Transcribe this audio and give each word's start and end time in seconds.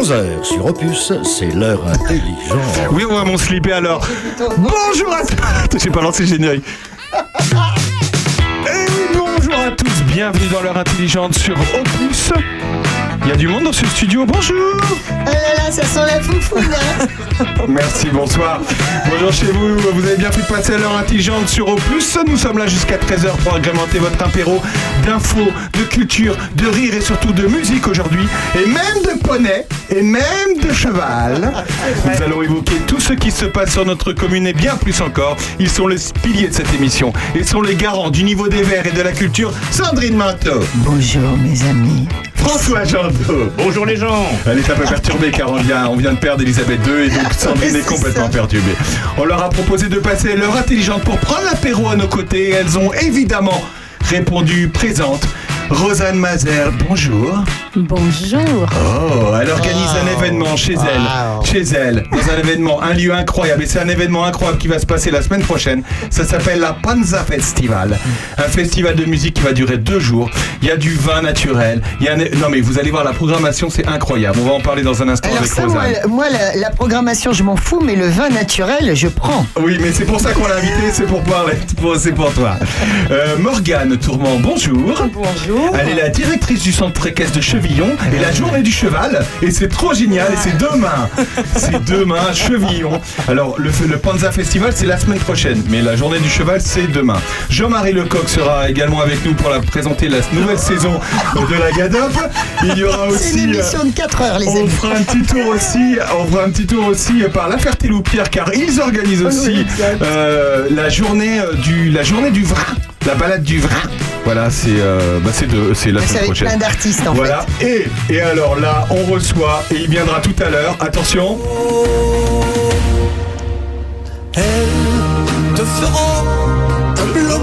11h 0.00 0.42
sur 0.42 0.66
Opus, 0.66 1.12
c'est 1.22 1.54
l'heure 1.54 1.86
intelligente. 1.86 2.58
Oui, 2.90 3.04
on 3.08 3.14
va 3.14 3.24
mon 3.24 3.36
slipper 3.36 3.74
alors. 3.74 4.04
Bonjour 4.58 5.14
à 5.14 5.22
tous. 5.68 5.78
J'ai 5.78 5.90
pas 5.90 6.02
lancé 6.02 6.24
le 6.24 6.30
générique. 6.30 6.64
Et 8.66 8.86
bonjour 9.12 9.54
à 9.54 9.70
tous, 9.70 10.02
bienvenue 10.12 10.48
dans 10.48 10.62
l'heure 10.62 10.76
intelligente 10.76 11.38
sur 11.38 11.54
Opus. 11.54 12.32
Il 13.22 13.28
y 13.28 13.32
a 13.32 13.36
du 13.36 13.46
monde 13.46 13.64
dans 13.64 13.72
ce 13.72 13.86
studio, 13.86 14.26
bonjour 14.26 14.76
Oh 15.10 15.24
là 15.24 15.64
là, 15.64 15.70
ça 15.70 15.82
sent 15.82 16.00
la 16.06 16.20
foufoune 16.20 16.74
hein. 16.74 17.06
Merci, 17.68 18.08
bonsoir. 18.12 18.60
Bonjour 19.08 19.32
chez 19.32 19.46
vous, 19.46 19.78
vous 19.78 20.06
avez 20.06 20.16
bien 20.16 20.30
fait 20.30 20.42
de 20.42 20.46
passer 20.46 20.74
à 20.74 20.78
l'heure 20.78 20.96
intelligente 20.96 21.48
sur 21.48 21.68
Opus. 21.68 22.18
Nous 22.26 22.36
sommes 22.36 22.58
là 22.58 22.66
jusqu'à 22.66 22.96
13h 22.98 23.34
pour 23.42 23.54
agrémenter 23.54 23.98
votre 23.98 24.22
apéro 24.22 24.60
d'infos, 25.06 25.50
de 25.72 25.84
culture, 25.84 26.36
de 26.56 26.66
rire 26.66 26.94
et 26.94 27.00
surtout 27.00 27.32
de 27.32 27.46
musique 27.46 27.86
aujourd'hui. 27.86 28.26
Et 28.56 28.66
même 28.66 29.02
de 29.04 29.18
poney, 29.22 29.66
et 29.90 30.02
même 30.02 30.58
de 30.62 30.72
cheval. 30.72 31.52
Nous 32.04 32.22
allons 32.22 32.42
évoquer 32.42 32.76
tout 32.86 33.00
ce 33.00 33.12
qui 33.12 33.30
se 33.30 33.44
passe 33.46 33.72
sur 33.72 33.84
notre 33.84 34.12
commune 34.12 34.46
et 34.46 34.52
bien 34.52 34.76
plus 34.76 35.00
encore. 35.00 35.36
Ils 35.58 35.68
sont 35.70 35.86
les 35.86 35.96
piliers 36.22 36.48
de 36.48 36.54
cette 36.54 36.72
émission 36.74 37.12
et 37.34 37.42
sont 37.42 37.62
les 37.62 37.74
garants 37.74 38.10
du 38.10 38.24
niveau 38.24 38.48
des 38.48 38.62
verts 38.62 38.86
et 38.86 38.92
de 38.92 39.02
la 39.02 39.12
culture. 39.12 39.52
Sandrine 39.70 40.16
Manteau, 40.16 40.60
Bonjour 40.76 41.36
mes 41.38 41.62
amis. 41.68 42.06
François 42.36 42.84
Jandot. 42.84 43.50
Bonjour 43.56 43.86
les 43.86 43.96
gens 43.96 44.26
Elle 44.46 44.58
est 44.58 44.70
un 44.70 44.74
peu 44.74 44.84
perturbée 44.84 45.30
car 45.30 45.50
on 45.50 45.56
vient, 45.56 45.86
on 45.88 45.96
vient 45.96 46.12
de 46.12 46.18
perdre 46.18 46.42
Elisabeth 46.42 46.80
II 46.86 47.06
et 47.06 47.10
donc 47.10 47.32
Sandrine 47.32 47.76
est 47.76 47.86
complètement 47.86 48.24
ça. 48.24 48.28
perturbée. 48.30 48.74
On 49.16 49.24
leur 49.24 49.42
a 49.42 49.48
proposé 49.48 49.88
de 49.88 49.98
passer 49.98 50.36
l'heure 50.36 50.56
intelligente 50.56 51.02
pour 51.04 51.16
prendre 51.18 51.44
l'apéro 51.44 51.88
à 51.88 51.96
nos 51.96 52.08
côtés 52.08 52.50
elles 52.50 52.78
ont 52.78 52.92
évidemment 52.92 53.62
répondu 54.10 54.68
présente. 54.68 55.26
Rosanne 55.70 56.18
Mazer, 56.18 56.70
bonjour. 56.86 57.42
Bonjour. 57.76 58.66
Oh, 58.72 59.34
elle 59.40 59.50
organise 59.50 59.90
un 60.00 60.06
événement 60.16 60.56
chez 60.56 60.74
elle, 60.74 61.44
chez 61.44 61.62
elle, 61.76 62.04
dans 62.12 62.32
un 62.32 62.38
événement, 62.38 62.80
un 62.80 62.92
lieu 62.94 63.12
incroyable. 63.12 63.64
Et 63.64 63.66
c'est 63.66 63.80
un 63.80 63.88
événement 63.88 64.24
incroyable 64.24 64.58
qui 64.58 64.68
va 64.68 64.78
se 64.78 64.86
passer 64.86 65.10
la 65.10 65.22
semaine 65.22 65.42
prochaine. 65.42 65.82
Ça 66.08 66.24
s'appelle 66.24 66.60
la 66.60 66.72
Panza 66.72 67.24
Festival, 67.24 67.98
un 68.38 68.42
festival 68.48 68.94
de 68.94 69.04
musique 69.06 69.34
qui 69.34 69.42
va 69.42 69.52
durer 69.52 69.78
deux 69.78 69.98
jours. 69.98 70.30
Il 70.62 70.68
y 70.68 70.70
a 70.70 70.76
du 70.76 70.94
vin 70.94 71.22
naturel. 71.22 71.82
Il 72.00 72.06
y 72.06 72.08
a 72.08 72.12
un... 72.12 72.16
non 72.16 72.48
mais 72.48 72.60
vous 72.60 72.78
allez 72.78 72.92
voir 72.92 73.02
la 73.02 73.12
programmation, 73.12 73.68
c'est 73.70 73.88
incroyable. 73.88 74.38
On 74.42 74.48
va 74.48 74.54
en 74.54 74.60
parler 74.60 74.82
dans 74.82 75.02
un 75.02 75.08
instant 75.08 75.28
Alors 75.30 75.40
avec 75.40 75.50
ça, 75.52 75.66
moi, 75.66 75.82
Rosanne. 75.82 75.96
moi, 76.10 76.26
la, 76.30 76.54
la 76.56 76.70
programmation, 76.70 77.32
je 77.32 77.42
m'en 77.42 77.56
fous, 77.56 77.80
mais 77.84 77.96
le 77.96 78.06
vin 78.08 78.28
naturel, 78.28 78.92
je 78.94 79.08
prends. 79.08 79.44
Oui, 79.60 79.78
mais 79.80 79.90
c'est 79.92 80.04
pour 80.04 80.20
ça 80.20 80.32
qu'on 80.32 80.46
l'a 80.46 80.56
invité, 80.58 80.92
c'est 80.92 81.06
pour 81.06 81.22
parler, 81.22 81.54
c'est 81.98 82.12
pour 82.14 82.32
toi. 82.34 82.56
Euh, 83.10 83.36
Morgane 83.38 83.96
Tourment, 83.98 84.38
bonjour. 84.38 84.94
Bonjour. 85.12 85.76
Elle 85.76 85.88
est 85.98 86.02
la 86.02 86.08
directrice 86.08 86.62
du 86.62 86.70
centre 86.72 87.04
équestre 87.08 87.34
de 87.36 87.40
Chevillon 87.64 87.96
et 88.12 88.18
la 88.20 88.30
journée 88.32 88.62
du 88.62 88.70
cheval. 88.70 89.24
Et 89.40 89.50
c'est 89.50 89.68
trop 89.68 89.94
génial. 89.94 90.30
Et 90.32 90.36
c'est 90.36 90.56
demain. 90.58 91.08
C'est 91.56 91.82
demain, 91.84 92.32
Chevillon. 92.34 93.00
Alors, 93.26 93.54
le, 93.58 93.70
le 93.88 93.96
Panza 93.98 94.30
Festival, 94.30 94.72
c'est 94.74 94.84
la 94.86 94.98
semaine 94.98 95.18
prochaine. 95.18 95.62
Mais 95.70 95.80
la 95.80 95.96
journée 95.96 96.18
du 96.18 96.28
cheval, 96.28 96.60
c'est 96.60 96.86
demain. 96.92 97.16
Jean-Marie 97.48 97.92
Lecoq 97.94 98.28
sera 98.28 98.68
également 98.68 99.00
avec 99.00 99.24
nous 99.24 99.32
pour 99.34 99.48
la, 99.48 99.60
présenter 99.60 100.08
la 100.08 100.18
nouvelle 100.34 100.58
saison 100.58 101.00
de 101.34 101.54
la 101.54 101.70
Gadop. 101.72 102.12
Il 102.64 102.76
y 102.76 102.84
aura 102.84 103.06
C'est 103.10 103.32
aussi. 103.32 103.44
une 103.44 103.50
euh, 103.50 103.54
émission 103.54 103.84
de 103.84 103.92
4 103.92 104.20
heures, 104.22 104.38
les 104.38 104.46
on 104.48 104.56
amis. 104.58 104.68
fera 104.68 104.94
un 104.96 105.02
petit 105.02 105.22
tour 105.22 105.46
aussi, 105.48 105.96
on 106.20 106.26
fera 106.30 106.44
un 106.44 106.50
petit 106.50 106.66
tour 106.66 106.86
aussi 106.86 107.22
par 107.32 107.48
la 107.48 107.56
Ferté-Loupière 107.56 108.28
car 108.30 108.52
ils 108.54 108.78
organisent 108.80 109.22
aussi 109.22 109.64
euh, 110.02 110.66
la 110.70 110.88
journée 110.90 111.40
euh, 111.40 111.54
du 111.54 111.90
la 111.90 112.02
journée 112.02 112.30
du 112.30 112.42
vin, 112.42 112.56
la 113.06 113.14
balade 113.14 113.42
du 113.42 113.58
vin. 113.58 113.68
Voilà, 114.24 114.48
c'est 114.48 114.68
euh, 114.70 115.18
bah, 115.22 115.30
de- 115.46 115.68
la 115.68 115.74
C'est 115.74 115.88
semaine 116.08 116.24
prochaine. 116.24 116.48
plein 116.48 116.56
d'artistes, 116.56 117.06
en 117.06 117.12
Voilà, 117.12 117.44
et, 117.60 117.86
et 118.10 118.20
alors 118.20 118.58
là, 118.58 118.86
on 118.90 119.04
reçoit, 119.12 119.62
et 119.70 119.76
il 119.76 119.88
viendra 119.90 120.20
tout 120.20 120.34
à 120.42 120.50
l'heure, 120.50 120.76
attention, 120.80 121.38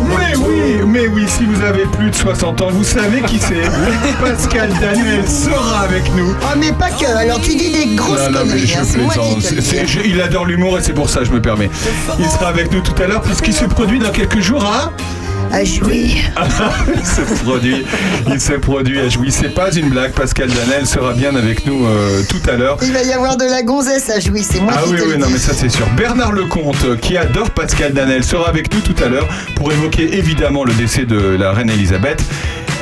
mais 0.08 0.36
oui, 0.38 0.82
mais 0.86 1.08
oui, 1.08 1.26
si 1.28 1.46
vous 1.46 1.62
avez 1.64 1.84
plus 1.86 2.10
de 2.10 2.16
60 2.16 2.62
ans, 2.62 2.68
vous 2.72 2.84
savez 2.84 3.22
qui 3.22 3.40
c'est. 3.40 3.62
Pascal 4.22 4.70
Daniel 4.80 5.28
sera 5.28 5.82
avec 5.82 6.04
nous. 6.16 6.36
Oh, 6.42 6.58
mais 6.58 6.72
pas 6.74 6.90
que. 6.90 7.06
Alors, 7.18 7.40
tu 7.42 7.56
dis 7.56 7.72
des 7.72 7.96
grosses 7.96 8.20
Non, 8.30 8.40
non, 8.40 8.46
mais 8.46 8.58
je 8.60 8.78
hein, 8.78 8.82
plaisante. 8.94 9.42
C'est- 9.42 9.62
c'est- 9.62 9.88
je- 9.88 10.02
il 10.06 10.22
adore 10.22 10.46
l'humour 10.46 10.78
et 10.78 10.82
c'est 10.84 10.94
pour 10.94 11.10
ça 11.10 11.20
que 11.20 11.26
je 11.26 11.32
me 11.32 11.42
permets. 11.42 11.70
Il 12.20 12.26
sera 12.26 12.48
avec 12.50 12.72
nous 12.72 12.82
tout 12.82 13.00
à 13.02 13.08
l'heure 13.08 13.22
puisqu'il 13.22 13.54
se 13.54 13.66
produit 13.66 14.00
dans 14.00 14.12
quelques 14.12 14.40
jours 14.42 14.64
à... 14.66 14.92
À 15.52 15.64
jouir. 15.66 16.16
il 16.96 17.06
se 17.06 17.22
produit, 17.44 17.84
il 18.28 18.40
se 18.40 18.54
produit 18.54 19.00
à 19.00 19.10
Jouy. 19.10 19.32
C'est 19.32 19.54
pas 19.54 19.72
une 19.72 19.90
blague, 19.90 20.12
Pascal 20.14 20.50
Danel 20.50 20.86
sera 20.86 21.14
bien 21.14 21.36
avec 21.36 21.66
nous 21.66 21.86
euh, 21.86 22.22
tout 22.30 22.42
à 22.50 22.54
l'heure. 22.56 22.78
Il 22.82 22.92
va 22.94 23.04
y 23.04 23.12
avoir 23.12 23.36
de 23.38 23.46
la 23.46 23.62
gonzesse 23.64 24.10
à 24.10 24.20
jouir. 24.20 24.44
C'est 24.50 24.60
moi 24.62 24.74
Ah 24.76 24.82
qui 24.84 24.92
oui, 24.92 24.98
te 24.98 25.04
oui, 25.04 25.10
le 25.12 25.18
non, 25.18 25.28
dis. 25.28 25.34
mais 25.34 25.40
ça 25.40 25.54
c'est 25.54 25.70
sûr. 25.70 25.86
Bernard 25.98 26.32
Lecomte, 26.32 26.84
euh, 26.86 26.96
qui 26.96 27.18
adore 27.18 27.50
Pascal 27.52 27.94
Danel, 27.94 28.24
sera 28.24 28.48
avec 28.50 28.74
nous 28.74 28.80
tout 28.82 28.96
à 29.04 29.08
l'heure 29.10 29.28
pour 29.56 29.72
évoquer 29.72 30.18
évidemment 30.18 30.64
le 30.64 30.74
décès 30.74 31.06
de 31.06 31.18
la 31.38 31.52
reine 31.52 31.70
Elisabeth. 31.70 32.22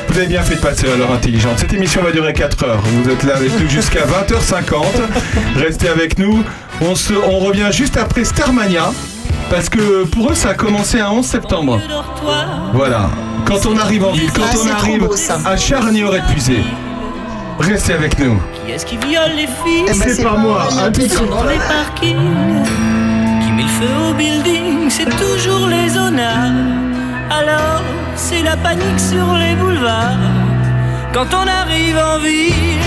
Vous 0.08 0.18
avez 0.18 0.26
bien 0.26 0.42
fait 0.42 0.56
de 0.56 0.60
passer 0.60 0.86
à 0.92 0.96
l'heure 0.96 1.12
intelligente. 1.12 1.58
Cette 1.58 1.72
émission 1.72 2.02
va 2.02 2.10
durer 2.10 2.32
4 2.32 2.64
heures. 2.64 2.82
Vous 2.82 3.08
êtes 3.10 3.22
là 3.24 3.36
avec 3.36 3.50
nous 3.60 3.68
jusqu'à 3.68 4.00
20h50. 4.06 4.74
Restez 5.56 5.88
avec 5.88 6.18
nous. 6.18 6.42
On, 6.80 6.94
se, 6.96 7.12
on 7.12 7.38
revient 7.38 7.68
juste 7.72 7.96
après 7.96 8.24
Starmania. 8.24 8.92
Parce 9.48 9.68
que 9.68 10.04
pour 10.04 10.30
eux, 10.30 10.34
ça 10.34 10.50
a 10.50 10.54
commencé 10.54 11.00
un 11.00 11.10
11 11.10 11.24
septembre. 11.26 11.80
Voilà. 12.72 13.10
Quand 13.46 13.66
on 13.66 13.76
arrive 13.76 14.04
en 14.04 14.12
ville, 14.12 14.30
quand 14.32 14.42
Ah, 14.44 14.56
on 14.64 14.70
arrive 14.70 15.00
beau, 15.06 15.14
à 15.44 15.56
Charnier-Épuisé. 15.56 16.62
Restez 17.58 17.92
avec 17.94 18.18
nous. 18.18 18.40
Qui 18.64 18.72
est-ce 18.72 18.86
qui 18.86 18.96
viole 18.96 19.32
les 19.36 19.46
filles? 19.46 19.84
Eh 19.88 19.98
ben, 19.98 20.08
c'est 20.08 20.22
pas 20.22 20.36
moi, 20.36 20.68
dans 20.72 21.44
les 21.44 21.58
parkings 21.58 22.64
Qui 23.44 23.52
met 23.52 23.62
le 23.62 23.68
feu 23.68 23.88
au 24.10 24.14
building 24.14 24.88
C'est 24.88 25.04
toujours 25.04 25.66
les 25.66 25.94
honneurs 25.98 26.52
Alors 27.30 27.82
c'est 28.16 28.42
la 28.42 28.56
panique 28.56 28.98
sur 28.98 29.34
les 29.34 29.54
boulevards 29.56 30.16
Quand 31.12 31.26
on 31.34 31.46
arrive 31.46 31.98
en 31.98 32.18
ville 32.20 32.78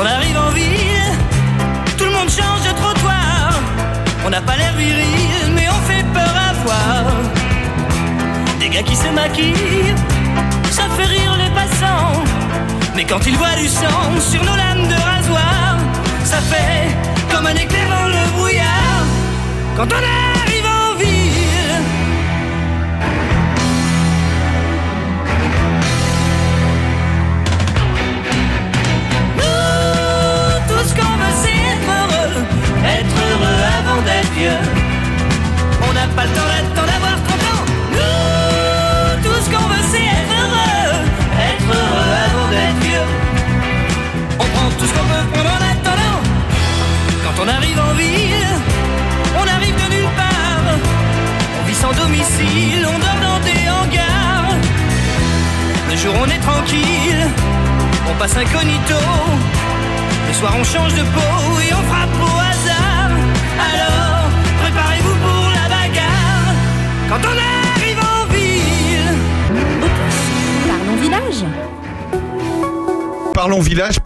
on 0.00 0.06
arrive 0.06 0.38
en 0.38 0.50
ville, 0.50 1.12
tout 1.96 2.04
le 2.04 2.12
monde 2.12 2.30
change 2.30 2.62
de 2.62 2.72
trottoir. 2.80 3.50
On 4.24 4.30
n'a 4.30 4.40
pas 4.40 4.56
l'air 4.56 4.72
viril, 4.76 5.52
mais 5.54 5.66
on 5.68 5.80
fait 5.88 6.04
peur 6.12 6.34
à 6.48 6.52
voir. 6.64 7.04
Des 8.60 8.68
gars 8.68 8.82
qui 8.82 8.94
se 8.94 9.08
maquillent, 9.08 9.94
ça 10.70 10.84
fait 10.96 11.06
rire 11.16 11.36
les 11.36 11.50
passants. 11.50 12.22
Mais 12.94 13.04
quand 13.04 13.26
ils 13.26 13.36
voient 13.36 13.56
du 13.56 13.68
sang 13.68 14.20
sur 14.20 14.42
nos 14.44 14.56
lames 14.56 14.86
de 14.86 14.98
rasoir, 15.12 15.78
ça 16.24 16.38
fait 16.38 16.94
comme 17.32 17.46
un 17.46 17.56
éclair 17.56 17.88
dans 17.88 18.08
le 18.08 18.22
brouillard. 18.36 19.04
Quand 19.76 19.88
on 19.92 19.96
arrive 19.96 20.37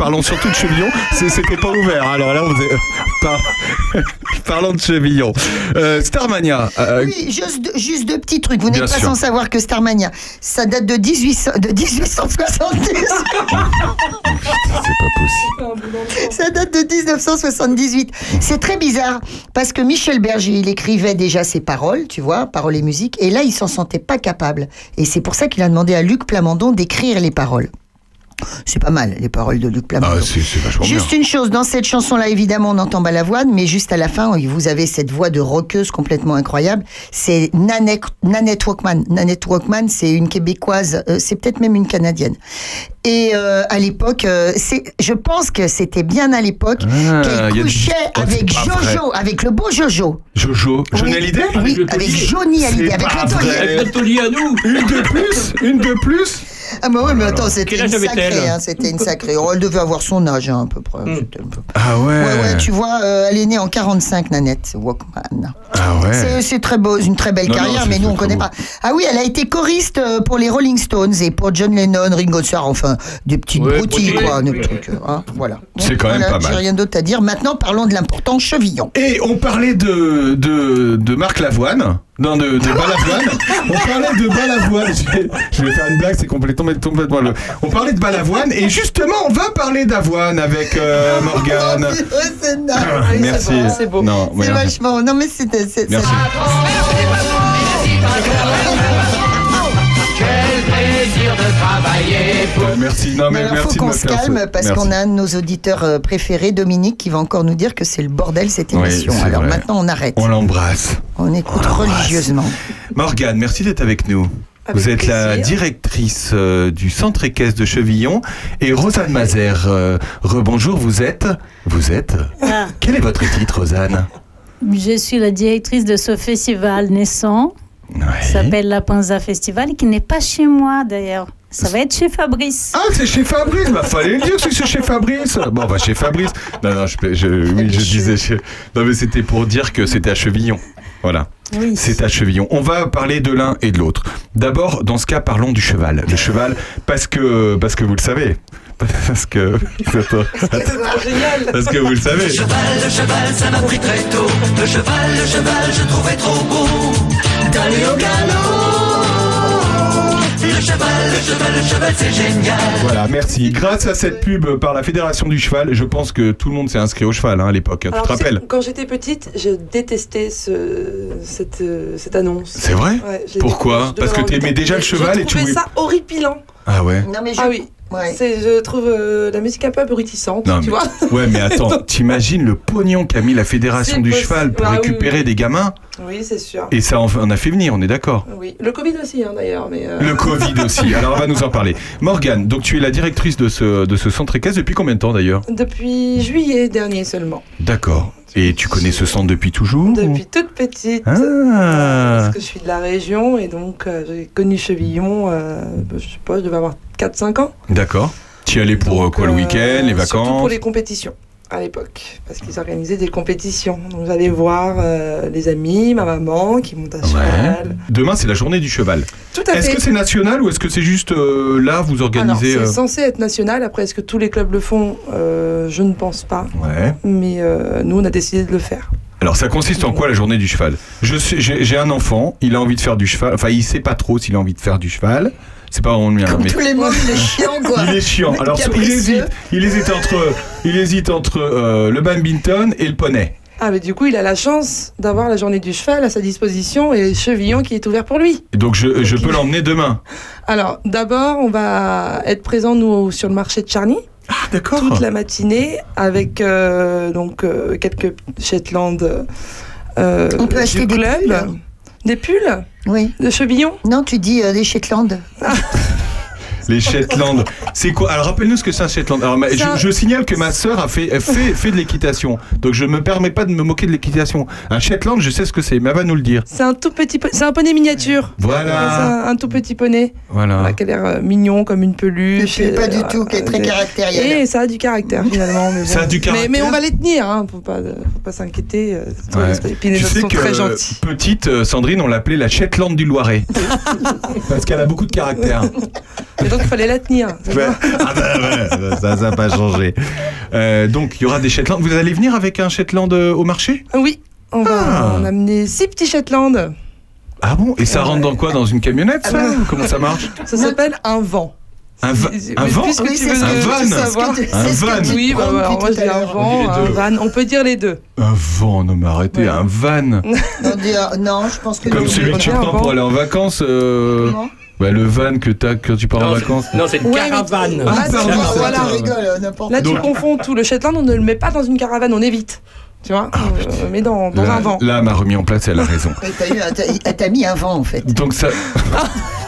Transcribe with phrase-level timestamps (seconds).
[0.03, 0.89] Parlons surtout de Chevillon.
[1.13, 2.03] C'était pas ouvert.
[2.09, 2.77] Alors là, on faisait-
[3.23, 4.03] par-
[4.45, 5.33] parlons de Chevillon.
[5.77, 6.71] Euh, Starmania.
[6.81, 8.61] euh, Oui, juste, deux- juste deux petits trucs.
[8.61, 9.09] Vous n'êtes pas sûr.
[9.11, 10.11] sans savoir que Starmania,
[10.41, 12.81] ça date de, 1800 de 1870.
[14.83, 16.33] c'est pas possible.
[16.33, 18.11] ça date de 1978.
[18.41, 19.21] C'est très bizarre
[19.55, 23.31] parce que Michel Berger, il écrivait déjà ses paroles, tu vois, paroles et musique, et
[23.31, 24.67] là, il s'en sentait pas capable.
[24.97, 27.69] Et c'est pour ça qu'il a demandé à Luc Plamondon d'écrire les paroles.
[28.67, 30.15] C'est pas mal, les paroles de Luc Plamondon.
[30.19, 30.95] Ah, c'est c'est vachement bien.
[30.99, 34.37] Juste une chose, dans cette chanson-là, évidemment, on entend Balavoine, mais juste à la fin,
[34.39, 36.85] vous avez cette voix de rockeuse complètement incroyable.
[37.11, 39.05] C'est Nanette, Nanette Walkman.
[39.09, 42.35] Nanette Walkman, c'est une québécoise, euh, c'est peut-être même une canadienne.
[43.05, 47.53] Et euh, à l'époque, euh, c'est, je pense que c'était bien à l'époque Ah, qu'elle
[47.53, 48.65] du- couchait Oh, avec vrai.
[48.65, 50.21] Jojo, avec le beau Jojo.
[50.37, 51.15] Jojo, Johnny.
[51.15, 52.27] Hallyday Oui, avec taulier.
[52.27, 53.57] Johnny Hallyday, avec le taulier.
[53.57, 56.43] Avec taulier à nous Une de plus Une de plus
[56.81, 59.37] Ah bah ouais, mais attends, c'était une sacrée, hein, c'était une sacrée.
[59.37, 61.05] Oh, elle devait avoir son âge, hein, à peu près.
[61.05, 61.23] Peu-
[61.75, 65.53] Ah ouais Ouais, ouais, tu vois, euh, elle est née en 45, Nanette Walkman.
[65.75, 68.41] Ah ouais C'est- très beau, une très belle Non, carrière, mais nous on connaît beau.
[68.43, 68.51] pas.
[68.83, 72.11] Ah oui, elle a été choriste euh, pour les Rolling Stones et pour John Lennon,
[72.11, 72.97] Ringo Starr, enfin
[73.27, 74.53] des petites Ouais, broutilles quoi, oui.
[74.53, 74.89] des trucs.
[74.91, 75.61] euh, hein, voilà.
[75.79, 76.43] C'est quand même pas mal.
[76.43, 77.21] J'ai rien d'autre à dire.
[77.23, 78.91] Maintenant, parlons de l'important chevillon.
[78.95, 81.99] Et on parlait de, de, de Marc Lavoine.
[82.19, 83.39] Non, de, de Balavoine.
[83.71, 84.95] On parlait de Balavoine.
[84.95, 87.33] Je vais, je vais faire une blague, c'est complètement, complètement le.
[87.63, 91.87] On parlait de Balavoine et justement, on va parler d'avoine avec euh, Morgane.
[91.91, 92.77] Oh, c'est naze.
[92.87, 93.51] Ah, c'est Merci.
[93.53, 94.03] bon, C'est beau.
[94.03, 95.03] Non, C'est mais- vachement.
[95.03, 95.27] Non, mais
[101.37, 101.53] c'est-
[101.83, 102.59] Merci.
[102.59, 103.17] Euh, merci.
[103.17, 105.13] Non, Mais mais alors, merci faut de qu'on se calme parce qu'on a un de
[105.13, 108.73] nos auditeurs euh, préférés, Dominique, qui va encore nous dire que c'est le bordel cette
[108.73, 109.13] émission.
[109.25, 109.51] alors vrai.
[109.51, 110.15] maintenant, on arrête.
[110.17, 110.97] On l'embrasse.
[111.19, 112.45] On écoute on religieusement.
[112.95, 114.29] Morgane, merci d'être avec nous.
[114.67, 118.23] Avec Vous êtes la directrice euh, du centre équestre de Chevillon
[118.61, 119.65] et Rosanne Mazer.
[119.67, 121.27] euh, rebonjour, vous êtes
[121.67, 124.07] Vous êtes Ah, Quel est votre titre, Rosanne?
[124.73, 127.55] Je suis la directrice de ce festival naissant,
[127.89, 131.29] Qui s'appelle la Panza Festival, qui n'est pas chez moi d'ailleurs.
[131.51, 132.73] Ça va être chez Fabrice.
[132.75, 135.93] Ah, c'est chez Fabrice Bah, fallait le dire que c'est chez Fabrice Bon, bah, chez
[135.95, 136.31] Fabrice.
[136.63, 138.39] Non, non, je, je- oui, je disais chez...
[138.75, 140.59] Non, mais c'était pour dire que c'était à Chevillon.
[141.03, 141.29] Voilà.
[141.59, 141.75] Oui.
[141.77, 142.47] C'est à Chevillon.
[142.51, 144.03] On va parler de l'un et de l'autre.
[144.35, 146.05] D'abord, dans ce cas, parlons du cheval.
[146.09, 146.57] Le cheval,
[146.87, 148.39] parce que, parce que vous le savez.
[149.07, 149.59] Parce que.
[151.03, 151.53] génial.
[151.53, 152.25] Parce que vous le savez.
[152.27, 152.31] Le
[152.91, 154.27] cheval, ça m'a pris très tôt.
[154.61, 156.67] Le cheval, le cheval, je trouvais trop beau
[157.53, 159.03] d'aller au galop.
[160.45, 162.59] Le cheval, le cheval, le cheval, c'est génial.
[162.83, 163.51] Voilà, merci.
[163.51, 166.69] Grâce à cette pub par la Fédération du cheval, je pense que tout le monde
[166.69, 167.81] s'est inscrit au cheval hein, à l'époque.
[167.83, 172.17] Tu Alors, te tu sais, rappelles Quand j'étais petite, je détestais ce, cette, euh, cette
[172.17, 172.51] annonce.
[172.57, 175.19] C'est vrai Ouais, j'ai- Pourquoi je devais Parce que avoir tu aimais déjà le cheval
[175.21, 176.39] et tu Je trouvais voulais- ça horripilant.
[176.67, 177.41] Ah ouais Non, mais je...
[177.41, 177.69] Ah oui.
[177.93, 178.15] Ouais.
[178.17, 180.83] C'est, je trouve euh, la musique un peu abrutissante, Non, tu mais- vois.
[181.11, 184.29] Ouais, mais attends, t'imagines le pognon qu'a mis la Fédération du possible.
[184.29, 185.25] cheval pour Ah récupérer oui.
[185.25, 185.75] des gamins?
[186.07, 186.67] Oui, c'est sûr.
[186.73, 189.33] Et ça en en a fait venir, on est d'accord Oui, le Covid aussi, hein,
[189.37, 189.69] d'ailleurs.
[189.71, 190.95] Mais euh, Le Covid aussi.
[190.95, 191.77] Alors on va nous en parler.
[192.01, 195.01] Morgane, donc tu es la directrice de ce, de ce centre équestre depuis combien de
[195.01, 195.43] temps d'ailleurs?
[195.51, 197.43] Depuis juillet dernier seulement.
[197.61, 198.13] D'accord.
[198.35, 201.03] Et tu connais ce centre depuis toujours Depuis toute petite.
[201.07, 201.13] Ah.
[202.23, 205.63] Parce que je suis de la région et donc euh, j'ai connu Chevillon, euh,
[205.95, 207.53] je sais pas, je devais avoir 4-5 ans.
[207.69, 208.13] D'accord.
[208.47, 210.61] Tu y allais pour euh, Donc, quoi le euh, week-end, les Surtout vacances pour les
[210.61, 211.15] compétitions
[211.53, 213.79] à l'époque, parce qu'ils organisaient des compétitions.
[213.91, 217.05] Donc j'allais voir euh, les amis, ma maman qui monte à Ouais.
[217.07, 217.77] cheval.
[217.91, 219.05] Demain c'est la journée du cheval.
[219.35, 219.77] Tout à Est-ce fait.
[219.77, 222.67] que c'est national ou est-ce que c'est juste euh, là vous Alors, organisez c'est euh,
[222.67, 223.63] censé être national.
[223.63, 224.97] Après, est-ce que tous les clubs le font?
[225.13, 226.47] Euh, Je ne pense pas.
[226.63, 226.95] Ouais.
[227.05, 227.41] Mais
[227.85, 228.91] nous, on a décidé de le faire.
[229.21, 230.75] Alors ça consiste en quoi la journée du cheval?
[231.03, 233.35] Je sais- J'ai j'ai un enfant, il a envie de faire du cheval.
[233.35, 235.31] Enfin, il sait pas trop s'il a envie de faire du cheval.
[235.73, 237.83] C'est pas vraiment le mien, Comme mais tous les mots, il est chiant, quoi.
[237.89, 238.35] il est chiant.
[238.39, 240.35] Alors il hésite, il hésite entre,
[240.67, 243.37] il hésite entre euh, le badminton et le poney.
[243.59, 246.21] Ah, mais du coup, il a la chance d'avoir la journée du cheval à sa
[246.21, 248.45] disposition et Chevillon qui est ouvert pour lui.
[248.53, 250.03] Et Donc je, peux l'emmener demain.
[250.47, 253.97] Alors, d'abord, on va être présent, nous, sur le marché de Charny.
[254.29, 254.81] Ah d'accord.
[254.81, 259.27] toute la matinée avec euh, donc euh, quelques Shetland
[259.99, 261.21] euh, On peut acheter des club.
[261.21, 261.61] pulls
[262.05, 263.15] Des pulls Oui.
[263.21, 263.79] de chevillon?
[263.85, 265.19] Non, tu dis euh, des Shetland.
[266.69, 267.45] Les Shetland.
[267.75, 268.11] C'est quoi?
[268.13, 269.23] Alors rappelle-nous ce que c'est un Shetland.
[269.23, 272.39] Alors je, un- je signale que ma sœur a fait, fait, fait de l'équitation.
[272.61, 274.47] Donc je me permets pas de me moquer de l'équitation.
[274.71, 276.43] Un Shetland, je sais ce que c'est, mais elle va nous le dire.
[276.47, 278.35] C'est un tout petit, po- c'est un poney miniature.
[278.39, 278.91] Voilà.
[278.97, 280.57] C'est un, un tout petit poney Voilà.
[280.59, 282.59] voilà, qui a l'air euh, mignon comme une peluche.
[282.61, 284.39] Et pas du euh, tout, qui est très et- caractériel.
[284.39, 285.71] Et ça a du caractère finalement.
[285.73, 285.87] Mais bon.
[285.87, 286.51] Ça a du caractère.
[286.51, 288.95] Mais, mais on va les tenir, hein, faut pas, faut pas s'inquiéter.
[288.95, 289.05] euh,
[289.39, 289.59] Ouais.
[289.59, 290.97] tout- Et puis les Tu sais sont que très gentils.
[291.01, 293.45] petite euh, Sandrine, on l'appelait la Shetland du Loiret.
[294.49, 295.63] Parce qu'elle a beaucoup de caractère.
[296.53, 297.29] Donc il fallait la tenir.
[297.49, 297.67] Ouais.
[297.99, 299.95] Ah bah ouais, ça n'a pas changé.
[300.55, 301.81] Euh, donc il y aura des Shetland.
[301.81, 303.85] Vous allez venir avec un Shetland euh, au marché?
[303.95, 304.21] Oui,
[304.53, 305.15] on va Ah.
[305.19, 306.75] en amener six petits Shetland.
[307.41, 307.75] Ah bon?
[307.79, 308.53] Et ça rentre dans quoi?
[308.53, 309.39] Dans une camionnette ça?
[309.41, 309.65] Ah bah.
[309.69, 310.29] Comment ça marche?
[310.45, 311.55] Ça s'appelle un vent.
[312.05, 314.35] Un, va- un puisque Oui, tu veux Un van.
[314.35, 315.15] tu- Un van.
[315.15, 316.93] Oui, bah, depuis moi dis un vent, un deux.
[316.93, 317.17] van.
[317.21, 318.01] On peut dire les deux.
[318.19, 319.49] Un vent, non mais arrêtez, Ouais.
[319.49, 320.03] un van.
[320.03, 323.63] Non, euh, non, je pense que Comme celui que tu prends pour aller en vacances.
[323.65, 324.33] euh,
[324.81, 326.67] bah, le van que t'as quand tu pars en vacances.
[326.75, 327.83] Non, c'est une Ouais, mais- caravane.
[327.87, 328.83] Ah, Ah, pardon, c'est voilà.
[328.85, 330.55] rigoles, euh, n'importe Là, tu Donc- confonds tout.
[330.55, 332.63] Le Shetland, on ne le met pas dans une caravane, on évite.
[333.05, 334.79] Tu vois On le met dans, dans là, un vent.
[334.81, 336.13] là, elle m'a remis en place, elle a raison.
[337.05, 338.07] Elle t'a mis un vent, en fait.
[338.15, 338.47] Donc ça.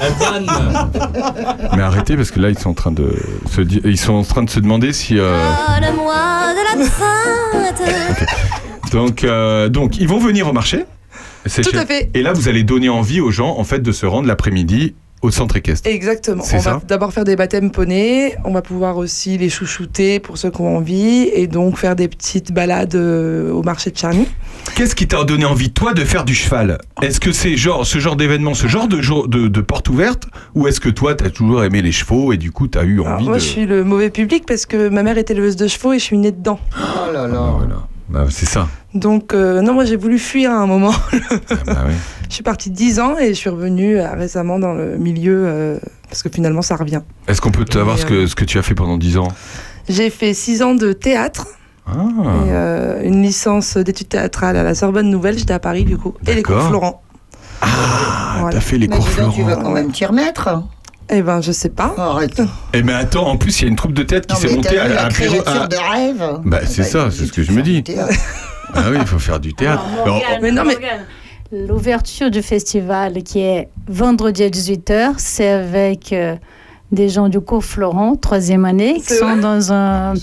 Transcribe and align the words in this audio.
Un 0.01 0.11
van. 0.11 0.91
Mais 1.77 1.83
arrêtez 1.83 2.17
parce 2.17 2.33
que 2.33 2.41
là 2.41 2.51
ils 2.51 2.59
sont 2.59 2.71
en 2.71 2.75
train 2.75 2.91
de 2.91 3.17
se 3.51 3.61
di- 3.61 3.81
ils 3.85 3.97
sont 3.99 4.15
en 4.15 4.25
train 4.25 4.43
de 4.43 4.51
se 4.51 4.59
demander 4.59 4.93
si. 4.93 5.21
euh, 5.21 5.39
la 5.81 5.87
crainte. 6.85 7.83
Donc 8.93 9.25
euh, 9.25 9.69
donc 9.69 9.99
ils 9.99 10.09
vont 10.09 10.19
venir 10.19 10.49
au 10.49 10.53
marché. 10.53 10.85
Tout 11.45 11.63
chez- 11.71 11.77
à 11.79 11.87
fait. 11.87 12.11
Et 12.15 12.23
là 12.23 12.33
vous 12.33 12.49
allez 12.49 12.63
donner 12.65 12.89
envie 12.89 13.21
aux 13.21 13.31
gens 13.31 13.57
en 13.59 13.65
fait 13.65 13.81
de 13.81 13.93
se 13.93 14.07
rendre 14.07 14.27
l'après-midi 14.27 14.95
au 15.25 15.31
centre 15.31 15.57
équestre. 15.57 15.89
Exactement. 15.89 16.43
C'est 16.43 16.57
On 16.57 16.61
ça 16.61 16.73
va 16.75 16.81
d'abord 16.87 17.13
faire 17.13 17.25
des 17.25 17.35
baptêmes 17.37 17.71
poneys. 17.71 18.37
On 18.45 18.53
va 18.53 18.63
pouvoir 18.63 18.97
aussi 18.99 19.39
les 19.39 19.49
chouchouter 19.49 20.21
pour 20.21 20.39
ceux 20.39 20.51
qui 20.51 20.61
ont 20.61 20.77
envie. 20.77 21.29
Et 21.33 21.47
donc 21.47 21.79
faire 21.79 21.97
des 21.97 22.09
petites 22.09 22.53
balades 22.53 22.95
euh, 22.95 23.51
au 23.53 23.63
marché 23.63 23.91
de 23.91 23.97
Charny. 23.97 24.27
Qu'est-ce 24.77 24.95
qui 24.95 25.07
t'a 25.09 25.25
donné 25.25 25.45
envie 25.45 25.71
toi 25.73 25.95
de 25.95 26.05
faire 26.05 26.25
du 26.25 26.35
cheval? 26.35 26.79
Est-ce 27.03 27.21
que 27.21 27.33
c'est 27.33 27.57
genre 27.57 27.87
ce 27.87 27.99
genre 27.99 28.17
d'événement, 28.17 28.55
ce 28.55 28.67
genre 28.67 28.89
de, 28.89 29.01
jour- 29.01 29.29
de, 29.29 29.49
de 29.49 29.61
porte 29.61 29.89
ouverte 29.89 30.25
ou 30.55 30.67
est-ce 30.69 30.81
que 30.81 30.89
toi 30.89 31.15
t'as 31.15 31.31
toujours 31.31 31.65
aimé 31.65 31.83
les 31.83 31.93
chevaux 31.93 32.33
et 32.33 32.37
du 32.37 32.51
coup 32.53 32.69
t'as 32.69 32.85
eu 32.85 33.01
Alors, 33.03 33.15
envie 33.15 33.25
moi, 33.27 33.37
de 33.37 33.43
je 33.43 33.47
suis 33.47 33.67
le 33.67 33.85
mauvais 33.85 34.11
public 34.11 34.45
parce 34.47 34.67
que 34.67 34.89
ma 34.89 35.03
mère 35.03 35.19
était 35.19 35.33
éleveuse 35.35 35.57
de 35.57 35.67
chevaux 35.69 35.93
et 35.93 35.99
je 35.99 36.05
suis 36.05 36.19
née 36.19 36.33
dedans. 36.33 36.59
Oh 36.77 37.13
là 37.13 37.23
Ah, 37.25 37.29
là. 37.29 37.55
voilà. 37.59 37.89
Bah, 38.09 38.27
c'est 38.31 38.47
ça. 38.47 38.69
Donc, 38.95 39.33
euh, 39.33 39.61
non, 39.63 39.73
moi, 39.75 39.85
j'ai 39.85 39.97
voulu 39.97 40.19
fuir 40.19 40.51
à 40.51 40.57
un 40.57 40.67
moment. 40.67 40.93
Ah, 41.13 41.55
bah 41.67 41.85
oui. 41.89 41.95
je 42.29 42.35
suis 42.35 42.43
partie 42.43 42.71
10 42.71 43.01
ans 43.01 43.17
et 43.19 43.29
je 43.29 43.33
suis 43.35 43.49
revenue 43.51 43.99
euh, 43.99 44.13
récemment 44.13 44.59
dans 44.59 44.73
le 44.75 44.97
milieu 44.99 45.45
euh, 45.47 45.79
parce 46.09 46.23
que 46.23 46.29
finalement, 46.29 46.63
ça 46.63 46.77
revient. 46.77 47.01
Est-ce 47.29 47.41
qu'on 47.41 47.51
peut 47.51 47.65
savoir 47.71 47.99
ce 47.99 48.05
que, 48.07 48.27
ce 48.27 48.35
que 48.35 48.45
tu 48.45 48.59
as 48.59 48.63
fait 48.63 48.75
pendant 48.75 48.99
10 48.99 49.17
ans? 49.19 49.29
J'ai 49.89 50.11
fait 50.11 50.35
6 50.35 50.63
ans 50.63 50.75
de 50.75 50.93
théâtre 50.93 51.47
Ah. 51.87 51.93
et 51.93 52.51
euh, 52.53 53.03
une 53.03 53.23
licence 53.23 53.77
d'études 53.79 54.09
théâtrales 54.11 54.57
à 54.57 54.63
la 54.63 54.75
Sorbonne 54.75 55.11
Nouvelle. 55.11 55.39
J'étais 55.39 55.55
à 55.55 55.59
Paris, 55.59 55.85
du 55.85 55.97
coup. 55.97 56.15
Et 56.27 56.35
les 56.35 56.43
cours. 56.43 56.61
Florent. 56.63 57.03
Ah, 57.63 58.37
Voilà. 58.41 58.55
t'as 58.57 58.61
fait 58.61 58.77
les 58.79 58.89
Mais 58.89 58.97
cours 58.97 59.07
donc, 59.19 59.35
tu 59.35 59.43
vas 59.43 59.53
Florent. 59.53 59.63
quand 59.63 59.71
même 59.71 59.91
t'y 59.93 60.05
remettre. 60.05 60.63
Eh 61.11 61.23
ben, 61.23 61.41
je 61.41 61.53
sais 61.53 61.69
pas. 61.69 61.95
Oh, 61.97 62.01
arrête. 62.01 62.41
Eh 62.73 62.83
mais 62.83 62.95
attends, 62.95 63.29
en 63.29 63.37
plus 63.37 63.61
il 63.61 63.65
y 63.65 63.67
a 63.67 63.71
une 63.71 63.77
troupe 63.77 63.93
de 63.93 64.03
théâtre 64.03 64.27
qui 64.35 64.41
s'est 64.41 64.49
mais 64.49 64.57
montée 64.57 64.79
à, 64.79 64.89
la 64.89 65.05
à 65.05 65.09
de 65.09 65.93
rêve? 65.93 66.41
Bah, 66.45 66.61
c'est 66.65 66.83
ça, 66.83 67.11
c'est 67.11 67.27
ce 67.27 67.33
que 67.33 67.43
je 67.43 67.53
me 67.53 67.63
dis. 67.63 67.85
Ah 68.73 68.85
oui, 68.91 68.97
il 69.01 69.07
faut 69.07 69.19
faire 69.19 69.39
du 69.39 69.53
théâtre. 69.55 69.85
Alors, 70.03 70.21
Mais 70.43 70.51
non, 70.51 70.65
mais- 70.65 70.77
L'ouverture 71.53 72.31
du 72.31 72.43
festival 72.43 73.23
qui 73.23 73.41
est 73.41 73.69
vendredi 73.87 74.43
à 74.43 74.49
18h, 74.49 75.13
c'est 75.19 75.49
avec 75.49 76.13
euh, 76.13 76.35
des 76.91 77.09
gens 77.09 77.29
du 77.29 77.39
cours 77.39 77.65
Florent, 77.65 78.17
troisième 78.17 78.65
année, 78.65 78.95
qui 79.07 79.15
sont 79.15 79.27
vrai? 79.35 79.41
dans 79.41 79.73
un, 79.73 80.15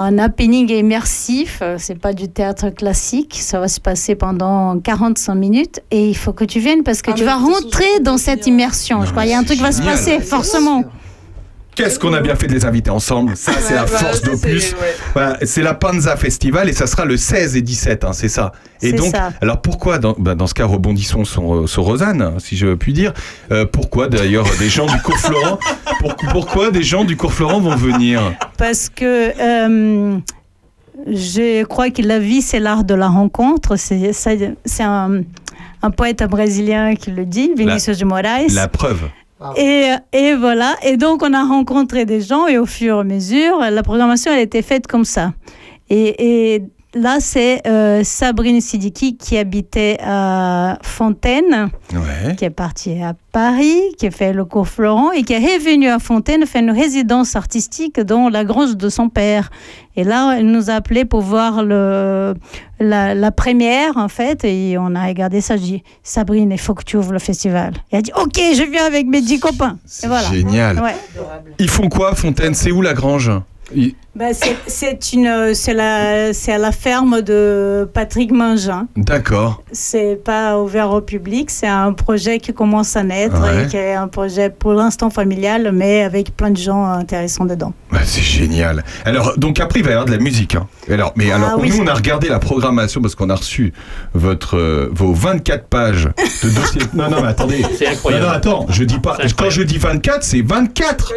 un 0.00 0.18
happening 0.18 0.70
immersif. 0.70 1.58
Euh, 1.62 1.76
C'est 1.78 1.98
pas 1.98 2.12
du 2.12 2.28
théâtre 2.28 2.70
classique. 2.70 3.36
Ça 3.38 3.60
va 3.60 3.68
se 3.68 3.80
passer 3.80 4.14
pendant 4.14 4.78
45 4.78 5.34
minutes 5.34 5.80
et 5.90 6.08
il 6.08 6.16
faut 6.16 6.32
que 6.32 6.44
tu 6.44 6.58
viennes 6.58 6.82
parce 6.82 7.02
que 7.02 7.10
Ah, 7.10 7.14
tu 7.14 7.24
vas 7.24 7.36
rentrer 7.36 8.00
dans 8.00 8.16
cette 8.16 8.46
immersion. 8.46 9.00
Non, 9.00 9.04
Je 9.04 9.10
crois 9.10 9.22
qu'il 9.22 9.32
y 9.32 9.34
a 9.34 9.38
un 9.38 9.44
truc 9.44 9.58
qui 9.58 9.62
va 9.62 9.72
se 9.72 9.82
passer, 9.82 10.20
forcément. 10.20 10.84
Qu'est-ce 11.74 11.98
qu'on 11.98 12.12
a 12.12 12.20
bien 12.20 12.34
fait 12.34 12.46
de 12.46 12.52
les 12.52 12.64
inviter 12.64 12.90
ensemble 12.90 13.36
Ça, 13.36 13.52
c'est 13.60 13.74
la 13.74 13.86
force 13.86 14.22
d'Opus. 14.22 14.62
c'est- 14.70 14.74
ouais. 14.74 14.94
Voilà, 15.14 15.38
c'est 15.42 15.62
la 15.62 15.74
Panza 15.74 16.16
Festival 16.16 16.68
et 16.68 16.72
ça 16.72 16.86
sera 16.86 17.04
le 17.04 17.16
16 17.16 17.56
et 17.56 17.62
17, 17.62 18.04
hein, 18.04 18.12
c'est 18.12 18.28
ça. 18.28 18.52
Et 18.82 18.90
C'est 18.90 18.96
donc, 18.96 19.14
ça. 19.14 19.30
alors 19.40 19.60
pourquoi, 19.60 19.98
dans, 19.98 20.14
bah, 20.18 20.34
dans 20.34 20.46
ce 20.46 20.54
cas, 20.54 20.66
rebondissons 20.66 21.24
sur, 21.24 21.54
euh, 21.54 21.66
sur 21.66 21.82
Rosanne, 21.84 22.22
hein, 22.22 22.34
si 22.38 22.56
je 22.56 22.74
puis 22.74 22.92
dire, 22.92 23.12
euh, 23.52 23.64
pourquoi 23.64 24.08
d'ailleurs 24.08 24.46
des 24.58 24.68
gens 24.68 24.86
du 24.86 24.98
cours 25.02 25.18
Florent, 25.18 25.58
pour- 26.00 26.16
pourquoi 26.30 26.70
des 26.70 26.82
gens 26.82 27.04
du 27.04 27.16
cours 27.16 27.32
Florent 27.32 27.60
vont 27.60 27.76
venir? 27.76 28.20
Parce 28.56 28.88
que 28.88 29.32
euh, 29.40 30.18
je 31.06 31.64
crois 31.64 31.90
que 31.90 32.02
la 32.02 32.18
vie, 32.18 32.42
c'est 32.42 32.60
l'art 32.60 32.84
de 32.84 32.94
la 32.94 33.08
rencontre. 33.08 33.76
C'est 33.76 34.12
un, 34.80 35.22
un 35.82 35.90
poète 35.90 36.22
brésilien 36.24 36.94
qui 36.94 37.10
le 37.10 37.24
dit, 37.24 37.52
Vinicius 37.56 37.98
de 37.98 38.04
Moraes. 38.04 38.48
La 38.52 38.68
preuve. 38.68 39.08
Et, 39.56 39.94
et 40.12 40.34
voilà. 40.34 40.76
Et 40.82 40.96
donc, 40.96 41.22
on 41.22 41.32
a 41.32 41.44
rencontré 41.44 42.04
des 42.04 42.20
gens 42.20 42.46
et 42.46 42.58
au 42.58 42.66
fur 42.66 42.96
et 42.96 43.00
à 43.00 43.04
mesure, 43.04 43.58
la 43.58 43.82
programmation, 43.82 44.32
elle 44.32 44.38
a 44.38 44.42
été 44.42 44.62
faite 44.62 44.86
comme 44.86 45.04
ça. 45.04 45.32
Et, 45.88 46.54
et 46.54 46.62
là, 46.94 47.18
c'est 47.20 47.66
euh, 47.66 48.02
Sabrine 48.04 48.60
Sidiki 48.60 49.16
qui 49.16 49.36
habitait 49.38 49.98
à 50.02 50.78
Fontaine 50.82 51.70
Ouais. 51.92 52.36
qui 52.36 52.44
est 52.44 52.50
parti 52.50 53.00
à 53.02 53.14
Paris, 53.32 53.80
qui 53.98 54.06
a 54.06 54.10
fait 54.10 54.32
le 54.32 54.44
cours 54.44 54.68
Florent 54.68 55.10
et 55.12 55.22
qui 55.22 55.32
est 55.32 55.38
revenu 55.38 55.88
à 55.88 55.98
Fontaine 55.98 56.46
faire 56.46 56.62
une 56.62 56.70
résidence 56.70 57.36
artistique 57.36 58.00
dans 58.00 58.28
la 58.28 58.44
grange 58.44 58.76
de 58.76 58.88
son 58.88 59.08
père. 59.08 59.50
Et 59.96 60.04
là, 60.04 60.36
elle 60.38 60.46
nous 60.50 60.70
a 60.70 60.74
appelé 60.74 61.04
pour 61.04 61.20
voir 61.20 61.62
le, 61.64 62.34
la, 62.78 63.14
la 63.14 63.30
première, 63.32 63.96
en 63.96 64.08
fait, 64.08 64.44
et 64.44 64.76
on 64.78 64.94
a 64.94 65.04
regardé 65.06 65.40
ça. 65.40 65.56
Je 65.56 65.62
dis, 65.62 65.82
Sabrine, 66.02 66.50
il 66.52 66.58
faut 66.60 66.74
que 66.74 66.84
tu 66.84 66.96
ouvres 66.96 67.12
le 67.12 67.18
festival. 67.18 67.74
Et 67.90 67.96
elle 67.96 67.98
a 67.98 68.02
dit, 68.02 68.12
OK, 68.16 68.36
je 68.54 68.62
viens 68.70 68.84
avec 68.86 69.06
mes 69.06 69.20
dix 69.20 69.40
copains. 69.40 69.78
C'est 69.84 70.06
voilà. 70.06 70.28
génial. 70.30 70.80
Ouais. 70.80 70.94
Ils 71.58 71.68
font 71.68 71.88
quoi, 71.88 72.14
Fontaine? 72.14 72.54
C'est 72.54 72.70
où 72.70 72.82
la 72.82 72.94
grange? 72.94 73.30
Ben, 74.16 74.34
c'est- 74.34 74.56
c'est 74.66 75.12
une, 75.12 75.54
c'est 75.54 75.72
la, 75.72 76.32
c'est 76.32 76.52
à 76.52 76.58
la 76.58 76.72
ferme 76.72 77.22
de 77.22 77.88
Patrick 77.94 78.32
Mangin. 78.32 78.88
D'accord. 78.96 79.62
C'est 79.70 80.16
pas 80.22 80.58
ouvert 80.60 80.90
au 80.90 81.00
public, 81.00 81.48
c'est 81.50 81.68
un 81.68 81.92
projet 81.92 82.40
qui 82.40 82.52
commence 82.52 82.96
à 82.96 83.04
naître 83.04 83.40
Ouais. 83.40 83.64
et 83.64 83.66
qui 83.68 83.76
est 83.76 83.94
un 83.94 84.08
projet 84.08 84.50
pour 84.50 84.72
l'instant 84.72 85.10
familial, 85.10 85.70
mais 85.72 86.02
avec 86.02 86.36
plein 86.36 86.50
de 86.50 86.56
gens 86.56 86.84
intéressants 86.86 87.44
dedans. 87.44 87.72
Bah, 87.92 88.00
c'est 88.04 88.20
génial. 88.20 88.84
Alors, 89.04 89.38
donc 89.38 89.60
après, 89.60 89.78
il 89.78 89.84
va 89.84 89.90
y 89.90 89.92
avoir 89.92 90.06
de 90.06 90.12
la 90.12 90.18
musique. 90.18 90.56
hein. 90.56 90.66
Alors, 90.90 91.12
mais 91.14 91.30
Ah 91.30 91.36
alors, 91.36 91.58
oui. 91.60 91.70
nous, 91.70 91.80
on 91.84 91.86
a 91.86 91.94
regardé 91.94 92.28
la 92.28 92.40
programmation 92.40 93.00
parce 93.00 93.14
qu'on 93.14 93.30
a 93.30 93.36
reçu 93.36 93.72
votre, 94.14 94.56
euh, 94.58 94.88
vos 94.92 95.12
24 95.12 95.66
pages 95.68 96.08
de 96.42 96.48
dossier. 96.50 96.80
non, 96.94 97.08
non, 97.08 97.22
mais 97.22 97.28
attendez. 97.28 97.64
C'est 97.78 97.86
incroyable. 97.86 98.24
Non, 98.24 98.30
non, 98.32 98.36
attends, 98.36 98.66
je 98.70 98.82
dis 98.82 98.98
pas. 98.98 99.16
Quand 99.38 99.50
je 99.50 99.62
dis 99.62 99.78
24, 99.78 100.24
c'est 100.24 100.42
24. 100.42 101.12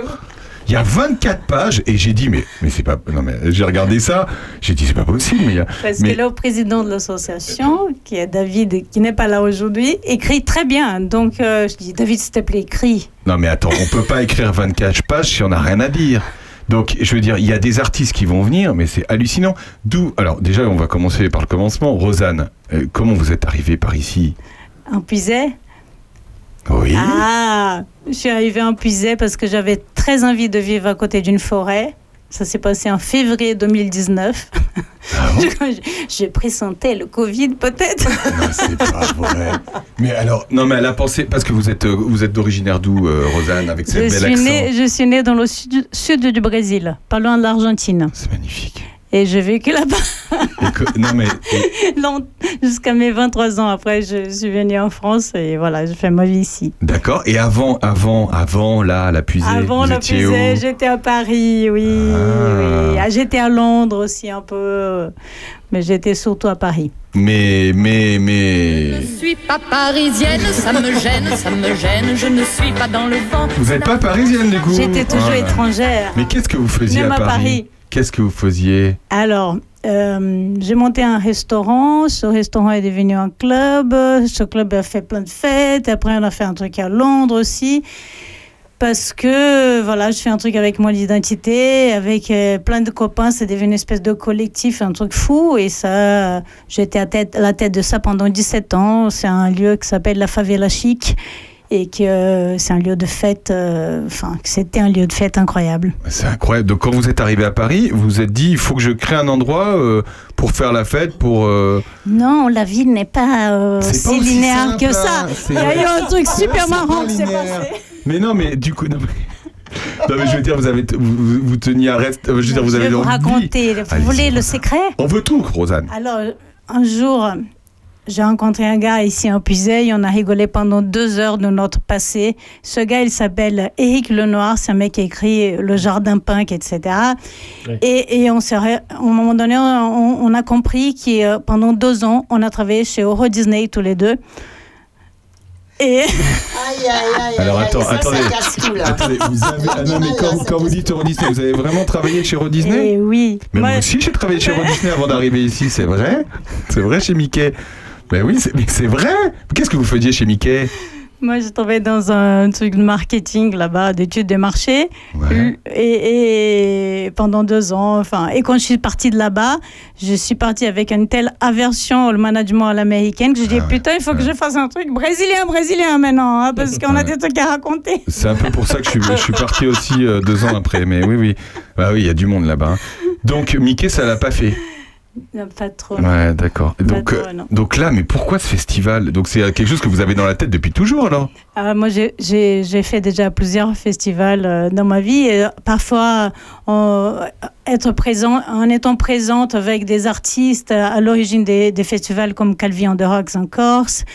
Il 0.68 0.74
y 0.74 0.76
a 0.76 0.84
24 0.84 1.46
pages 1.46 1.84
et 1.86 1.98
j'ai 1.98 2.14
dit, 2.14 2.30
mais, 2.30 2.44
mais 2.62 2.70
c'est 2.70 2.84
pas. 2.84 2.98
Non, 3.12 3.22
mais 3.22 3.34
j'ai 3.52 3.64
regardé 3.64 4.00
ça, 4.00 4.28
j'ai 4.62 4.74
dit, 4.74 4.86
c'est 4.86 4.94
pas 4.94 5.04
possible. 5.04 5.44
Mais 5.46 5.66
Parce 5.82 6.00
Mais- 6.00 6.16
que 6.16 6.22
le 6.22 6.30
président 6.32 6.84
de 6.84 6.90
l'association, 6.90 7.90
qui 8.04 8.16
est 8.16 8.28
David, 8.28 8.90
qui 8.90 9.00
n'est 9.00 9.14
pas 9.14 9.28
là 9.28 9.42
aujourd'hui, 9.42 9.98
écrit 10.04 10.44
très 10.44 10.66
bien. 10.66 11.00
Donc 11.00 11.40
euh, 11.40 11.68
je 11.68 11.76
dis, 11.78 11.94
David, 11.94 12.20
s'il 12.20 12.32
te 12.32 12.40
plaît, 12.40 12.62
écris. 12.62 13.10
Non, 13.26 13.38
mais 13.38 13.48
attends, 13.48 13.70
on 13.82 13.96
peut 13.96 14.04
pas 14.04 14.22
écrire 14.24 14.52
24 14.54 15.04
pages 15.04 15.30
si 15.30 15.44
on 15.44 15.50
n'a 15.50 15.60
rien 15.60 15.80
à 15.80 15.90
dire. 15.90 16.22
Donc, 16.70 16.96
je 17.00 17.14
veux 17.16 17.20
dire, 17.22 17.38
il 17.38 17.46
y 17.46 17.52
a 17.52 17.60
des 17.60 17.82
artistes 17.82 18.14
qui 18.14 18.24
vont 18.26 18.42
venir, 18.42 18.74
mais 18.74 18.88
c'est 18.88 19.04
hallucinant. 19.12 19.54
D'où, 19.84 20.14
alors 20.16 20.40
déjà, 20.42 20.62
on 20.64 20.78
va 20.78 20.88
commencer 20.88 21.30
par 21.30 21.42
le 21.42 21.48
commencement. 21.48 21.94
Rosanne, 21.98 22.50
euh, 22.72 22.86
comment 22.94 23.14
vous 23.14 23.34
êtes 23.34 23.46
arrivée 23.46 23.76
par 23.76 23.96
ici? 23.96 24.34
En 24.92 25.02
Puisay 25.02 25.50
Oui. 26.70 26.94
Ah, 26.98 27.84
je 28.08 28.14
suis 28.14 28.30
arrivée 28.30 28.62
en 28.62 28.74
Puisay 28.74 29.16
parce 29.16 29.36
que 29.38 29.48
j'avais 29.48 29.82
très 29.96 30.24
envie 30.24 30.50
de 30.50 30.60
vivre 30.60 30.88
à 30.88 30.96
côté 30.96 31.22
d'une 31.22 31.40
forêt. 31.40 31.96
Ça 32.30 32.46
s'est 32.46 32.58
passé 32.58 32.90
en 32.90 32.98
février 32.98 33.54
2019. 33.54 34.50
Ah 35.16 35.30
bon 35.36 35.72
J'ai 36.10 36.28
pressenti 36.30 36.96
le 36.96 37.06
Covid 37.06 37.50
peut-être. 37.50 38.08
Non, 38.10 38.48
c'est 38.52 38.76
pas 38.78 39.02
vrai. 39.16 39.52
Mais 40.00 40.12
alors, 40.16 40.48
non, 40.50 40.66
mais 40.66 40.76
elle 40.76 40.86
a 40.88 40.94
pensé 40.94 41.26
parce 41.26 41.44
que 41.44 41.54
vous 41.54 41.70
êtes, 41.70 41.86
euh, 41.86 41.96
vous 41.96 42.24
êtes 42.24 42.32
d'originaire 42.32 42.80
d'où, 42.80 43.08
euh, 43.08 43.28
Rosanne, 43.36 43.70
avec 43.70 43.86
Je 43.86 43.92
cette 43.92 44.02
bel 44.10 44.12
suis, 44.12 44.26
accent. 44.34 44.44
née, 44.44 44.72
je 44.74 44.88
suis 44.88 45.06
née 45.06 45.22
dans 45.22 45.36
le 45.36 45.46
sud, 45.46 45.88
sud 45.92 46.26
du 46.26 46.42
Brésil, 46.42 46.98
pas 47.08 47.20
loin 47.20 47.38
de 47.38 47.44
l'Argentine. 47.44 48.08
C'est 48.14 48.32
magnifique. 48.32 48.84
Et 49.16 49.28
j'ai 49.28 49.42
vécu 49.42 49.72
là-bas 49.72 49.96
jusqu'à 52.64 52.94
mes 52.94 53.12
23 53.12 53.60
ans. 53.60 53.68
Après, 53.70 54.02
je 54.02 54.28
suis 54.30 54.50
venue 54.50 54.80
en 54.80 54.90
France 54.90 55.32
et 55.36 55.56
voilà, 55.58 55.86
j'ai 55.86 55.94
fait 55.94 56.10
ma 56.10 56.26
vie 56.26 56.40
ici. 56.40 56.74
d'accord. 56.82 57.22
Et 57.28 57.38
avant, 57.38 57.78
avant, 57.84 58.28
avant 58.30 58.82
là, 58.82 59.12
la 59.12 59.22
puisée. 59.22 59.46
Avant 59.48 59.86
Puisay, 60.00 60.54
où? 60.54 60.60
j'étais 60.60 60.88
à 60.88 60.98
Paris, 60.98 61.70
oui. 61.70 61.86
Ah. 61.88 62.90
oui. 62.92 62.98
Ah, 63.00 63.10
J'étais 63.10 63.38
à 63.38 63.50
Londres 63.50 64.04
aussi 64.04 64.32
un 64.32 64.42
peu, 64.42 65.10
mais 65.72 65.82
j'étais 65.82 66.16
surtout 66.16 66.48
à 66.48 66.56
Paris. 66.56 66.92
Mais, 67.16 67.72
mais, 67.76 68.18
mais. 68.20 68.94
Je 68.94 68.98
ne 69.02 69.18
suis 69.18 69.36
pas 69.36 69.60
parisienne, 69.60 70.42
ça 70.52 70.74
me 70.74 70.92
gêne, 71.00 71.28
ça 71.36 71.52
me 71.52 71.76
gêne, 71.76 72.16
je 72.16 72.28
ne 72.28 72.44
suis 72.44 72.72
pas 72.72 72.88
dans 72.88 73.06
le 73.06 73.18
vent. 73.32 73.48
Vous 73.58 73.72
n'êtes 73.72 73.84
pas 73.84 73.98
parisienne 73.98 74.50
du 74.50 74.60
coup? 74.60 74.74
J'étais 74.74 75.06
toujours 75.06 75.30
Ah. 75.32 75.38
étrangère. 75.38 76.12
Mais 76.18 76.26
qu'est-ce 76.26 76.50
que 76.50 76.58
vous 76.58 76.68
faisiez 76.68 77.04
Même 77.04 77.12
à 77.12 77.16
à 77.16 77.20
Paris, 77.20 77.28
Paris. 77.28 77.68
Qu'est-ce 77.94 78.12
que 78.12 78.24
vous 78.24 78.32
faisiez 78.32 78.98
Alors, 79.12 79.58
euh, 79.86 80.56
j'ai 80.60 80.74
monté 80.74 81.04
un 81.04 81.20
restaurant. 81.20 82.10
Ce 82.10 82.26
restaurant 82.26 82.72
est 82.72 82.82
devenu 82.82 83.14
un 83.14 83.30
club. 83.30 83.94
Ce 84.26 84.44
club 84.44 84.74
a 84.74 84.82
fait 84.82 85.04
plein 85.04 85.22
de 85.22 85.30
fêtes. 85.30 85.88
Après, 85.88 86.18
on 86.18 86.24
a 86.24 86.32
fait 86.32 86.44
un 86.44 86.56
truc 86.56 86.80
à 86.80 86.90
Londres 86.90 87.40
aussi. 87.40 87.84
Parce 88.80 89.14
que, 89.14 89.82
voilà, 89.84 90.10
je 90.10 90.18
fais 90.18 90.32
un 90.32 90.38
truc 90.38 90.56
avec 90.56 90.80
mon 90.80 90.90
identité, 90.90 91.94
avec 91.94 92.32
euh, 92.32 92.58
plein 92.58 92.82
de 92.82 92.90
copains. 92.90 93.30
C'est 93.30 93.46
devenu 93.46 93.66
une 93.66 93.74
espèce 93.74 94.02
de 94.02 94.14
collectif, 94.14 94.82
un 94.82 94.92
truc 94.92 95.14
fou. 95.14 95.58
Et 95.58 95.70
ça, 95.70 96.42
j'étais 96.68 96.98
à, 96.98 97.08
à 97.36 97.40
la 97.40 97.54
tête 97.54 97.76
de 97.76 97.84
ça 97.84 98.00
pendant 98.00 98.28
17 98.28 98.74
ans. 98.74 99.12
C'est 99.12 99.28
un 99.28 99.52
lieu 99.52 99.76
qui 99.76 99.88
s'appelle 99.88 100.18
la 100.18 100.26
Favela 100.26 100.68
Chic. 100.68 101.16
Et 101.76 101.88
que 101.88 102.04
euh, 102.04 102.58
c'est 102.60 102.72
un 102.74 102.78
lieu 102.78 102.96
de 102.96 103.08
fête, 103.08 103.50
euh, 103.50 104.06
enfin, 104.06 104.38
que 104.44 104.48
c'était 104.48 104.80
un 104.80 104.90
lieu 104.90 105.08
de 105.08 105.12
fête 105.12 105.40
incroyable. 105.40 105.92
C'est 106.08 106.28
incroyable. 106.28 106.70
Donc 106.70 106.80
quand 106.82 106.92
vous 106.92 107.10
êtes 107.10 107.20
arrivé 107.20 107.44
à 107.46 107.50
Paris, 107.50 107.90
vous 107.92 108.04
vous 108.04 108.22
êtes 108.22 108.32
dit 108.32 108.52
il 108.52 108.60
faut 108.60 108.76
que 108.76 108.82
je 108.82 108.92
crée 108.92 109.16
un 109.16 109.28
endroit 109.28 109.76
euh, 109.76 110.04
pour 110.36 110.52
faire 110.52 110.72
la 110.72 110.86
fête, 110.86 111.18
pour. 111.18 111.50
Non, 112.06 112.48
la 112.48 112.64
vie 112.64 112.86
n'est 112.86 113.06
pas 113.06 113.80
si 113.82 114.04
pas 114.08 114.14
linéaire 114.24 114.68
simple, 114.70 114.86
que 114.86 114.94
ça. 114.94 115.24
hein, 115.24 115.28
c'est- 115.34 115.54
Il 115.54 115.60
y 115.60 115.64
a 115.64 115.76
eu 115.82 116.04
un 116.04 116.06
truc 116.06 116.28
super 116.28 116.68
marrant 116.70 117.06
qui 117.08 117.16
s'est 117.16 117.24
passé. 117.24 117.72
Mais 118.06 118.20
non, 118.20 118.36
mais 118.36 118.56
du 118.56 118.76
coup. 118.76 118.88
Non, 118.88 118.98
mais, 119.02 119.08
Non, 120.10 120.16
mais 120.18 120.28
je 120.28 120.36
veux 120.36 120.44
dire, 120.44 120.56
vous, 120.56 120.68
avez, 120.68 120.86
vous, 120.96 121.58
teniez 121.58 121.90
à 121.90 121.98
reste. 121.98 122.22
Je 122.28 122.32
veux 122.34 122.42
dire, 122.44 122.64
vous 122.64 122.70
je 122.70 122.76
avez 122.76 122.90
vous 122.90 123.02
raconter. 123.02 123.74
Vous 123.74 124.04
voulez 124.06 124.30
le 124.30 124.44
secret? 124.44 124.78
On 125.00 125.08
veut 125.08 125.22
tout, 125.22 125.42
Rosanne. 125.42 125.88
Alors, 125.92 126.20
un 126.70 126.84
jour, 126.84 127.28
j'ai 128.08 128.24
rencontré 128.24 128.66
un 128.66 128.78
gars 128.78 129.04
ici 129.04 129.32
en 129.32 129.40
Puisaye. 129.40 129.94
On 129.94 130.04
a 130.04 130.10
rigolé 130.10 130.48
pendant 130.48 130.82
deux 130.82 131.20
heures 131.20 131.38
de 131.38 131.48
notre 131.48 131.80
passé. 131.80 132.36
Ce 132.62 132.80
gars, 132.82 133.02
il 133.02 133.10
s'appelle 133.10 133.72
Éric 133.78 134.10
Lenoir. 134.10 134.58
C'est 134.58 134.72
un 134.72 134.76
mec 134.76 134.94
qui 134.94 135.02
a 135.02 135.04
écrit 135.06 135.56
Le 135.58 135.78
Jardin 135.78 136.18
Punk, 136.18 136.52
etc. 136.52 136.80
Oui. 137.68 137.76
Et, 137.82 138.24
et 138.24 138.32
on 138.32 138.40
s'est, 138.42 138.56
à 138.56 138.62
un 139.00 139.02
moment 139.02 139.34
donné, 139.34 139.58
on, 139.58 140.26
on 140.26 140.34
a 140.34 140.44
compris 140.44 140.94
que 140.96 141.24
euh, 141.26 141.40
pendant 141.40 141.72
deux 141.74 142.04
ans, 142.04 142.26
on 142.30 142.42
a 142.42 142.50
travaillé 142.50 142.84
chez 142.84 143.04
Euro 143.04 143.28
Disney 143.30 143.68
tous 143.70 143.82
les 143.82 143.96
deux. 143.96 144.18
Et 145.80 146.02
Aïe, 146.02 146.06
aïe, 146.88 146.88
aïe. 147.20 147.36
Alors, 147.40 147.60
attends, 147.60 147.82
ça, 147.82 147.94
attendez. 147.94 148.18
Ça 148.18 148.30
casse 148.30 148.56
tout, 148.58 148.74
là. 148.76 148.88
Attendez, 148.88 149.18
vous 149.30 149.44
avez. 149.44 149.68
Ah 149.76 149.84
non, 149.84 150.00
mais 150.00 150.08
quand, 150.20 150.38
quand 150.48 150.58
vous 150.60 150.70
dites 150.70 150.92
Euro 150.92 151.04
Disney, 151.04 151.28
vous 151.30 151.40
avez 151.40 151.52
vraiment 151.52 151.84
travaillé 151.84 152.24
chez 152.24 152.36
Euro 152.36 152.48
Disney? 152.48 152.92
Et 152.94 152.98
oui. 153.02 153.40
Mais 153.54 153.60
moi 153.60 153.70
Moi- 153.70 153.80
aussi, 153.80 154.00
j'ai 154.00 154.12
travaillé 154.12 154.40
chez 154.40 154.52
Euro 154.52 154.64
Disney 154.68 154.92
avant 154.92 155.08
d'arriver 155.08 155.44
ici, 155.44 155.70
c'est 155.70 155.86
vrai? 155.86 156.26
C'est 156.70 156.80
vrai 156.82 157.00
chez 157.00 157.16
Mickey? 157.16 157.54
Ben 158.14 158.22
oui, 158.24 158.36
c'est- 158.40 158.54
mais 158.54 158.66
c'est 158.68 158.86
vrai 158.86 159.10
Qu'est-ce 159.56 159.72
que 159.72 159.76
vous 159.76 159.84
faisiez 159.84 160.12
chez 160.12 160.26
Mickey? 160.28 160.70
Moi, 161.20 161.40
j'ai 161.40 161.50
travaillé 161.50 161.80
dans 161.80 162.12
un 162.12 162.52
truc 162.52 162.76
de 162.76 162.84
marketing 162.84 163.56
là-bas, 163.56 163.94
d'études 163.94 164.28
de 164.28 164.36
marché. 164.36 164.90
Ouais. 165.16 165.58
Et, 165.74 167.06
et 167.06 167.12
pendant 167.12 167.44
deux 167.44 167.74
ans, 167.74 167.98
enfin, 168.00 168.28
et 168.28 168.42
quand 168.44 168.54
je 168.54 168.66
suis 168.66 168.78
partie 168.78 169.10
de 169.10 169.18
là-bas, 169.18 169.58
je 170.00 170.14
suis 170.14 170.36
partie 170.36 170.68
avec 170.68 170.92
une 170.92 171.08
telle 171.08 171.34
aversion 171.40 172.08
au 172.10 172.18
management 172.18 172.68
à 172.68 172.74
l'américaine 172.76 173.34
que 173.34 173.40
je 173.40 173.46
dis 173.46 173.56
Ah 173.60 173.64
ouais, 173.64 173.68
putain, 173.68 173.92
il 173.98 174.04
faut 174.04 174.14
que 174.14 174.22
je 174.22 174.34
fasse 174.34 174.56
un 174.58 174.68
truc 174.68 174.90
brésilien, 174.94 175.46
brésilien 175.48 175.98
maintenant, 175.98 176.42
hein, 176.42 176.54
parce 176.54 176.78
qu'on 176.78 176.96
a 176.96 177.04
des 177.04 177.18
trucs 177.18 177.38
à 177.40 177.46
raconter. 177.48 178.04
C'est 178.08 178.28
un 178.28 178.36
peu 178.36 178.52
pour 178.52 178.68
ça 178.68 178.78
que 178.80 178.84
je 178.86 178.90
suis, 178.92 179.02
je 179.02 179.16
suis 179.16 179.34
parti 179.34 179.66
aussi 179.66 180.06
euh, 180.06 180.20
deux 180.22 180.44
ans 180.46 180.56
après. 180.56 180.86
Mais 180.86 181.04
oui, 181.04 181.16
oui. 181.16 181.36
Bah 181.78 181.90
oui, 181.94 182.02
il 182.02 182.06
y 182.06 182.10
a 182.10 182.14
du 182.14 182.28
monde 182.28 182.46
là-bas. 182.46 182.74
hein. 182.74 182.78
Donc 183.24 183.56
Mickey, 183.56 183.90
ça 183.90 184.06
l'a 184.06 184.18
pas 184.18 184.30
fait. 184.30 184.54
Pas 185.56 185.70
trop. 185.70 186.00
Ouais, 186.00 186.34
d'accord. 186.34 186.76
Donc, 186.80 187.06
trop, 187.06 187.18
euh, 187.18 187.44
donc 187.52 187.78
là, 187.78 187.92
mais 187.92 188.04
pourquoi 188.04 188.40
ce 188.40 188.48
festival? 188.48 189.12
Donc 189.12 189.28
c'est 189.28 189.42
quelque 189.54 189.68
chose 189.68 189.80
que 189.80 189.88
vous 189.88 190.02
avez 190.02 190.16
dans 190.16 190.26
la 190.26 190.34
tête 190.34 190.50
depuis 190.50 190.72
toujours 190.72 191.06
alors? 191.06 191.30
Ah, 191.56 191.76
moi, 191.76 191.90
j'ai- 191.90 192.82
fait 192.84 193.00
déjà 193.02 193.30
plusieurs 193.30 193.76
festivals 193.78 194.46
euh, 194.46 194.70
dans 194.72 194.86
ma 194.86 195.02
vie. 195.02 195.28
Et, 195.28 195.46
euh, 195.46 195.50
parfois, 195.66 196.32
être 197.68 197.92
présent, 197.92 198.42
en 198.48 198.70
étant 198.70 198.96
présente 198.96 199.54
avec 199.54 199.86
des 199.86 200.08
artistes 200.08 200.72
à, 200.72 201.00
l'origine 201.00 201.44
des, 201.44 201.72
des 201.72 201.84
festivals 201.84 202.34
comme 202.34 202.56
Calvi 202.56 202.88
on 202.88 202.98
the 202.98 203.04
Rocks 203.04 203.36
en 203.36 203.46
Corse. 203.46 204.06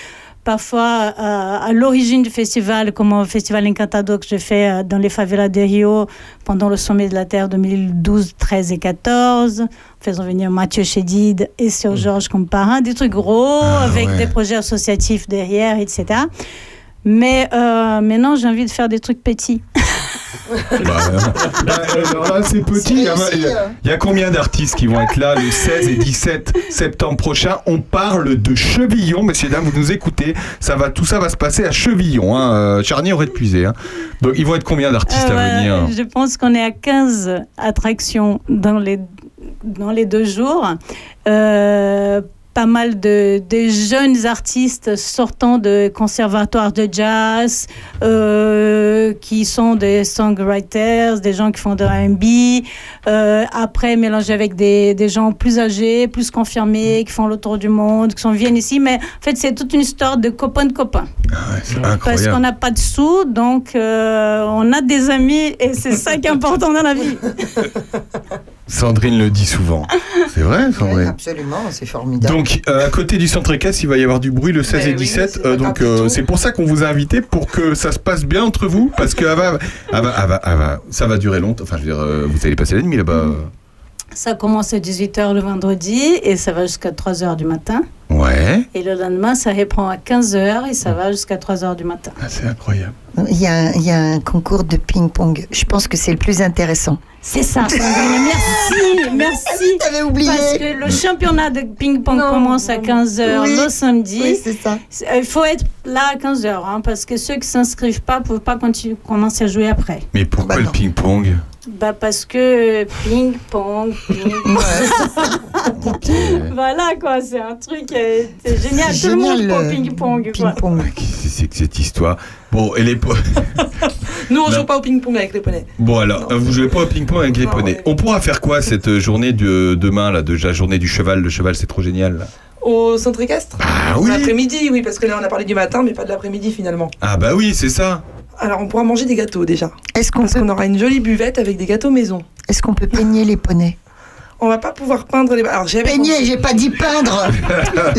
Parfois, 0.49 1.13
euh, 1.19 1.59
à 1.61 1.73
l'origine 1.75 2.23
du 2.23 2.31
festival, 2.31 2.93
comme 2.95 3.13
au 3.13 3.27
Festival 3.27 3.67
Encantado 3.67 4.17
que 4.17 4.27
j'ai 4.27 4.39
fait 4.39 4.71
euh, 4.71 4.83
dans 4.83 4.97
les 4.97 5.11
favelas 5.11 5.51
de 5.51 5.61
Rio 5.61 6.07
pendant 6.47 6.71
le 6.71 6.79
Sommet 6.79 7.11
de 7.11 7.15
la 7.15 7.27
Terre 7.27 7.51
2012, 7.51 8.33
13 8.39 8.73
et 8.73 8.79
14, 8.79 9.67
faisant 10.01 10.25
venir 10.25 10.51
Mathieu 10.51 10.85
Chédid 10.85 11.51
et 11.59 11.69
Sir 11.69 11.97
Georges 11.97 12.29
comme 12.29 12.49
parrain, 12.49 12.81
des 12.81 12.95
trucs 12.95 13.13
gros 13.13 13.61
Ah, 13.63 13.83
avec 13.83 14.07
ouais. 14.09 14.17
des 14.17 14.27
projets 14.27 14.55
associatifs 14.55 15.29
derrière, 15.29 15.79
etc. 15.79 16.21
Mais 17.11 17.49
euh, 17.55 18.01
maintenant, 18.03 18.37
j'ai 18.37 18.47
envie 18.47 18.67
de 18.67 18.71
faire 18.71 18.89
des 18.91 19.01
trucs 19.01 19.23
petits. 19.25 19.63
Bah, 20.51 20.95
bah, 21.67 21.75
alors 22.11 22.25
là, 22.39 22.43
c'est 22.43 22.61
petit. 22.65 22.95
Il 22.95 23.03
y, 23.03 23.09
a- 23.09 23.15
il 23.35 23.41
y 23.41 23.47
a- 23.47 23.71
il 23.85 23.91
y 23.91 23.93
a 23.93 23.97
combien 23.99 24.31
d'artistes 24.31 24.77
qui 24.77 24.87
vont 24.87 24.99
être 25.01 25.17
là 25.17 25.35
le 25.35 25.51
16 25.51 25.89
et 25.89 25.97
17 25.97 26.53
septembre 26.71 27.17
prochain? 27.19 27.59
On 27.67 27.81
parle 27.81 28.37
de 28.41 28.55
Chevillon, 28.55 29.23
messieurs 29.23 29.49
dames, 29.51 29.65
vous 29.65 29.79
nous 29.79 29.93
écoutez. 29.93 30.35
Ça 30.61 30.77
va, 30.77 30.89
tout 30.91 31.05
ça 31.05 31.19
va 31.19 31.29
se 31.29 31.37
passer 31.37 31.65
à 31.67 31.71
Chevillon, 31.71 32.35
hein, 32.37 32.53
euh, 32.55 32.83
Charnier 32.83 33.13
aurait 33.13 33.27
puisé. 33.27 33.67
Hein. 33.67 33.75
Donc 34.23 34.35
ils 34.37 34.47
vont 34.47 34.55
être 34.55 34.65
combien 34.65 34.91
d'artistes 34.91 35.29
Euh, 35.31 35.33
à 35.33 35.37
ouais, 35.37 35.59
venir? 35.59 35.89
Je 35.97 36.03
pense 36.03 36.37
qu'on 36.39 36.55
est 36.55 36.63
à 36.65 36.71
15 36.71 37.43
attractions 37.59 38.41
dans 38.49 38.79
les, 38.79 39.01
dans 39.65 39.91
les 39.91 40.07
deux 40.07 40.25
jours. 40.25 40.67
Euh, 41.27 42.23
pas 42.59 42.67
mal 42.67 42.99
de, 42.99 43.41
de 43.49 43.69
jeunes 43.69 44.27
artistes 44.27 44.97
sortant 44.97 45.59
de 45.59 45.93
conservatoires 45.95 46.73
de 46.73 46.89
jazz, 46.91 47.69
euh, 48.03 49.15
qui 49.21 49.45
sont 49.45 49.77
des 49.77 50.03
songwriters, 50.03 51.21
des 51.21 51.33
gens 51.35 51.53
qui 51.53 51.61
font 51.61 51.77
de 51.77 51.85
R&B, 51.85 52.67
euh, 53.07 53.45
après 53.53 53.95
mélangés 53.95 54.33
avec 54.33 54.57
des, 54.57 54.95
des 54.95 55.09
gens 55.09 55.31
plus 55.31 55.61
âgés, 55.61 56.09
plus 56.09 56.33
confirmés, 56.33 57.05
qui 57.07 57.13
font 57.13 57.29
le 57.29 57.37
tour 57.37 57.59
du 57.59 57.69
monde, 57.69 58.13
qui 58.13 58.23
sont 58.23 58.33
viennent 58.33 58.57
ici. 58.57 58.81
Mais 58.81 58.97
en 58.97 59.23
fait, 59.23 59.37
c'est 59.37 59.55
toute 59.55 59.73
une 59.73 59.83
histoire 59.83 60.17
de 60.17 60.29
copains 60.29 60.67
de 60.67 60.73
copains. 60.73 61.07
Ah 61.31 61.37
ouais, 61.55 61.97
Parce 62.05 62.27
qu'on 62.27 62.41
n'a 62.41 62.53
pas 62.53 62.73
de 62.73 62.79
sous, 62.79 63.25
donc 63.25 63.77
euh, 63.77 64.45
on 64.49 64.73
a 64.73 64.81
des 64.81 65.11
amis 65.11 65.55
et 65.61 65.75
c'est 65.75 65.93
ça 65.93 66.17
qui 66.17 66.27
est 66.27 66.33
important 66.33 66.73
dans 66.73 66.83
la 66.83 66.95
vie. 66.95 67.17
Sandrine 68.69 69.19
le 69.19 69.31
dit 69.31 69.47
souvent. 69.47 69.87
C'est 70.35 70.43
vrai, 70.43 70.67
Oui, 70.67 70.75
Sandrine 70.75 71.09
absolument, 71.09 71.63
c'est 71.71 71.87
formidable. 71.87 72.35
Donc, 72.35 72.61
euh, 72.69 72.87
à 72.87 72.91
côté 72.91 73.17
du 73.17 73.27
centre 73.27 73.53
équestre, 73.53 73.83
il 73.83 73.89
va 73.89 73.97
y 73.97 74.05
avoir 74.05 74.21
du 74.21 74.31
bruit 74.31 74.53
le 74.53 74.63
16 74.63 74.73
Ben 74.85 74.89
et 74.89 74.93
oui, 74.93 74.99
17. 74.99 75.31
c'est 75.31 75.47
euh, 75.47 75.57
donc, 75.57 75.81
euh, 75.81 76.09
c'est 76.09 76.23
pour 76.23 76.39
ça 76.39 76.53
qu'on 76.53 76.67
vous 76.67 76.85
a 76.85 76.87
invité 76.89 77.23
pour 77.23 77.47
que 77.47 77.75
ça 77.75 77.93
se 77.93 77.99
passe 77.99 78.25
bien 78.25 78.45
entre 78.45 78.67
vous. 78.67 78.93
Parce 78.97 79.15
que 79.15 79.25
bah, 79.35 79.59
ça 80.91 81.07
va 81.07 81.19
durer 81.19 81.41
longtemps. 81.41 81.65
Enfin, 81.65 81.77
je 81.79 81.83
veux 81.83 81.93
dire, 81.93 81.99
euh, 82.01 82.27
vous 82.29 82.47
allez 82.47 82.57
passer 82.57 82.75
la 82.75 82.83
nuit 82.83 82.97
là-bas. 82.97 83.27
Ça 84.15 84.35
commence 84.35 84.73
à 84.75 84.79
18h 84.79 85.35
le 85.35 85.41
vendredi 85.41 86.01
et 86.23 86.37
ça 86.37 86.53
va 86.53 86.67
jusqu'à 86.67 86.91
3h 86.91 87.37
du 87.37 87.45
matin. 87.45 87.83
Ouais. 88.11 88.67
Et 88.75 88.83
le 88.83 88.95
lendemain, 88.95 89.35
ça 89.35 89.53
reprend 89.53 89.89
à 89.89 89.97
15h 89.97 90.69
et 90.71 90.75
ça 90.75 90.93
va 90.93 91.11
jusqu'à 91.13 91.37
3h 91.37 91.77
du 91.77 91.85
matin. 91.85 92.11
Ah, 92.21 92.27
c'est 92.29 92.47
incroyable. 92.47 92.93
Il 93.31 93.37
y, 93.41 93.47
a, 93.47 93.53
un- 93.53 93.73
il 93.73 93.83
y 93.83 93.91
a 93.91 93.99
un 93.99 94.21
concours 94.21 94.65
de 94.65 94.77
ping-pong. 94.77 95.47
Je 95.51 95.65
pense 95.65 95.89
que 95.89 95.97
c'est 95.97 96.13
le 96.13 96.17
plus 96.17 96.41
intéressant. 96.41 96.99
C'est 97.21 97.43
ça. 97.43 97.67
Merci, 97.71 99.11
merci. 99.15 99.77
T'avais 99.81 100.03
oublié. 100.03 100.31
Parce 100.31 100.57
que 100.59 100.85
le 100.85 100.91
championnat 100.91 101.51
de 101.51 101.61
ping-pong 101.63 102.21
commence 102.21 102.69
à 102.71 102.77
non. 102.79 102.83
15h 103.05 103.43
Oui. 103.43 103.57
le 103.63 103.69
samedi. 103.69 104.21
Oui, 104.23 104.39
c'est 104.43 104.53
ça. 104.55 104.79
C'est- 104.89 105.07
Il 105.19 105.25
faut 105.25 105.45
être 105.45 105.65
là 105.85 106.03
à 106.15 106.17
15h, 106.17 106.47
hein, 106.65 106.81
parce 106.81 107.05
que 107.05 107.17
ceux 107.17 107.35
qui 107.37 107.47
s'inscrivent 107.49 108.03
pas 108.03 108.21
ne 108.21 108.25
peuvent 108.25 108.41
pas 108.41 108.57
continuer, 108.57 108.97
commencer 109.07 109.45
à 109.45 109.47
jouer 109.49 109.69
après. 109.69 110.01
Mais 110.15 110.25
pourquoi 110.25 110.57
Bah 110.57 110.63
le 110.63 110.69
ping-pong? 110.71 111.35
Bah 111.69 111.93
parce 111.93 112.25
que 112.25 112.85
ping-pong, 113.05 113.93
ping 114.07 114.33
Voilà 116.55 116.91
quoi, 117.01 117.21
c'est 117.21 117.41
un 117.41 117.57
truc 117.57 117.91
euh, 117.93 117.98
c'est 118.45 118.63
génial. 118.69 118.95
C'est 118.95 119.09
Tout 119.11 119.17
le 119.17 119.21
monde 119.23 119.39
génial, 119.39 119.65
le 119.65 119.71
ping-pong. 119.71 120.23
quoi. 120.37 120.51
Ping-pong. 120.53 120.81
Ah, 120.85 120.89
Qu'est-ce 120.95 121.23
que 121.23 121.29
c'est 121.29 121.47
que 121.49 121.57
cette 121.57 121.79
histoire 121.79 122.17
Bon, 122.53 122.75
et 122.77 122.83
les 122.83 122.95
Nous, 124.31 124.41
on 124.41 124.51
Non. 124.51 124.55
joue 124.57 124.65
pas 124.65 124.77
au 124.77 124.81
ping-pong 124.81 125.17
avec 125.17 125.33
les 125.33 125.41
poneys. 125.41 125.65
bon 125.79 125.99
alors, 125.99 126.31
Non. 126.31 126.39
vous 126.39 126.53
jouez 126.53 126.69
pas 126.69 126.83
au 126.83 126.87
ping-pong 126.87 127.23
avec 127.23 127.37
les 127.37 127.45
Non, 127.47 127.51
poneys. 127.51 127.77
ouais. 127.77 127.83
On 127.87 127.97
pourra 127.97 128.21
faire 128.21 128.41
quoi 128.41 128.61
cette 128.63 128.89
euh, 128.89 129.01
journée 129.01 129.33
de 129.33 129.75
demain 129.75 130.11
là, 130.11 130.23
de 130.23 130.37
la 130.37 130.53
journée 130.53 130.79
du 130.79 130.89
cheval? 130.89 131.21
Le 131.21 131.31
cheval, 131.31 131.55
c'est 131.55 131.67
trop 131.67 131.83
génial. 131.83 132.19
là. 132.19 132.27
Au 132.61 132.99
centre 132.99 133.21
équestre? 133.21 133.57
Ah 133.61 133.99
oui. 133.99 134.11
L'après-midi, 134.11 134.69
oui, 134.71 134.83
parce 134.83 134.99
que 134.99 135.07
là, 135.07 135.19
on 135.21 135.25
a 135.25 135.29
parlé 135.29 135.45
du 135.45 135.55
matin, 135.55 135.83
mais 135.83 135.93
pas 135.93 136.05
de 136.05 136.09
l'après-midi 136.11 136.51
finalement. 136.53 136.91
Ah 137.01 137.17
bah 137.17 137.35
oui, 137.35 137.55
c'est 137.55 137.69
ça. 137.71 138.03
Alors, 138.39 138.61
on 138.61 138.69
pourra 138.69 138.85
manger 138.85 139.05
des 139.07 139.15
gâteaux 139.15 139.45
déjà. 139.45 139.71
Est-ce 139.95 140.13
qu'on 140.13 140.21
Parce 140.21 140.35
peut, 140.35 140.41
qu'on 140.41 140.49
aura 140.49 140.67
une 140.67 140.79
jolie 140.79 141.01
buvette 141.01 141.39
avec 141.39 141.57
des 141.57 141.67
gâteaux 141.67 141.91
maison. 141.91 142.23
est-ce 142.49 142.61
qu'on 142.63 142.75
peut 142.75 142.87
peigner 142.87 143.25
les 143.25 143.37
poneys? 143.37 143.79
On 144.41 144.49
va 144.49 144.59
pas 144.59 144.73
pouvoir 144.73 145.05
peindre 145.05 145.35
les. 145.35 145.43
Alors 145.45 145.67
j'avais 145.67 145.85
Peigner, 145.85 146.25
j'ai 146.25 146.37
pas 146.37 146.53
dit 146.53 146.71
peindre. 146.71 147.27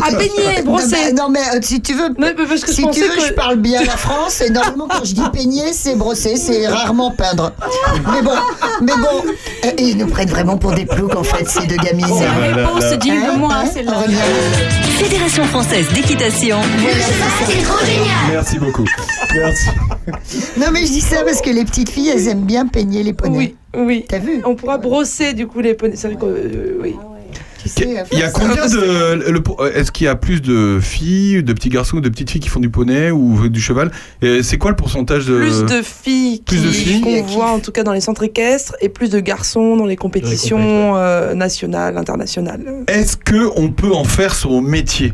Ah, 0.02 0.12
peigner, 0.12 0.62
brosser. 0.64 1.12
Non, 1.12 1.28
mais, 1.28 1.40
non, 1.40 1.50
mais, 1.52 1.58
euh, 1.58 1.60
si 1.62 1.80
tu 1.82 1.92
veux, 1.94 2.08
Non, 2.08 2.14
mais 2.18 2.34
parce 2.34 2.60
que 2.62 2.68
je 2.68 2.76
si 2.76 2.90
tu 2.90 3.00
veux, 3.02 3.08
que- 3.16 3.26
je 3.28 3.32
parle 3.34 3.56
bien 3.56 3.82
la 3.84 3.96
France. 3.96 4.40
Et 4.40 4.50
normalement, 4.50 4.88
quand 4.88 5.04
je 5.04 5.14
dis 5.14 5.28
peigner, 5.32 5.72
c'est 5.72 5.94
brosser, 5.96 6.36
c'est 6.36 6.66
rarement 6.68 7.10
peindre. 7.10 7.52
Mais 8.12 8.22
bon, 8.22 8.32
mais 8.82 8.92
bon, 8.96 9.30
euh, 9.66 9.70
ils 9.78 9.96
nous 9.98 10.06
prennent 10.06 10.30
vraiment 10.30 10.56
pour 10.56 10.72
des 10.72 10.86
ploucs 10.86 11.14
en 11.16 11.22
fait, 11.24 11.48
ces 11.48 11.66
deux 11.66 11.76
gamines. 11.76 12.06
La 12.20 12.62
réponse 12.62 12.84
dit 12.98 13.10
Hein, 13.10 13.32
de 13.34 13.38
moi, 13.38 13.50
hein, 13.54 13.64
c'est 13.72 13.82
là. 13.82 13.92
Aurélien 13.98 14.18
Fédération 14.98 15.44
française 15.44 15.86
d'équitation. 15.94 16.58
Merci 18.30 18.58
beaucoup. 18.58 18.84
Merci. 19.34 19.66
Non, 20.56 20.66
mais 20.72 20.80
je 20.86 20.92
dis 20.92 21.00
ça 21.00 21.22
parce 21.24 21.40
que 21.40 21.50
les 21.50 21.64
petites 21.64 21.90
filles, 21.90 22.10
elles 22.10 22.28
aiment 22.28 22.44
bien 22.44 22.66
peigner 22.66 23.02
les 23.02 23.12
poneys. 23.12 23.38
Oui, 23.38 23.56
oui. 23.76 24.04
T'as 24.08 24.18
vu 24.18 24.42
On 24.44 24.54
pourra 24.54 24.78
brosser 24.78 25.32
du 25.34 25.46
coup 25.46 25.60
les 25.60 25.74
poneys. 25.74 25.96
C'est 25.96 26.08
vrai 26.08 26.16
que 26.16 26.24
euh, 26.26 26.78
oui. 26.82 26.94
Tu 27.62 27.68
sais, 27.68 27.86
Il 28.10 28.18
y 28.18 28.22
a 28.22 28.30
combien 28.30 28.66
de. 28.66 29.30
le- 29.30 29.42
euh, 29.60 29.72
Est-ce 29.74 29.92
qu'il 29.92 30.06
y 30.06 30.08
a 30.08 30.16
plus 30.16 30.40
de 30.40 30.78
filles, 30.80 31.42
de 31.42 31.52
petits 31.52 31.68
garçons 31.68 31.98
ou 31.98 32.00
de 32.00 32.08
petites 32.08 32.30
filles 32.30 32.40
qui 32.40 32.48
font 32.48 32.58
du 32.58 32.70
poney 32.70 33.10
ou 33.10 33.50
du 33.50 33.60
cheval? 33.60 33.90
Et 34.22 34.42
C'est 34.42 34.56
quoi 34.56 34.70
le 34.70 34.76
pourcentage 34.76 35.26
de. 35.26 35.36
Plus 35.36 35.64
de 35.66 35.82
filles 35.82 36.40
Plus 36.46 36.56
qui- 36.56 36.62
de 36.66 36.70
filles? 36.70 37.00
qu'on 37.02 37.22
Qui- 37.22 37.34
voit 37.34 37.50
en 37.50 37.58
tout 37.60 37.70
cas 37.70 37.82
dans 37.82 37.92
les 37.92 38.00
centres 38.00 38.22
équestres 38.22 38.74
et 38.80 38.88
plus 38.88 39.10
de 39.10 39.20
garçons 39.20 39.76
dans 39.76 39.84
les 39.84 39.96
compétitions 39.96 40.96
euh, 40.96 41.34
nationales, 41.34 41.98
internationales. 41.98 42.64
Est-ce 42.88 43.18
que 43.18 43.50
on 43.56 43.70
peut 43.70 43.92
en 43.92 44.04
faire 44.04 44.34
son 44.34 44.62
métier? 44.62 45.12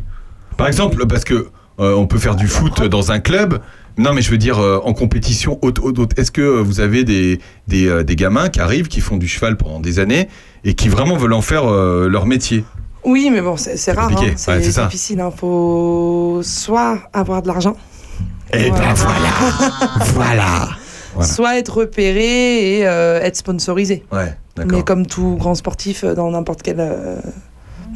Par 0.56 0.68
exemple, 0.68 1.04
parce 1.06 1.24
que 1.24 1.48
euh, 1.80 1.94
on 1.96 2.06
peut 2.06 2.18
faire 2.18 2.36
du 2.36 2.46
foot 2.46 2.80
dans 2.84 3.10
un 3.10 3.18
club. 3.18 3.58
Non, 3.98 4.12
mais 4.12 4.20
je 4.22 4.30
veux 4.30 4.38
dire 4.38 4.58
euh, 4.58 4.78
en 4.84 4.92
compétition 4.92 5.58
haute, 5.62 5.78
haute, 5.78 5.98
haute. 5.98 6.18
Est-ce 6.18 6.30
que 6.30 6.42
euh, 6.42 6.62
vous 6.62 6.80
avez 6.80 7.04
des 7.04 7.40
des, 7.66 7.86
euh, 7.88 8.02
des 8.04 8.14
gamins 8.16 8.48
qui 8.48 8.60
arrivent, 8.60 8.88
qui 8.88 9.00
font 9.00 9.16
du 9.16 9.26
cheval 9.26 9.56
pendant 9.56 9.80
des 9.80 9.98
années 9.98 10.28
et 10.64 10.74
qui 10.74 10.88
vraiment 10.88 11.16
veulent 11.16 11.32
en 11.32 11.40
faire 11.42 11.66
euh, 11.66 12.08
leur 12.08 12.26
métier? 12.26 12.64
Oui, 13.04 13.30
mais 13.32 13.40
bon, 13.40 13.56
c'est 13.56 13.76
c'est 13.76 13.92
rare, 13.92 14.10
hein. 14.12 14.32
C'est 14.36 14.58
difficile. 14.84 15.22
Il 15.24 15.38
faut 15.38 16.40
soit 16.42 16.98
avoir 17.12 17.40
de 17.42 17.46
l'argent, 17.48 17.76
Eh 18.52 18.70
ben 18.70 18.94
voilà, 18.94 19.30
voilà. 20.14 20.68
Voilà. 21.14 21.28
soit 21.32 21.56
être 21.58 21.78
repéré 21.78 22.78
et 22.80 22.86
euh, 22.86 23.20
être 23.22 23.36
sponsorisé. 23.36 24.04
Ouais, 24.12 24.36
Mais 24.70 24.82
comme 24.82 25.06
tout 25.06 25.36
grand 25.38 25.54
sportif 25.54 26.04
dans 26.04 26.30
n'importe 26.30 26.60
quel, 26.62 26.76
euh, 26.80 27.16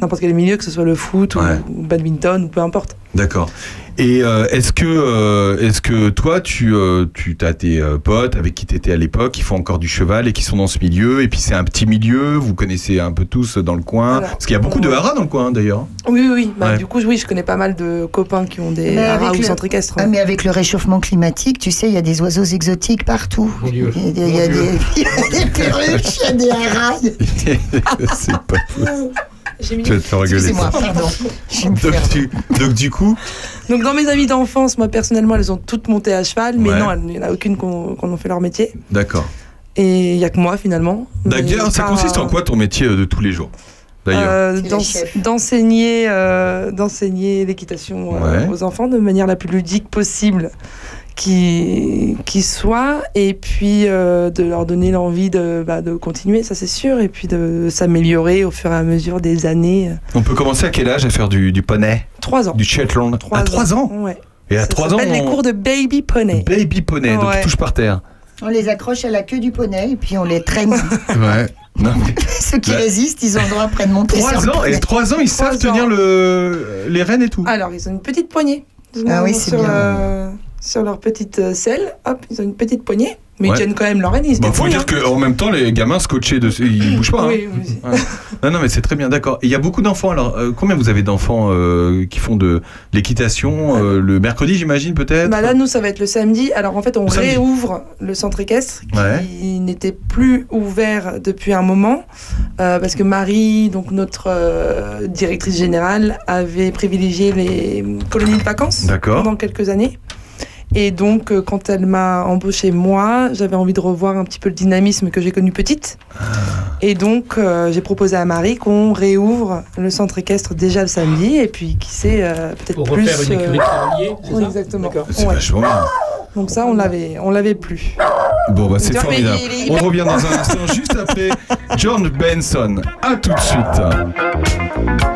n'importe 0.01 0.21
quel 0.21 0.33
milieu, 0.33 0.57
que 0.57 0.63
ce 0.63 0.71
soit 0.71 0.83
le 0.85 0.95
foot 0.95 1.35
Ouais. 1.35 1.59
ou, 1.69 1.81
ou 1.81 1.83
badminton 1.87 2.43
ou 2.43 2.47
peu 2.47 2.59
importe. 2.61 2.95
D'accord. 3.13 3.49
Et 3.97 4.23
euh, 4.23 4.47
est-ce 4.51 4.71
que, 4.71 4.85
euh, 4.85 5.57
est-ce 5.59 5.81
que 5.81 6.09
toi, 6.09 6.39
tu, 6.39 6.73
euh, 6.73 7.05
tu 7.13 7.37
as 7.41 7.53
tes 7.53 7.79
euh, 7.81 7.97
potes 7.97 8.37
avec 8.37 8.55
qui 8.55 8.65
tu 8.65 8.73
étais 8.73 8.93
à 8.93 8.95
l'époque, 8.95 9.33
qui 9.33 9.41
font 9.41 9.57
encore 9.57 9.79
du 9.79 9.89
cheval 9.89 10.29
et 10.29 10.33
qui 10.33 10.43
sont 10.43 10.55
dans 10.55 10.65
ce 10.67 10.79
milieu, 10.79 11.21
et 11.21 11.27
puis 11.27 11.39
c'est 11.39 11.53
un 11.53 11.65
petit 11.65 11.85
milieu, 11.85 12.35
vous 12.35 12.53
connaissez 12.55 13.01
un 13.01 13.11
peu 13.11 13.25
tous 13.25 13.57
dans 13.57 13.75
le 13.75 13.83
coin, 13.83 14.21
parce 14.21 14.45
qu'il 14.45 14.53
y 14.53 14.55
a 14.55 14.59
beaucoup 14.59 14.79
de 14.79 14.89
haras 14.89 15.13
dans 15.13 15.21
le 15.21 15.27
coin 15.27 15.51
d'ailleurs. 15.51 15.85
Oui, 16.07 16.21
oui, 16.21 16.29
oui. 16.33 16.53
Bah, 16.57 16.71
Ouais. 16.71 16.77
Du 16.77 16.85
coup, 16.85 16.99
oui, 17.05 17.17
je 17.17 17.27
connais 17.27 17.43
pas 17.43 17.57
mal 17.57 17.75
de 17.75 18.05
copains 18.09 18.45
qui 18.45 18.61
ont 18.61 18.71
des 18.71 18.97
haras 18.97 19.31
ou 19.33 19.37
le- 19.37 19.43
centres 19.43 19.65
équestres. 19.65 19.95
Ah, 19.99 20.07
mais 20.07 20.19
avec 20.21 20.45
le 20.45 20.51
réchauffement 20.51 21.01
climatique, 21.01 21.59
tu 21.59 21.69
sais, 21.69 21.87
il 21.89 21.93
y 21.93 21.97
a 21.97 22.01
des 22.01 22.21
oiseaux 22.21 22.45
exotiques 22.45 23.03
partout. 23.03 23.51
Il 23.67 23.77
y 23.77 23.81
a 23.85 23.89
des, 23.91 23.99
il 24.21 24.35
y 24.35 24.41
a 24.41 24.47
des, 24.47 24.69
il 24.95 25.03
y 25.03 25.41
a 25.41 25.43
des 25.45 25.51
perruches, 25.51 26.17
il 26.17 26.25
y 26.25 26.27
a 26.29 26.31
des 26.31 26.49
harailles. 26.49 27.13
c'est 28.15 28.37
pas 28.47 28.57
fou. 28.69 29.11
J'ai 29.61 29.77
mis- 29.77 29.85
Je 29.85 29.93
vais 29.93 29.99
te 29.99 30.03
faire 30.05 30.19
rigoler. 30.19 30.49
Excusez-moi, 30.49 30.69
pardon. 30.93 31.07
Donc, 31.83 31.93
tu- 32.09 32.73
du 32.73 32.89
coup, 32.89 33.15
Donc 33.69 33.83
dans 33.83 33.93
mes 33.93 34.07
amis 34.07 34.25
d'enfance, 34.27 34.77
moi 34.77 34.87
personnellement, 34.87 35.35
elles 35.35 35.51
ont 35.51 35.57
toutes 35.57 35.87
monté 35.87 36.13
à 36.13 36.23
cheval, 36.23 36.55
mais 36.57 36.69
Ouais. 36.69 36.79
non, 36.79 36.87
il 37.07 37.11
n'y 37.13 37.19
en 37.19 37.23
a 37.23 37.31
aucune 37.31 37.57
qui 37.57 37.63
ont, 37.65 37.95
qui 37.95 38.05
en 38.05 38.09
ont 38.09 38.17
fait 38.17 38.29
leur 38.29 38.41
métier. 38.41 38.73
d'accord. 38.89 39.25
Et 39.77 40.15
il 40.15 40.19
y 40.19 40.25
a 40.25 40.29
que 40.29 40.39
moi 40.39 40.57
finalement. 40.57 41.07
D'ailleurs, 41.25 41.71
ça 41.71 41.83
pas- 41.83 41.89
consiste 41.89 42.17
en 42.17 42.27
quoi 42.27 42.41
ton 42.41 42.57
métier 42.57 42.87
euh, 42.87 42.97
de 42.97 43.05
tous 43.05 43.21
les 43.21 43.31
jours 43.31 43.49
D'ailleurs. 44.05 44.23
Euh, 44.27 44.61
d'enseigner 45.15 46.07
euh, 46.09 46.71
d'enseigner 46.71 47.45
l'équitation 47.45 48.15
euh, 48.15 48.45
Ouais. 48.47 48.47
aux 48.51 48.63
enfants 48.63 48.87
de 48.87 48.97
manière 48.97 49.27
la 49.27 49.35
plus 49.35 49.47
ludique 49.49 49.87
possible 49.89 50.49
qui, 51.15 52.15
qui 52.25 52.41
soit 52.41 53.01
et 53.15 53.33
puis 53.33 53.83
euh, 53.87 54.29
de 54.29 54.43
leur 54.43 54.65
donner 54.65 54.91
l'envie 54.91 55.29
de, 55.29 55.63
bah, 55.65 55.81
de 55.81 55.93
continuer 55.93 56.43
ça 56.43 56.55
c'est 56.55 56.67
sûr 56.67 56.99
et 56.99 57.09
puis 57.09 57.27
de 57.27 57.67
s'améliorer 57.69 58.43
au 58.45 58.51
fur 58.51 58.71
et 58.71 58.75
à 58.75 58.83
mesure 58.83 59.21
des 59.21 59.45
années 59.45 59.91
On 60.15 60.21
peut 60.21 60.33
commencer 60.33 60.65
à 60.65 60.69
quel 60.69 60.89
âge 60.89 61.05
à 61.05 61.09
faire 61.09 61.29
du, 61.29 61.51
du 61.51 61.61
poney, 61.61 62.05
trois 62.21 62.49
ans 62.49 62.53
du 62.55 62.63
Shetland? 62.63 63.17
Trois 63.19 63.39
À 63.39 63.43
3 63.43 63.73
ans? 63.73 63.91
Ouais 64.01 64.17
Et 64.49 64.57
à 64.57 64.61
Ça 64.61 64.67
3 64.67 64.93
ans, 64.93 64.97
s'appelle 64.97 65.13
les 65.13 65.21
on- 65.21 65.25
cours 65.29 65.43
de 65.43 65.51
baby 65.51 66.01
poney 66.01 66.43
baby 66.45 66.81
poney, 66.81 67.15
donc 67.15 67.29
Ouais. 67.29 67.37
tu 67.37 67.43
touches 67.43 67.57
par 67.57 67.73
terre. 67.73 68.01
On 68.41 68.47
les 68.47 68.69
accroche 68.69 69.05
à 69.05 69.09
la 69.09 69.21
queue 69.21 69.39
du 69.39 69.51
poney 69.51 69.91
et 69.91 69.95
puis 69.95 70.17
on 70.17 70.23
les 70.23 70.41
traîne. 70.43 70.71
Ouais. 71.09 71.47
Non, 71.79 71.93
mais 71.97 72.15
Ceux 72.27 72.57
qui 72.57 72.71
Bah. 72.71 72.77
résistent, 72.77 73.23
ils 73.23 73.37
ont 73.37 73.41
le 73.43 73.49
droit 73.49 73.63
après 73.63 73.85
de 73.87 73.93
monter 73.93 74.17
sur 74.19 74.31
3 74.31 74.41
le 74.45 74.49
ans, 74.51 74.63
et 74.63 74.69
poney. 74.71 74.79
3 74.79 75.13
ans, 75.13 75.17
ils 75.21 75.29
savent 75.29 75.57
Trois 75.57 75.69
ans. 75.69 75.73
tenir 75.73 75.87
le, 75.87 76.85
les 76.89 77.03
rênes 77.03 77.21
et 77.21 77.29
tout. 77.29 77.43
alors 77.47 77.71
ils 77.73 77.87
ont 77.87 77.91
une 77.91 78.01
petite 78.01 78.27
poignée 78.29 78.65
Ah 79.07 79.23
oui, 79.23 79.33
c'est 79.33 79.55
bien. 79.55 79.69
euh, 79.69 80.31
sur 80.61 80.83
leur 80.83 80.99
petite 80.99 81.39
euh, 81.39 81.53
selle 81.53 81.95
hop 82.05 82.19
ils 82.29 82.39
ont 82.39 82.43
une 82.45 82.55
petite 82.55 82.83
poignée 82.85 83.17
mais 83.39 83.49
Ouais. 83.49 83.55
ils 83.55 83.57
tiennent 83.57 83.73
quand 83.73 83.85
même 83.85 84.01
leur 84.01 84.13
se 84.15 84.39
Bon, 84.39 84.51
faut 84.53 84.67
dire 84.67 84.81
hein. 84.87 84.99
qu'en 85.03 85.15
même 85.15 85.35
temps, 85.35 85.49
les 85.49 85.73
gamins 85.73 85.97
scotchés 85.97 86.39
dessus, 86.39 86.67
ils 86.67 86.95
bougent 86.97 87.09
pas. 87.11 87.23
hein. 87.23 87.29
Oui, 87.29 87.49
oui. 87.51 87.79
Ouais. 87.83 87.97
Non, 88.43 88.51
non, 88.51 88.59
mais 88.61 88.69
c'est 88.69 88.81
très 88.81 88.95
bien, 88.95 89.09
d'accord. 89.09 89.39
Il 89.41 89.49
y 89.49 89.55
a 89.55 89.57
beaucoup 89.57 89.81
d'enfants. 89.81 90.11
Alors, 90.11 90.37
euh, 90.37 90.51
combien 90.55 90.75
vous 90.75 90.89
avez 90.89 91.01
d'enfants 91.01 91.47
euh, 91.49 92.05
qui 92.05 92.19
font 92.19 92.35
de 92.35 92.61
l'équitation 92.93 93.83
euh, 93.83 93.99
le 93.99 94.19
mercredi, 94.19 94.53
j'imagine, 94.55 94.93
peut-être? 94.93 95.31
Bah 95.31 95.41
là, 95.41 95.55
nous, 95.55 95.65
ça 95.65 95.81
va 95.81 95.87
être 95.87 95.97
le 95.97 96.05
samedi. 96.05 96.53
Alors, 96.53 96.77
en 96.77 96.83
fait, 96.83 96.97
on 96.97 97.05
Le 97.05 97.11
réouvre 97.19 97.83
le 97.99 98.13
centre 98.13 98.39
équestre 98.41 98.81
qui 98.93 98.99
Ouais. 98.99 99.23
n'était 99.59 99.91
plus 99.93 100.45
ouvert 100.51 101.19
depuis 101.19 101.53
un 101.53 101.63
moment 101.63 102.03
parce 102.57 102.93
que 102.93 103.01
Marie, 103.01 103.69
donc 103.71 103.89
notre 103.89 104.29
directrice 105.07 105.57
générale, 105.57 106.19
avait 106.27 106.69
privilégié 106.71 107.31
les 107.31 107.83
colonies 108.11 108.37
de 108.37 108.43
vacances 108.43 108.85
pendant 109.01 109.35
quelques 109.35 109.69
années. 109.69 109.97
Et 110.73 110.91
donc, 110.91 111.31
euh, 111.31 111.41
quand 111.41 111.69
elle 111.69 111.85
m'a 111.85 112.23
embauché 112.23 112.71
moi, 112.71 113.29
j'avais 113.33 113.55
envie 113.57 113.73
de 113.73 113.79
revoir 113.81 114.17
un 114.17 114.23
petit 114.23 114.39
peu 114.39 114.49
le 114.49 114.55
dynamisme 114.55 115.09
que 115.09 115.19
j'ai 115.19 115.31
connu 115.31 115.51
petite. 115.51 115.97
Ah. 116.17 116.23
Et 116.81 116.93
donc, 116.95 117.37
euh, 117.37 117.71
j'ai 117.71 117.81
proposé 117.81 118.15
à 118.15 118.23
Marie 118.25 118.55
qu'on 118.55 118.93
réouvre 118.93 119.63
le 119.77 119.89
centre 119.89 120.17
équestre 120.17 120.55
déjà 120.55 120.81
le 120.81 120.87
samedi. 120.87 121.35
Et 121.37 121.47
puis, 121.47 121.75
qui 121.77 121.89
sait, 121.89 122.19
euh, 122.23 122.53
peut-être 122.53 122.75
Pour 122.75 122.89
plus. 122.91 123.03
refaire 123.03 123.31
une 123.31 123.39
euh, 123.41 123.53
écurie 123.53 123.59
ça 124.41 124.47
exactement. 124.47 124.89
C'est 125.11 125.27
Ouais. 125.27 125.33
vachement 125.35 125.59
bien. 125.59 125.85
Donc 126.35 126.49
ça, 126.49 126.65
on 126.65 126.73
l'avait, 126.73 127.17
on 127.21 127.29
l'avait 127.29 127.55
plus. 127.55 127.97
Bon, 128.53 128.67
bah, 128.67 128.77
c'est 128.79 128.97
formidable. 128.97 129.37
il 129.43 129.51
est- 129.51 129.65
il 129.67 129.71
On 129.73 129.85
revient 129.85 130.05
dans 130.05 130.25
un 130.25 130.31
instant, 130.39 130.65
juste 130.73 130.95
après 130.97 131.29
John 131.75 132.07
Benson. 132.07 132.77
À 133.01 133.15
tout 133.17 133.33
de 133.33 133.39
suite. 133.39 135.10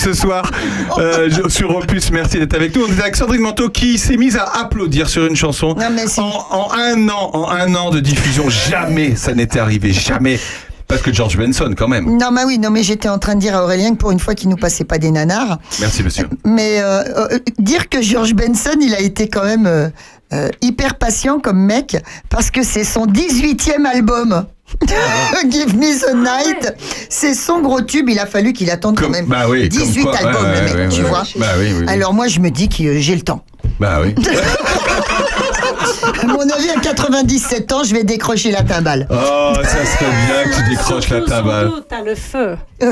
Ce 0.00 0.14
soir 0.14 0.50
euh, 0.98 1.28
sur 1.48 1.76
Opus. 1.76 2.10
Merci 2.10 2.38
d'être 2.38 2.54
avec 2.54 2.74
nous. 2.74 2.84
On 2.84 2.88
est 2.90 3.00
avec 3.00 3.16
Sandrine 3.16 3.42
Manteau 3.42 3.68
qui 3.68 3.98
s'est 3.98 4.16
mise 4.16 4.36
à 4.36 4.44
applaudir 4.44 5.08
sur 5.10 5.26
une 5.26 5.36
chanson. 5.36 5.76
en, 5.76 6.22
en 6.50 6.72
un 6.72 7.08
an, 7.10 7.30
en 7.34 7.50
un 7.50 7.74
an 7.74 7.90
de 7.90 8.00
diffusion, 8.00 8.48
jamais 8.48 9.14
ça 9.14 9.34
n'était 9.34 9.58
arrivé, 9.58 9.92
jamais. 9.92 10.40
Parce 10.88 11.02
que 11.02 11.12
George 11.12 11.36
Benson 11.36 11.74
quand 11.76 11.86
même. 11.86 12.16
Non, 12.18 12.30
mais 12.32 12.44
oui, 12.44 12.58
non, 12.58 12.70
mais 12.70 12.82
j'étais 12.82 13.08
en 13.10 13.18
train 13.18 13.34
de 13.34 13.40
dire 13.40 13.54
à 13.54 13.62
Aurélien 13.62 13.90
que 13.90 13.96
pour 13.98 14.10
une 14.10 14.18
fois 14.18 14.34
qu'il 14.34 14.48
nous 14.48 14.56
passait 14.56 14.84
pas 14.84 14.98
des 14.98 15.10
nanars. 15.10 15.58
Merci 15.80 16.02
monsieur. 16.02 16.28
Mais 16.44 16.80
euh, 16.80 17.02
euh, 17.30 17.38
dire 17.58 17.88
que 17.88 18.00
George 18.00 18.34
Benson, 18.34 18.76
il 18.80 18.94
a 18.94 19.00
été 19.00 19.28
quand 19.28 19.44
même 19.44 19.66
euh, 19.66 19.88
euh, 20.32 20.48
hyper 20.62 20.96
patient 20.96 21.38
comme 21.38 21.58
mec, 21.58 21.96
parce 22.28 22.50
que 22.50 22.62
c'est 22.62 22.84
son 22.84 23.06
18e 23.06 23.84
album. 23.84 24.46
Give 25.50 25.76
Me 25.76 25.92
the 25.98 26.14
Night, 26.14 26.74
c'est 27.10 27.34
son 27.34 27.60
gros 27.60 27.82
tube. 27.82 28.08
Il 28.08 28.18
a 28.18 28.26
fallu 28.26 28.54
qu'il 28.54 28.70
attende 28.70 28.98
quand 28.98 29.10
même 29.10 29.26
bah 29.26 29.44
oui, 29.48 29.68
comme 29.68 29.78
18 29.78 30.02
quoi, 30.02 30.12
ouais, 30.12 30.18
albums, 30.18 30.42
ouais, 30.44 30.60
le 30.60 30.66
mec, 30.66 30.76
ouais, 30.76 30.88
tu 30.88 31.02
ouais. 31.02 31.08
vois. 31.08 31.22
Bah 31.36 31.46
oui, 31.58 31.66
oui, 31.72 31.78
oui. 31.80 31.84
Alors 31.88 32.14
moi, 32.14 32.28
je 32.28 32.40
me 32.40 32.50
dis 32.50 32.68
que 32.68 32.98
j'ai 32.98 33.14
le 33.14 33.22
temps. 33.22 33.44
Bah 33.78 33.98
oui. 34.02 34.14
À 36.22 36.26
mon 36.26 36.40
avis, 36.40 36.70
à 36.70 36.80
97 36.80 37.72
ans, 37.72 37.82
je 37.84 37.94
vais 37.94 38.04
décrocher 38.04 38.50
la 38.50 38.62
timbale. 38.62 39.06
Oh, 39.10 39.52
ça 39.62 39.84
serait 39.84 40.10
bien 40.26 40.44
que 40.44 40.56
tu 40.56 40.70
décroches 40.70 41.08
la 41.08 41.20
tabale. 41.22 41.70
T'as 41.88 42.02
le 42.02 42.14
feu. 42.14 42.56
Ah 42.82 42.86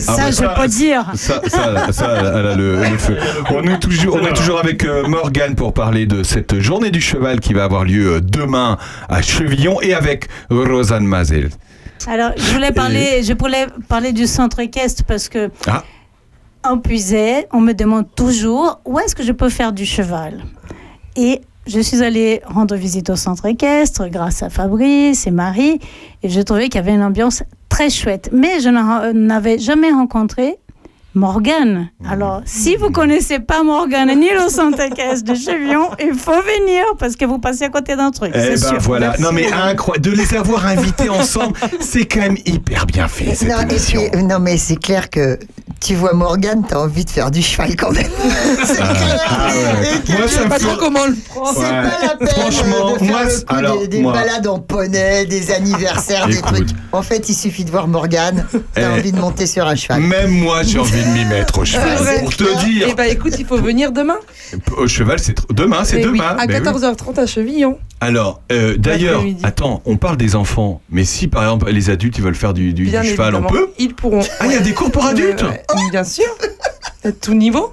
ça, 0.00 0.16
bah 0.16 0.30
je 0.30 0.60
peux 0.60 0.68
dire. 0.68 1.06
Ça, 1.14 1.40
ça, 1.48 1.92
ça, 1.92 2.08
elle 2.18 2.46
a 2.46 2.54
le, 2.54 2.76
le 2.76 2.98
feu. 2.98 3.16
On 3.50 3.62
est 3.62 3.78
toujours, 3.78 4.16
on 4.16 4.26
est 4.26 4.32
toujours 4.34 4.58
avec 4.58 4.84
euh, 4.84 5.06
Morgane 5.06 5.54
pour 5.54 5.72
parler 5.72 6.04
de 6.04 6.22
cette 6.22 6.60
journée 6.60 6.90
du 6.90 7.00
cheval 7.00 7.40
qui 7.40 7.54
va 7.54 7.64
avoir 7.64 7.84
lieu 7.84 8.16
euh, 8.16 8.20
demain 8.20 8.76
à 9.08 9.22
Chevillon 9.22 9.80
et 9.80 9.94
avec 9.94 10.28
Rosanne 10.50 11.06
Mazel. 11.06 11.48
Alors, 12.06 12.32
je 12.36 12.52
voulais 12.52 12.72
parler, 12.72 13.22
je 13.22 13.32
voulais 13.32 13.66
parler 13.88 14.12
du 14.12 14.26
centre 14.26 14.58
équestre 14.60 15.04
parce 15.04 15.28
que 15.28 15.50
Ah. 15.66 15.82
en 16.64 16.78
Puisay, 16.78 17.46
on 17.52 17.60
me 17.60 17.72
demande 17.72 18.06
toujours 18.14 18.80
où 18.84 18.98
est-ce 18.98 19.14
que 19.14 19.22
je 19.22 19.32
peux 19.32 19.48
faire 19.48 19.72
du 19.72 19.84
cheval? 19.86 20.42
Et 21.16 21.40
je 21.66 21.80
suis 21.80 22.02
allée 22.02 22.40
rendre 22.44 22.74
visite 22.74 23.10
au 23.10 23.16
centre 23.16 23.46
équestre 23.46 24.08
grâce 24.08 24.42
à 24.42 24.50
Fabrice 24.50 25.26
et 25.26 25.30
Marie 25.30 25.78
et 26.22 26.28
j'ai 26.28 26.44
trouvé 26.44 26.64
qu'il 26.68 26.76
y 26.76 26.78
avait 26.84 26.94
une 26.94 27.02
ambiance 27.04 27.42
très 27.68 27.88
chouette. 27.90 28.30
Mais 28.32 28.60
je 28.60 28.68
n'en- 28.68 29.12
n'avais 29.12 29.58
jamais 29.58 29.90
rencontré 29.90 30.56
Morgane. 31.14 31.88
Alors, 32.08 32.40
si 32.46 32.76
vous 32.76 32.90
connaissez 32.90 33.38
pas 33.38 33.62
Morgane 33.62 34.18
ni 34.18 34.30
le 34.30 34.48
centre 34.48 34.80
équestre 34.80 35.30
de 35.30 35.34
Chevion, 35.34 35.90
il 36.00 36.14
faut 36.14 36.32
venir 36.32 36.84
parce 36.98 37.16
que 37.16 37.24
vous 37.26 37.38
passez 37.38 37.64
à 37.64 37.68
côté 37.68 37.96
d'un 37.96 38.10
truc. 38.10 38.32
Eh 38.34 38.40
c'est 38.40 38.50
ben 38.50 38.56
sûr. 38.70 38.78
voilà. 38.80 39.14
Non 39.18 39.30
mais 39.32 39.50
incroyable. 39.52 40.02
De 40.06 40.10
les 40.10 40.34
avoir 40.34 40.66
invités 40.66 41.08
ensemble, 41.10 41.54
c'est 41.80 42.06
quand 42.06 42.20
même 42.20 42.38
hyper 42.46 42.86
bien 42.86 43.08
fait 43.08 43.34
cette 43.34 43.48
Non, 43.48 43.58
et 43.60 43.62
émission. 43.70 44.00
puis, 44.10 44.20
euh, 44.20 44.22
non, 44.22 44.38
mais 44.40 44.56
c'est 44.56 44.76
clair 44.76 45.10
que 45.10 45.38
tu 45.80 45.94
vois 45.96 46.12
Morgane, 46.14 46.64
t'as 46.66 46.78
envie 46.78 47.04
de 47.04 47.10
faire 47.10 47.30
du 47.30 47.42
cheval 47.42 47.76
quand 47.76 47.90
même. 47.92 48.06
c'est 48.64 48.76
clair. 48.76 49.20
Ah 49.28 49.48
ouais. 49.48 49.88
Et 49.96 50.00
que 50.06 50.12
Moi, 50.12 50.22
tu- 50.28 50.34
ça 50.34 50.44
me 50.44 50.48
Pas 50.48 50.58
fait- 50.58 50.66
trop 50.66 50.76
comment 50.76 51.04
le 51.06 51.14
prendre. 51.28 51.52
C'est 51.54 51.60
Ouais. 51.60 51.68
pas 51.70 52.06
la 52.06 52.16
peine 52.16 52.28
Franchement, 52.28 52.92
de 52.94 52.98
faire 52.98 53.08
moi, 53.08 53.24
le 53.24 53.30
c'est- 53.30 53.44
coup 53.46 53.54
alors, 53.54 53.78
des, 53.80 53.88
des 53.88 54.00
moi- 54.00 54.12
balades 54.12 54.46
en 54.46 54.58
poney, 54.60 55.26
des 55.26 55.50
anniversaires, 55.50 56.26
des 56.28 56.40
trucs. 56.40 56.68
En 56.92 57.02
fait, 57.02 57.28
il 57.28 57.34
suffit 57.34 57.64
de 57.64 57.70
voir 57.70 57.86
Morgane, 57.88 58.46
t'as 58.74 58.82
Eh. 58.82 58.86
envie 58.86 59.12
de 59.12 59.18
monter 59.18 59.46
sur 59.46 59.66
un 59.66 59.74
cheval. 59.74 60.00
Même 60.02 60.30
moi, 60.30 60.62
j'ai 60.62 60.78
envie 60.78 61.01
de 61.02 61.08
m'y 61.08 61.24
mettre 61.24 61.58
au 61.58 61.64
cheval. 61.64 61.96
Vrai. 61.98 62.20
Pour 62.20 62.34
te 62.36 62.64
dire, 62.64 62.86
Eh 62.90 62.94
bah 62.94 63.06
écoute, 63.08 63.34
il 63.38 63.46
faut 63.46 63.56
venir 63.58 63.92
demain. 63.92 64.16
au 64.76 64.86
cheval, 64.86 65.18
c'est 65.18 65.36
tr- 65.38 65.52
demain, 65.54 65.84
c'est 65.84 65.96
oui, 65.96 66.02
demain. 66.18 66.36
à 66.38 66.46
Ben 66.46 66.62
oui. 66.62 66.68
14h30 66.70 67.18
à 67.20 67.26
Chevillon. 67.26 67.78
Alors, 68.00 68.40
euh, 68.50 68.76
d'ailleurs, 68.76 69.22
attends, 69.42 69.82
on 69.84 69.96
parle 69.96 70.16
des 70.16 70.34
enfants, 70.36 70.80
mais 70.90 71.04
si 71.04 71.28
par 71.28 71.42
exemple 71.44 71.70
les 71.70 71.90
adultes 71.90 72.18
ils 72.18 72.24
veulent 72.24 72.34
faire 72.34 72.52
du, 72.54 72.72
du- 72.72 72.84
du 72.84 72.90
Bien 72.90 73.02
cheval, 73.02 73.34
on 73.34 73.42
peut 73.42 73.70
Ils 73.78 73.94
pourront. 73.94 74.20
Ah, 74.40 74.46
il 74.46 74.52
y 74.52 74.56
a 74.56 74.60
des 74.60 74.72
cours 74.72 74.90
pour 74.90 75.04
adultes 75.06 75.42
Ouais, 75.42 75.62
Bien 75.90 76.04
sûr. 76.04 76.24
À 77.04 77.12
tout 77.12 77.34
niveau. 77.34 77.72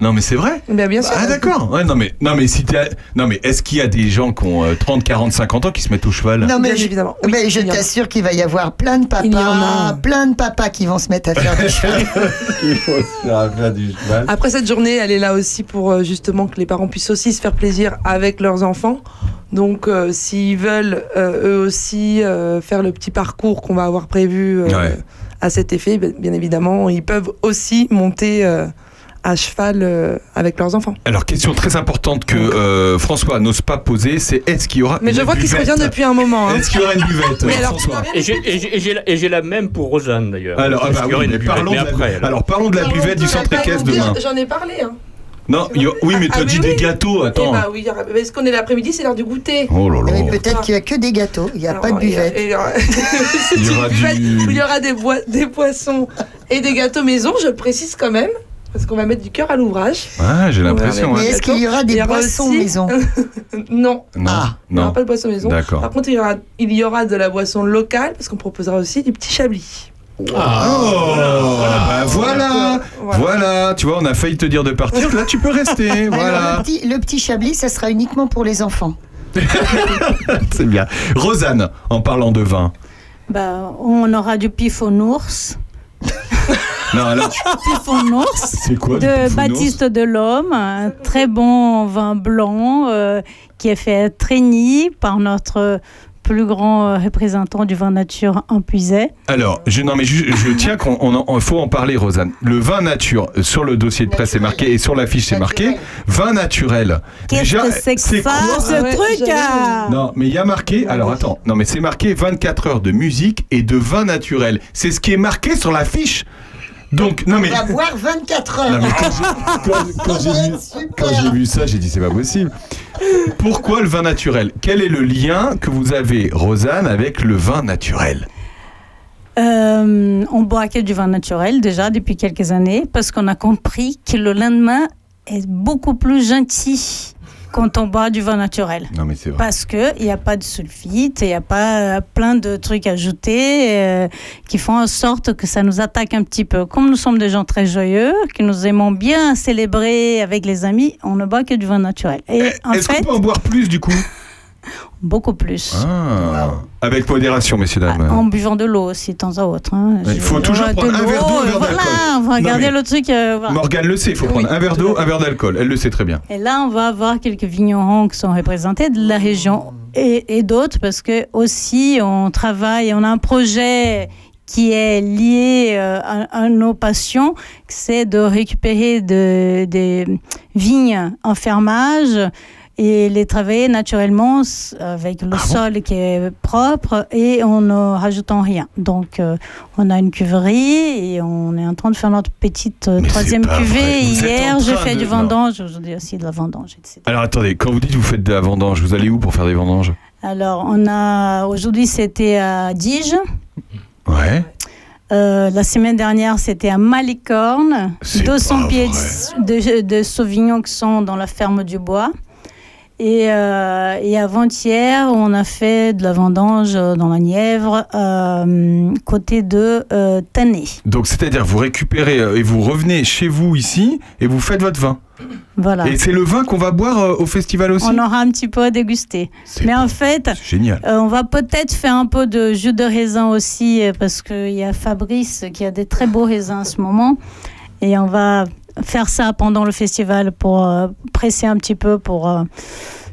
Non, 0.00 0.12
mais 0.12 0.20
c'est 0.20 0.36
vrai 0.36 0.62
Bien, 0.68 0.86
bien 0.86 1.02
sûr. 1.02 1.12
Ah 1.16 1.26
d'accord. 1.26 1.70
Ouais, 1.72 1.82
non 1.82 1.96
mais 1.96 2.14
non 2.20 2.36
mais 2.36 2.46
si 2.46 2.64
t'es- 2.64 2.90
non 3.16 3.26
mais 3.26 3.40
est-ce 3.42 3.64
qu'il 3.64 3.78
y 3.78 3.80
a 3.80 3.88
des 3.88 4.08
gens 4.08 4.32
qui 4.32 4.44
ont 4.44 4.62
euh, 4.64 4.74
30, 4.78 5.02
40, 5.02 5.32
50 5.32 5.66
ans 5.66 5.72
qui 5.72 5.82
se 5.82 5.90
mettent 5.90 6.06
au 6.06 6.12
cheval? 6.12 6.40
Non, 6.46 6.60
mais 6.60 6.68
Bien 6.70 6.76
je, 6.78 6.84
évidemment. 6.84 7.16
Oui, 7.24 7.30
mais 7.32 7.50
je 7.50 7.58
il 7.60 7.66
y 7.66 7.70
en 7.70 7.72
a. 7.72 7.76
t'assure 7.78 8.06
qu'il 8.08 8.22
va 8.22 8.32
y 8.32 8.40
avoir 8.42 8.72
plein 8.72 8.98
de 8.98 9.06
Il 9.24 9.32
y 9.32 9.36
en 9.36 9.40
papas, 9.40 9.88
a. 9.88 9.92
plein 9.94 10.26
de 10.28 10.34
papas 10.36 10.68
qui 10.68 10.86
vont 10.86 10.98
se 10.98 11.08
mettre 11.08 11.30
à 11.30 11.34
faire 11.34 11.56
du 11.56 11.68
cheval. 11.68 12.02
Il 12.62 12.76
faut 12.76 12.92
se 12.92 13.26
faire 13.26 13.52
faire 13.54 13.72
du 13.72 13.90
cheval. 13.92 14.24
Après 14.28 14.50
cette 14.50 14.68
journée, 14.68 14.96
elle 14.96 15.10
est 15.10 15.18
là 15.18 15.34
aussi 15.34 15.64
pour 15.64 15.90
euh, 15.90 16.02
justement 16.04 16.46
que 16.46 16.58
les 16.58 16.66
parents 16.66 16.86
puissent 16.86 17.10
aussi 17.10 17.32
se 17.32 17.40
faire 17.40 17.52
plaisir 17.52 17.96
avec 18.04 18.40
leurs 18.40 18.62
enfants. 18.62 19.00
Donc, 19.52 19.88
euh, 19.88 20.12
s'ils 20.12 20.58
veulent 20.58 21.04
euh, 21.16 21.42
eux 21.56 21.66
aussi 21.66 22.22
euh, 22.22 22.60
faire 22.60 22.82
le 22.82 22.92
petit 22.92 23.10
parcours 23.10 23.62
qu'on 23.62 23.74
va 23.74 23.84
avoir 23.84 24.06
prévu 24.06 24.60
euh, 24.62 24.66
Ouais. 24.66 24.96
à 25.40 25.50
cet 25.50 25.72
effet, 25.72 25.98
bien 25.98 26.10
bien 26.18 26.32
évidemment, 26.34 26.88
ils 26.88 27.02
peuvent 27.02 27.30
aussi 27.42 27.88
monter 27.90 28.44
euh, 28.44 28.66
à 29.28 29.36
cheval 29.36 29.80
euh, 29.82 30.16
avec 30.34 30.58
leurs 30.58 30.74
enfants. 30.74 30.94
Alors 31.04 31.24
question 31.26 31.52
très 31.54 31.76
importante 31.76 32.24
que 32.24 32.36
euh, 32.36 32.98
François 32.98 33.38
n'ose 33.40 33.60
pas 33.60 33.76
poser, 33.78 34.18
c'est 34.18 34.42
est-ce 34.48 34.66
qu'il 34.68 34.80
y 34.80 34.82
aura 34.82 34.98
Mais 35.02 35.10
une 35.10 35.16
je 35.18 35.22
vois 35.22 35.36
qu'il 35.36 35.48
se 35.48 35.56
revient 35.56 35.74
depuis 35.78 36.02
un 36.02 36.14
moment. 36.14 36.48
hein. 36.48 36.56
Est-ce 36.56 36.70
qu'il 36.70 36.80
y 36.80 36.84
aura 36.84 36.94
une 36.94 37.04
buvette 37.06 37.44
Mais 37.44 37.56
alors, 37.56 37.78
François 37.80 38.02
Et 38.14 38.22
j'ai- 38.22 39.28
la- 39.28 39.42
même 39.42 39.68
pour 39.68 39.88
Rosanne 39.90 40.30
d'ailleurs. 40.30 40.58
Alors, 40.58 40.82
ah 40.86 40.90
bah 40.90 41.02
oui, 41.06 41.26
mais 41.28 41.38
buvette 41.38 41.46
parlons 41.46 41.70
Mais 41.72 41.78
de 41.78 41.84
la, 41.84 41.90
après, 41.90 42.14
alors. 42.14 42.24
alors 42.28 42.44
parlons 42.44 42.70
de 42.70 42.76
la 42.76 42.88
buvette 42.88 43.18
du 43.18 43.26
centre 43.26 43.52
équestre 43.52 43.84
demain. 43.84 44.14
J'en 44.22 44.34
ai 44.36 44.46
parlé. 44.46 44.74
Hein. 44.82 44.92
Non, 45.50 45.68
il 45.74 45.82
y 45.82 45.86
a- 45.86 45.90
oui, 46.02 46.14
mais 46.20 46.28
Ah, 46.30 46.34
tu 46.34 46.38
as 46.40 46.44
mais 46.44 46.50
dit 46.50 46.58
oui. 46.62 46.66
des 46.68 46.76
gâteaux, 46.76 47.20
Eh 47.24 47.28
attends. 47.28 47.52
bah 47.52 47.68
oui, 47.72 47.80
il 47.80 47.86
y 47.86 47.90
aura- 47.90 48.04
parce 48.04 48.30
qu'on 48.30 48.44
est 48.44 48.50
l'après-midi, 48.50 48.92
c'est 48.92 49.02
l'heure 49.02 49.14
du 49.14 49.24
goûter? 49.24 49.66
Oh 49.74 49.88
là 49.88 50.00
Mais 50.04 50.24
peut-être 50.30 50.60
qu'il 50.60 50.74
n'y 50.74 50.78
a 50.78 50.82
que 50.82 50.94
des 50.94 51.10
gâteaux, 51.12 51.50
il 51.54 51.60
n'y 51.60 51.66
a 51.66 51.70
Alors, 51.70 51.82
pas 51.82 51.92
de 51.92 52.02
il 52.02 52.10
y 52.10 52.16
a- 52.16 52.24
buvette. 52.28 52.34
il 52.38 52.48
y 52.50 52.54
aura- 52.54 52.72
Il 53.56 53.62
y 53.62 53.64
C'est 53.66 53.70
aura 53.72 53.88
une 53.88 53.94
buvette 53.94 54.16
du- 54.18 54.46
où 54.46 54.50
il 54.50 54.56
y 54.56 54.62
aura 54.62 54.80
des, 54.80 54.94
poissons 55.46 56.06
et 56.50 56.60
des 56.60 56.74
gâteaux 56.74 57.02
maison, 57.02 57.32
je 57.42 57.46
le 57.48 57.54
précise 57.54 57.96
quand 57.96 58.10
même, 58.10 58.28
parce 58.72 58.86
qu'on 58.86 58.96
va 58.96 59.06
mettre 59.06 59.22
du 59.22 59.30
cœur 59.30 59.50
à 59.50 59.56
l'ouvrage. 59.56 60.08
Ah, 60.20 60.50
j'ai 60.50 60.62
l'impression. 60.62 61.14
Mais 61.14 61.20
hein. 61.20 61.22
est-ce 61.24 61.42
qu'il 61.42 61.58
y 61.58 61.66
aura 61.66 61.84
des 61.84 61.94
y 61.94 61.98
aura 61.98 62.06
boissons 62.06 62.48
aussi- 62.48 62.58
maison 62.58 62.86
Non, 63.70 64.04
Non, 64.16 64.30
Ah. 64.30 64.56
il 64.70 64.76
n'y 64.76 64.82
aura 64.82 64.92
pas 64.92 65.00
de 65.00 65.06
boisson 65.06 65.28
maison. 65.28 65.48
D'accord. 65.48 65.80
Par 65.80 65.90
contre, 65.90 66.08
il 66.08 66.14
y, 66.14 66.18
aura, 66.18 66.34
il 66.58 66.72
y 66.72 66.84
aura 66.84 67.04
de 67.06 67.16
la 67.16 67.28
boisson 67.30 67.62
locale, 67.64 68.12
parce 68.14 68.28
qu'on 68.28 68.36
proposera 68.36 68.76
aussi 68.76 69.02
du 69.02 69.12
petit 69.12 69.32
chablis. 69.32 69.90
Oh, 70.20 70.24
bah 70.34 72.02
voilà, 72.06 72.80
Voilà. 73.00 73.18
voilà, 73.20 73.74
tu 73.76 73.86
vois, 73.86 73.98
on 74.00 74.04
a 74.04 74.14
failli 74.14 74.36
te 74.36 74.46
dire 74.46 74.64
de 74.64 74.72
partir, 74.72 75.14
là 75.14 75.24
tu 75.24 75.38
peux 75.38 75.50
rester, 75.52 75.88
Alors, 75.90 76.04
le, 76.04 76.08
voilà. 76.16 76.60
petit, 76.62 76.86
le 76.88 76.98
petit 76.98 77.20
chablis, 77.20 77.54
ça 77.54 77.68
sera 77.68 77.88
uniquement 77.90 78.26
pour 78.26 78.42
les 78.44 78.60
enfants. 78.62 78.94
C'est 80.54 80.66
bien. 80.68 80.86
Rosanne, 81.14 81.68
en 81.90 82.00
parlant 82.00 82.32
de 82.32 82.40
vin. 82.40 82.72
Bah, 83.30 83.72
on 83.78 84.12
aura 84.14 84.36
du 84.38 84.50
pif 84.50 84.82
aux 84.82 84.90
ours. 84.90 85.58
Non, 86.94 88.24
c'est 88.34 88.76
quoi 88.76 88.98
de 88.98 89.34
Baptiste 89.34 89.84
Delhomme, 89.84 90.52
un 90.52 90.90
très 90.90 91.26
bon 91.26 91.86
vin 91.86 92.14
blanc 92.14 92.88
euh, 92.88 93.20
qui 93.58 93.68
est 93.68 93.76
fait 93.76 94.04
à 94.04 94.10
Trégny 94.10 94.90
par 94.90 95.18
notre 95.18 95.80
plus 96.28 96.44
grand 96.44 96.88
euh, 96.88 96.98
représentant 96.98 97.64
du 97.64 97.74
vin 97.74 97.90
nature 97.90 98.44
en 98.48 98.60
Puisay. 98.60 99.12
Alors, 99.28 99.62
je, 99.66 99.80
non 99.80 99.96
mais 99.96 100.04
je, 100.04 100.26
je 100.26 100.50
tiens 100.52 100.76
qu'on 100.76 101.40
faut 101.40 101.58
en 101.58 101.68
parler, 101.68 101.96
Rosanne. 101.96 102.32
Le 102.42 102.58
vin 102.58 102.82
nature, 102.82 103.30
euh, 103.38 103.42
sur 103.42 103.64
le 103.64 103.78
dossier 103.78 104.04
de 104.04 104.10
presse 104.10 104.30
c'est 104.32 104.38
marqué 104.38 104.70
et 104.72 104.76
sur 104.76 104.94
l'affiche 104.94 105.24
c'est 105.24 105.38
marqué 105.38 105.76
vin 106.06 106.34
naturel. 106.34 107.00
Qu'est-ce 107.28 107.40
Déjà, 107.40 107.60
que 107.62 107.72
c'est 107.72 107.94
que 107.94 108.00
ça, 108.02 108.20
quoi 108.20 108.60
ce 108.60 108.74
Ah 108.74 108.82
ouais, 108.82 108.94
truc 108.94 109.28
ah 109.34 109.88
Non, 109.90 110.12
mais 110.16 110.26
il 110.26 110.34
y 110.34 110.36
a 110.36 110.44
marqué. 110.44 110.86
Alors 110.86 111.10
attends, 111.10 111.38
non 111.46 111.56
mais 111.56 111.64
c'est 111.64 111.80
marqué 111.80 112.12
24 112.12 112.66
heures 112.66 112.80
de 112.82 112.92
musique 112.92 113.46
et 113.50 113.62
de 113.62 113.76
vin 113.76 114.04
naturel. 114.04 114.60
C'est 114.74 114.90
ce 114.90 115.00
qui 115.00 115.14
est 115.14 115.18
marqué 115.18 115.56
sur 115.56 115.72
l'affiche. 115.72 116.26
Donc 116.92 117.26
non 117.26 117.38
mais 117.38 117.50
On 117.52 117.54
va 117.66 117.72
boire 117.72 117.96
24 117.96 118.58
heures. 118.60 118.70
Non, 118.70 118.78
mais 118.80 118.88
quand 118.98 119.10
j'ai- 119.10 119.70
quand- 119.70 120.94
quand 120.96 121.22
j'ai 121.22 121.30
vu, 121.30 121.44
ça, 121.46 121.66
j'ai 121.66 121.78
dit 121.78 121.90
c'est 121.90 122.00
pas 122.00 122.10
possible. 122.10 122.50
Pourquoi 123.38 123.82
le 123.82 123.88
vin 123.88 124.02
naturel? 124.02 124.52
Quel 124.62 124.80
est 124.82 124.88
le 124.88 125.02
lien 125.02 125.56
que 125.60 125.70
vous 125.70 125.92
avez, 125.92 126.30
Rosanne, 126.32 126.86
avec 126.86 127.22
le 127.22 127.36
vin 127.36 127.62
naturel? 127.62 128.26
Euh, 129.38 130.24
on 130.32 130.42
boit 130.42 130.66
que 130.68 130.80
du 130.80 130.94
vin 130.94 131.06
naturel 131.06 131.60
déjà 131.60 131.90
depuis 131.90 132.16
quelques 132.16 132.50
années 132.50 132.84
parce 132.92 133.12
qu'on 133.12 133.28
a 133.28 133.36
compris 133.36 134.00
que 134.10 134.16
le 134.16 134.32
lendemain 134.32 134.88
est 135.28 135.46
beaucoup 135.46 135.94
plus 135.94 136.28
gentil 136.28 137.14
quand 137.52 137.78
on 137.78 137.86
boit 137.86 138.10
du 138.10 138.20
vin 138.20 138.36
naturel. 138.36 138.88
Non 138.96 139.04
mais 139.04 139.14
c'est 139.16 139.30
vrai. 139.30 139.38
Parce 139.38 139.64
qu'il 139.64 139.94
n'y 140.00 140.10
a 140.10 140.16
pas 140.16 140.36
de 140.36 140.42
sulfite, 140.44 141.20
il 141.22 141.28
n'y 141.28 141.34
a 141.34 141.40
pas 141.40 141.80
euh, 141.80 142.00
plein 142.14 142.34
de 142.34 142.56
trucs 142.56 142.86
ajoutés 142.86 143.70
euh, 143.78 144.08
qui 144.48 144.58
font 144.58 144.78
en 144.78 144.86
sorte 144.86 145.34
que 145.34 145.46
ça 145.46 145.62
nous 145.62 145.80
attaque 145.80 146.14
un 146.14 146.22
petit 146.22 146.44
peu. 146.44 146.66
Comme 146.66 146.90
nous 146.90 146.96
sommes 146.96 147.18
des 147.18 147.28
gens 147.30 147.44
très 147.44 147.66
joyeux, 147.66 148.12
que 148.34 148.42
nous 148.42 148.66
aimons 148.66 148.90
bien 148.92 149.34
célébrer 149.34 150.20
avec 150.22 150.44
les 150.46 150.64
amis, 150.64 150.96
on 151.02 151.14
ne 151.16 151.24
boit 151.26 151.44
que 151.44 151.54
du 151.54 151.66
vin 151.66 151.78
naturel. 151.78 152.20
Et 152.28 152.42
en 152.64 152.72
Eh, 152.72 152.78
Est-ce 152.78 152.86
fait, 152.90 152.98
qu'on 152.98 153.04
peut 153.04 153.12
en 153.16 153.18
boire 153.20 153.40
plus 153.40 153.68
du 153.68 153.80
coup? 153.80 153.92
Beaucoup 155.02 155.34
plus. 155.34 155.74
Ah. 155.86 156.50
Avec 156.80 157.08
modération, 157.08 157.56
messieurs, 157.58 157.80
dames. 157.80 158.08
En 158.10 158.24
buvant 158.24 158.54
de 158.56 158.64
l'eau 158.64 158.90
aussi, 158.90 159.12
de 159.12 159.16
temps 159.16 159.36
à 159.38 159.44
autre. 159.44 159.74
hein. 159.74 159.98
Il 160.06 160.20
faut 160.20 160.40
toujours 160.40 160.68
de 160.68 160.72
prendre 160.74 160.94
un 160.94 161.02
verre 161.06 161.26
d'eau, 161.26 161.34
un 161.38 161.44
verre 161.44 161.58
Voilà, 161.58 161.76
on 162.18 162.20
va 162.20 162.34
regarder 162.36 162.70
le 162.70 162.82
truc. 162.82 163.10
euh, 163.10 163.36
voilà. 163.38 163.52
Morgane 163.54 163.86
le 163.86 163.96
sait, 163.96 164.10
il 164.10 164.16
faut 164.16 164.26
prendre 164.26 164.50
un 164.50 164.58
verre 164.58 164.76
d'eau, 164.76 164.94
un 164.98 165.04
verre 165.04 165.18
d'alcool. 165.18 165.56
Elle 165.60 165.68
le 165.68 165.76
sait 165.76 165.90
très 165.90 166.04
bien. 166.04 166.20
Et 166.30 166.38
là, 166.38 166.62
on 166.64 166.68
va 166.68 166.86
avoir 166.88 167.18
quelques 167.20 167.44
vignerons 167.44 168.08
qui 168.08 168.16
sont 168.18 168.32
représentés 168.34 168.90
de 168.90 169.00
la 169.08 169.18
région 169.18 169.72
et, 169.94 170.36
et 170.38 170.42
d'autres 170.42 170.78
parce 170.78 171.02
que 171.02 171.26
aussi 171.32 171.98
on 172.02 172.30
travaille, 172.30 172.92
on 172.94 173.02
a 173.02 173.08
un 173.08 173.18
projet 173.18 174.08
qui 174.46 174.72
est 174.72 175.00
lié 175.02 175.70
euh, 175.72 175.98
à, 176.02 176.44
à 176.44 176.48
nos 176.48 176.72
passions, 176.72 177.34
c'est 177.66 178.06
de 178.06 178.18
récupérer 178.18 179.00
de- 179.02 179.66
des 179.66 180.06
vignes 180.54 181.12
en 181.22 181.34
fermage 181.34 182.18
et 182.78 183.08
les 183.08 183.26
travailler 183.26 183.66
naturellement 183.68 184.42
avec 184.78 185.22
le 185.22 185.36
sol 185.36 185.82
qui 185.82 185.94
est 185.94 186.30
propre 186.42 187.06
et 187.10 187.42
en 187.42 187.60
ne 187.60 187.74
rajoutant 187.98 188.40
rien. 188.40 188.68
Donc, 188.76 189.18
euh, 189.18 189.36
on 189.76 189.90
a 189.90 189.98
une 189.98 190.10
cuverie 190.12 191.14
et 191.14 191.20
on 191.20 191.56
est 191.56 191.66
en 191.66 191.74
train 191.74 191.90
de 191.90 191.96
faire 191.96 192.10
notre 192.10 192.30
petite 192.30 192.86
euh, 192.88 193.00
troisième 193.02 193.44
cuvée. 193.44 194.00
Hier, 194.02 194.58
j'ai 194.60 194.76
fait 194.76 194.94
de- 194.94 195.00
du 195.00 195.04
vendange, 195.06 195.60
aujourd'hui 195.60 195.96
aussi 195.96 196.18
de 196.18 196.24
la 196.24 196.30
vendange, 196.30 196.76
etc. 196.78 197.00
Alors 197.06 197.22
attendez, 197.22 197.56
quand 197.56 197.72
vous 197.72 197.80
dites 197.80 197.90
que 197.90 197.96
vous 197.96 198.02
faites 198.02 198.22
de 198.22 198.32
la 198.32 198.40
vendange, 198.40 198.80
vous 198.80 198.94
allez 198.94 199.10
où 199.10 199.18
pour 199.18 199.34
faire 199.34 199.46
des 199.46 199.54
vendanges? 199.54 199.92
Alors, 200.22 200.64
on 200.68 200.86
a 200.88 201.46
aujourd'hui 201.46 201.86
c'était 201.88 202.36
à 202.38 202.72
Diges. 202.74 203.16
Ouais. 204.06 204.44
Euh, 205.10 205.48
la 205.50 205.64
semaine 205.64 205.96
dernière, 205.96 206.38
c'était 206.38 206.68
à 206.68 206.78
Malicorne. 206.78 207.94
C'est 208.02 208.24
200 208.24 208.62
pas 208.62 208.68
pieds 208.68 208.88
de, 208.88 209.42
de, 209.42 209.80
de 209.80 210.02
sauvignons 210.02 210.60
qui 210.62 210.70
sont 210.72 211.02
dans 211.02 211.16
la 211.16 211.26
ferme 211.26 211.64
du 211.64 211.78
bois. 211.78 212.12
Et, 213.00 213.30
euh, 213.30 213.96
et 214.02 214.18
avant-hier, 214.18 215.08
on 215.12 215.32
a 215.32 215.44
fait 215.44 215.92
de 215.92 216.02
la 216.02 216.12
vendange 216.12 216.74
euh, 216.74 216.96
dans 216.96 217.08
la 217.08 217.20
Nièvre, 217.20 217.86
euh, 217.94 218.92
côté 219.04 219.42
de 219.42 219.84
euh, 219.92 220.20
Tanné. 220.32 220.64
Donc 220.84 221.06
c'est-à-dire 221.06 221.44
vous 221.44 221.58
récupérez 221.58 222.16
et 222.16 222.42
vous 222.42 222.60
revenez 222.60 223.04
chez 223.04 223.28
vous 223.28 223.54
ici 223.54 224.00
et 224.20 224.26
vous 224.26 224.40
faites 224.40 224.62
votre 224.62 224.80
vin. 224.80 224.98
Voilà. 225.56 225.86
Et 225.86 225.96
c'est 225.96 226.10
le 226.10 226.22
vin 226.22 226.42
qu'on 226.44 226.58
va 226.58 226.72
boire 226.72 227.20
au 227.20 227.26
festival 227.26 227.70
aussi? 227.70 227.86
On 227.88 227.98
aura 227.98 228.18
un 228.18 228.30
petit 228.30 228.48
peu 228.48 228.64
à 228.64 228.70
déguster. 228.70 229.30
Mais 229.64 229.74
en 229.74 229.88
fait, 229.88 230.30
Génial. 230.44 230.80
On 230.84 231.06
va 231.06 231.22
peut-être 231.22 231.72
faire 231.72 231.94
un 231.94 232.06
peu 232.06 232.26
de 232.26 232.52
jus 232.52 232.72
de 232.72 232.84
raisin 232.84 233.28
aussi, 233.28 233.82
parce 233.98 234.22
qu'il 234.22 234.50
y 234.50 234.64
a 234.64 234.72
Fabrice 234.72 235.44
qui 235.52 235.64
a 235.64 235.70
des 235.70 235.86
très 235.86 236.06
beaux 236.06 236.24
raisins 236.24 236.58
en 236.58 236.64
ce 236.64 236.80
moment. 236.80 237.16
Et 237.80 237.96
on 237.96 238.06
va 238.06 238.44
faire 238.82 239.08
ça 239.08 239.32
pendant 239.32 239.64
le 239.64 239.72
festival 239.72 240.32
pour 240.32 240.66
euh, 240.66 240.88
presser 241.12 241.46
un 241.46 241.56
petit 241.56 241.74
peu, 241.74 241.98
pour 241.98 242.28
euh, 242.28 242.44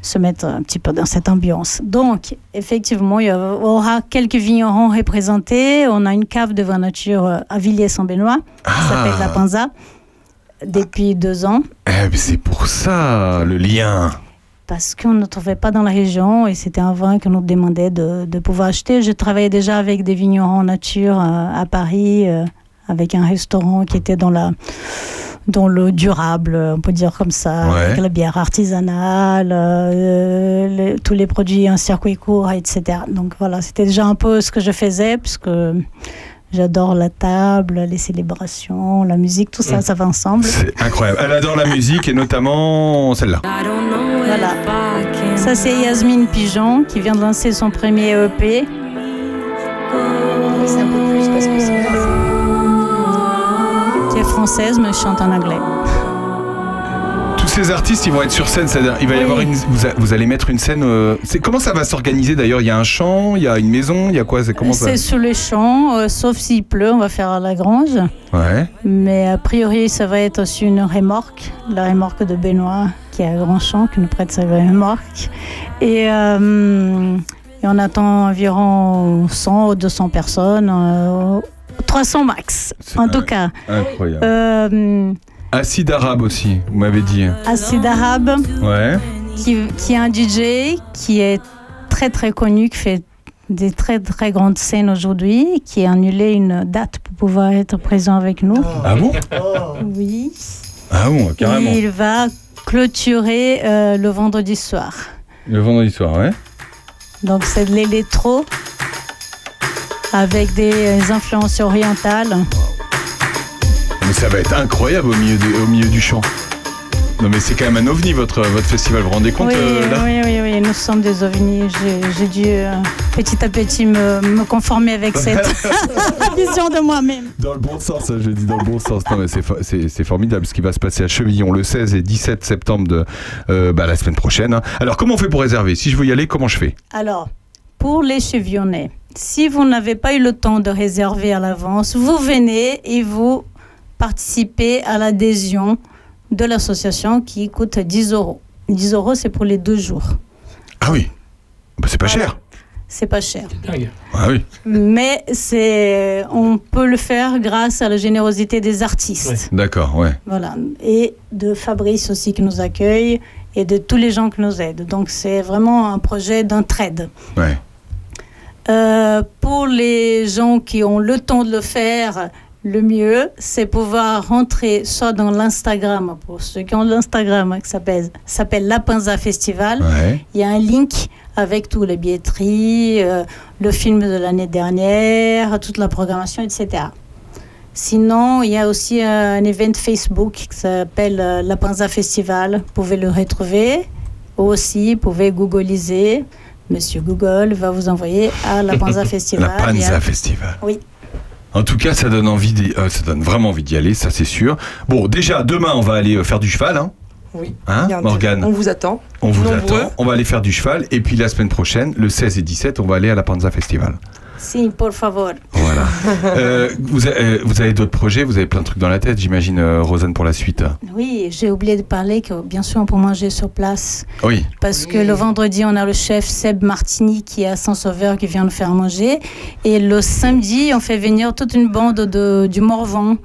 se 0.02 0.18
mettre 0.18 0.44
un 0.44 0.62
petit 0.62 0.78
peu 0.78 0.92
dans 0.92 1.06
cette 1.06 1.28
ambiance. 1.28 1.80
Donc, 1.84 2.36
effectivement, 2.54 3.18
il 3.20 3.26
y 3.26 3.32
aura 3.32 4.02
quelques 4.02 4.36
vignerons 4.36 4.88
représentés. 4.88 5.86
On 5.88 6.06
a 6.06 6.12
une 6.14 6.26
cave 6.26 6.52
de 6.52 6.62
vin 6.62 6.78
nature 6.78 7.24
euh, 7.26 7.38
à 7.48 7.58
Villiers-Saint-Benoît, 7.58 8.38
qui 8.64 8.88
s'appelle 8.88 9.18
La 9.18 9.28
Panza, 9.28 9.68
depuis 10.64 11.14
deux 11.14 11.44
ans. 11.44 11.62
Eh, 11.86 12.16
c'est 12.16 12.38
pour 12.38 12.66
ça 12.66 13.44
le 13.44 13.56
lien. 13.58 14.10
parce 14.66 14.94
qu'on 14.94 15.12
ne 15.14 15.26
trouvait 15.26 15.54
pas 15.56 15.70
dans 15.70 15.82
la 15.82 15.92
région 15.92 16.46
et 16.46 16.54
c'était 16.54 16.80
un 16.80 16.92
vin 16.92 17.18
que 17.18 17.28
nous 17.28 17.40
demandait 17.40 17.90
de, 17.90 18.24
de 18.26 18.38
pouvoir 18.40 18.68
acheter. 18.68 19.02
Je 19.02 19.12
travaillais 19.12 19.48
déjà 19.50 19.78
avec 19.78 20.02
des 20.02 20.14
vignerons 20.14 20.62
nature 20.64 21.20
à 21.20 21.64
Paris, 21.70 22.28
euh, 22.28 22.44
avec 22.88 23.14
un 23.14 23.24
restaurant 23.26 23.84
qui 23.84 23.96
était 23.96 24.16
dans 24.16 24.30
la 24.30 24.50
dans 25.48 25.68
le 25.68 25.92
durable, 25.92 26.56
on 26.76 26.80
peut 26.80 26.92
dire 26.92 27.12
comme 27.16 27.30
ça, 27.30 27.68
Ouais. 27.70 27.80
avec 27.84 27.98
la 27.98 28.08
bière 28.08 28.36
artisanale, 28.36 29.50
euh, 29.52 30.68
les- 30.68 30.98
tous 30.98 31.14
les 31.14 31.26
produits 31.26 31.70
en 31.70 31.76
circuit 31.76 32.16
court, 32.16 32.50
etc. 32.50 32.98
Donc 33.08 33.34
voilà, 33.38 33.62
c'était 33.62 33.84
déjà 33.84 34.04
un 34.06 34.14
peu 34.16 34.40
ce 34.40 34.50
que 34.50 34.58
je 34.60 34.72
faisais, 34.72 35.18
puisque 35.18 35.48
j'adore 36.52 36.94
la 36.94 37.10
table, 37.10 37.86
les 37.88 37.98
célébrations, 37.98 39.04
la 39.04 39.16
musique, 39.16 39.50
tout 39.50 39.62
ça, 39.62 39.78
Mm. 39.78 39.82
ça 39.82 39.94
va 39.94 40.06
ensemble. 40.06 40.44
C'est 40.44 40.74
incroyable. 40.82 41.18
Elle 41.22 41.32
adore 41.32 41.56
la 41.56 41.66
musique 41.66 42.08
et 42.08 42.12
notamment 42.12 43.14
celle-là. 43.14 43.42
Voilà. 43.42 44.54
Ça, 45.36 45.54
c'est 45.54 45.74
Yasmine 45.80 46.26
Pigeon 46.26 46.82
qui 46.84 46.98
vient 47.00 47.14
de 47.14 47.20
lancer 47.20 47.52
son 47.52 47.70
premier 47.70 48.10
EP. 48.12 48.66
C'est 50.66 50.80
un 50.80 50.86
peu 50.86 51.10
plus 51.10 51.28
parce 51.28 51.46
que 51.46 51.60
c'est 51.60 52.15
française, 54.26 54.78
mais 54.78 54.92
chante 54.92 55.20
en 55.20 55.30
anglais. 55.32 55.58
Tous 57.38 57.48
ces 57.48 57.70
artistes, 57.70 58.06
ils 58.06 58.12
vont 58.12 58.22
être 58.22 58.30
sur 58.32 58.48
scène. 58.48 58.66
c'est-à-dire, 58.68 58.94
Il 59.00 59.08
va 59.08 59.14
y 59.16 59.22
avoir 59.22 59.40
une. 59.40 59.54
Vous, 59.54 59.86
a- 59.86 59.94
vous 59.96 60.12
allez 60.12 60.26
mettre 60.26 60.50
une 60.50 60.58
scène. 60.58 60.82
euh, 60.82 61.16
c'est 61.22 61.38
comment 61.38 61.58
ça 61.60 61.72
va 61.72 61.84
s'organiser 61.84 62.34
d'ailleurs? 62.34 62.60
Il 62.60 62.66
y 62.66 62.70
a 62.70 62.76
un 62.78 62.82
champ, 62.84 63.36
il 63.36 63.42
y 63.42 63.48
a 63.48 63.58
une 63.58 63.70
maison, 63.70 64.08
il 64.10 64.16
y 64.16 64.18
a 64.18 64.24
quoi? 64.24 64.42
C'est 64.44 64.52
comment 64.54 64.72
ça? 64.72 64.86
C'est 64.86 64.96
sur 64.96 65.18
les 65.18 65.32
champs, 65.34 65.96
euh, 65.96 66.08
sauf 66.08 66.36
s'il 66.36 66.64
pleut, 66.64 66.92
on 66.92 66.98
va 66.98 67.08
faire 67.08 67.30
à 67.30 67.40
la 67.40 67.54
grange. 67.54 67.90
Ouais. 68.32 68.66
Mais 68.84 69.28
a 69.28 69.38
priori, 69.38 69.88
ça 69.88 70.06
va 70.06 70.20
être 70.20 70.40
aussi 70.42 70.64
une 70.66 70.82
remorque, 70.82 71.52
la 71.70 71.84
remorque 71.88 72.24
de 72.24 72.34
Benoît, 72.36 72.88
qui 73.12 73.22
est 73.22 73.28
à 73.28 73.36
Grandchamp, 73.36 73.86
qui 73.94 74.00
nous 74.00 74.08
prête 74.08 74.32
sa 74.32 74.42
remorque. 74.42 75.30
Et, 75.80 76.10
euh, 76.10 77.16
et 77.62 77.66
on 77.66 77.78
attend 77.78 78.26
environ 78.28 79.28
100 79.28 79.68
ou 79.68 79.74
200 79.74 80.08
personnes, 80.08 80.70
euh, 80.72 81.40
300 81.86 82.24
max, 82.24 82.74
en 82.96 83.08
tout 83.08 83.22
cas. 83.22 83.50
Incroyable. 83.68 84.20
Euh, 84.24 85.12
Acide 85.52 85.90
arabe 85.90 86.22
aussi, 86.22 86.60
vous 86.70 86.78
m'avez 86.78 87.02
dit. 87.02 87.26
Acide 87.46 87.86
arabe, 87.86 88.30
Ouais. 88.62 88.98
qui, 89.36 89.56
qui 89.78 89.92
est 89.92 89.96
un 89.96 90.12
DJ 90.12 90.78
qui 90.92 91.20
est 91.20 91.40
très 91.88 92.10
très 92.10 92.32
connu, 92.32 92.68
qui 92.68 92.78
fait 92.78 93.02
des 93.48 93.70
très 93.70 94.00
très 94.00 94.32
grandes 94.32 94.58
scènes 94.58 94.90
aujourd'hui, 94.90 95.62
qui 95.64 95.86
a 95.86 95.92
annulé 95.92 96.32
une 96.32 96.64
date 96.64 96.98
pour 96.98 97.14
pouvoir 97.14 97.52
être 97.52 97.76
présent 97.76 98.16
avec 98.16 98.42
nous. 98.42 98.62
Ah 98.84 98.96
bon? 98.96 99.12
Oui. 99.94 100.32
Ah 100.90 101.08
bon, 101.08 101.32
carrément. 101.34 101.70
Il 101.72 101.88
va 101.88 102.26
clôturer 102.66 103.60
euh, 103.64 103.96
le 103.96 104.08
vendredi 104.08 104.56
soir. 104.56 104.94
Le 105.46 105.60
vendredi 105.60 105.90
soir, 105.92 106.18
ouais. 106.18 106.30
Donc 107.22 107.44
c'est 107.44 107.64
de 107.66 107.74
l'électro 107.74 108.44
avec 110.16 110.52
des 110.54 111.10
influences 111.10 111.60
orientales. 111.60 112.36
Mais 114.06 114.12
ça 114.12 114.28
va 114.28 114.38
être 114.38 114.54
incroyable 114.54 115.08
au 115.10 115.16
milieu, 115.16 115.36
de- 115.36 115.62
au 115.62 115.66
milieu 115.66 115.88
du 115.88 116.00
champ. 116.00 116.20
Non 117.22 117.30
mais 117.30 117.40
c'est 117.40 117.54
quand 117.54 117.70
même 117.70 117.78
un 117.78 117.90
ovni 117.90 118.12
votre, 118.12 118.42
votre 118.42 118.66
festival, 118.66 119.00
vous 119.00 119.08
vous 119.08 119.14
rendez 119.14 119.32
compte 119.32 119.48
oui, 119.48 119.54
euh, 119.56 119.90
là 119.90 120.02
oui, 120.04 120.20
oui, 120.22 120.38
oui, 120.42 120.60
nous 120.60 120.74
sommes 120.74 121.00
des 121.00 121.22
ovnis. 121.22 121.62
J'ai- 122.18 122.26
dû 122.28 122.42
euh, 122.46 122.74
petit 123.12 123.42
à 123.42 123.48
petit 123.48 123.86
me, 123.86 124.20
me 124.20 124.44
conformer 124.44 124.92
avec 124.92 125.16
cette 125.18 125.38
vision 126.36 126.68
de 126.68 126.80
moi-même. 126.80 127.24
Dans 127.38 127.54
le 127.54 127.58
bon 127.58 127.80
sens, 127.80 128.12
je 128.20 128.30
dis 128.30 128.44
dans 128.44 128.58
le 128.58 128.64
bon 128.64 128.78
sens. 128.78 129.02
Non, 129.10 129.16
mais 129.16 129.28
c'est, 129.28 129.40
fo- 129.40 129.56
c'est, 129.62 129.88
c'est 129.88 130.04
formidable 130.04 130.44
ce 130.46 130.52
qui 130.52 130.60
va 130.60 130.72
se 130.74 130.78
passer 130.78 131.04
à 131.04 131.08
Chevillon 131.08 131.52
le 131.52 131.62
16 131.64 131.94
et 131.94 132.02
17 132.02 132.44
septembre 132.44 132.86
de 132.86 133.04
euh, 133.48 133.72
bah, 133.72 133.86
la 133.86 133.96
semaine 133.96 134.14
prochaine. 134.16 134.52
hein. 134.52 134.60
Alors, 134.78 134.98
comment 134.98 135.14
on 135.14 135.18
fait 135.18 135.30
pour 135.30 135.40
réserver? 135.40 135.74
Si 135.74 135.90
je 135.90 135.96
veux 135.96 136.04
y 136.04 136.12
aller, 136.12 136.26
comment 136.26 136.48
je 136.48 136.58
fais? 136.58 136.76
Alors, 136.92 137.30
pour 137.78 138.02
les 138.02 138.20
chevionnés, 138.20 138.90
si 139.14 139.48
vous 139.48 139.64
n'avez 139.64 139.94
pas 139.94 140.14
eu 140.14 140.18
le 140.22 140.32
temps 140.32 140.60
de 140.60 140.70
réserver 140.70 141.32
à 141.32 141.40
l'avance, 141.40 141.96
vous 141.96 142.18
venez 142.18 142.80
et 142.84 143.02
vous 143.02 143.44
participez 143.98 144.82
à 144.84 144.98
l'adhésion 144.98 145.78
de 146.30 146.44
l'association 146.44 147.20
qui 147.20 147.48
coûte 147.48 147.78
10 147.78 148.12
euros. 148.12 148.40
10 148.68 148.94
euros, 148.94 149.14
c'est 149.14 149.28
pour 149.30 149.44
les 149.44 149.58
deux 149.58 149.76
jours. 149.76 150.02
Ah 150.80 150.90
oui 150.92 151.08
Bah, 151.78 151.88
C'est 151.90 151.98
pas 151.98 152.08
cher. 152.08 152.38
C'est 152.88 153.06
pas 153.06 153.20
cher. 153.20 153.48
Ah 154.12 154.28
oui. 154.28 154.44
Mais 154.64 155.24
c'est, 155.32 156.24
on 156.30 156.56
peut 156.58 156.86
le 156.86 156.96
faire 156.96 157.40
grâce 157.40 157.82
à 157.82 157.88
la 157.88 157.96
générosité 157.96 158.60
des 158.60 158.82
artistes. 158.84 159.48
D'accord, 159.52 159.96
ouais. 159.96 160.12
Voilà. 160.24 160.54
Et 160.80 161.14
de 161.32 161.52
Fabrice 161.54 162.10
aussi 162.10 162.32
qui 162.32 162.42
nous 162.42 162.60
accueille 162.60 163.20
et 163.56 163.64
de 163.64 163.78
tous 163.78 163.96
les 163.96 164.12
gens 164.12 164.30
qui 164.30 164.42
nous 164.42 164.62
aident. 164.62 164.86
Donc 164.86 165.10
c'est 165.10 165.42
vraiment 165.42 165.92
un 165.92 165.98
projet 165.98 166.44
d'entraide. 166.44 167.08
Ouais. 167.36 167.58
Euh, 168.68 169.22
pour 169.40 169.66
les 169.66 170.28
gens 170.28 170.60
qui 170.60 170.84
ont 170.84 170.98
le 170.98 171.18
temps 171.18 171.44
de 171.44 171.50
le 171.50 171.60
faire, 171.60 172.30
le 172.64 172.82
mieux, 172.82 173.30
c'est 173.38 173.66
pouvoir 173.66 174.26
rentrer 174.26 174.84
soit 174.84 175.12
dans 175.12 175.30
l'Instagram, 175.30 176.16
pour 176.26 176.42
ceux 176.42 176.62
qui 176.62 176.74
ont 176.74 176.82
l'Instagram, 176.82 177.52
hein, 177.52 177.60
qui 177.60 177.70
s'appelle, 177.70 178.10
s'appelle 178.26 178.66
La 178.66 178.80
Pinza 178.80 179.16
Festival. 179.16 179.82
Ouais. 179.82 180.24
Il 180.34 180.40
y 180.40 180.44
a 180.44 180.48
un 180.48 180.58
link 180.58 181.08
avec 181.36 181.68
tous 181.68 181.84
les 181.84 181.96
billetteries, 181.96 183.02
euh, 183.02 183.24
le 183.60 183.70
film 183.70 184.00
de 184.00 184.16
l'année 184.16 184.48
dernière, 184.48 185.60
toute 185.60 185.78
la 185.78 185.88
programmation, 185.88 186.42
etc. 186.42 186.86
Sinon, 187.78 188.42
il 188.42 188.52
y 188.52 188.56
a 188.56 188.66
aussi 188.68 189.02
un 189.02 189.44
event 189.44 189.72
Facebook 189.76 190.32
qui 190.32 190.48
s'appelle 190.50 191.20
euh, 191.20 191.42
La 191.42 191.56
Panza 191.58 191.88
Festival. 191.88 192.62
Vous 192.66 192.72
pouvez 192.72 192.96
le 192.96 193.10
retrouver. 193.10 193.86
Aussi, 194.38 194.94
vous 194.94 195.00
pouvez 195.00 195.30
googliser. 195.30 196.24
Monsieur 196.70 197.02
Google 197.02 197.52
va 197.52 197.70
vous 197.70 197.90
envoyer 197.90 198.30
à 198.46 198.62
La 198.62 198.78
Panza 198.78 199.04
Festival. 199.14 199.46
La 199.58 199.62
a- 199.62 199.66
Panza 199.66 200.00
Festival. 200.00 200.56
Oui. 200.62 200.80
En 201.52 201.64
tout 201.64 201.76
cas, 201.76 201.92
ça 201.92 202.08
donne 202.08 202.28
envie, 202.28 202.54
euh, 202.78 202.88
ça 202.88 203.02
donne 203.02 203.20
vraiment 203.22 203.50
envie 203.50 203.62
d'y 203.62 203.76
aller, 203.76 203.92
ça 203.92 204.08
c'est 204.10 204.24
sûr. 204.24 204.56
Bon, 204.88 205.06
déjà 205.06 205.42
demain, 205.42 205.72
on 205.74 205.80
va 205.82 205.94
aller 205.96 206.16
euh, 206.16 206.24
faire 206.24 206.40
du 206.40 206.48
cheval. 206.48 206.78
Hein. 206.78 206.92
Oui. 207.34 207.54
Hein, 207.66 207.88
Morgane 208.02 208.42
On 208.42 208.50
vous 208.52 208.70
attend. 208.70 209.02
On 209.20 209.30
vous 209.30 209.44
Nombreux. 209.44 209.80
attend. 209.80 209.92
On 209.98 210.06
va 210.06 210.14
aller 210.14 210.24
faire 210.24 210.40
du 210.40 210.50
cheval. 210.50 210.86
Et 210.90 211.02
puis 211.02 211.16
la 211.16 211.28
semaine 211.28 211.50
prochaine, 211.50 211.92
le 211.98 212.08
16 212.08 212.38
et 212.38 212.42
17, 212.42 212.80
on 212.80 212.86
va 212.86 212.96
aller 212.96 213.10
à 213.10 213.14
la 213.14 213.22
Panza 213.22 213.50
Festival. 213.50 213.96
Si, 214.38 214.68
por 214.70 214.92
favor. 214.92 215.32
Voilà. 215.52 215.84
Euh, 216.36 216.68
vous, 216.78 217.06
avez- 217.06 217.20
euh, 217.20 217.38
vous 217.44 217.60
avez 217.60 217.72
d'autres 217.72 217.90
projets? 217.90 218.24
Vous 218.24 218.36
avez 218.36 218.46
plein 218.46 218.60
de 218.60 218.66
trucs 218.66 218.78
dans 218.78 218.88
la 218.88 218.98
tête, 218.98 219.18
j'imagine, 219.18 219.58
euh, 219.58 219.82
Rosanne, 219.82 220.12
pour 220.14 220.24
la 220.24 220.32
suite 220.32 220.62
Oui, 220.94 221.28
j'ai 221.30 221.50
oublié 221.50 221.76
de 221.76 221.82
parler 221.82 222.20
que 222.20 222.40
bien 222.42 222.62
sûr 222.62 222.80
on 222.80 222.86
peut 222.86 222.96
manger 222.96 223.30
sur 223.30 223.48
place. 223.48 224.04
Oui. 224.22 224.44
Parce 224.60 224.86
que 224.86 224.98
le 224.98 225.12
vendredi, 225.12 225.64
on 225.64 225.74
a 225.76 225.84
le 225.84 225.92
chef 225.92 226.24
Seb 226.26 226.62
Martini 226.62 227.22
qui 227.22 227.42
est 227.42 227.46
à 227.48 227.56
Saint-Sauveur 227.56 228.16
qui 228.18 228.26
vient 228.26 228.44
nous 228.44 228.50
faire 228.50 228.70
manger. 228.70 229.18
Et 229.64 229.78
le 229.78 230.00
samedi, 230.02 230.70
on 230.74 230.80
fait 230.80 230.98
venir 230.98 231.34
toute 231.34 231.54
une 231.54 231.68
bande 231.68 232.00
de, 232.00 232.46
du 232.50 232.60
Morvan 232.60 233.16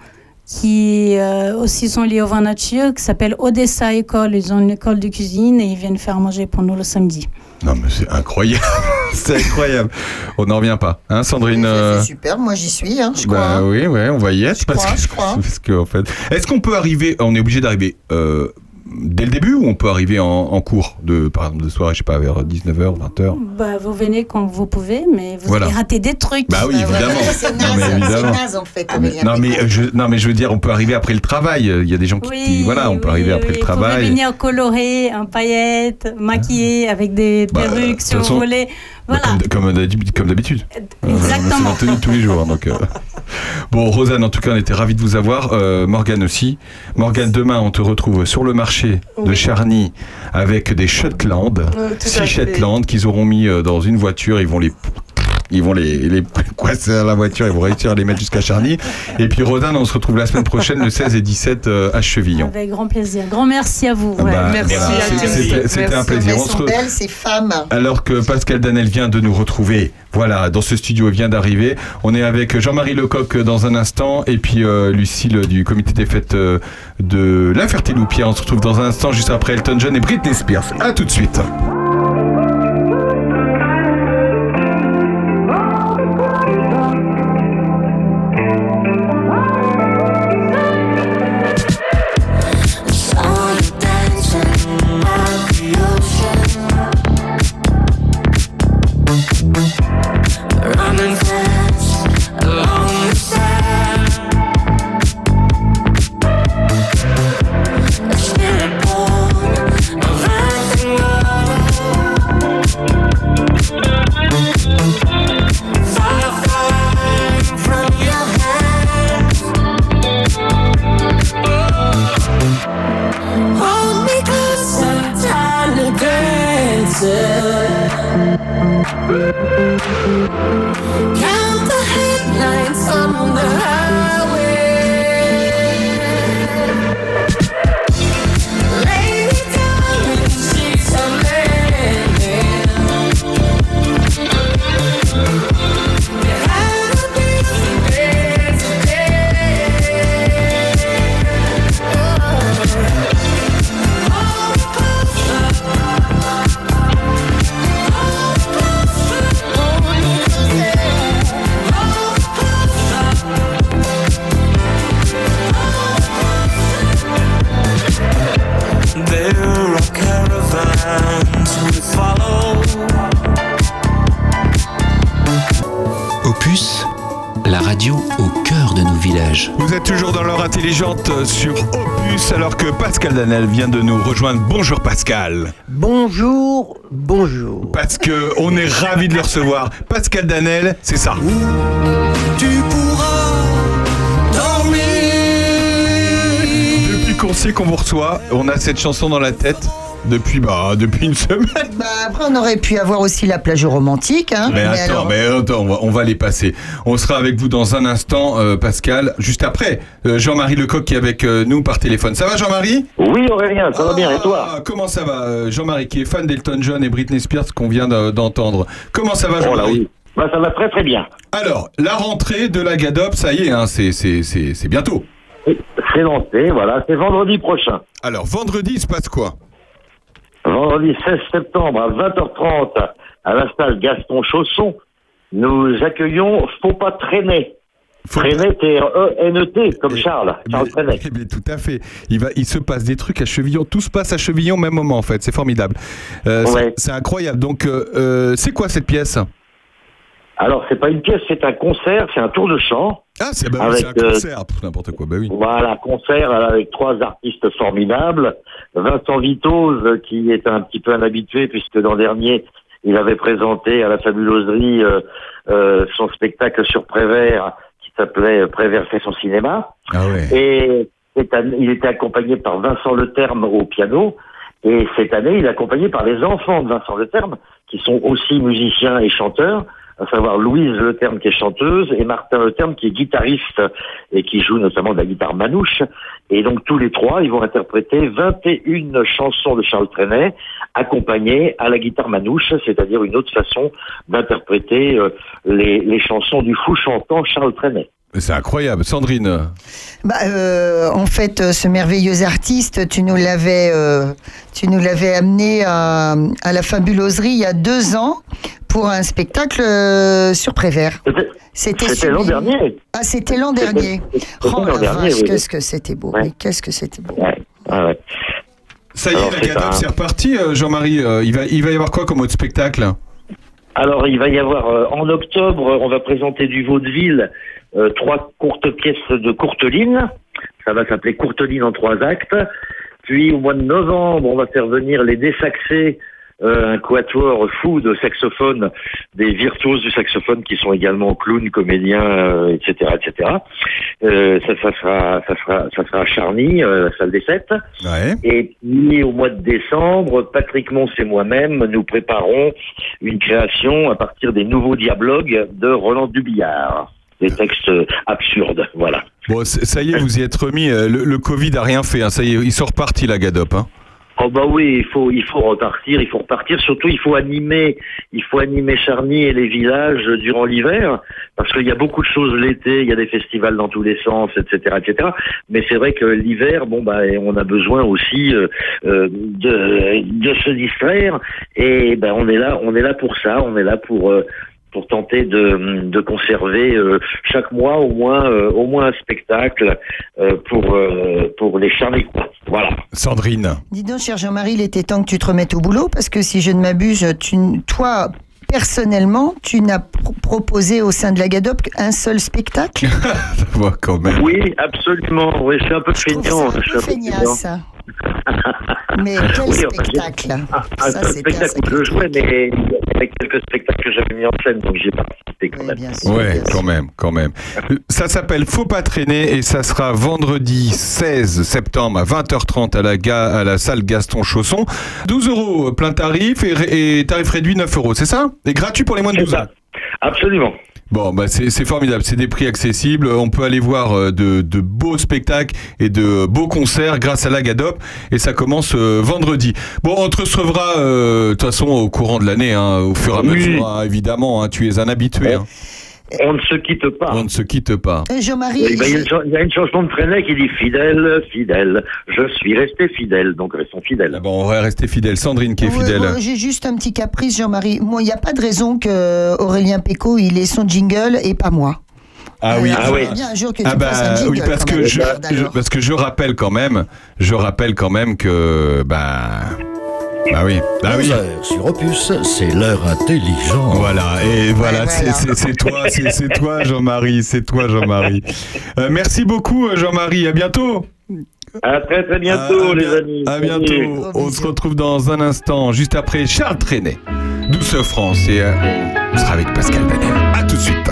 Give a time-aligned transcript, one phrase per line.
[0.45, 4.36] qui euh, aussi sont liés au vin nature, qui s'appelle Odessa École.
[4.36, 7.28] Ils ont une école de cuisine et ils viennent faire manger pour nous le samedi.
[7.64, 8.64] Non, mais c'est incroyable.
[9.14, 9.89] c'est incroyable.
[10.38, 11.01] On n'en revient pas.
[11.09, 13.38] Hein, Sandrine euh, C'est super, moi j'y suis, hein, je crois.
[13.38, 13.64] Bah hein.
[13.64, 14.66] oui, ouais, on va y être.
[14.66, 15.34] parce crois, que, je crois.
[15.41, 18.51] parce que, en fait, est-ce qu'on peut arriver On est obligé d'arriver euh,
[18.93, 21.93] dès le début ou on peut arriver en, en cours de, par exemple, de soirée,
[21.93, 25.67] je sais pas, vers 19h, 20h Bah, vous venez quand vous pouvez, mais vous Voilà.
[25.67, 26.49] allez rater des trucs.
[26.49, 27.13] Bah oui, évidemment.
[27.31, 28.89] C'est Non, mais naze, naze en fait.
[28.93, 30.93] Non mais, Aurélien non, mais, euh, je, non mais je veux dire, on peut arriver
[30.93, 31.65] après le travail.
[31.65, 33.59] Il y a des gens qui, Oui, qui- voilà, on peut arriver après oui, le
[33.61, 34.09] Vous pouvez travail.
[34.09, 38.67] venir coloré, en paillettes, maquillé, avec des Bah, perruques de si vous voulez.
[39.12, 39.38] Voilà.
[39.49, 40.12] comme comme d'habitude.
[40.14, 40.66] Comme d'habitude.
[41.07, 41.76] Exactement.
[41.78, 42.45] C'est maintenu tous les jours.
[42.45, 42.74] Donc, euh.
[43.72, 45.53] Bon, Rosanne, en tout cas, on était ravis de vous avoir.
[45.53, 46.57] Euh, Morgane aussi.
[46.95, 49.93] Morgane, demain, on te retrouve sur le marché de Charny
[50.34, 51.59] avec des Shetland.
[51.78, 52.26] Euh, Six.
[52.26, 54.41] Shetland qu'ils auront mis euh, dans une voiture.
[54.41, 54.74] Ils vont les.
[55.52, 56.24] Ils vont les, les
[56.56, 58.78] coincer à la voiture, ils vont réussir à les mettre jusqu'à Charny.
[59.20, 62.02] Et puis Rosanne, on se retrouve la semaine prochaine, le 16 et 17 euh, à
[62.02, 62.47] Chevillon.
[62.47, 63.24] Avec grand plaisir.
[63.30, 64.16] Grand merci à vous.
[64.16, 66.34] Bah, merci voilà, à c'était- C'était un plaisir.
[66.36, 67.54] Elles On se sont belles, ces femmes.
[67.70, 71.76] alors que Pascal Danel vient de nous retrouver, voilà, dans ce studio il vient d'arriver.
[72.04, 76.06] On est avec Jean-Marie Lecoq dans un instant et puis euh, Lucille du comité des
[76.06, 76.60] fêtes euh,
[76.99, 78.28] de La Ferté-Loupierre.
[78.28, 80.66] On se retrouve dans un instant juste après Elton John et Britney Spears.
[80.80, 81.39] À tout de suite.
[179.58, 184.02] Vous êtes toujours dans l'heure intelligente sur Opus alors que Pascal Danel vient de nous
[184.02, 184.41] rejoindre.
[184.49, 185.54] Bonjour Pascal.
[185.68, 187.72] Bonjour, bonjour.
[187.72, 189.70] Parce que on est ravis de le recevoir.
[189.88, 191.16] Pascal Danel, c'est ça.
[192.38, 193.32] Tu pourras
[194.34, 194.82] dormir.
[196.91, 199.68] Depuis qu'on sait qu'on vous reçoit, on a cette chanson dans la tête
[200.06, 201.45] depuis bah depuis une semaine.
[201.78, 204.34] Bah, après, on aurait pu avoir aussi la plage romantique.
[204.34, 206.56] Hein, Mais attends, alors- mais attends, on va, on va les passer.
[206.86, 209.14] On sera avec vous dans un instant, euh, Pascal.
[209.20, 212.16] Juste après, euh, Jean-Marie Lecoq qui est avec euh, nous par téléphone.
[212.16, 212.86] Ça va, Jean-Marie?
[212.97, 214.47] Oui, Aurélien, ça va bien, et toi?
[214.56, 217.88] Ah, Comment ça va, Jean-Marie, qui est fan d'Elton John et Britney Spears qu'on vient
[217.88, 218.66] de- d'entendre?
[218.91, 219.72] Comment ça va, Oh Jean-Marie?
[219.74, 219.89] oui.
[220.18, 221.06] Bah, ça va très très bien.
[221.32, 225.06] Alors, la rentrée de la Gadop, ça y est, hein, c'est c'est- c'est- c'est bientôt.
[225.45, 227.80] C'est lancé, voilà, c'est vendredi prochain.
[228.04, 229.36] Alors, vendredi, il se passe quoi?
[230.45, 232.89] Vendredi 16 septembre à 20h30
[233.23, 234.75] à la salle Gaston Chausson,
[235.31, 237.53] nous accueillons Faut pas traîner.
[238.09, 240.99] Traîner, T-R-E-N-E-T, comme Charles, Charles Trenet.
[241.05, 241.79] Eh tout à fait.
[242.09, 243.63] Il, va, il se passe des trucs à Chevillon.
[243.63, 245.21] Tout se passe à Chevillon au même moment, en fait.
[245.21, 245.75] C'est formidable.
[246.25, 246.73] Euh, Ouais.
[246.77, 247.37] C'est incroyable.
[247.37, 249.19] Donc, euh, euh, c'est quoi cette pièce?
[250.37, 253.01] Alors, c'est pas une pièce, c'est un concert, c'est un tour de chant.
[253.20, 254.39] Ah, c'est bah un euh, concert.
[254.64, 255.30] N'importe quoi, bah oui.
[255.32, 258.38] Voilà, concert avec trois artistes formidables.
[258.74, 262.45] Vincent Vitoz, euh, qui est un petit peu un habitué, puisque l'an dernier,
[262.84, 265.01] il avait présenté à la fabuloserie euh,
[265.49, 267.53] euh, son spectacle sur Prévert,
[267.84, 269.76] qui s'appelait Prévert fait son cinéma.
[269.93, 270.38] Ah ouais.
[270.38, 274.16] Et il était accompagné par Vincent Leterme au piano.
[274.64, 277.38] Et cette année, il est accompagné par les enfants de Vincent Leterme,
[277.68, 279.66] qui sont aussi musiciens et chanteurs,
[280.02, 283.62] à savoir Louise Leterme qui est chanteuse et Martin Leterme qui est guitariste
[284.12, 285.84] et qui joue notamment de la guitare manouche.
[286.32, 290.34] Et donc tous les trois, ils vont interpréter 21 chansons de Charles Trenet,
[290.74, 293.72] accompagnées à la guitare manouche, c'est-à-dire une autre façon
[294.08, 295.10] d'interpréter euh,
[295.45, 297.89] les, les chansons du fou chantant Charles Trenet.
[298.18, 298.84] C'est incroyable.
[298.84, 299.47] Sandrine
[300.03, 304.14] Bah, euh, en fait, euh, ce merveilleux artiste, tu nous l'avais, euh,
[304.53, 308.18] tu nous l'avais amené à, à la fabuloserie il y a deux ans
[308.68, 311.01] pour un spectacle euh, sur Prévert.
[311.53, 312.78] C'était l'an dernier.
[312.93, 314.01] Ah, c'était l'an dernier.
[314.14, 314.26] c'était
[314.57, 315.24] Oh la vache, oui.
[315.24, 316.14] qu'est-ce que c'était beau.
[316.38, 317.16] Qu'est-ce que c'était beau.
[317.70, 317.99] Ah ouais.
[318.93, 321.01] Ça y est, Alors, la c'est Gadop, un- c'est reparti, Jean-Marie.
[321.24, 322.91] il, va, il va y avoir quoi comme autre spectacle?
[323.76, 327.32] Alors, il va y avoir euh, en octobre, on va présenter du vaudeville
[327.76, 330.09] euh, trois courtes pièces de Courteline.
[330.65, 332.36] Ça va s'appeler Courteline en trois actes.
[333.03, 335.99] Puis au mois de novembre, on va faire venir les Désaxés,
[336.43, 338.72] euh, un quatuor fou de saxophones,
[339.15, 343.30] des virtuoses du saxophone qui sont également clowns, comédiens, euh, etc., etc.
[344.03, 347.53] Euh, ça, ça sera, ça sera, ça sera à Charny, euh, la salle des fêtes.
[347.84, 348.15] Ouais.
[348.24, 352.53] Et puis au mois de décembre, Patrick Mons et moi-même, nous préparons
[353.01, 356.91] une création à partir des nouveaux dialogues de Roland Dubillard.
[357.22, 357.69] Des textes
[358.07, 359.03] absurdes, voilà.
[359.30, 360.69] Bon, ça y est, vous y êtes remis.
[360.69, 362.01] euh, Le, le Covid a rien fait.
[362.01, 363.53] hein, ça y est, ils sont repartis, la Gadop.
[363.53, 363.67] Hein.
[364.24, 366.59] Oh bah oui, il faut, il faut repartir, il faut repartir.
[366.61, 367.78] Surtout, il faut animer,
[368.11, 370.99] il faut animer Charny et les villages durant l'hiver,
[371.36, 372.82] parce qu'il y a beaucoup de choses l'été.
[372.82, 375.09] Il y a des festivals dans tous les sens, etc., etc.
[375.49, 378.47] Mais c'est vrai que l'hiver, bon bah, on a besoin aussi euh,
[378.86, 381.19] euh, de, de se distraire.
[381.55, 383.41] Et ben, on est là, on est là pour ça.
[383.41, 384.24] On est là pour euh,
[384.72, 386.99] pour tenter de, de conserver euh,
[387.32, 389.78] chaque mois au moins euh, au moins un spectacle
[390.19, 392.30] euh, pour euh, pour les Charnicois.
[392.47, 392.69] Voilà.
[392.93, 393.55] Sandrine.
[393.72, 396.22] Dis donc, cher Jean-Marie, il était temps que tu te remettes au boulot parce que
[396.22, 397.36] si je ne m'abuse, tu,
[397.67, 398.09] toi,
[398.47, 402.88] personnellement, tu n'as pro- proposé au sein de la GADOP qu'un seul spectacle?
[402.88, 404.22] Ça va quand même.
[404.22, 405.32] Oui, absolument.
[405.43, 406.22] Oui, je suis un peu feignant.
[406.51, 407.47] C'est un je suis un peu feignasse.
[409.03, 412.59] Mais quel Oui, enfin, spectacle Ah, Ça, un un spectacle où je jouais, mais il
[412.59, 415.77] y avait quelques spectacles que j'avais mis en scène, donc j'ai participé quand même.
[416.05, 417.31] Ouais, quand même, quand même.
[417.89, 422.97] Ça s'appelle Faut pas traîner et ça sera vendredi 16 septembre à 20h30 à la,
[422.97, 424.65] ga- à la salle Gaston Chausson.
[425.07, 428.31] 12 euros euh, plein tarif et, et tarif réduit 9 euros, c'est ça?
[428.45, 429.45] Et gratuit pour les moins de 12 ans.
[430.01, 430.53] Absolument.
[430.91, 433.07] Bon, bah c'est c'est formidable, c'est des prix accessibles.
[433.07, 437.29] On peut aller voir euh, de, de beaux spectacles et de beaux concerts grâce à
[437.29, 437.81] la Gadop
[438.11, 439.53] et ça commence euh, vendredi.
[439.83, 443.15] Bon, on te recevra euh, de toute façon au courant de l'année, hein, au fur
[443.15, 443.27] et à Oui.
[443.29, 444.43] mesure, hein, évidemment.
[444.43, 445.33] hein, tu es un habitué.
[445.35, 445.45] hein.
[446.24, 447.12] On ne se quitte pas.
[447.14, 448.03] On ne se quitte pas.
[448.12, 450.24] Euh, Jean-Marie, Oui, il, y a une, chan- il y a une chanson de Trenet
[450.24, 454.14] qui dit fidèle, fidèle, je suis resté fidèle, donc restons fidèles.
[454.18, 455.18] Ah bon, on va rester fidèle.
[455.18, 456.01] Sandrine qui est Ouais, fidèle.
[456.20, 457.80] J'ai juste un petit caprice, Jean-Marie.
[457.82, 461.34] Moi, il n'y a pas de raison que Aurélien Péco, il ait son jingle et
[461.34, 461.80] pas moi.
[462.43, 462.72] Ah oui,
[463.14, 464.32] bien jour que tu Ah bah, un jingle.
[464.32, 464.99] oui, parce que je,
[465.53, 466.86] parce que je rappelle quand même,
[467.20, 469.41] je rappelle quand même que bah
[470.32, 471.05] bah oui, bah oui.
[471.05, 473.76] 11 heures sur Opus, c'est l'heure intelligente.
[473.76, 475.36] Voilà, et voilà, Ouais, c'est- voilà.
[475.36, 478.24] c'est c'est toi, c'est c'est toi Jean-Marie, c'est toi Jean-Marie.
[478.80, 480.86] Euh, merci beaucoup Jean-Marie, à bientôt.
[481.63, 483.24] À très très bientôt, À- les amis.
[483.28, 483.45] À Salut.
[483.45, 484.11] bientôt.
[484.15, 486.97] On se retrouve dans un instant, juste après Charles Trenet,
[487.49, 488.51] Douce France, et euh,
[489.13, 490.07] on sera avec Pascal Danel.
[490.34, 490.91] À tout de suite.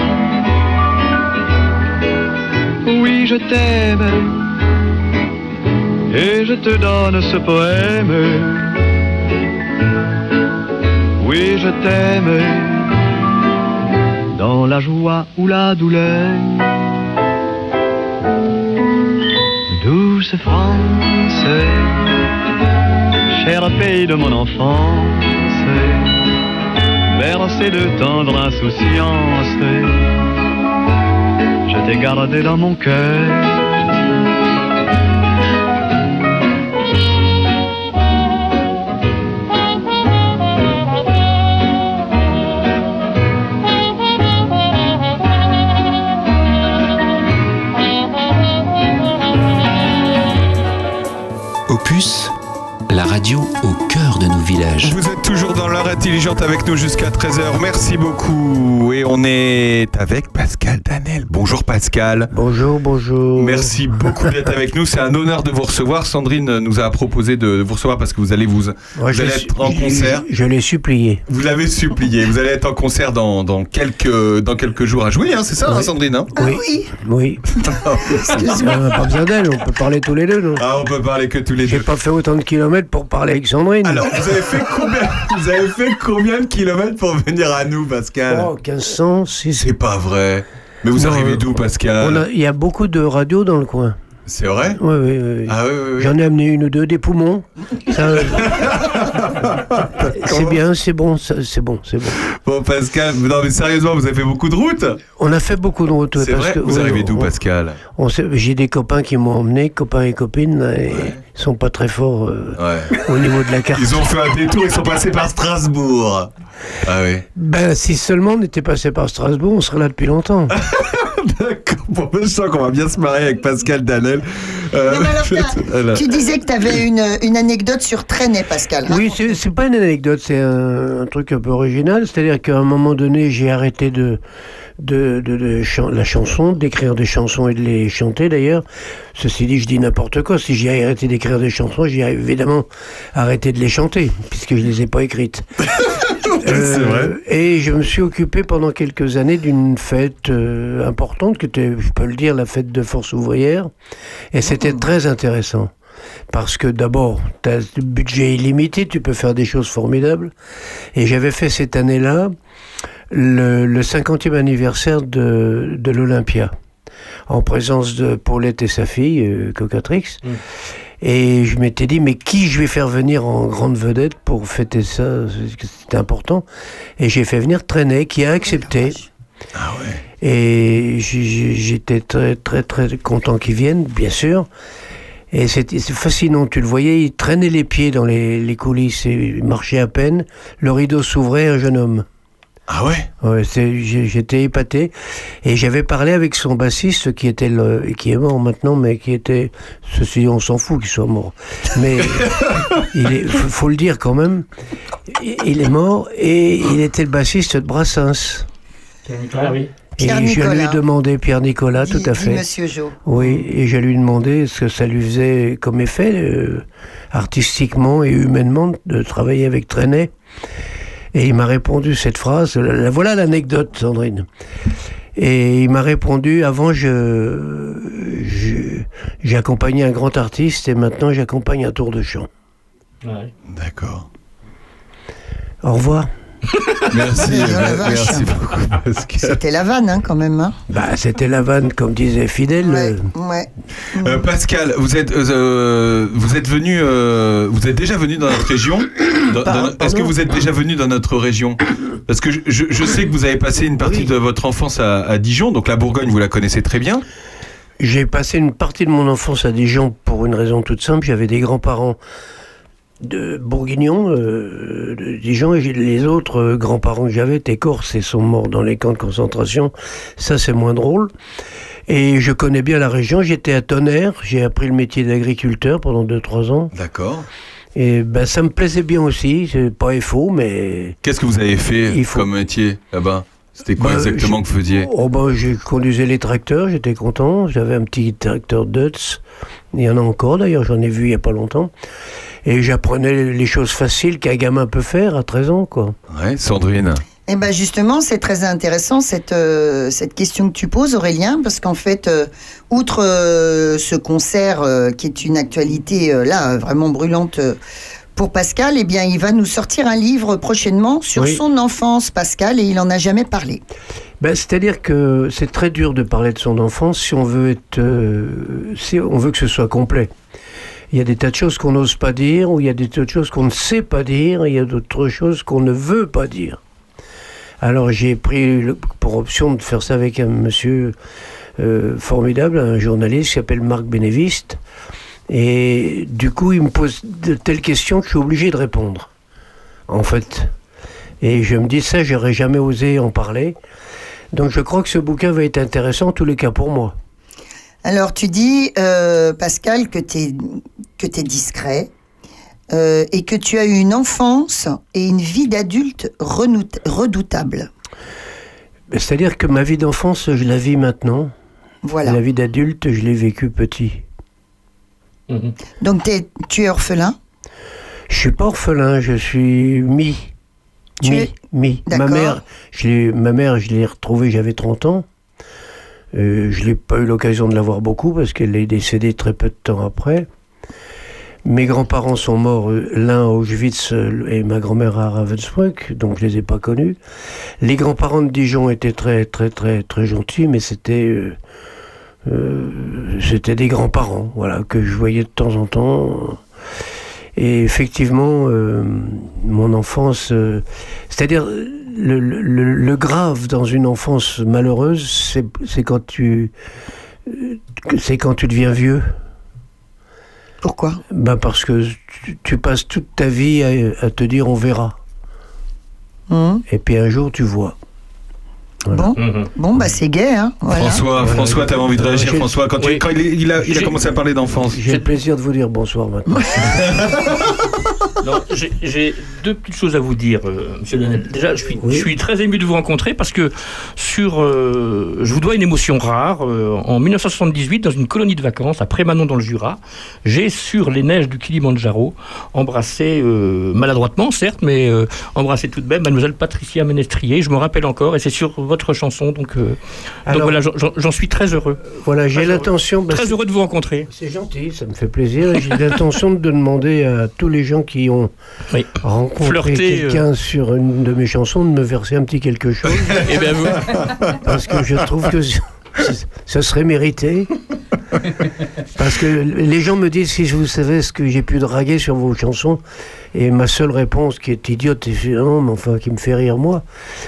[3.21, 4.07] Oui, je t'aime
[6.11, 8.13] et je te donne ce poème.
[11.27, 12.31] Oui, je t'aime
[14.39, 16.31] dans la joie ou la douleur.
[19.85, 21.45] Douce France,
[23.45, 25.61] cher pays de mon enfance,
[27.19, 30.20] bercé de tendre insouciance,
[31.85, 33.61] t'ai gardé dans mon cœur.
[51.69, 52.29] Opus,
[52.89, 53.80] la radio au
[54.21, 54.93] de nos villages.
[54.93, 57.41] Vous êtes toujours dans l'heure intelligente avec nous jusqu'à 13h.
[57.59, 58.93] Merci beaucoup.
[58.93, 61.25] Et on est avec Pascal Danel.
[61.29, 62.29] Bonjour Pascal.
[62.33, 63.41] Bonjour, bonjour.
[63.41, 64.85] Merci beaucoup d'être avec nous.
[64.85, 66.05] C'est un honneur de vous recevoir.
[66.05, 69.21] Sandrine nous a proposé de vous recevoir parce que vous allez vous, Moi, vous je
[69.23, 70.23] allez l'ai être en concert.
[70.29, 71.23] Je, je l'ai supplié.
[71.29, 72.25] Vous l'avez supplié.
[72.25, 75.55] Vous allez être en concert dans, dans, quelques, dans quelques jours à jouer, hein, c'est
[75.55, 75.83] ça, hein, Oui.
[75.83, 76.27] Sandrine hein?
[76.41, 76.85] Oui.
[77.07, 77.39] Oui.
[77.85, 81.01] On n'a pas besoin d'elle, on peut parler tous les deux, non Ah, on peut
[81.01, 81.83] parler que tous les J'ai deux.
[81.83, 83.87] pas fait autant de kilomètres pour parler avec Sandrine.
[83.87, 87.85] Alors, vous avez fait combien, vous avez fait combien de kilomètres pour venir à nous,
[87.85, 90.45] Pascal Oh, 1500, si C'est pas vrai.
[90.83, 93.43] Mais vous Non, arrivez euh, d'où, Pascal On a- Il y a beaucoup de radios
[93.43, 93.95] dans le coin.
[94.31, 94.77] C'est vrai?
[94.79, 95.45] Oui, oui, oui.
[95.49, 96.01] Ah oui, oui, oui.
[96.03, 97.43] J'en ai amené une ou deux, des poumons.
[97.91, 98.23] Ça, euh,
[100.25, 102.09] c'est bien, c'est bon, c'est bon, c'est bon.
[102.45, 104.85] Bon, Pascal, non mais sérieusement, vous avez fait beaucoup de routes
[105.19, 106.15] On a fait beaucoup de routes.
[106.15, 107.73] ouais, C'est vrai que, Vous arrivez d'où, Pascal?
[108.31, 110.91] J'ai des copains qui m'ont emmené, copains et copines, et
[111.35, 112.99] ils sont pas très forts euh, Ouais.
[113.09, 113.81] au niveau de la carte.
[113.81, 116.31] Ils ont fait un détour, ils sont passés par Strasbourg.
[116.87, 117.17] Ah oui.
[117.35, 120.47] Ben, si seulement on était passé par Strasbourg, on serait là depuis longtemps.
[121.39, 121.85] D'accord.
[121.89, 124.21] Bon, je sens qu'on va bien se marier avec Pascal Danel.
[124.73, 125.93] Euh, Non, alors, voilà.
[125.93, 128.85] Tu disais que tu avais une, une anecdote sur Trenet, Pascal.
[128.91, 132.07] Oui, c'est c'est pas une anecdote, c'est un, un truc un peu original.
[132.07, 134.19] C'est-à-dire qu'à un moment donné, j'ai arrêté de,
[134.79, 138.63] de, de, de chan- la chanson, d'écrire des chansons et de les chanter d'ailleurs.
[139.13, 140.39] Ceci dit, je dis n'importe quoi.
[140.39, 142.65] Si j'ai arrêté d'écrire des chansons, j'ai évidemment
[143.13, 145.43] arrêté de les chanter, puisque je les ai pas écrites.
[146.45, 147.09] Vrai.
[147.27, 151.91] Et je me suis occupé pendant quelques années d'une fête euh, importante, qui était, je
[151.91, 153.69] peux le dire, la fête de force ouvrière.
[154.33, 155.69] Et c'était très intéressant.
[156.31, 160.31] Parce que d'abord, tu as le budget illimité, tu peux faire des choses formidables.
[160.95, 162.31] Et j'avais fait cette année-là
[163.11, 166.51] le, le 50e anniversaire de, de l'Olympia,
[167.27, 170.17] en présence de Paulette et sa fille, euh, Cocatrix.
[171.01, 174.83] Et je m'étais dit, mais qui je vais faire venir en grande vedette pour fêter
[174.83, 175.25] ça?
[175.59, 176.45] C'était important.
[176.99, 178.93] Et j'ai fait venir Trenet, qui a accepté.
[179.55, 180.27] Ah ouais.
[180.27, 184.47] Et j'étais très, très, très content qu'il vienne, bien sûr.
[185.33, 189.13] Et c'est fascinant, tu le voyais, il traînait les pieds dans les, les coulisses et
[189.13, 190.25] il marchait à peine.
[190.59, 192.03] Le rideau s'ouvrait, un jeune homme.
[192.73, 193.43] Ah ouais?
[193.43, 194.91] J'étais épaté.
[195.43, 199.11] Et j'avais parlé avec son bassiste qui était le, qui est mort maintenant, mais qui
[199.13, 199.51] était,
[199.91, 201.33] ceci on s'en fout qu'il soit mort.
[201.79, 201.97] Mais
[202.95, 204.45] il est, faut, faut le dire quand même,
[205.45, 208.45] il est mort et il était le bassiste de Brassens.
[209.33, 209.67] Ah oui.
[209.99, 210.67] Et Pierre je lui ai Nicolas.
[210.67, 212.33] demandé, Pierre Nicolas, Dit- tout à fait.
[212.37, 212.91] Monsieur Jo.
[213.05, 216.63] Oui, et je lui ai demandé ce que ça lui faisait comme effet, euh,
[217.11, 220.09] artistiquement et humainement, de travailler avec Trenet.
[221.13, 224.25] Et il m'a répondu cette phrase, la- la- voilà l'anecdote, Sandrine.
[225.17, 227.73] Et il m'a répondu, avant, je,
[228.23, 228.81] je-
[229.21, 232.27] j'ai accompagné un grand artiste et maintenant j'accompagne un tour de chant.
[233.05, 233.33] Ouais.
[233.55, 234.09] D'accord.
[235.63, 236.07] Au revoir.
[236.95, 239.19] Merci, merci beaucoup, Pascal.
[239.19, 240.39] C'était la vanne, hein, quand même.
[240.39, 240.53] Hein.
[240.69, 242.67] Bah, c'était la vanne, comme disait Fidèle.
[242.67, 243.47] Ouais, euh, ouais.
[244.07, 248.47] Euh, Pascal, vous êtes, euh, vous êtes venu, euh, vous êtes déjà venu dans notre
[248.47, 248.79] région?
[249.79, 251.55] Est-ce que vous êtes déjà venu dans notre région?
[252.07, 254.05] Parce que je, je- je sais que vous avez passé une partie Oui.
[254.05, 257.01] de votre enfance à, à Dijon, donc la Bourgogne, vous la connaissez très bien.
[257.79, 261.05] J'ai passé une partie de mon enfance à Dijon pour une raison toute simple.
[261.07, 261.97] J'avais des grands-parents
[263.01, 268.01] de bourguignons euh, de Dijon et les autres euh, grands-parents que j'avais étaient corses et
[268.01, 269.71] sont morts dans les camps de concentration.
[270.17, 271.07] Ça, c'est moins drôle.
[271.87, 273.21] Et je connais bien la région.
[273.21, 274.13] J'étais à Tonnerre.
[274.23, 276.69] J'ai appris le métier d'agriculteur pendant 2-3 ans.
[276.77, 277.23] D'accord.
[277.75, 279.49] Et ben, ça me plaisait bien aussi.
[279.51, 280.95] C'est pas faux, mais.
[281.01, 283.25] Qu'est-ce que vous avez fait Il faut- comme métier là-bas?
[283.53, 287.47] C'était quoi Bah, exactement que vous faisiez Oh ben, j'ai conduisais les tracteurs, j'étais content.
[287.47, 289.21] J'avais un petit tracteur Dutz.
[289.73, 291.71] Il y en a encore d'ailleurs, j'en ai vu il y a pas longtemps.
[292.45, 295.93] Et j'apprenais les choses faciles qu'un gamin peut faire à 13 ans, quoi.
[296.21, 296.93] Ouais, Sandrine.
[297.27, 301.59] Eh ben justement, c'est très intéressant cette, euh, cette question que tu poses, Aurélien, parce
[301.59, 302.25] qu'en fait, euh,
[302.71, 307.53] outre euh, ce concert euh, qui est une actualité euh, là vraiment brûlante euh,
[308.15, 311.35] pour Pascal, eh bien, il va nous sortir un livre prochainement sur Oui.
[311.35, 313.61] son enfance, Pascal, et il en a jamais parlé.
[314.21, 317.79] Ben, C'est-à-dire que c'est très dur de parler de son enfance si on veut être,
[317.79, 320.09] euh, si on veut que ce soit complet.
[320.93, 322.73] Il y a des tas de choses qu'on n'ose pas dire, ou il y a
[322.73, 325.41] des tas de choses qu'on ne sait pas dire, et il y a d'autres choses
[325.41, 326.61] qu'on ne veut pas dire.
[327.61, 330.93] Alors j'ai pris le- pour option de faire ça avec un monsieur
[331.59, 334.57] euh, formidable, un journaliste qui s'appelle Marc Bénéviste.
[335.29, 339.09] Et du coup, il me pose de telles questions que je suis obligé de répondre,
[339.87, 340.47] en fait.
[341.21, 343.55] Et je me dis ça, j'aurais jamais osé en parler.
[344.33, 346.95] Donc je crois que ce bouquin va être intéressant, en tous les cas pour moi.
[347.83, 350.35] Alors, tu dis, euh, Pascal, que tu es,
[350.97, 351.89] que t'es discret
[352.73, 357.71] euh, et que tu as eu une enfance et une vie d'adulte redoutable.
[358.91, 361.29] C'est-à-dire que ma vie d'enfance, je la vis maintenant.
[361.81, 362.11] Voilà.
[362.11, 364.03] La vie d'adulte, je l'ai vécue petit.
[365.81, 367.15] Donc, t'es- tu es orphelin?
[368.09, 370.15] Je suis pas orphelin, je suis mi.
[371.01, 371.83] Tu mi, es- mi.
[371.97, 375.05] Ma mère, je l'ai, ma mère, je l'ai retrouvée, j'avais 30 ans.
[376.15, 379.33] Euh, je n'ai pas eu l'occasion de la voir beaucoup parce qu'elle est décédée très
[379.33, 380.27] peu de temps après.
[381.43, 386.19] Mes grands-parents sont morts, euh, l'un à Auschwitz euh, et ma grand-mère à Ravensbrück, donc
[386.19, 386.97] je les ai pas connus.
[387.61, 391.33] Les grands-parents de Dijon étaient très très très très gentils, mais c'était euh,
[393.19, 396.37] c'était des grands-parents, voilà, que je voyais de temps en temps.
[397.37, 398.83] Et effectivement, euh,
[399.45, 400.61] mon enfance, euh,
[401.09, 405.09] c'est-à-dire le, le- le- le grave dans une enfance malheureuse,
[405.65, 406.51] c'est quand tu,
[407.29, 407.55] euh,
[407.97, 409.01] c'est quand tu deviens vieux.
[410.61, 410.93] Pourquoi?
[411.11, 411.85] Ben parce que
[412.23, 414.97] tu, tu passes toute ta vie à, à te dire on verra.
[416.29, 416.61] Hum.
[416.71, 417.77] Et puis un jour tu vois.
[418.85, 419.13] Bon,
[419.55, 420.81] bon bah c'est gay, hein voilà.
[420.85, 423.83] François, François, t'avais envie de réagir, François, quand, tu- quand il, a, il a J'ai-
[423.83, 424.75] commencé à parler d'enfance.
[424.79, 426.37] J'ai le plaisir de vous dire bonsoir maintenant.
[428.25, 431.27] Non, j'ai- deux petites choses à vous dire, euh, Monsieur Daniel.
[431.33, 433.51] Déjà, je suis, je suis très ému de vous rencontrer parce que
[433.95, 436.45] sur, euh, je vous dois une émotion rare.
[436.47, 439.79] Euh, en 1978, dans une colonie de vacances à Prémanon dans le Jura,
[440.23, 442.13] j'ai sur les neiges du Kilimandjaro
[442.53, 447.41] embrassé euh, maladroitement, certes, mais euh, embrassé tout de même Mademoiselle Patricia Ménestrier.
[447.41, 449.75] Je me rappelle encore, et c'est sur votre chanson, donc, euh,
[450.33, 451.77] donc voilà, j'en- suis très heureux.
[452.05, 453.03] Voilà, j'ai l'intention.
[453.05, 454.07] Très heureux de vous rencontrer.
[454.09, 455.53] C'est gentil, ça me fait plaisir.
[455.59, 458.29] J'ai l'intention de demander à tous les gens qui ont
[459.03, 459.75] rencontré euh.
[459.75, 462.91] quelqu'un sur une de mes chansons de me verser un petit quelque chose.
[463.29, 463.67] Eh bien, vous-
[464.45, 465.41] Parce que je trouve que
[466.45, 467.45] ce serait mérité.
[468.97, 472.15] Parce que les gens me disent si vous savez ce que j'ai pu draguer sur
[472.15, 472.79] vos chansons,
[473.35, 476.57] et ma seule réponse qui est idiote et non, mais enfin qui me fait rire
[476.57, 476.83] moi,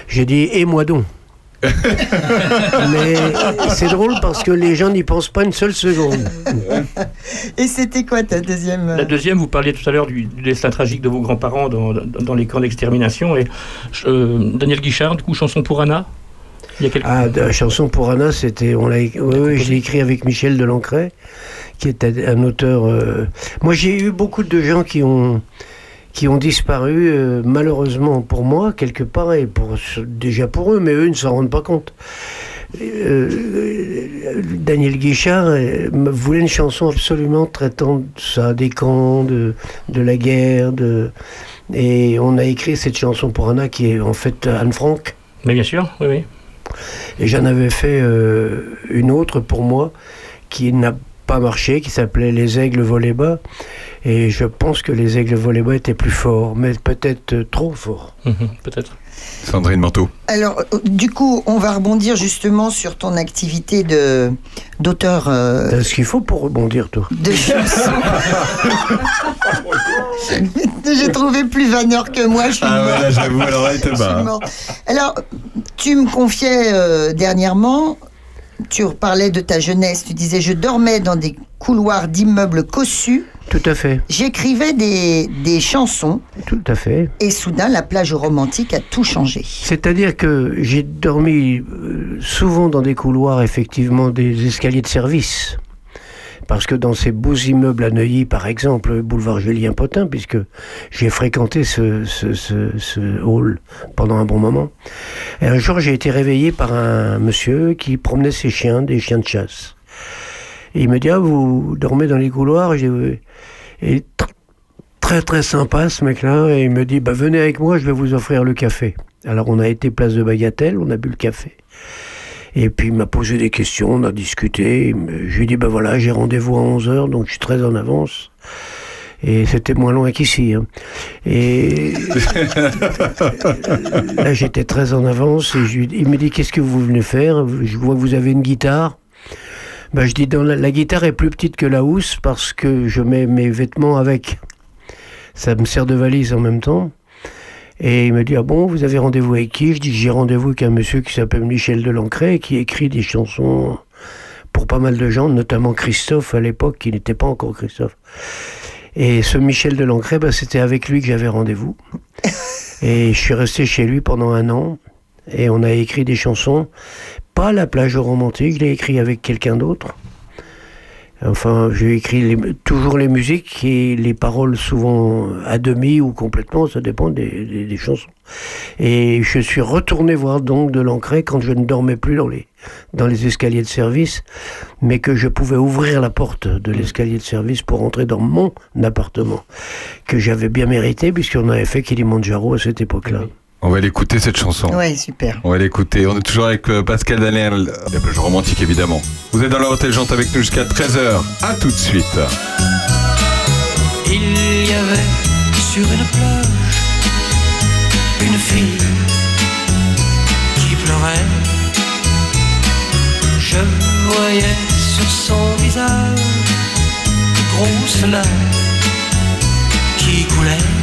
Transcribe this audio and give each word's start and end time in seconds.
j'ai 0.08 0.26
dit 0.26 0.50
et 0.52 0.66
moi 0.66 0.84
donc? 0.86 1.04
Mais 2.92 3.16
c'est 3.70 3.88
drôle 3.88 4.16
parce 4.22 4.44
que 4.44 4.52
les 4.52 4.76
gens 4.76 4.90
n'y 4.90 5.04
pensent 5.04 5.30
pas 5.30 5.44
une 5.44 5.52
seule 5.54 5.74
seconde. 5.74 6.30
Et 7.58 7.68
c'était 7.68 8.04
quoi 8.06 8.24
ta 8.24 8.40
deuxième 8.42 8.90
euh, 8.90 8.98
La 8.98 9.06
deuxième, 9.06 9.38
vous 9.38 9.48
parliez 9.48 9.74
tout 9.74 9.88
à 9.90 9.92
l'heure 9.92 10.08
du, 10.08 10.24
du 10.26 10.42
destin 10.42 10.70
tragique 10.70 11.02
de 11.02 11.10
vos 11.10 11.22
grands-parents 11.22 11.70
dans, 11.70 11.94
dans- 11.94 12.04
dans 12.06 12.36
les 12.36 12.46
camps 12.46 12.60
d'extermination. 12.60 13.36
Et 13.38 13.46
euh, 14.06 14.52
Daniel 14.56 14.82
Guichard, 14.82 15.16
du 15.16 15.24
coup, 15.24 15.34
chanson 15.34 15.64
pour 15.64 15.82
Anna 15.82 16.06
Il 16.80 16.84
y 16.84 16.88
a 16.88 16.90
quelques... 16.90 17.06
Ah, 17.08 17.28
de 17.30 17.42
la 17.42 17.52
chanson 17.52 17.88
pour 17.90 18.10
Anna, 18.12 18.32
c'était, 18.32 18.76
on 18.76 18.88
l'a, 18.88 18.98
oui, 18.98 19.12
oui, 19.18 19.58
je 19.58 19.70
l'ai 19.70 19.78
écrit 19.78 20.02
avec 20.02 20.26
Michel 20.26 20.58
Delancret, 20.58 21.12
qui 21.80 21.90
était 21.90 22.26
un 22.28 22.44
auteur. 22.44 22.86
euh, 22.86 23.28
Moi, 23.62 23.74
j'ai 23.74 23.98
eu 24.02 24.12
beaucoup 24.12 24.44
de 24.44 24.62
gens 24.62 24.84
qui 24.84 25.04
ont 25.04 25.42
qui 26.14 26.28
ont 26.28 26.38
disparu 26.38 27.10
euh, 27.10 27.42
malheureusement 27.44 28.22
pour 28.22 28.44
moi 28.46 28.72
quelque 28.72 29.04
part 29.04 29.34
et 29.34 29.48
pour 29.48 29.76
déjà 30.06 30.48
pour 30.48 30.74
eux, 30.74 30.80
mais 30.80 30.94
eux 30.94 31.08
ne 31.08 31.14
s'en 31.14 31.32
rendent 31.32 31.50
pas 31.50 31.62
compte. 31.62 31.94
Euh, 32.82 34.42
Daniel 34.44 34.98
Guichard 34.98 35.48
euh, 35.48 35.90
voulait 35.92 36.40
une 36.40 36.48
chanson 36.48 36.90
absolument 36.90 37.46
traitant 37.46 37.98
de 37.98 38.06
ça, 38.18 38.54
des 38.54 38.70
camps, 38.70 39.24
de, 39.24 39.54
de 39.90 40.02
la 40.02 40.18
guerre, 40.18 40.72
de... 40.72 41.12
et 41.74 42.20
on 42.20 42.38
a 42.38 42.46
écrit 42.46 42.78
cette 42.78 42.98
chanson 42.98 43.30
pour 43.30 43.50
Anna 43.50 43.68
qui 43.68 43.92
est 43.92 44.00
en 44.00 44.14
fait 44.14 44.48
Anne 44.48 44.74
Frank. 44.74 45.16
Mais 45.46 45.54
bien 45.54 45.64
sûr, 45.64 45.92
oui, 46.00 46.08
oui. 46.08 46.24
Et 47.20 47.28
j'en 47.28 47.46
avais 47.46 47.70
fait 47.70 48.00
euh, 48.02 48.78
une 48.90 49.12
autre 49.12 49.40
pour 49.40 49.62
moi 49.62 49.92
qui 50.50 50.74
n'a 50.74 50.96
pas 51.34 51.40
marché, 51.40 51.82
qui 51.82 51.90
s'appelait 51.90 52.32
Les 52.32 52.60
aigles 52.60 52.82
volaient 52.82 53.14
bas. 53.14 53.40
Et 54.06 54.30
je 54.30 54.46
pense 54.46 54.82
que 54.84 54.92
les 54.92 55.18
aigles 55.18 55.34
volaient 55.36 55.62
bas 55.64 55.76
étaient 55.76 55.94
plus 55.96 56.12
forts, 56.12 56.56
mais 56.56 56.74
peut-être 56.74 57.34
euh, 57.34 57.44
trop 57.50 57.72
forts. 57.74 58.14
Mhm, 58.26 58.50
Peut-être. 58.64 58.96
Sandrine 59.46 59.80
Manteau. 59.80 60.10
Alors, 60.28 60.62
euh, 60.74 60.80
du 60.86 61.10
coup, 61.10 61.44
on 61.46 61.58
va 61.58 61.74
rebondir 61.74 62.16
justement 62.16 62.70
sur 62.70 62.98
ton 62.98 63.16
activité 63.18 63.84
de 63.84 64.32
d'auteur. 64.80 65.26
euh, 65.28 65.82
ce 65.84 65.94
qu'il 65.94 66.06
faut 66.06 66.22
pour 66.22 66.42
rebondir, 66.42 66.90
toi. 66.90 67.08
de 67.12 67.32
chansons. 67.32 67.92
J'ai 71.00 71.12
trouvé 71.12 71.44
plus 71.46 71.70
vanneur 71.72 72.12
que 72.12 72.26
moi. 72.28 72.50
Je 72.50 72.56
suis 72.56 72.66
Ah 72.68 72.84
ouais, 72.86 72.90
morte. 72.92 73.02
là, 73.02 73.10
j'avoue, 73.12 73.42
alors 73.42 73.68
te 73.82 73.98
bat, 73.98 74.40
tu 75.78 75.96
me 75.96 76.10
confiais 76.10 76.72
euh, 76.74 77.14
dernièrement, 77.14 77.98
tu 78.70 78.86
parlais 79.00 79.30
de 79.32 79.40
ta 79.42 79.60
jeunesse. 79.60 80.04
Tu 80.06 80.14
disais, 80.14 80.42
je 80.42 80.54
dormais 80.54 81.00
dans 81.00 81.16
des 81.16 81.36
couloirs 81.60 82.08
d'immeubles 82.08 82.64
cossus. 82.66 83.26
Tout 83.50 83.62
à 83.66 83.76
fait, 83.76 84.00
J'écrivais 84.10 84.72
des, 84.72 85.28
des 85.44 85.60
chansons 85.60 86.22
tout 86.48 86.62
à 86.66 86.76
fait. 86.76 87.10
et 87.20 87.30
soudain, 87.30 87.68
la 87.68 87.82
plage 87.82 88.14
romantique 88.14 88.74
a 88.74 88.80
tout 88.80 89.04
changé. 89.04 89.42
C'est-à-dire 89.46 90.16
que 90.16 90.56
j'ai 90.60 90.82
dormi 90.82 91.58
euh, 91.60 92.18
souvent 92.22 92.70
dans 92.70 92.82
des 92.82 92.96
couloirs, 92.96 93.44
effectivement, 93.44 94.10
des 94.12 94.48
escaliers 94.48 94.82
de 94.82 94.88
service. 94.88 95.58
Parce 96.48 96.68
que 96.68 96.76
dans 96.76 96.94
ces 96.94 97.12
beaux 97.12 97.36
immeubles 97.36 97.84
à 97.84 97.90
Neuilly, 97.90 98.26
par 98.26 98.48
exemple, 98.48 99.02
boulevard 99.02 99.40
Julien 99.40 99.74
Potin, 99.74 100.08
puisque 100.08 100.38
j'ai 100.92 101.10
fréquenté 101.10 101.64
ce, 101.64 102.04
hall 103.24 103.60
pendant 103.96 104.18
un 104.18 104.26
bon 104.26 104.40
moment, 104.40 104.72
et 105.42 105.48
un 105.48 105.58
jour 105.58 105.80
j'ai 105.80 105.94
été 105.94 106.12
réveillé 106.12 106.52
par 106.52 106.74
un 106.74 107.20
monsieur 107.20 107.74
qui 107.74 107.98
promenait 107.98 108.32
ses 108.32 108.50
chiens, 108.50 108.82
des 108.82 109.00
chiens 109.00 109.20
de 109.20 109.28
chasse. 109.28 109.76
Et 110.76 110.82
il 110.82 110.90
me 110.90 111.00
dit, 111.00 111.10
ah, 111.10 111.20
vous 111.20 111.76
dormez 111.78 112.08
dans 112.08 112.18
les 112.18 112.30
couloirs? 112.30 112.74
Et 112.74 114.00
tr- 114.18 114.30
très 115.00 115.22
très 115.22 115.44
sympa 115.44 115.90
ce 115.90 116.04
mec-là, 116.04 116.50
et 116.50 116.64
il 116.64 116.72
me 116.72 116.86
dit, 116.86 117.00
bah 117.00 117.14
venez 117.14 117.40
avec 117.40 117.60
moi, 117.60 117.78
je 117.78 117.86
vais 117.86 117.92
vous 117.92 118.14
offrir 118.14 118.44
le 118.44 118.54
café. 118.54 118.96
Alors 119.26 119.50
on 119.50 119.60
a 119.60 119.68
été 119.68 119.92
place 119.92 120.14
de 120.14 120.24
Bagatelle, 120.24 120.78
on 120.78 120.90
a 120.90 120.98
bu 120.98 121.10
le 121.10 121.16
café. 121.16 121.58
Et 122.56 122.70
puis 122.70 122.90
il 122.90 122.94
m'a 122.94 123.08
posé 123.08 123.38
des 123.38 123.50
questions, 123.50 123.90
on 123.92 124.04
a 124.04 124.12
discuté. 124.12 124.94
Je 125.28 125.38
lui 125.38 125.44
ai 125.44 125.48
dit, 125.48 125.58
ben 125.58 125.68
voilà, 125.68 125.98
j'ai 125.98 126.12
rendez-vous 126.12 126.56
à 126.58 126.62
11h, 126.62 127.10
donc 127.10 127.26
je 127.26 127.32
suis 127.32 127.40
très 127.40 127.64
en 127.64 127.76
avance. 127.76 128.32
Et 129.26 129.46
c'était 129.46 129.74
moins 129.74 129.94
loin 129.94 130.12
qu'ici. 130.12 130.54
hein. 130.54 130.66
Et 131.26 131.94
là, 134.18 134.34
j'étais 134.34 134.66
très 134.66 134.94
en 134.94 135.06
avance. 135.06 135.56
Et 135.56 135.66
je 135.66 135.80
il 135.80 136.08
me 136.10 136.18
dit 136.18 136.30
Qu'est-ce 136.30 136.52
que 136.52 136.62
vous 136.62 136.86
venez 136.86 137.02
faire? 137.02 137.46
Je 137.64 137.78
vois 137.78 137.96
que 137.96 138.00
vous 138.00 138.14
avez 138.14 138.32
une 138.32 138.42
guitare. 138.42 138.98
Ben, 139.94 140.06
je 140.06 140.14
dis 140.14 140.28
dans 140.28 140.44
la, 140.44 140.56
la 140.56 140.72
guitare 140.72 141.04
est 141.06 141.12
plus 141.14 141.30
petite 141.30 141.56
que 141.56 141.66
la 141.66 141.84
housse 141.84 142.18
parce 142.22 142.52
que 142.52 142.88
je 142.88 143.02
mets 143.02 143.26
mes 143.26 143.50
vêtements 143.50 143.98
avec. 143.98 144.40
Ça 145.36 145.56
me 145.56 145.66
sert 145.66 145.86
de 145.86 145.96
valise 145.96 146.34
en 146.34 146.40
même 146.40 146.60
temps. 146.60 146.92
Et 147.80 148.08
il 148.08 148.14
me 148.14 148.24
dit 148.24 148.36
Ah 148.36 148.44
bon, 148.44 148.66
vous 148.66 148.84
avez 148.84 148.98
rendez-vous 148.98 149.34
avec 149.36 149.52
qui? 149.52 149.74
Je 149.74 149.80
dis 149.80 149.94
J'ai 149.94 150.10
rendez-vous 150.10 150.50
avec 150.50 150.64
un 150.64 150.70
monsieur 150.70 151.02
qui 151.02 151.14
s'appelle 151.14 151.44
Michel 151.46 151.84
Delancret 151.84 152.40
qui 152.40 152.58
écrit 152.58 152.90
des 152.90 153.02
chansons 153.02 153.78
pour 154.52 154.68
pas 154.68 154.80
mal 154.80 154.98
de 154.98 155.10
gens, 155.10 155.30
notamment 155.30 155.74
Christophe 155.74 156.36
à 156.36 156.40
l'époque, 156.40 156.78
qui 156.80 156.92
n'était 156.92 157.16
pas 157.16 157.26
encore 157.26 157.54
Christophe. 157.56 157.98
Et 158.96 159.24
ce 159.24 159.40
Michel 159.40 159.76
Delancret, 159.76 160.20
ben, 160.20 160.32
c'était 160.32 160.60
avec 160.60 160.88
lui 160.88 161.02
que 161.02 161.08
j'avais 161.08 161.28
rendez-vous. 161.28 161.76
Et 162.84 163.14
je 163.14 163.20
suis 163.20 163.34
resté 163.34 163.66
chez 163.66 163.86
lui 163.86 164.02
pendant 164.02 164.32
un 164.32 164.50
an. 164.50 164.78
Et 165.32 165.50
on 165.50 165.64
a 165.64 165.72
écrit 165.72 166.06
des 166.06 166.16
chansons. 166.16 166.68
Pas 167.34 167.52
la 167.52 167.66
plage 167.66 167.98
romantique, 167.98 168.56
je 168.56 168.60
l'ai 168.60 168.72
écrit 168.72 169.00
avec 169.00 169.22
quelqu'un 169.22 169.56
d'autre. 169.56 169.96
Enfin, 171.26 171.70
j'ai 171.72 171.96
écrit 171.96 172.22
les- 172.22 172.54
toujours 172.66 172.98
les 172.98 173.08
musiques 173.08 173.64
et 173.64 173.96
les 173.96 174.14
paroles 174.14 174.58
souvent 174.58 175.30
à 175.46 175.58
demi 175.58 176.02
ou 176.02 176.12
complètement, 176.12 176.68
ça 176.68 176.82
dépend 176.82 177.10
des, 177.10 177.46
des- 177.46 177.66
des 177.66 177.78
chansons. 177.78 178.10
Et 178.80 179.22
je 179.24 179.40
suis 179.40 179.62
retourné 179.62 180.16
voir 180.16 180.42
donc 180.42 180.72
de 180.72 180.82
l'ancré 180.82 181.24
quand 181.24 181.40
je 181.40 181.52
ne 181.54 181.64
dormais 181.66 181.96
plus 181.96 182.16
dans 182.16 182.28
les, 182.28 182.48
dans 182.94 183.08
les 183.08 183.26
escaliers 183.28 183.62
de 183.62 183.68
service, 183.68 184.24
mais 184.82 185.00
que 185.00 185.16
je 185.16 185.28
pouvais 185.30 185.56
ouvrir 185.58 186.02
la 186.02 186.10
porte 186.10 186.48
de 186.48 186.72
l'escalier 186.72 187.18
de 187.18 187.24
service 187.24 187.62
pour 187.62 187.84
entrer 187.84 188.06
dans 188.06 188.20
mon 188.20 188.52
appartement, 188.84 189.44
que 190.08 190.20
j'avais 190.20 190.50
bien 190.50 190.66
mérité 190.66 191.12
puisqu'on 191.12 191.48
avait 191.50 191.66
fait 191.66 191.84
Kilimanjaro 191.84 192.54
à 192.56 192.60
cette 192.60 192.82
époque-là. 192.82 193.22
On 193.66 193.70
va 193.70 193.80
l'écouter 193.80 194.20
cette 194.20 194.36
chanson. 194.36 194.68
Ouais, 194.76 194.94
super. 194.98 195.40
On 195.46 195.52
va 195.52 195.58
l'écouter. 195.58 196.06
On 196.06 196.18
est 196.18 196.22
toujours 196.22 196.48
avec 196.48 196.70
euh, 196.70 196.84
Pascal 196.84 197.22
Daniel, 197.22 197.72
la 197.94 198.00
plage 198.02 198.20
romantique 198.20 198.62
évidemment. 198.62 199.02
Vous 199.32 199.42
êtes 199.42 199.50
dans 199.50 199.58
l'heure 199.58 199.72
intelligente 199.72 200.12
avec 200.12 200.28
nous 200.34 200.42
jusqu'à 200.42 200.66
13h. 200.66 201.22
À 201.42 201.54
tout 201.54 201.70
de 201.70 201.72
suite. 201.72 202.06
Il 204.08 204.68
y 204.68 204.74
avait 204.74 205.08
sur 205.72 205.82
une 205.82 206.06
plage 206.12 206.44
une 208.22 208.38
fille 208.38 208.78
qui 210.58 210.76
pleurait. 210.76 211.26
Je 213.40 213.60
voyais 214.10 214.56
sur 214.94 215.10
son 215.10 215.56
visage 215.64 216.20
de 217.36 217.56
grosses 217.56 218.12
larmes 218.12 218.28
qui 219.98 220.26
coulaient. 220.26 220.83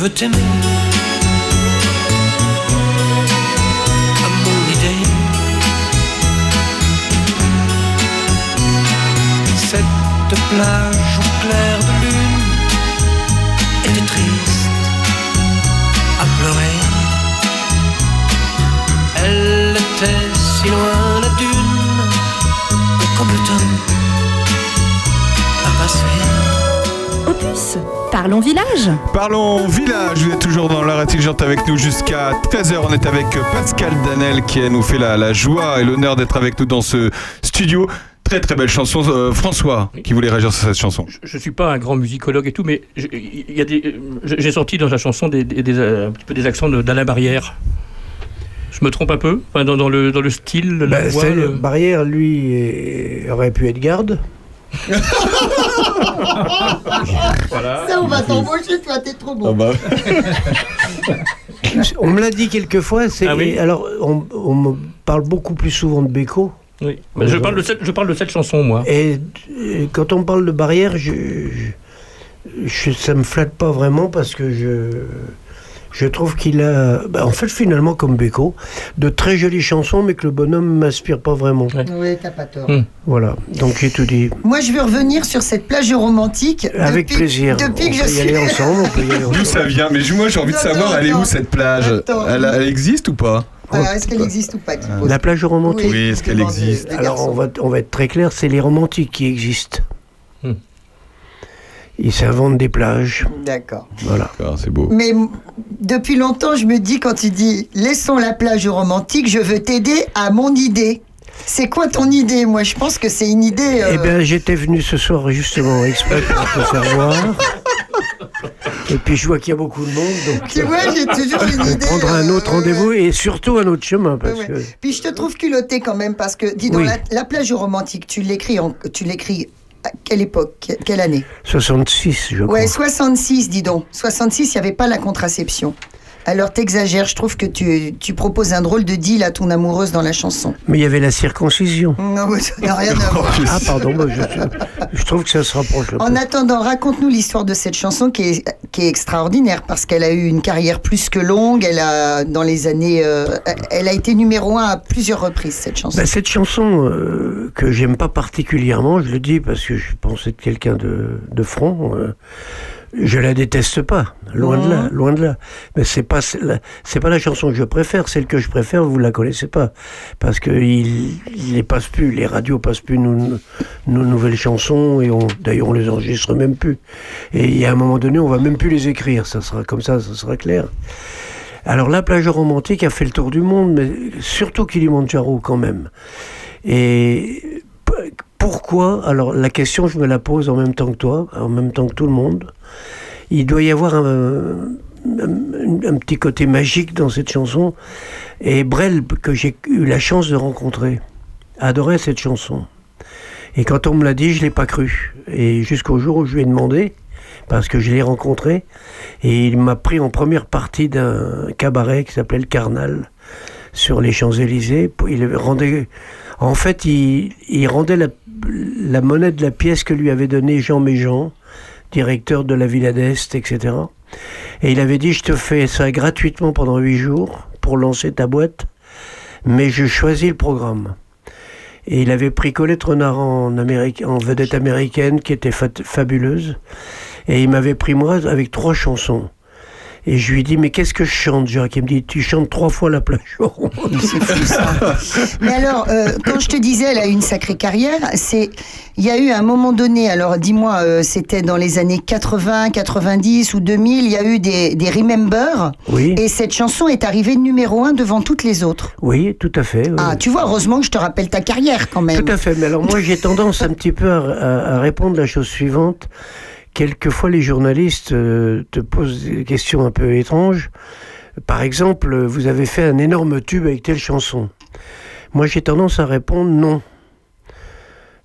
Veux 0.00 0.08
t'aimer. 0.08 0.48
À 4.24 4.28
mon 4.44 4.58
idée, 4.74 5.02
cette 9.70 10.38
plage 10.48 11.12
au 11.18 11.30
clair 11.42 11.76
de 11.88 11.92
lune 12.04 12.40
était 13.84 14.06
triste 14.06 14.70
à 16.22 16.24
pleurer. 16.38 16.78
Elle 19.22 19.76
était 19.76 20.28
si 20.32 20.66
loin 20.68 20.99
parlons 28.20 28.40
village. 28.40 28.90
Parlons 29.14 29.66
village, 29.66 30.18
vous 30.18 30.32
êtes 30.32 30.40
toujours 30.40 30.68
dans 30.68 30.82
l'heure 30.82 30.98
intelligente 30.98 31.40
avec 31.40 31.66
nous 31.66 31.78
jusqu'à 31.78 32.32
13h. 32.50 32.74
On 32.86 32.92
est 32.92 33.06
avec 33.06 33.24
Pascal 33.50 33.90
Danel 34.04 34.42
qui 34.44 34.60
nous 34.68 34.82
fait 34.82 34.98
la, 34.98 35.16
la 35.16 35.32
joie 35.32 35.80
et 35.80 35.84
l'honneur 35.84 36.16
d'être 36.16 36.36
avec 36.36 36.58
nous 36.60 36.66
dans 36.66 36.82
ce 36.82 37.10
studio. 37.42 37.88
Très 38.22 38.40
très 38.40 38.56
belle 38.56 38.68
chanson. 38.68 39.02
Euh, 39.08 39.32
François 39.32 39.90
qui 40.04 40.12
voulait 40.12 40.28
réagir 40.28 40.52
sur 40.52 40.66
cette 40.68 40.76
chanson. 40.78 41.06
Je 41.22 41.34
ne 41.34 41.40
suis 41.40 41.50
pas 41.50 41.72
un 41.72 41.78
grand 41.78 41.96
musicologue 41.96 42.46
et 42.46 42.52
tout, 42.52 42.62
mais 42.62 42.82
j'ai 42.94 44.52
senti 44.52 44.76
dans 44.76 44.88
la 44.88 44.98
chanson 44.98 45.28
des, 45.28 45.42
des- 45.42 45.62
des, 45.62 45.78
euh, 45.78 46.08
un 46.08 46.10
petit 46.10 46.26
peu 46.26 46.34
des 46.34 46.44
accents 46.46 46.68
de- 46.68 46.82
d'Alain 46.82 47.06
Barrière. 47.06 47.54
Je 48.70 48.84
me 48.84 48.90
trompe 48.90 49.12
un 49.12 49.16
peu? 49.16 49.40
Enfin, 49.54 49.64
dans, 49.64 49.78
dans 49.78 49.88
le, 49.88 50.12
dans 50.12 50.20
le 50.20 50.28
style, 50.30 50.76
la 50.78 50.86
Bah, 50.86 51.08
voix. 51.08 51.24
le- 51.30 51.48
Barrière, 51.48 52.04
lui, 52.04 53.22
aurait 53.30 53.50
pu 53.50 53.66
être 53.68 53.80
garde. 53.80 54.18
Voilà. 57.50 57.84
Ça, 57.88 58.00
on 58.00 58.06
va 58.06 58.22
t'embaucher, 58.22 58.80
toi, 58.84 58.98
t'es 59.00 59.12
trop 59.14 59.34
bon. 59.34 59.52
bah. 59.54 59.72
On 61.98 62.08
me 62.08 62.20
l'a 62.20 62.30
dit 62.30 62.48
quelquefois. 62.48 63.08
c'est- 63.08 63.26
Ah 63.28 63.36
oui 63.36 63.58
Alors, 63.58 63.86
on, 64.00 64.24
on 64.34 64.54
me 64.54 64.76
parle 65.04 65.22
beaucoup 65.22 65.54
plus 65.54 65.70
souvent 65.70 66.02
de 66.02 66.08
Beko. 66.08 66.52
Oui. 66.82 66.98
Bah, 67.14 67.26
je, 67.26 67.36
parle 67.36 67.54
de 67.56 67.62
cette, 67.62 67.84
je 67.84 67.90
parle 67.92 68.08
de 68.08 68.14
cette 68.14 68.30
chanson, 68.30 68.62
moi. 68.64 68.82
Et, 68.86 69.18
et 69.60 69.88
quand 69.92 70.12
on 70.12 70.24
parle 70.24 70.46
de 70.46 70.50
barrière, 70.52 70.96
je, 70.96 71.12
je, 71.12 72.66
je- 72.66 72.90
ça 72.92 73.14
me 73.14 73.22
flatte 73.22 73.52
pas 73.52 73.70
vraiment 73.70 74.08
parce 74.08 74.34
que 74.34 74.50
je, 74.50 74.90
je 75.92 76.06
trouve 76.06 76.36
qu'il 76.36 76.60
a, 76.62 77.02
bah, 77.08 77.26
en 77.26 77.30
fait, 77.30 77.48
finalement, 77.48 77.94
comme 77.94 78.16
Beko, 78.16 78.54
de 78.98 79.08
très 79.08 79.36
jolies 79.36 79.62
chansons, 79.62 80.02
mais 80.02 80.14
que 80.14 80.24
le 80.26 80.30
bonhomme 80.30 80.78
m'inspire 80.78 81.18
pas 81.20 81.34
vraiment. 81.34 81.66
Oui, 81.96 82.16
t'as 82.22 82.30
pas 82.30 82.44
tort. 82.44 82.70
Hmm. 82.70 82.84
Voilà, 83.06 83.36
donc 83.58 83.76
j'ai 83.78 83.90
tout 83.90 84.04
dit. 84.06 84.30
Moi, 84.44 84.60
je 84.60 84.72
veux 84.72 84.82
revenir 84.82 85.24
sur 85.24 85.42
cette 85.42 85.66
plage 85.66 85.92
romantique. 85.92 86.68
Avec 86.78 87.06
depuis, 87.06 87.16
plaisir. 87.16 87.56
Depuis 87.56 87.86
on 87.86 87.90
que 87.90 87.94
je 87.96 88.02
peut 88.02 88.08
y 88.08 88.12
suis. 88.12 88.20
aller 88.20 88.38
ensemble, 88.38 88.80
on 88.84 88.88
peut 88.88 89.00
y 89.02 89.10
aller 89.10 89.20
D'où 89.24 89.28
ensemble. 89.30 89.46
ça 89.46 89.62
vient 89.64 89.88
Mais 89.90 90.00
moi 90.14 90.28
j'ai 90.28 90.40
envie 90.40 90.52
de 90.52 90.58
savoir, 90.58 90.96
elle 90.98 91.06
est 91.08 91.12
où 91.12 91.24
cette 91.24 91.48
plage 91.50 91.92
elle, 92.28 92.50
elle 92.54 92.68
existe 92.68 93.08
ou 93.08 93.14
pas 93.14 93.44
Alors, 93.70 93.86
est-ce 93.88 94.06
qu'elle 94.08 94.22
existe 94.22 94.54
ou 94.54 94.58
pas 94.58 94.76
qui 94.76 94.88
pose 94.98 95.08
La 95.08 95.18
plage 95.18 95.44
romantique 95.44 95.90
Oui, 95.90 96.10
est-ce 96.10 96.22
qu'elle 96.22 96.40
existe 96.40 96.90
Alors, 96.92 97.28
on 97.28 97.32
va, 97.32 97.48
on 97.60 97.68
va 97.68 97.78
être 97.78 97.90
très 97.90 98.08
clair, 98.08 98.32
c'est 98.32 98.48
les 98.48 98.60
romantiques 98.60 99.10
qui 99.10 99.26
existent. 99.26 99.78
Ils 102.02 102.12
s'inventent 102.12 102.56
des 102.56 102.68
plages. 102.70 103.26
D'accord. 103.44 103.86
Voilà. 104.04 104.30
D'accord, 104.38 104.58
C'est 104.58 104.70
beau. 104.70 104.88
Mais 104.90 105.12
depuis 105.80 106.16
longtemps, 106.16 106.56
je 106.56 106.64
me 106.64 106.78
dis, 106.78 106.98
quand 106.98 107.14
tu 107.14 107.28
dis 107.30 107.68
laissons 107.74 108.16
la 108.16 108.32
plage 108.32 108.66
romantique, 108.66 109.28
je 109.28 109.38
veux 109.38 109.58
t'aider 109.60 110.06
à 110.14 110.30
mon 110.30 110.54
idée. 110.54 111.02
C'est 111.46 111.68
quoi 111.68 111.88
ton 111.88 112.10
idée? 112.10 112.46
Moi, 112.46 112.62
je 112.62 112.74
pense 112.74 112.96
que 112.98 113.08
c'est 113.08 113.30
une 113.30 113.42
idée. 113.44 113.80
euh, 113.82 113.92
Eh 113.94 113.98
bien, 113.98 114.20
j'étais 114.20 114.54
venu 114.54 114.80
ce 114.82 114.96
soir 114.96 115.30
justement 115.30 115.84
exprès 115.84 116.20
pour 116.22 116.44
te 116.44 116.68
faire 116.70 116.84
voir. 116.94 117.14
Et 118.90 118.96
puis 118.96 119.16
je 119.16 119.26
vois 119.26 119.38
qu'il 119.38 119.50
y 119.50 119.52
a 119.52 119.56
beaucoup 119.56 119.84
de 119.84 119.92
monde, 119.92 120.12
donc 120.26 120.48
Tu 120.48 120.62
vois, 120.62 120.78
j'ai 120.94 121.06
toujours 121.06 121.42
une 121.44 121.60
on 121.60 121.64
idée. 121.66 121.86
prendra 121.86 122.16
un 122.18 122.28
euh, 122.28 122.36
autre 122.36 122.50
rendez-vous 122.50 122.92
et 122.92 123.12
surtout 123.12 123.58
un 123.58 123.66
autre 123.66 123.84
chemin 123.84 124.16
parce 124.18 124.38
Ouais, 124.38 124.46
que. 124.46 124.52
Puis 124.80 124.92
je 124.92 125.02
te 125.02 125.08
trouve 125.08 125.34
culotté 125.36 125.80
quand 125.80 125.94
même 125.94 126.14
parce 126.14 126.34
que, 126.36 126.54
dis 126.54 126.70
donc, 126.70 126.80
Oui. 126.82 126.86
la, 126.86 126.96
la 127.12 127.24
plage 127.24 127.52
romantique, 127.52 128.06
tu 128.06 128.22
l'écris, 128.22 128.58
en- 128.58 128.74
tu 128.92 129.04
l'écris 129.04 129.48
à 129.84 129.90
quelle 130.04 130.20
époque? 130.20 130.54
Que- 130.66 130.82
Quelle 130.84 131.00
année? 131.00 131.24
66, 131.44 132.28
je 132.34 132.44
crois. 132.44 132.54
Ouais, 132.60 132.66
66, 132.66 133.48
dis 133.48 133.62
donc. 133.62 133.86
66, 133.92 134.54
il 134.54 134.56
n'y 134.56 134.58
avait 134.66 134.72
pas 134.72 134.86
la 134.86 134.98
contraception. 134.98 135.74
Alors 136.26 136.52
t'exagères, 136.52 137.06
je 137.06 137.14
trouve 137.14 137.36
que 137.36 137.46
tu, 137.46 137.94
tu 137.98 138.14
proposes 138.14 138.52
un 138.52 138.60
drôle 138.62 138.84
de 138.84 138.94
deal 138.94 139.22
à 139.22 139.30
ton 139.30 139.50
amoureuse 139.50 139.90
dans 139.90 140.02
la 140.02 140.12
chanson. 140.12 140.54
Mais 140.68 140.78
il 140.78 140.82
y 140.82 140.84
avait 140.84 141.00
la 141.00 141.10
circoncision. 141.10 141.96
Non, 141.98 142.26
mais 142.26 142.40
ça 142.40 142.54
n'a 142.60 142.74
rien 142.74 142.92
à 142.92 142.94
voir. 143.12 143.34
Ah 143.48 143.58
pardon, 143.64 143.94
bah, 143.94 144.04
je, 144.08 144.20
je 144.98 145.04
trouve 145.04 145.24
que 145.24 145.30
ça 145.30 145.42
se 145.42 145.56
rapproche. 145.56 145.88
En 145.98 146.14
attendant, 146.16 146.60
raconte-nous 146.60 147.08
l'histoire 147.08 147.44
de 147.44 147.54
cette 147.54 147.74
chanson 147.74 148.10
qui 148.10 148.22
est, 148.22 148.56
qui 148.70 148.82
est 148.82 148.88
extraordinaire 148.88 149.62
parce 149.62 149.86
qu'elle 149.86 150.04
a 150.04 150.10
eu 150.10 150.26
une 150.26 150.42
carrière 150.42 150.80
plus 150.80 151.08
que 151.08 151.18
longue. 151.18 151.64
Elle 151.64 151.78
a, 151.78 152.24
dans 152.24 152.42
les 152.42 152.66
années, 152.66 153.02
euh, 153.04 153.26
elle 153.70 153.88
a 153.88 153.92
été 153.92 154.14
numéro 154.14 154.58
un 154.58 154.64
à 154.68 154.76
plusieurs 154.76 155.20
reprises 155.20 155.54
cette 155.54 155.78
chanson. 155.78 155.96
Bah, 155.98 156.06
cette 156.06 156.28
chanson 156.28 156.84
euh, 156.86 157.50
que 157.54 157.72
j'aime 157.72 157.96
pas 157.96 158.08
particulièrement, 158.08 159.00
je 159.00 159.10
le 159.10 159.20
dis 159.20 159.40
parce 159.40 159.64
que 159.64 159.76
je 159.76 159.92
pense 160.00 160.26
être 160.26 160.40
quelqu'un 160.40 160.74
de, 160.74 161.20
de 161.32 161.42
franc, 161.42 161.92
euh, 161.94 162.14
Je 162.92 163.20
la 163.20 163.34
déteste 163.34 163.82
pas, 163.82 164.16
loin 164.34 164.58
de 164.58 164.68
là, 164.68 164.88
loin 164.90 165.12
de 165.12 165.22
là. 165.22 165.36
Mais 165.76 165.84
c'est 165.84 166.02
pas 166.02 166.18
la- 166.42 166.58
c'est 166.82 166.98
pas 166.98 167.08
la 167.08 167.20
chanson 167.20 167.48
que 167.48 167.54
je 167.54 167.62
préfère, 167.62 168.08
celle 168.08 168.26
que 168.26 168.38
je 168.38 168.48
préfère, 168.50 168.82
vous 168.82 168.98
la 168.98 169.12
connaissez 169.12 169.46
pas, 169.46 169.72
parce 170.18 170.40
que 170.40 170.50
il, 170.50 171.20
il 171.36 171.54
les 171.54 171.62
passe 171.62 171.86
plus, 171.86 172.10
les 172.10 172.26
radios 172.26 172.58
passent 172.58 172.80
plus 172.80 172.98
nos, 172.98 173.38
nos 173.86 174.04
nouvelles 174.04 174.36
chansons 174.36 175.00
et 175.00 175.10
on, 175.10 175.28
d'ailleurs 175.40 175.68
on 175.68 175.72
les 175.72 175.88
enregistre 175.88 176.34
même 176.34 176.56
plus. 176.56 176.78
Et 177.32 177.44
il 177.44 177.56
y 177.58 177.64
a 177.64 177.70
un 177.70 177.76
moment 177.76 177.98
donné, 177.98 178.18
on 178.18 178.28
va 178.28 178.38
même 178.38 178.56
plus 178.56 178.70
les 178.70 178.88
écrire, 178.88 179.24
ça 179.24 179.40
sera 179.40 179.62
comme 179.62 179.82
ça, 179.82 180.00
ça 180.00 180.14
sera 180.14 180.36
clair. 180.36 180.64
Alors 181.64 181.90
la 181.90 182.02
plage 182.02 182.26
romantique 182.26 182.82
a 182.82 182.90
fait 182.90 183.04
le 183.04 183.12
tour 183.12 183.30
du 183.30 183.40
monde, 183.40 183.74
mais 183.74 183.90
surtout 184.20 184.66
Kilimanjaro 184.66 185.38
quand 185.38 185.56
même. 185.58 185.90
Et 186.64 187.62
pourquoi 188.40 189.06
Alors 189.06 189.34
la 189.34 189.50
question, 189.50 189.86
je 189.86 189.98
me 189.98 190.06
la 190.06 190.18
pose 190.18 190.48
en 190.48 190.56
même 190.56 190.74
temps 190.74 190.90
que 190.90 190.96
toi, 190.96 191.28
en 191.36 191.48
même 191.48 191.72
temps 191.72 191.86
que 191.86 191.94
tout 191.94 192.06
le 192.06 192.12
monde. 192.12 192.50
Il 193.30 193.44
doit 193.46 193.62
y 193.62 193.70
avoir 193.70 193.94
un, 193.94 194.76
petit 196.00 196.18
côté 196.18 196.46
magique 196.46 196.94
dans 196.94 197.10
cette 197.10 197.30
chanson. 197.30 197.74
Et 198.40 198.64
Brel, 198.64 199.04
que 199.04 199.34
j'ai 199.34 199.54
eu 199.68 199.84
la 199.84 199.98
chance 199.98 200.28
de 200.30 200.36
rencontrer, 200.36 201.00
adorait 201.58 201.98
cette 201.98 202.18
chanson. 202.18 202.64
Et 203.56 203.64
quand 203.64 203.86
on 203.86 203.94
me 203.94 204.04
l'a 204.04 204.14
dit, 204.14 204.32
je 204.32 204.38
ne 204.38 204.44
l'ai 204.44 204.50
pas 204.50 204.66
cru. 204.66 205.14
Et 205.28 205.62
jusqu'au 205.62 205.98
jour 205.98 206.16
où 206.16 206.24
je 206.24 206.36
lui 206.36 206.42
ai 206.42 206.46
demandé, 206.46 206.94
parce 207.46 207.68
que 207.68 207.78
je 207.78 207.90
l'ai 207.92 208.02
rencontré, 208.02 208.64
et 209.22 209.48
il 209.48 209.58
m'a 209.58 209.76
pris 209.76 210.00
en 210.00 210.08
première 210.08 210.46
partie 210.46 210.88
d'un 210.88 211.48
cabaret 211.58 212.04
qui 212.04 212.12
s'appelait 212.12 212.38
le 212.38 212.46
Carnal, 212.46 213.10
sur 213.72 214.00
les 214.00 214.12
Champs-Élysées. 214.12 214.92
Il 215.08 215.36
rendait, 215.36 215.88
en 216.38 216.54
fait, 216.54 216.84
il, 216.84 217.68
rendait 217.68 217.96
la 218.48 219.00
monnaie 219.00 219.32
de 219.32 219.42
la 219.42 219.50
pièce 219.50 219.84
que 219.84 219.94
lui 219.94 220.10
avait 220.10 220.28
donnée 220.28 220.60
Jean 220.60 220.80
Méjean, 220.80 221.32
directeur 221.92 222.44
de 222.44 222.54
la 222.54 222.66
Villa 222.66 222.92
d'Est, 222.92 223.34
etc. 223.34 223.74
Et 224.62 224.72
il 224.72 224.80
avait 224.80 224.98
dit, 224.98 225.12
je 225.12 225.22
te 225.22 225.34
fais 225.36 225.66
ça 225.66 225.90
gratuitement 225.92 226.52
pendant 226.52 226.78
huit 226.78 226.96
jours 226.98 227.46
pour 227.60 227.76
lancer 227.76 228.12
ta 228.12 228.26
boîte, 228.26 228.66
mais 229.44 229.70
je 229.70 229.86
choisis 229.86 230.28
le 230.28 230.36
programme. 230.36 230.94
Et 231.86 232.02
il 232.02 232.10
avait 232.10 232.30
pris 232.30 232.52
Colette 232.52 232.84
Renard 232.84 233.18
en, 233.18 233.56
Amérique, 233.58 234.02
en 234.06 234.18
vedette 234.18 234.54
américaine, 234.54 235.20
qui 235.20 235.32
était 235.32 235.50
fa- 235.50 235.68
fabuleuse. 235.82 236.56
Et 237.26 237.42
il 237.42 237.48
m'avait 237.50 237.74
pris 237.74 237.94
moi 237.94 238.26
avec 238.28 238.50
trois 238.50 238.74
chansons. 238.74 239.30
Et 240.06 240.16
je 240.16 240.32
lui 240.32 240.42
dis, 240.42 240.56
mais 240.56 240.70
qu'est-ce 240.70 240.94
que 240.94 241.04
je 241.04 241.10
chante, 241.10 241.46
Jacques? 241.46 241.76
Il 241.76 241.82
me 241.82 241.88
dit, 241.88 242.02
tu 242.04 242.22
chantes 242.22 242.48
trois 242.48 242.70
fois 242.70 242.88
la 242.90 243.00
plage 243.00 243.20
C'est 244.00 244.22
fou 244.22 244.44
ça. 244.46 244.74
Mais 245.40 245.52
alors, 245.52 245.86
euh, 245.88 246.12
quand 246.24 246.40
je 246.40 246.48
te 246.48 246.56
disais, 246.56 246.84
elle 246.90 246.98
a 246.98 247.06
eu 247.06 247.10
une 247.10 247.20
sacrée 247.20 247.54
carrière, 247.56 248.00
c'est, 248.14 248.48
il 248.96 249.04
y 249.04 249.10
a 249.10 249.18
eu 249.18 249.30
un 249.30 249.42
moment 249.42 249.72
donné, 249.72 250.08
alors 250.10 250.38
dis-moi, 250.38 250.78
euh, 250.82 251.02
c'était 251.02 251.42
dans 251.42 251.56
les 251.58 251.78
années 251.78 251.98
80, 251.98 252.70
90 252.70 253.54
ou 253.54 253.60
2000, 253.60 254.04
il 254.06 254.10
y 254.10 254.16
a 254.16 254.24
eu 254.24 254.38
des, 254.38 254.74
des 254.74 254.88
Remember. 254.90 255.72
Oui. 255.88 256.14
Et 256.18 256.28
cette 256.28 256.52
chanson 256.52 256.88
est 256.88 257.04
arrivée 257.04 257.36
numéro 257.36 257.84
un 257.84 257.92
devant 257.92 258.22
toutes 258.22 258.42
les 258.42 258.64
autres. 258.64 258.92
Oui, 259.02 259.36
tout 259.38 259.52
à 259.54 259.62
fait. 259.62 259.88
oui. 259.90 259.96
Ah, 259.98 260.16
tu 260.16 260.30
vois, 260.30 260.42
heureusement 260.44 260.80
que 260.80 260.86
je 260.86 260.90
te 260.90 260.98
rappelle 260.98 261.28
ta 261.28 261.40
carrière 261.42 261.90
quand 261.90 262.00
même. 262.02 262.24
Tout 262.24 262.32
à 262.32 262.36
fait. 262.38 262.54
Mais 262.56 262.66
alors 262.66 262.82
moi, 262.82 263.00
j'ai 263.00 263.16
tendance 263.20 263.60
un 263.62 263.68
petit 263.68 263.92
peu 263.92 264.10
à, 264.10 264.18
à- 264.18 264.76
à 264.76 264.80
répondre 264.80 265.16
la 265.18 265.26
chose 265.26 265.46
suivante. 265.46 266.08
Quelquefois, 266.74 267.30
les 267.30 267.42
journalistes 267.42 268.12
euh, 268.12 268.64
te 268.70 268.80
posent 268.80 269.24
des 269.24 269.44
questions 269.44 269.84
un 269.84 269.90
peu 269.90 270.14
étranges. 270.14 270.70
Par 271.46 271.62
exemple, 271.62 272.24
vous 272.24 272.46
avez 272.46 272.66
fait 272.66 272.84
un 272.84 272.98
énorme 272.98 273.40
tube 273.40 273.66
avec 273.66 273.82
telle 273.82 273.98
chanson. 273.98 274.48
Moi, 275.32 275.46
j'ai 275.46 275.62
tendance 275.62 275.98
à 275.98 276.06
répondre 276.06 276.50
non. 276.50 276.82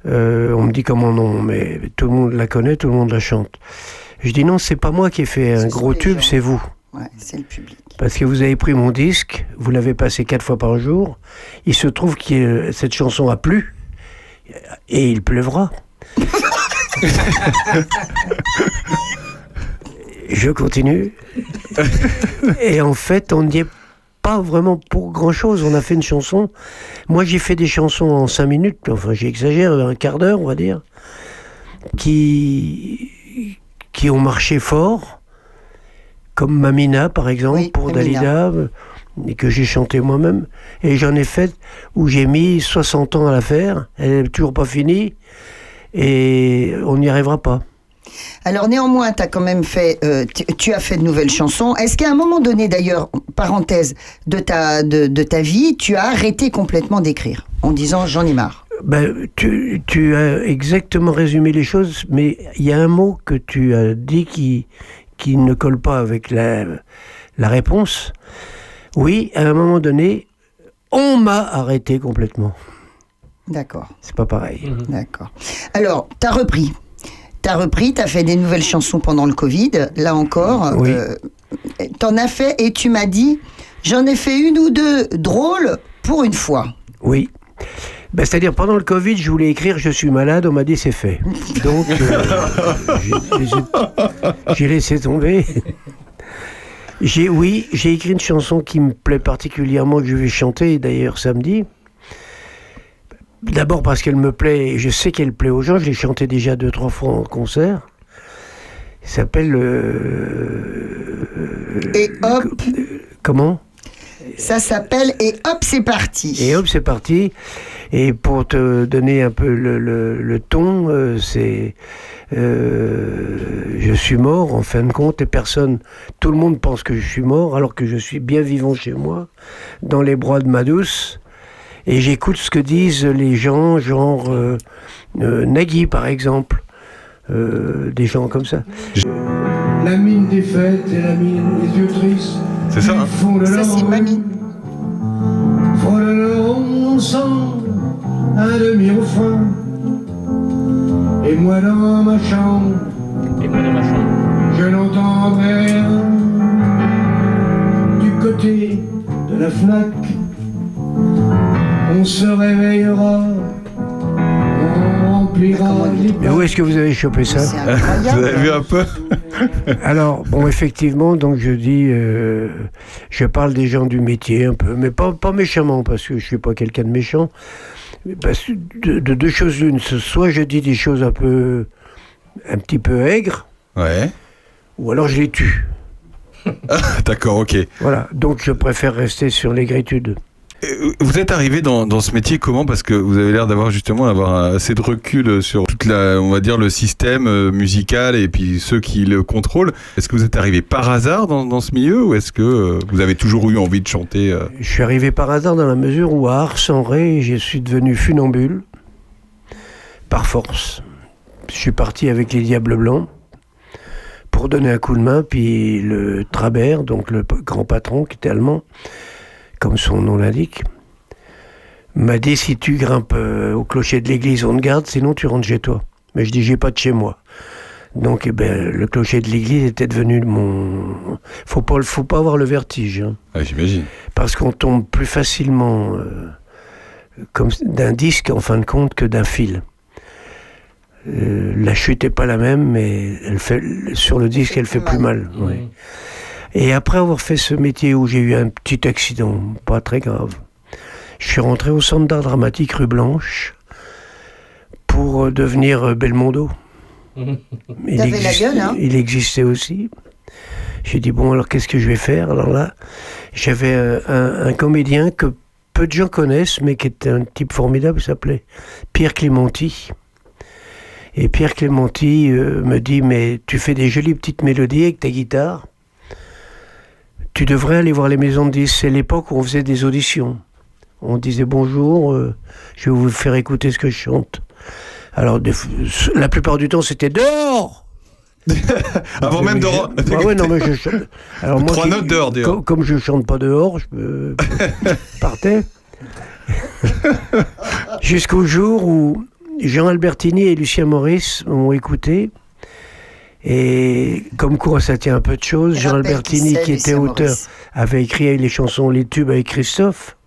Euh, 0.05 0.53
on 0.53 0.63
me 0.63 0.71
dit 0.71 0.83
comment 0.83 1.11
non, 1.11 1.41
mais 1.41 1.81
tout 1.95 2.05
le 2.05 2.11
monde 2.11 2.33
la 2.33 2.47
connaît, 2.47 2.75
tout 2.75 2.87
le 2.87 2.93
monde 2.93 3.11
la 3.11 3.19
chante. 3.19 3.59
Je 4.19 4.31
dis 4.31 4.45
non, 4.45 4.57
c'est 4.57 4.75
pas 4.75 4.91
moi 4.91 5.09
qui 5.09 5.23
ai 5.23 5.25
fait 5.25 5.53
un 5.53 5.67
gros 5.67 5.93
tube, 5.93 6.19
c'est 6.21 6.39
vous. 6.39 6.61
Ouais, 6.93 7.07
c'est 7.17 7.37
le 7.37 7.43
public. 7.43 7.77
Parce 7.97 8.17
que 8.17 8.25
vous 8.25 8.41
avez 8.41 8.55
pris 8.55 8.73
mon 8.73 8.91
disque, 8.91 9.45
vous 9.57 9.71
l'avez 9.71 9.93
passé 9.93 10.25
quatre 10.25 10.43
fois 10.43 10.57
par 10.57 10.77
jour. 10.77 11.17
Il 11.65 11.73
se 11.73 11.87
trouve 11.87 12.15
que 12.15 12.71
cette 12.71 12.93
chanson 12.93 13.29
a 13.29 13.37
plu. 13.37 13.73
Et 14.89 15.11
il 15.11 15.23
pleuvra. 15.23 15.71
Je 20.29 20.51
continue. 20.51 21.13
Et 22.61 22.81
en 22.81 22.93
fait, 22.93 23.31
on 23.33 23.43
n'y 23.43 23.59
est 23.59 23.67
pas 24.21 24.41
vraiment 24.41 24.79
pour 24.89 25.11
grand-chose. 25.11 25.63
On 25.63 25.73
a 25.75 25.81
fait 25.81 25.93
une 25.93 26.01
chanson. 26.01 26.49
Moi, 27.09 27.23
j'ai 27.25 27.39
fait 27.39 27.55
des 27.55 27.67
chansons 27.67 28.09
en 28.09 28.27
cinq 28.27 28.47
minutes. 28.47 28.89
Enfin, 28.89 29.13
j'exagère, 29.13 29.71
un 29.73 29.95
quart 29.95 30.17
d'heure, 30.17 30.41
on 30.41 30.47
va 30.47 30.55
dire. 30.55 30.81
Qui, 31.97 33.59
qui 33.93 34.09
ont 34.09 34.19
marché 34.19 34.59
fort. 34.59 35.21
Comme 36.33 36.57
Mamina, 36.59 37.09
par 37.09 37.29
exemple, 37.29 37.69
pour 37.69 37.93
Mamina. 37.93 38.03
Dalida, 38.03 38.47
euh, 38.47 38.67
et 39.27 39.35
que 39.35 39.49
j'ai 39.49 39.63
chanté 39.63 40.01
moi-même. 40.01 40.47
Et 40.83 40.97
j'en 40.97 41.15
ai 41.15 41.23
fait 41.23 41.55
où 41.95 42.07
j'ai 42.07 42.25
mis 42.25 42.61
60 42.61 43.15
ans 43.15 43.27
à 43.27 43.31
la 43.31 43.41
faire. 43.41 43.89
Elle 43.97 44.23
n'est 44.23 44.29
toujours 44.29 44.53
pas 44.53 44.65
finie. 44.65 45.13
Et 45.95 46.75
on 46.85 46.97
n'y 46.97 47.09
arrivera 47.09 47.41
pas. 47.41 47.61
Alors 48.43 48.67
néanmoins, 48.67 49.11
tu 49.11 49.23
as 49.23 49.27
quand 49.27 49.41
même 49.41 49.63
fait, 49.63 49.97
euh, 50.03 50.25
tu, 50.57 50.73
as 50.73 50.79
fait 50.79 50.97
de 50.97 51.03
nouvelles 51.03 51.29
chansons. 51.29 51.75
Est-ce 51.75 51.97
qu'à 51.97 52.11
un 52.11 52.15
moment 52.15 52.39
donné, 52.39 52.67
d'ailleurs, 52.67 53.09
parenthèse 53.35 53.95
de 54.27 54.39
ta, 54.39 54.83
de, 54.83 55.07
de 55.07 55.23
ta 55.23 55.41
vie, 55.41 55.75
tu 55.77 55.95
as 55.95 56.05
arrêté 56.09 56.51
complètement 56.51 57.01
d'écrire 57.01 57.47
en 57.61 57.71
disant 57.71 58.05
j'en 58.05 58.25
ai 58.25 58.33
marre? 58.33 58.67
Ben, 58.83 59.27
tu, 59.35 59.81
tu 59.87 60.15
as 60.15 60.43
exactement 60.43 61.11
résumé 61.11 61.51
les 61.51 61.63
choses, 61.63 62.05
mais 62.09 62.37
il 62.57 62.65
y 62.65 62.73
a 62.73 62.79
un 62.79 62.87
mot 62.87 63.17
que 63.25 63.35
tu 63.35 63.73
as 63.73 63.95
dit 63.95 64.25
qui, 64.25 64.67
qui 65.17 65.37
ne 65.37 65.53
colle 65.53 65.79
pas 65.79 65.97
avec 65.97 66.29
la, 66.29 66.65
la 67.37 67.47
réponse. 67.47 68.11
Oui, 68.95 69.31
à 69.33 69.41
un 69.41 69.53
moment 69.53 69.79
donné, 69.79 70.27
on 70.91 71.17
m'a 71.17 71.39
arrêté 71.39 71.99
complètement. 71.99 72.53
D'accord. 73.47 73.87
C'est 74.01 74.15
pas 74.15 74.25
pareil. 74.25 74.71
D'accord. 74.89 75.31
Alors, 75.73 76.07
tu 76.19 76.27
as 76.27 76.31
repris. 76.31 76.73
Tu 77.41 77.49
as 77.49 77.57
repris, 77.57 77.93
tu 77.93 78.01
as 78.01 78.07
fait 78.07 78.23
des 78.23 78.35
nouvelles 78.35 78.63
chansons 78.63 78.99
pendant 78.99 79.25
le 79.27 79.33
Covid, 79.33 79.71
là 79.97 80.15
encore. 80.15 80.73
Oui. 80.77 80.93
tu 81.99 82.05
en 82.05 82.17
as 82.17 82.27
fait 82.27 82.59
et 82.59 82.73
tu 82.73 82.89
m'as 82.89 83.05
dit 83.05 83.39
j'en 83.83 84.05
ai 84.07 84.15
fait 84.15 84.39
une 84.39 84.57
ou 84.57 84.69
deux 84.71 85.05
drôles 85.09 85.77
pour 86.01 86.23
une 86.23 86.33
fois. 86.33 86.73
Oui. 87.01 87.29
Ben, 88.15 88.25
C'est-à-dire, 88.25 88.53
pendant 88.55 88.75
le 88.75 88.83
Covid, 88.83 89.15
je 89.17 89.29
voulais 89.29 89.49
écrire 89.49 89.77
Je 89.77 89.89
suis 89.91 90.09
malade, 90.09 90.45
on 90.47 90.51
m'a 90.51 90.63
dit 90.63 90.75
c'est 90.77 90.91
fait. 90.91 91.19
Donc, 91.63 91.85
euh, 91.89 92.23
j'ai- 94.55 94.67
laissé 94.67 94.99
tomber. 94.99 95.45
J'ai, 97.01 97.27
oui, 97.29 97.67
j'ai 97.73 97.93
écrit 97.93 98.11
une 98.11 98.19
chanson 98.19 98.61
qui 98.61 98.79
me 98.79 98.93
plaît 98.93 99.19
particulièrement, 99.19 99.99
que 99.99 100.07
je 100.07 100.15
vais 100.15 100.29
chanter 100.29 100.79
d'ailleurs 100.79 101.17
samedi. 101.17 101.65
D'abord 103.51 103.83
parce 103.83 104.01
qu'elle 104.01 104.15
me 104.15 104.31
plaît, 104.31 104.69
et 104.69 104.79
je 104.79 104.89
sais 104.89 105.11
qu'elle 105.11 105.33
plaît 105.33 105.49
aux 105.49 105.61
gens, 105.61 105.77
je 105.77 105.85
l'ai 105.85 105.93
chantée 105.93 106.27
déjà 106.27 106.55
deux, 106.55 106.71
trois 106.71 106.89
fois 106.89 107.09
en 107.09 107.23
concert. 107.23 107.81
Il 109.03 109.09
s'appelle. 109.09 109.55
euh, 109.55 111.81
Et 111.93 112.11
hop, 112.23 112.43
comment? 113.23 113.59
Ça 114.37 114.59
s'appelle 114.59 115.13
Et 115.19 115.33
hop, 115.47 115.59
c'est 115.61 115.81
parti. 115.83 116.35
Et 116.41 116.55
hop, 116.55 116.67
c'est 116.67 116.81
parti. 116.81 117.31
Et 117.91 118.13
pour 118.13 118.47
te 118.47 118.85
donner 118.85 119.21
un 119.21 119.29
peu 119.31 119.53
le, 119.53 119.77
le- 119.77 120.21
le 120.21 120.39
ton, 120.39 120.89
euh, 120.89 121.17
c'est 121.19 121.75
euh, 122.35 123.37
je 123.77 123.93
suis 123.93 124.17
mort 124.17 124.55
en 124.55 124.63
fin 124.63 124.81
de 124.83 124.91
compte 124.91 125.21
et 125.21 125.27
personne, 125.27 125.77
tout 126.19 126.31
le 126.31 126.37
monde 126.37 126.59
pense 126.59 126.81
que 126.81 126.95
je 126.95 127.07
suis 127.07 127.21
mort 127.21 127.55
alors 127.55 127.75
que 127.75 127.85
je 127.85 127.97
suis 127.97 128.19
bien 128.19 128.41
vivant 128.41 128.73
chez 128.73 128.93
moi, 128.93 129.27
dans 129.83 130.01
les 130.01 130.15
bras 130.15 130.39
de 130.39 130.47
ma 130.47 130.63
douce. 130.63 131.19
Et 131.87 132.01
j'écoute 132.01 132.37
ce 132.37 132.49
que 132.49 132.59
disent 132.59 133.05
les 133.05 133.35
gens, 133.35 133.77
genre 133.77 134.25
euh, 134.29 134.57
euh, 135.21 135.45
Nagui 135.45 135.85
par 135.85 136.07
exemple, 136.07 136.63
euh, 137.29 137.91
des 137.95 138.07
gens 138.07 138.27
comme 138.27 138.45
ça. 138.45 138.63
La 139.85 139.95
mine 139.97 140.27
défaite 140.27 140.81
et 140.91 141.01
la 141.01 141.13
mine, 141.13 141.43
les 141.61 141.79
yeux 141.79 141.87
tristes. 141.87 142.37
C'est 142.69 142.81
ça, 142.81 142.93
hein 142.93 143.05
Font 143.05 143.37
de 143.37 143.45
Ça, 143.45 143.63
c'est 143.63 143.81
leur 143.81 143.89
mamie. 143.89 144.21
frôleront 145.77 146.95
ensemble 146.95 147.69
un 148.37 148.57
demi-refrain. 148.57 149.41
Et 151.27 151.35
moi 151.35 151.61
dans 151.61 152.03
ma 152.03 152.17
chambre, 152.19 152.71
Et 153.43 153.47
moi 153.47 153.61
dans 153.61 153.71
ma 153.73 153.83
chambre. 153.83 154.57
je 154.57 154.65
n'entendrai 154.65 155.53
rien. 155.65 155.85
Du 158.01 158.09
côté 158.21 158.79
de 159.29 159.39
la 159.39 159.49
flaque, 159.51 159.93
on 161.91 162.03
se 162.03 162.25
réveillera, 162.25 163.21
on 164.17 165.11
remplira 165.11 165.87
les 166.01 166.11
Mais 166.19 166.29
où 166.29 166.41
est-ce 166.41 166.55
que 166.55 166.61
vous 166.61 166.75
avez 166.77 166.93
chopé 166.93 167.23
ça 167.25 167.39
C'est 167.39 167.57
incroyable. 167.57 168.19
Vous 168.19 168.25
avez 168.25 168.37
vu 168.41 168.49
un 168.51 168.61
peu 168.61 168.83
Alors, 169.83 170.23
bon, 170.23 170.47
effectivement, 170.47 171.15
donc 171.15 171.37
je 171.37 171.51
dis, 171.51 171.85
euh, 171.89 172.49
je 173.09 173.25
parle 173.25 173.53
des 173.53 173.67
gens 173.67 173.85
du 173.85 173.99
métier 173.99 174.45
un 174.45 174.53
peu, 174.53 174.75
mais 174.75 174.91
pas, 174.91 175.13
pas 175.13 175.31
méchamment, 175.31 175.83
parce 175.83 176.07
que 176.07 176.17
je 176.17 176.25
suis 176.25 176.37
pas 176.37 176.53
quelqu'un 176.53 176.83
de 176.83 176.89
méchant. 176.89 177.29
Parce 178.21 178.43
que 178.45 178.51
de, 178.87 178.99
de 178.99 179.13
deux 179.13 179.29
choses 179.29 179.59
l'une, 179.59 179.79
ce- 179.79 179.99
soit 179.99 180.29
je 180.29 180.41
dis 180.43 180.61
des 180.61 180.75
choses 180.75 181.01
un 181.03 181.11
peu, 181.11 181.65
un 182.49 182.57
petit 182.57 182.79
peu 182.79 183.05
aigres, 183.07 183.47
Ouais. 183.75 184.09
ou 184.77 184.91
alors 184.91 185.07
je 185.07 185.21
les 185.21 185.29
tue. 185.29 185.65
D'accord, 187.05 187.37
ok. 187.39 187.57
Voilà, 187.81 188.07
donc 188.13 188.41
je 188.43 188.51
préfère 188.51 188.93
rester 188.93 189.29
sur 189.31 189.51
l'égritude. 189.53 190.15
Euh, 190.63 190.93
Vous 190.99 191.19
êtes 191.19 191.31
arrivé 191.31 191.61
dans, 191.61 191.85
dans 191.85 191.99
ce 191.99 192.11
métier 192.13 192.39
comment? 192.39 192.65
Parce 192.65 192.81
que 192.83 192.93
vous 192.93 193.17
avez 193.17 193.31
l'air 193.31 193.47
d'avoir 193.47 193.71
justement 193.71 194.07
avoir 194.07 194.35
assez 194.55 194.73
de 194.73 194.81
recul 194.81 195.43
sur 195.43 195.65
toute 195.65 195.85
la, 195.85 196.19
on 196.21 196.31
va 196.31 196.39
dire, 196.39 196.57
le 196.57 196.69
système 196.69 197.27
euh, 197.27 197.51
musical 197.51 198.15
et 198.15 198.27
puis 198.27 198.59
ceux 198.59 198.79
qui 198.79 199.05
le 199.05 199.23
contrôlent. 199.23 199.73
Est-ce 199.97 200.07
que 200.07 200.15
vous 200.15 200.23
êtes 200.23 200.35
arrivé 200.37 200.61
par 200.61 200.89
hasard 200.89 201.27
dans, 201.27 201.45
dans 201.45 201.61
ce 201.61 201.73
milieu 201.73 202.03
ou 202.03 202.15
est-ce 202.15 202.31
que 202.31 202.41
euh, 202.41 202.79
vous 202.91 203.01
avez 203.01 203.15
toujours 203.15 203.49
eu 203.49 203.57
envie 203.57 203.81
de 203.81 203.87
chanter 203.87 204.37
Je 204.59 204.69
suis 204.69 204.83
arrivé 204.83 205.11
par 205.11 205.29
hasard 205.29 205.55
dans 205.55 205.67
la 205.67 205.75
mesure 205.75 206.13
où 206.13 206.27
à 206.27 206.41
Ars-en-Ré, 206.41 207.21
je 207.21 207.35
suis 207.35 207.61
devenu 207.61 207.95
funambule, 207.95 208.63
par 210.09 210.25
force. 210.25 210.81
Je 211.49 211.55
suis 211.55 211.71
parti 211.71 212.09
avec 212.09 212.33
les 212.33 212.41
Diables 212.41 212.77
Blancs 212.77 213.07
pour 214.31 214.49
donner 214.49 214.69
un 214.71 214.77
coup 214.77 214.95
de 214.95 215.01
main, 215.01 215.23
puis 215.23 215.81
le 215.81 216.25
Trabert, 216.29 216.83
donc 216.83 217.11
le 217.11 217.23
grand 217.43 217.63
patron 217.65 218.03
qui 218.05 218.15
était 218.17 218.29
allemand, 218.29 218.63
comme 219.59 219.77
son 219.77 220.01
nom 220.01 220.17
l'indique, 220.17 220.63
m'a 221.95 222.17
dit 222.19 222.35
si 222.37 222.57
tu 222.57 222.75
grimpes 222.75 223.13
euh, 223.13 223.53
au 223.53 223.63
clocher 223.63 224.01
de 224.01 224.09
l'église, 224.09 224.43
on 224.45 224.55
te 224.55 224.61
garde, 224.61 224.85
sinon 224.87 225.13
tu 225.13 225.27
rentres 225.27 225.47
chez 225.47 225.59
toi. 225.59 225.83
Mais 226.13 226.25
je 226.25 226.31
dis 226.31 226.43
j'ai 226.43 226.57
pas 226.57 226.71
de 226.71 226.77
chez 226.77 226.91
moi. 226.91 227.17
Donc 227.95 228.27
eh 228.27 228.31
ben, 228.33 228.69
le 228.71 228.87
clocher 228.87 229.21
de 229.21 229.29
l'église 229.29 229.63
était 229.65 229.87
devenu 229.87 230.19
mon. 230.21 231.17
Faut 231.45 231.61
pas, 231.61 231.81
faut 231.81 232.03
pas 232.03 232.17
avoir 232.17 232.35
le 232.35 232.43
vertige. 232.45 233.01
hein 233.01 233.15
Ah, 233.33 233.43
J'imagine. 233.43 233.83
parce 234.15 234.35
qu'on 234.35 234.51
tombe 234.51 234.85
plus 234.85 235.05
facilement 235.05 235.95
euh, 235.95 236.29
comme 237.31 237.49
d'un 237.63 237.93
disque 237.93 238.29
en 238.29 238.41
fin 238.41 238.57
de 238.57 238.65
compte 238.65 238.93
que 238.95 239.05
d'un 239.05 239.23
fil. 239.23 239.61
Euh, 241.07 241.53
la 241.55 241.73
chute 241.75 242.03
n'est 242.03 242.09
pas 242.09 242.25
la 242.25 242.35
même, 242.37 242.63
mais 242.71 243.13
elle 243.23 243.39
fait, 243.39 243.61
sur 243.93 244.19
le 244.19 244.27
disque, 244.27 244.57
elle 244.57 244.65
fait 244.65 244.79
plus 244.83 244.97
mal. 244.97 245.29
oui. 245.39 245.69
Et 246.57 246.71
après 246.71 246.97
avoir 246.99 247.19
fait 247.19 247.35
ce 247.37 247.53
métier 247.53 247.93
où 247.93 248.07
j'ai 248.07 248.19
eu 248.19 248.33
un 248.33 248.47
petit 248.49 248.87
accident, 248.87 249.41
pas 249.65 249.81
très 249.81 249.99
grave, 249.99 250.35
je 251.19 251.27
suis 251.29 251.41
rentré 251.41 251.69
au 251.69 251.81
centre 251.81 252.07
d'art 252.07 252.21
dramatique 252.23 252.71
rue 252.73 252.87
Blanche 252.87 253.53
pour 254.87 255.25
euh, 255.25 255.31
devenir 255.31 255.83
euh, 255.83 255.95
Belmondo. 255.95 256.49
Il, 257.17 257.37
T'avais 257.97 258.09
la 258.11 258.17
existe- 258.31 258.39
gueule, 258.41 258.59
hein? 258.59 258.75
il 258.79 258.95
existait 258.95 259.43
aussi. 259.43 259.89
J'ai 260.83 260.99
dit, 260.99 261.11
bon, 261.11 261.31
alors 261.33 261.47
qu'est-ce 261.49 261.67
que 261.67 261.79
je 261.79 261.87
vais 261.87 261.95
faire? 261.95 262.31
Alors 262.31 262.49
là, 262.49 262.73
j'avais 263.33 263.73
euh, 263.73 263.99
un, 264.07 264.47
un 264.47 264.53
comédien 264.53 265.11
que 265.11 265.33
peu 265.73 265.87
de 265.87 265.91
gens 265.91 266.07
connaissent, 266.07 266.61
mais 266.61 266.75
qui 266.77 266.87
était 266.87 267.09
un 267.09 267.25
type 267.25 267.51
formidable, 267.53 267.99
il 267.99 268.03
s'appelait 268.03 268.43
Pierre 268.93 269.13
Clémenti. 269.13 269.89
Et 271.15 271.27
Pierre 271.29 271.53
Clémenti 271.55 272.29
euh, 272.31 272.61
me 272.63 272.79
dit, 272.79 273.01
mais 273.01 273.39
tu 273.45 273.59
fais 273.59 273.73
des 273.73 273.89
jolies 273.89 274.15
petites 274.15 274.41
mélodies 274.43 274.83
avec 274.83 274.99
ta 275.01 275.09
guitare. 275.09 275.67
Tu 277.35 277.45
devrais 277.45 277.75
aller 277.77 277.91
voir 277.91 278.07
les 278.07 278.17
maisons 278.17 278.45
de 278.45 278.51
disques. 278.51 278.77
C'est 278.81 278.89
l'époque 278.89 279.29
où 279.29 279.35
on 279.37 279.43
faisait 279.43 279.61
des 279.61 279.83
auditions. 279.83 280.37
On 281.01 281.17
disait 281.17 281.45
bonjour, 281.45 282.13
euh, 282.13 282.33
je 282.77 282.89
vais 282.89 282.95
vous 282.95 283.09
faire 283.09 283.35
écouter 283.35 283.71
ce 283.71 283.77
que 283.77 283.89
je 283.89 283.97
chante. 283.97 284.41
Alors, 285.13 285.39
la 286.15 286.29
plupart 286.29 286.57
du 286.57 286.69
temps, 286.69 286.81
c'était 286.81 287.09
dehors 287.09 287.85
Avant 289.21 289.41
même 289.41 289.59
de. 289.59 289.67
Ah 289.67 290.21
ouais, 290.25 290.35
non, 290.35 290.47
mais 290.47 290.59
je 290.59 290.73
chante. 290.89 290.93
Alors 291.41 291.59
moi, 291.59 291.67
Trois 291.67 291.83
qui- 291.83 291.89
notes 291.89 292.07
dehors, 292.07 292.31
dehors. 292.31 292.45
Comme, 292.55 292.63
comme 292.63 292.83
je 292.83 292.97
chante 292.97 293.27
pas 293.27 293.37
dehors, 293.37 293.79
je 293.79 293.85
me 293.91 294.35
partais. 295.19 295.63
Jusqu'au 298.01 298.45
jour 298.45 298.87
où 298.87 299.25
Jean 299.61 299.87
Albertini 299.87 300.43
et 300.43 300.55
Lucien 300.55 300.85
Maurice 300.85 301.43
m'ont 301.47 301.71
écouté. 301.73 302.31
Et 303.47 304.23
comme 304.37 304.57
quoi 304.57 304.79
ça 304.81 304.97
tient 304.97 305.15
un 305.17 305.21
peu 305.21 305.37
de 305.37 305.43
choses, 305.43 305.77
Jean 305.77 305.93
Albertini, 305.95 306.53
qui 306.53 306.71
était 306.71 306.71
Lucien 306.73 306.97
auteur, 306.97 307.27
Maurice. 307.27 307.49
avait 307.73 308.03
écrit 308.03 308.35
les 308.37 308.49
chansons, 308.49 308.89
les 308.89 309.05
tubes 309.05 309.29
avec 309.29 309.45
Christophe. 309.47 310.17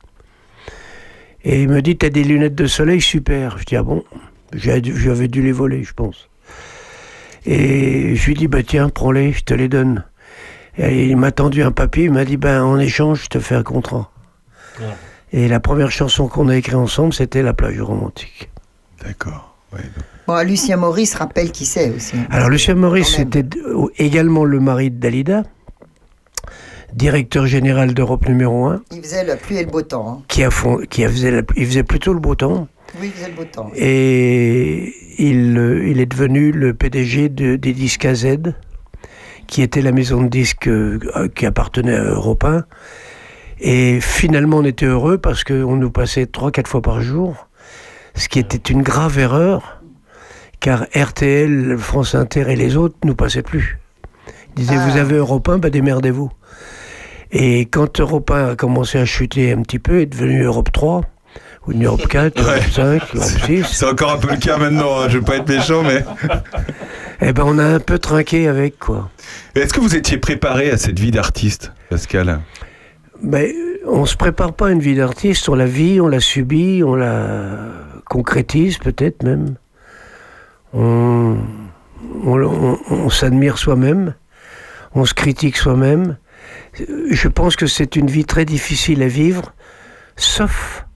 Et 1.43 1.63
il 1.63 1.69
me 1.69 1.83
dit, 1.83 1.97
t'as 1.97 2.11
des 2.11 2.23
lunettes 2.23 2.55
de 2.55 2.67
soleil, 2.67 3.01
super. 3.01 3.59
Je 3.59 3.65
dis, 3.65 3.75
ah 3.77 3.83
bon? 3.83 4.05
J'ai 4.53 4.81
dû- 4.81 4.97
J'avais 4.97 5.27
dû 5.29 5.43
les 5.43 5.51
voler, 5.53 5.83
je 5.83 5.93
pense. 5.95 6.29
Et 7.45 8.15
je 8.15 8.27
lui 8.27 8.35
dis, 8.35 8.47
bah 8.49 8.63
tiens, 8.63 8.89
prends-les, 8.89 9.33
je 9.33 9.43
te 9.43 9.55
les 9.55 9.69
donne. 9.69 10.05
Et 10.77 11.07
il 11.07 11.17
m'a 11.17 11.33
tendu 11.33 11.63
un 11.63 11.73
papier, 11.73 12.05
il 12.05 12.13
m'a 12.13 12.25
dit, 12.25 12.37
ben 12.37 12.63
en 12.63 12.79
échange, 12.79 13.25
je 13.25 13.29
te 13.29 13.41
fais 13.41 13.55
un 13.57 13.63
contrat. 13.65 14.11
Et 15.33 15.49
la 15.49 15.59
première 15.59 15.91
chanson 15.91 16.29
qu'on 16.29 16.49
a 16.49 16.57
écrite 16.57 16.77
ensemble, 16.77 17.13
c'était 17.13 17.43
La 17.43 17.53
plage 17.53 17.81
romantique. 17.81 18.49
D'accord. 19.03 19.57
Bon, 20.29 20.47
Lucien 20.47 20.77
Maurice 20.77 21.15
rappelle 21.15 21.51
qui 21.53 21.65
c'est 21.65 21.89
aussi. 21.91 22.15
Alors 22.31 22.51
Lucien 22.51 22.75
Maurice 22.75 23.19
était 23.19 23.43
d- 23.45 23.59
également 23.97 24.45
le 24.45 24.61
mari 24.61 24.91
de 24.91 24.99
Dalida, 24.99 25.43
directeur 26.93 27.47
général 27.47 27.95
d'Europe 27.95 28.29
numéro 28.29 28.67
1, 28.67 28.83
Il 28.93 29.01
faisait 29.03 29.25
la 29.25 29.37
pluie 29.37 29.57
et 29.57 29.65
le 29.65 29.71
beau 29.71 29.81
temps. 29.81 30.07
hein. 30.21 30.23
qui, 30.29 30.45
a 30.45 30.51
fond- 30.51 30.83
qui 30.91 31.03
a 31.03 31.09
faisait, 31.09 31.31
la- 31.31 31.43
il 31.57 31.65
faisait 31.67 31.83
plutôt 31.83 32.13
le 32.13 32.21
beau 32.21 32.35
temps. 32.35 32.69
Oui, 33.01 33.07
il 33.07 33.13
faisait 33.13 33.29
le 33.31 33.37
beau 33.37 33.45
temps. 33.45 33.71
Et 33.75 34.93
il, 35.19 35.57
euh, 35.57 35.89
il 35.89 35.99
est 35.99 36.05
devenu 36.07 36.53
le 36.53 36.75
PDG 36.75 37.31
de, 37.31 37.57
des 37.57 37.73
disques 37.73 38.05
AZ, 38.05 38.27
qui 39.47 39.63
était 39.63 39.81
la 39.81 39.93
maison 39.93 40.23
de 40.23 40.29
disques 40.29 40.69
euh, 40.69 40.99
qui 41.35 41.47
appartenait 41.47 41.95
à 41.97 42.05
Europe 42.05 42.45
1. 42.45 42.65
Et 43.61 43.99
finalement, 44.03 44.59
on 44.59 44.65
était 44.65 44.85
heureux 44.85 45.17
parce 45.17 45.43
qu'on 45.43 45.77
nous 45.77 45.91
passait 45.91 46.25
3-4 46.27 46.67
fois 46.67 46.83
par 46.83 47.01
jour, 47.01 47.49
ce 48.15 48.29
qui 48.29 48.39
était 48.39 48.71
une 48.73 48.83
grave 48.83 49.19
erreur, 49.19 49.78
car 50.61 50.87
RTL, 50.95 51.77
France 51.79 52.15
Inter 52.15 52.47
et 52.49 52.57
les 52.57 52.77
autres 52.77 52.97
nous 53.05 53.15
passaient 53.15 53.43
plus. 53.43 53.79
Ils 54.57 54.67
disaient, 54.67 54.77
vous 54.77 54.97
avez 54.97 55.17
Europe 55.17 55.49
1, 55.49 55.59
bah 55.59 55.71
démerdez-vous. 55.71 56.31
Et 57.31 57.67
quand 57.67 58.01
Europe 58.01 58.31
1 58.31 58.51
a 58.51 58.57
commencé 58.57 58.99
à 58.99 59.05
chuter 59.05 59.53
un 59.53 59.63
petit 59.63 59.79
peu, 59.79 60.01
est 60.01 60.07
devenu 60.07 60.43
Europe 60.43 60.73
3, 60.73 61.03
ou 61.67 61.73
une 61.73 61.85
Europe 61.85 62.09
4, 62.09 62.41
Europe 62.43 62.63
5, 62.73 63.03
Europe 63.15 63.29
6. 63.47 63.65
C'est 63.71 63.87
encore 63.87 64.13
un 64.13 64.19
peu 64.19 64.31
le 64.31 64.39
cas 64.39 64.57
maintenant, 64.57 65.01
hein, 65.01 65.09
je 65.09 65.19
veux 65.19 65.25
pas 65.25 65.37
être 65.37 65.49
méchant, 65.49 65.83
mais. 65.83 66.05
Eh 67.21 67.33
ben, 67.33 67.43
on 67.45 67.59
a 67.59 67.65
un 67.65 67.81
peu 67.81 67.99
trinqué 67.99 68.47
avec, 68.47 68.79
quoi. 68.79 69.11
Est-ce 69.57 69.75
que 69.75 69.81
vous 69.81 69.97
étiez 69.97 70.19
préparé 70.19 70.71
à 70.71 70.77
cette 70.77 71.01
vie 71.01 71.11
d'artiste, 71.11 71.73
Pascal? 71.91 72.39
Ben, 73.21 73.53
on 73.85 74.07
se 74.07 74.17
prépare 74.17 74.53
pas 74.53 74.69
à 74.69 74.71
une 74.71 74.79
vie 74.79 74.95
d'artiste, 74.95 75.49
on 75.49 75.57
la 75.57 75.67
vit, 75.67 76.01
on 76.01 76.07
la 76.07 76.21
subit, 76.21 76.85
on 76.85 76.95
la 76.95 77.57
concrétise 78.05 78.79
peut-être 78.79 79.25
même. 79.25 79.57
On, 80.75 81.37
s'admire 83.11 83.59
soi-même, 83.59 84.15
on 84.95 85.05
se 85.05 85.15
critique 85.15 85.57
soi-même. 85.57 86.19
Je 87.11 87.29
pense 87.29 87.57
que 87.57 87.67
c'est 87.67 87.97
une 87.97 88.09
vie 88.09 88.25
très 88.25 88.45
difficile 88.45 89.03
à 89.03 89.09
vivre, 89.09 89.55
sauf 90.17 90.87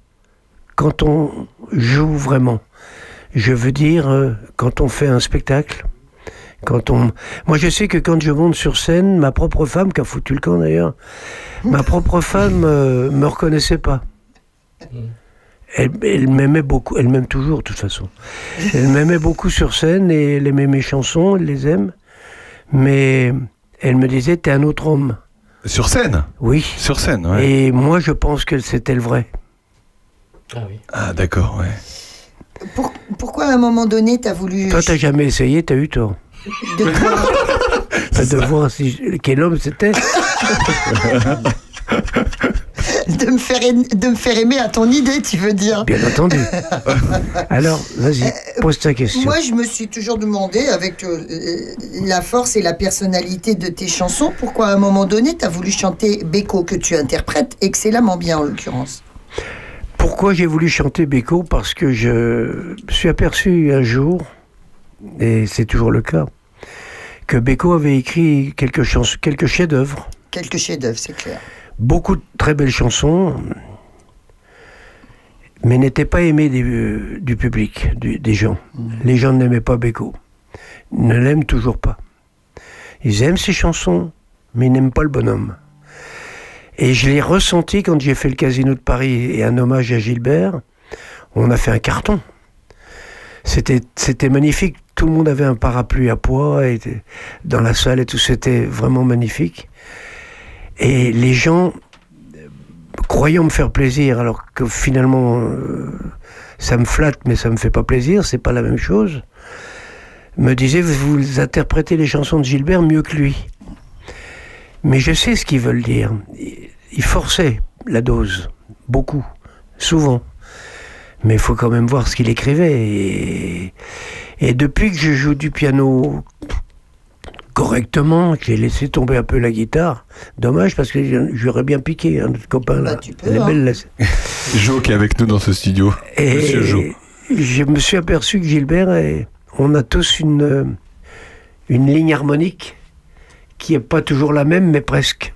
quand 0.77 1.03
on 1.03 1.49
joue 1.73 2.14
vraiment. 2.14 2.61
Je 3.35 3.53
veux 3.53 3.73
dire, 3.73 4.09
euh, 4.09 4.33
quand 4.57 4.81
on 4.81 4.89
fait 4.89 5.07
un 5.07 5.20
spectacle. 5.20 5.87
Quand 6.64 6.91
on... 6.91 7.11
Moi, 7.47 7.57
je 7.57 7.68
sais 7.68 7.89
que 7.89 7.99
quand 7.99 8.23
je 8.23 8.31
monte 8.31 8.55
sur 8.55 8.77
scène, 8.77 9.18
ma 9.18 9.33
propre 9.33 9.66
femme, 9.66 9.93
qui 9.93 10.01
a 10.01 10.05
foutu 10.05 10.35
le 10.35 10.41
camp 10.41 10.59
d'ailleurs, 10.59 10.95
ma 11.64 11.83
propre 11.83 12.20
femme 12.20 12.62
euh, 12.64 13.11
me 13.11 13.27
reconnaissait 13.27 13.79
pas. 13.79 14.05
Elle, 15.75 15.91
elle 16.03 16.29
m'aimait 16.29 16.62
beaucoup, 16.62 16.97
elle 16.99 17.09
m'aime 17.09 17.27
toujours 17.27 17.59
de 17.59 17.62
toute 17.62 17.79
façon. 17.79 18.09
Elle 18.75 18.89
m'aimait 18.89 19.18
beaucoup 19.18 19.49
sur 19.51 19.75
scène 19.75 20.11
et 20.11 20.37
elle 20.37 20.47
aimait 20.47 20.66
mes 20.66 20.83
chansons, 20.83 21.37
elle 21.37 21.45
les 21.45 21.66
aime. 21.66 21.93
Mais 22.73 23.33
elle 23.81 23.97
me 23.97 24.07
disait, 24.07 24.37
t'es 24.37 24.51
un 24.51 24.62
autre 24.64 24.87
homme. 24.87 25.16
Sur 25.64 25.89
scène? 25.89 26.25
Oui. 26.41 26.61
Sur 26.77 26.99
scène, 27.01 27.27
ouais. 27.27 27.49
Et 27.49 27.73
moi, 27.73 28.01
je 28.01 28.12
pense 28.12 28.45
que 28.45 28.59
c'était 28.59 28.95
le 28.95 29.01
vrai. 29.01 29.27
Ah, 30.93 31.12
d'accord, 31.14 31.57
ouais. 31.61 32.66
Pour- 32.75 32.93
pourquoi 33.18 33.47
à 33.47 33.55
un 33.55 33.59
moment 33.59 33.87
donné, 33.87 34.20
tu 34.20 34.29
as 34.29 34.35
voulu 34.35 34.68
Toi, 34.68 34.81
t'as 34.83 34.97
jamais 34.97 35.25
essayé, 35.25 35.62
t'as 35.62 35.75
eu 35.77 35.89
tort. 35.89 36.16
de 36.79 36.85
quoi 37.01 37.14
T'as 38.12 38.27
de 38.27 38.37
voir 38.45 38.70
si, 38.70 39.18
quel 39.23 39.43
homme 39.43 39.59
c'était. 39.59 39.93
de 43.09 43.26
me, 43.30 43.38
faire, 43.38 43.61
aim- 43.62 43.84
de 43.94 44.09
me 44.09 44.14
faire 44.14 44.38
aimer 44.38 44.59
à 44.59 44.68
ton 44.68 44.90
idée, 44.90 45.20
tu 45.22 45.36
veux 45.36 45.53
dire 45.53 45.84
Bien 45.84 45.98
entendu. 46.07 46.38
Alors, 47.50 47.80
vas-y, 47.99 48.33
pose 48.61 48.79
ta 48.79 48.95
question. 48.95 49.22
Moi, 49.22 49.41
je 49.41 49.53
me 49.53 49.64
suis 49.64 49.88
toujours 49.88 50.18
demandé, 50.18 50.61
avec 50.68 51.04
euh, 51.04 51.20
la 52.04 52.20
force 52.22 52.57
et 52.57 52.62
la 52.62 52.74
personnalité 52.74 53.54
de 53.54 53.68
tes 53.68 53.88
chansons, 53.88 54.33
pourquoi 54.38 54.68
à 54.68 54.72
un 54.74 54.79
moment 54.79 55.04
donné, 55.07 55.37
tu 55.37 55.45
as 55.45 55.49
voulu 55.49 55.70
chanter 55.70 56.22
Beko, 56.24 56.64
que 56.64 56.74
tu 56.76 56.96
interprètes 56.96 57.57
excellemment 57.61 58.16
bien 58.16 58.38
en 58.38 58.42
l'occurrence? 58.42 59.03
Pourquoi 59.99 60.34
j'ai 60.34 60.46
voulu 60.46 60.68
chanter 60.68 61.07
Beko? 61.07 61.42
Parce 61.42 61.74
que 61.74 61.92
je 61.92 62.11
me 62.11 62.76
suis 62.91 63.08
aperçu 63.08 63.72
un 63.72 63.83
jour, 63.83 64.22
et 65.20 65.46
c'est 65.46 65.64
toujours 65.64 65.91
le 65.91 66.03
cas, 66.03 66.26
que 67.26 67.37
Beko 67.37 67.72
avait 67.74 67.96
écrit 67.96 68.53
quelques, 68.57 68.83
quelques 69.20 69.46
chefs-d'œuvre, 69.46 70.08
Quelques 70.30 70.57
chefs-d'œuvre, 70.57 70.99
c'est 70.99 71.14
clair. 71.14 71.38
Beaucoup 71.78 72.16
de 72.16 72.22
très 72.38 72.54
belles 72.54 72.70
chansons, 72.70 73.34
mais 75.64 75.78
n'était 75.78 76.04
pas 76.04 76.22
aimé 76.22 76.49
des, 76.49 76.62
euh, 76.62 77.18
du 77.20 77.36
public, 77.36 77.90
du- 77.99 78.18
des 78.18 78.34
gens. 78.34 78.58
Les 79.04 79.16
gens 79.16 79.32
n'aimaient 79.32 79.61
pas 79.61 79.76
Beko, 79.76 80.12
ne 80.92 81.16
l'aiment 81.16 81.44
toujours 81.44 81.78
pas. 81.78 81.99
Ils 83.04 83.22
aiment 83.22 83.36
ses 83.36 83.53
chansons, 83.53 84.12
mais 84.54 84.66
ils 84.66 84.72
n'aiment 84.72 84.92
pas 84.92 85.03
le 85.03 85.08
bonhomme. 85.08 85.57
Et 86.78 86.94
je 86.94 87.11
l'ai 87.11 87.20
ressenti 87.20 87.82
quand 87.82 88.00
j'ai 88.00 88.14
fait 88.14 88.28
le 88.28 88.34
Casino 88.34 88.74
de 88.74 88.80
Paris 88.80 89.30
et 89.32 89.44
un 89.44 89.57
hommage 89.58 89.92
à 89.92 89.99
Gilbert. 89.99 90.61
On 91.34 91.50
a 91.50 91.57
fait 91.57 91.70
un 91.70 91.78
carton. 91.78 92.20
C'était, 93.44 93.80
c'était 93.96 94.28
magnifique. 94.28 94.76
Tout 94.94 95.07
le 95.07 95.12
monde 95.12 95.28
avait 95.28 95.44
un 95.44 95.54
parapluie 95.54 96.11
à 96.11 96.16
poids 96.16 96.66
et 96.66 96.78
dans 97.44 97.61
la 97.61 97.74
salle 97.74 98.00
et 98.00 98.07
tout. 98.07 98.18
C'était 98.18 98.64
vraiment 98.64 99.04
magnifique. 99.04 99.68
Et 100.83 101.13
les 101.13 101.33
gens, 101.33 101.72
croyant 103.07 103.45
me 103.45 103.50
faire 103.50 103.71
plaisir, 103.71 104.18
alors 104.18 104.46
que 104.53 104.67
finalement, 104.67 105.41
euh, 105.41 105.92
ça 106.59 106.76
me 106.76 106.84
flatte, 106.84 107.21
mais 107.25 107.37
ça 107.37 107.50
me 107.50 107.57
fait 107.57 107.71
pas 107.71 107.84
plaisir, 107.84 108.25
c'est 108.25 108.37
pas 108.37 108.50
la 108.50 108.63
même 108.63 108.79
chose, 108.79 109.22
me 110.37 110.54
disaient, 110.54 110.80
vous, 110.80 111.38
interprétez 111.38 111.96
les 111.96 112.09
chansons 112.09 112.41
de 112.41 112.45
Gilbert 112.45 112.83
mieux 112.83 113.03
que 113.03 113.14
lui. 113.14 113.46
Mais 114.83 114.99
je 114.99 115.13
sais 115.13 115.37
ce 115.37 115.46
qu'ils 115.46 115.61
veulent 115.61 115.84
dire. 115.84 116.13
Ils 116.91 117.04
forçaient 117.04 117.61
la 117.87 118.00
dose, 118.00 118.50
beaucoup, 118.88 119.25
souvent. 119.79 120.21
Mais 121.22 121.34
il 121.34 121.41
faut 121.41 121.54
quand 121.54 121.71
même 121.71 121.87
voir 121.87 122.09
ce 122.09 122.17
qu'il 122.17 122.29
écrivait. 122.29 123.72
Et 124.41 124.54
depuis 124.54 124.91
que 124.91 124.99
je 124.99 125.13
joue 125.13 125.37
du 125.37 125.53
piano 125.53 126.25
correctement, 127.54 128.34
j'ai 128.41 128.57
laissé 128.57 128.88
tomber 128.88 129.16
un 129.16 129.22
peu 129.22 129.38
la 129.38 129.50
guitare. 129.50 130.04
Dommage 130.38 130.76
parce 130.76 130.91
que 130.92 131.30
j'aurais 131.34 131.62
bien 131.62 131.79
piqué, 131.79 132.20
hein, 132.20 132.29
notre 132.33 132.49
copain 132.49 132.80
là. 132.80 132.96
Elle 133.24 133.37
est 133.37 133.38
hein. 133.38 133.46
belle, 133.46 133.64
la- 133.64 134.07
Jo 134.58 134.80
qui 134.80 134.92
est 134.92 134.95
avec 134.95 135.18
nous 135.20 135.26
dans 135.26 135.38
ce 135.38 135.53
studio. 135.53 135.92
Et 136.16 136.34
Monsieur 136.34 136.62
Jo. 136.62 136.83
je 137.34 137.64
me 137.64 137.79
suis 137.79 137.96
aperçu 137.96 138.41
que 138.41 138.46
Gilbert, 138.46 138.91
est- 138.92 139.29
on 139.58 139.74
a 139.74 139.83
tous 139.83 140.20
une, 140.20 140.42
euh, 140.42 140.64
une 141.68 141.87
ligne 141.87 142.12
harmonique 142.14 142.76
qui 143.58 143.72
n'est 143.74 143.80
pas 143.80 144.00
toujours 144.03 144.33
la 144.33 144.45
même, 144.45 144.70
mais 144.70 144.80
presque. 144.80 145.33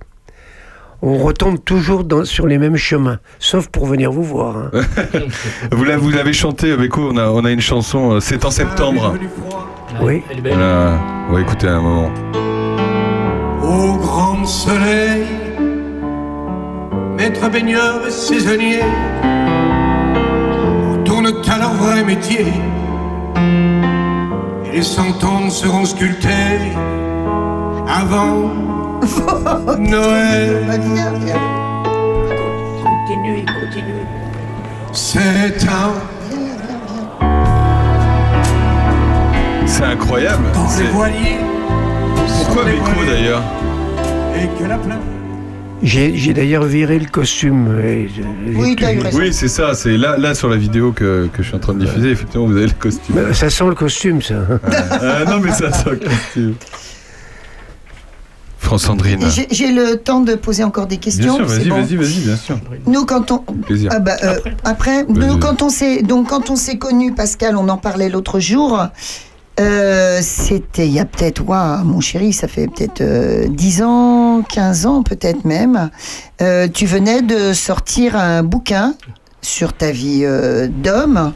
On 1.03 1.19
retombe 1.19 1.63
toujours 1.63 2.03
dans- 2.03 2.25
sur 2.25 2.47
les 2.47 2.57
mêmes 2.57 2.75
chemins, 2.75 3.19
sauf 3.37 3.67
pour 3.67 3.85
venir 3.85 4.11
vous 4.11 4.23
voir. 4.23 4.57
hein. 4.57 4.71
Vous 5.71 5.83
l'avez, 5.83 6.01
vous 6.01 6.33
chanté, 6.33 6.75
Beko, 6.75 7.09
on 7.11 7.17
a, 7.17 7.29
on 7.29 7.45
a 7.45 7.51
une 7.51 7.61
chanson, 7.61 8.13
euh, 8.13 8.19
c'est 8.19 8.43
en 8.45 8.51
septembre. 8.51 9.15
Oui. 10.01 10.23
Voilà. 10.43 10.99
On 11.29 11.33
va 11.33 11.41
écouter 11.41 11.67
un 11.67 11.81
moment. 11.81 12.11
Au 13.63 13.97
grand 13.97 14.45
soleil, 14.45 15.25
maître 17.17 17.49
baigneur 17.49 18.05
et 18.07 18.11
saisonnier, 18.11 18.81
retournent 20.91 21.27
à 21.27 21.57
leur 21.57 21.73
vrai 21.73 22.03
métier. 22.03 22.45
Et 24.65 24.71
les 24.77 24.81
centaines 24.83 25.49
seront 25.49 25.85
sculptés 25.85 26.73
avant 27.87 28.51
Noël. 29.79 30.65
Continue, 32.83 33.45
continue. 33.45 34.05
C'est 34.91 35.63
un 35.67 35.93
C'est 39.67 39.83
incroyable. 39.83 40.43
dans 40.53 40.67
les 40.79 40.87
voiliers. 40.89 41.37
Pourquoi 42.45 42.63
Beko 42.65 43.05
d'ailleurs 43.05 43.43
Et 44.35 44.47
que 44.61 44.67
la 44.67 44.77
plaine. 44.77 44.97
J'ai 45.83 46.33
d'ailleurs 46.33 46.63
viré 46.63 46.97
le 46.97 47.05
costume. 47.05 47.79
et 47.83 48.07
tout- 48.07 49.17
Oui, 49.17 49.31
c'est 49.31 49.47
ça. 49.47 49.75
C'est 49.75 49.95
là, 49.97 50.17
là 50.17 50.33
sur 50.33 50.49
la 50.49 50.57
vidéo 50.57 50.91
que, 50.91 51.29
que 51.31 51.43
je 51.43 51.49
suis 51.49 51.55
en 51.55 51.59
train 51.59 51.73
de 51.73 51.85
diffuser. 51.85 52.09
Effectivement, 52.11 52.47
vous 52.47 52.57
avez 52.57 52.65
le 52.67 52.73
costume. 52.73 53.15
Mais 53.15 53.33
Ça 53.33 53.49
sent 53.49 53.65
le 53.67 53.75
costume, 53.75 54.21
ça. 54.21 54.35
Ah, 54.91 55.25
non, 55.29 55.39
mais 55.39 55.51
ça 55.51 55.71
sent 55.71 55.89
le 55.91 55.97
costume. 55.97 56.55
France-Sandrine. 58.57 59.21
J'ai 59.29 59.47
j'ai 59.51 59.71
le 59.71 59.97
temps 59.97 60.19
de 60.21 60.33
poser 60.35 60.63
encore 60.63 60.87
des 60.87 60.97
Bien 60.97 61.03
questions. 61.03 61.35
sûr, 61.37 61.47
c'est 61.49 61.57
vas-y, 61.59 61.69
bon 61.69 61.75
vas-y, 61.81 61.95
vas-y, 61.95 62.19
bien 62.25 62.35
sûr. 62.35 62.57
Nous, 62.87 63.05
quand 63.05 63.31
on. 63.31 63.37
Plaisir. 63.37 63.91
Ah 63.93 63.99
bah, 63.99 64.17
euh, 64.23 64.39
après, 64.65 65.05
nous, 65.07 65.37
quand 65.37 65.61
on 65.61 65.69
s'est 65.69 66.01
donc 66.01 66.29
quand 66.29 66.49
on 66.49 66.55
s'est 66.57 66.77
connus, 66.77 67.13
Pascal, 67.13 67.55
on 67.55 67.69
en 67.69 67.77
parlait 67.77 68.09
l'autre 68.09 68.39
jour. 68.39 68.81
Euh, 69.59 70.19
C'était 70.21 70.87
il 70.87 70.93
y 70.93 70.99
a 70.99 71.05
peut-être, 71.05 71.43
waouh, 71.47 71.83
mon 71.83 71.99
chéri, 71.99 72.33
ça 72.33 72.47
fait 72.47 72.67
peut-être 72.67 73.01
euh, 73.01 73.47
10 73.49 73.81
ans, 73.83 74.41
15 74.43 74.85
ans 74.85 75.03
peut-être 75.03 75.45
même. 75.45 75.89
Euh, 76.41 76.67
tu 76.67 76.85
venais 76.85 77.21
de 77.21 77.53
sortir 77.53 78.15
un 78.15 78.43
bouquin 78.43 78.93
sur 79.41 79.71
ta 79.73 79.91
vie 79.91 80.21
euh, 80.23 80.67
d'homme 80.67 81.31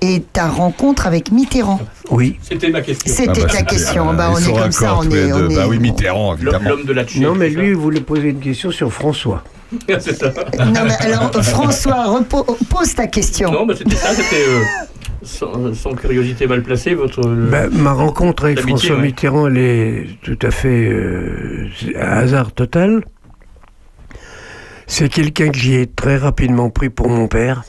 et 0.00 0.20
ta 0.20 0.48
rencontre 0.48 1.06
avec 1.06 1.30
Mitterrand. 1.32 1.80
Oui. 2.10 2.36
C'était 2.42 2.68
ma 2.68 2.82
question. 2.82 3.12
C'était 3.12 3.42
Ah 3.42 3.46
bah, 3.46 3.52
ta 3.52 3.62
question. 3.62 4.10
euh, 4.10 4.12
Bah, 4.12 4.30
on 4.32 4.38
est 4.38 4.52
comme 4.52 4.72
ça, 4.72 4.96
on 4.98 5.04
est, 5.10 5.54
Bah 5.54 5.66
oui, 5.68 5.78
Mitterrand, 5.78 6.34
évidemment. 6.34 6.68
L'homme 6.68 6.84
de 6.84 6.92
la 6.92 7.04
Tchéquie. 7.04 7.20
Non, 7.20 7.34
mais 7.34 7.48
lui, 7.48 7.68
il 7.68 7.76
voulait 7.76 8.00
poser 8.00 8.28
une 8.30 8.40
question 8.40 8.70
sur 8.70 8.92
François. 8.92 9.42
c'est 10.00 10.14
ça. 10.14 10.32
Non, 10.58 10.84
mais 10.84 10.96
alors, 11.00 11.30
François, 11.44 12.20
pose 12.70 12.94
ta 12.94 13.06
question. 13.06 13.50
Non, 13.52 13.66
mais 13.66 13.74
c'était 13.76 13.96
ça, 13.96 14.14
c'était. 14.14 14.44
euh, 14.48 14.60
sans, 15.22 15.72
sans 15.74 15.94
curiosité 15.94 16.46
mal 16.46 16.62
placée, 16.62 16.94
votre. 16.94 17.26
euh, 17.26 17.48
Ben, 17.50 17.70
ma 17.70 17.92
rencontre 17.92 18.44
avec 18.44 18.60
François 18.60 18.96
ouais. 18.96 19.02
Mitterrand, 19.02 19.46
elle 19.48 19.58
est 19.58 20.06
tout 20.22 20.38
à 20.42 20.50
fait 20.50 20.88
euh, 20.88 21.66
c'est 21.80 21.96
un 21.96 22.08
hasard 22.18 22.52
total. 22.52 23.04
C'est 24.86 25.08
quelqu'un 25.08 25.48
que 25.50 25.56
j'ai 25.58 25.86
très 25.86 26.16
rapidement 26.18 26.68
pris 26.70 26.90
pour 26.90 27.08
mon 27.08 27.26
père, 27.26 27.64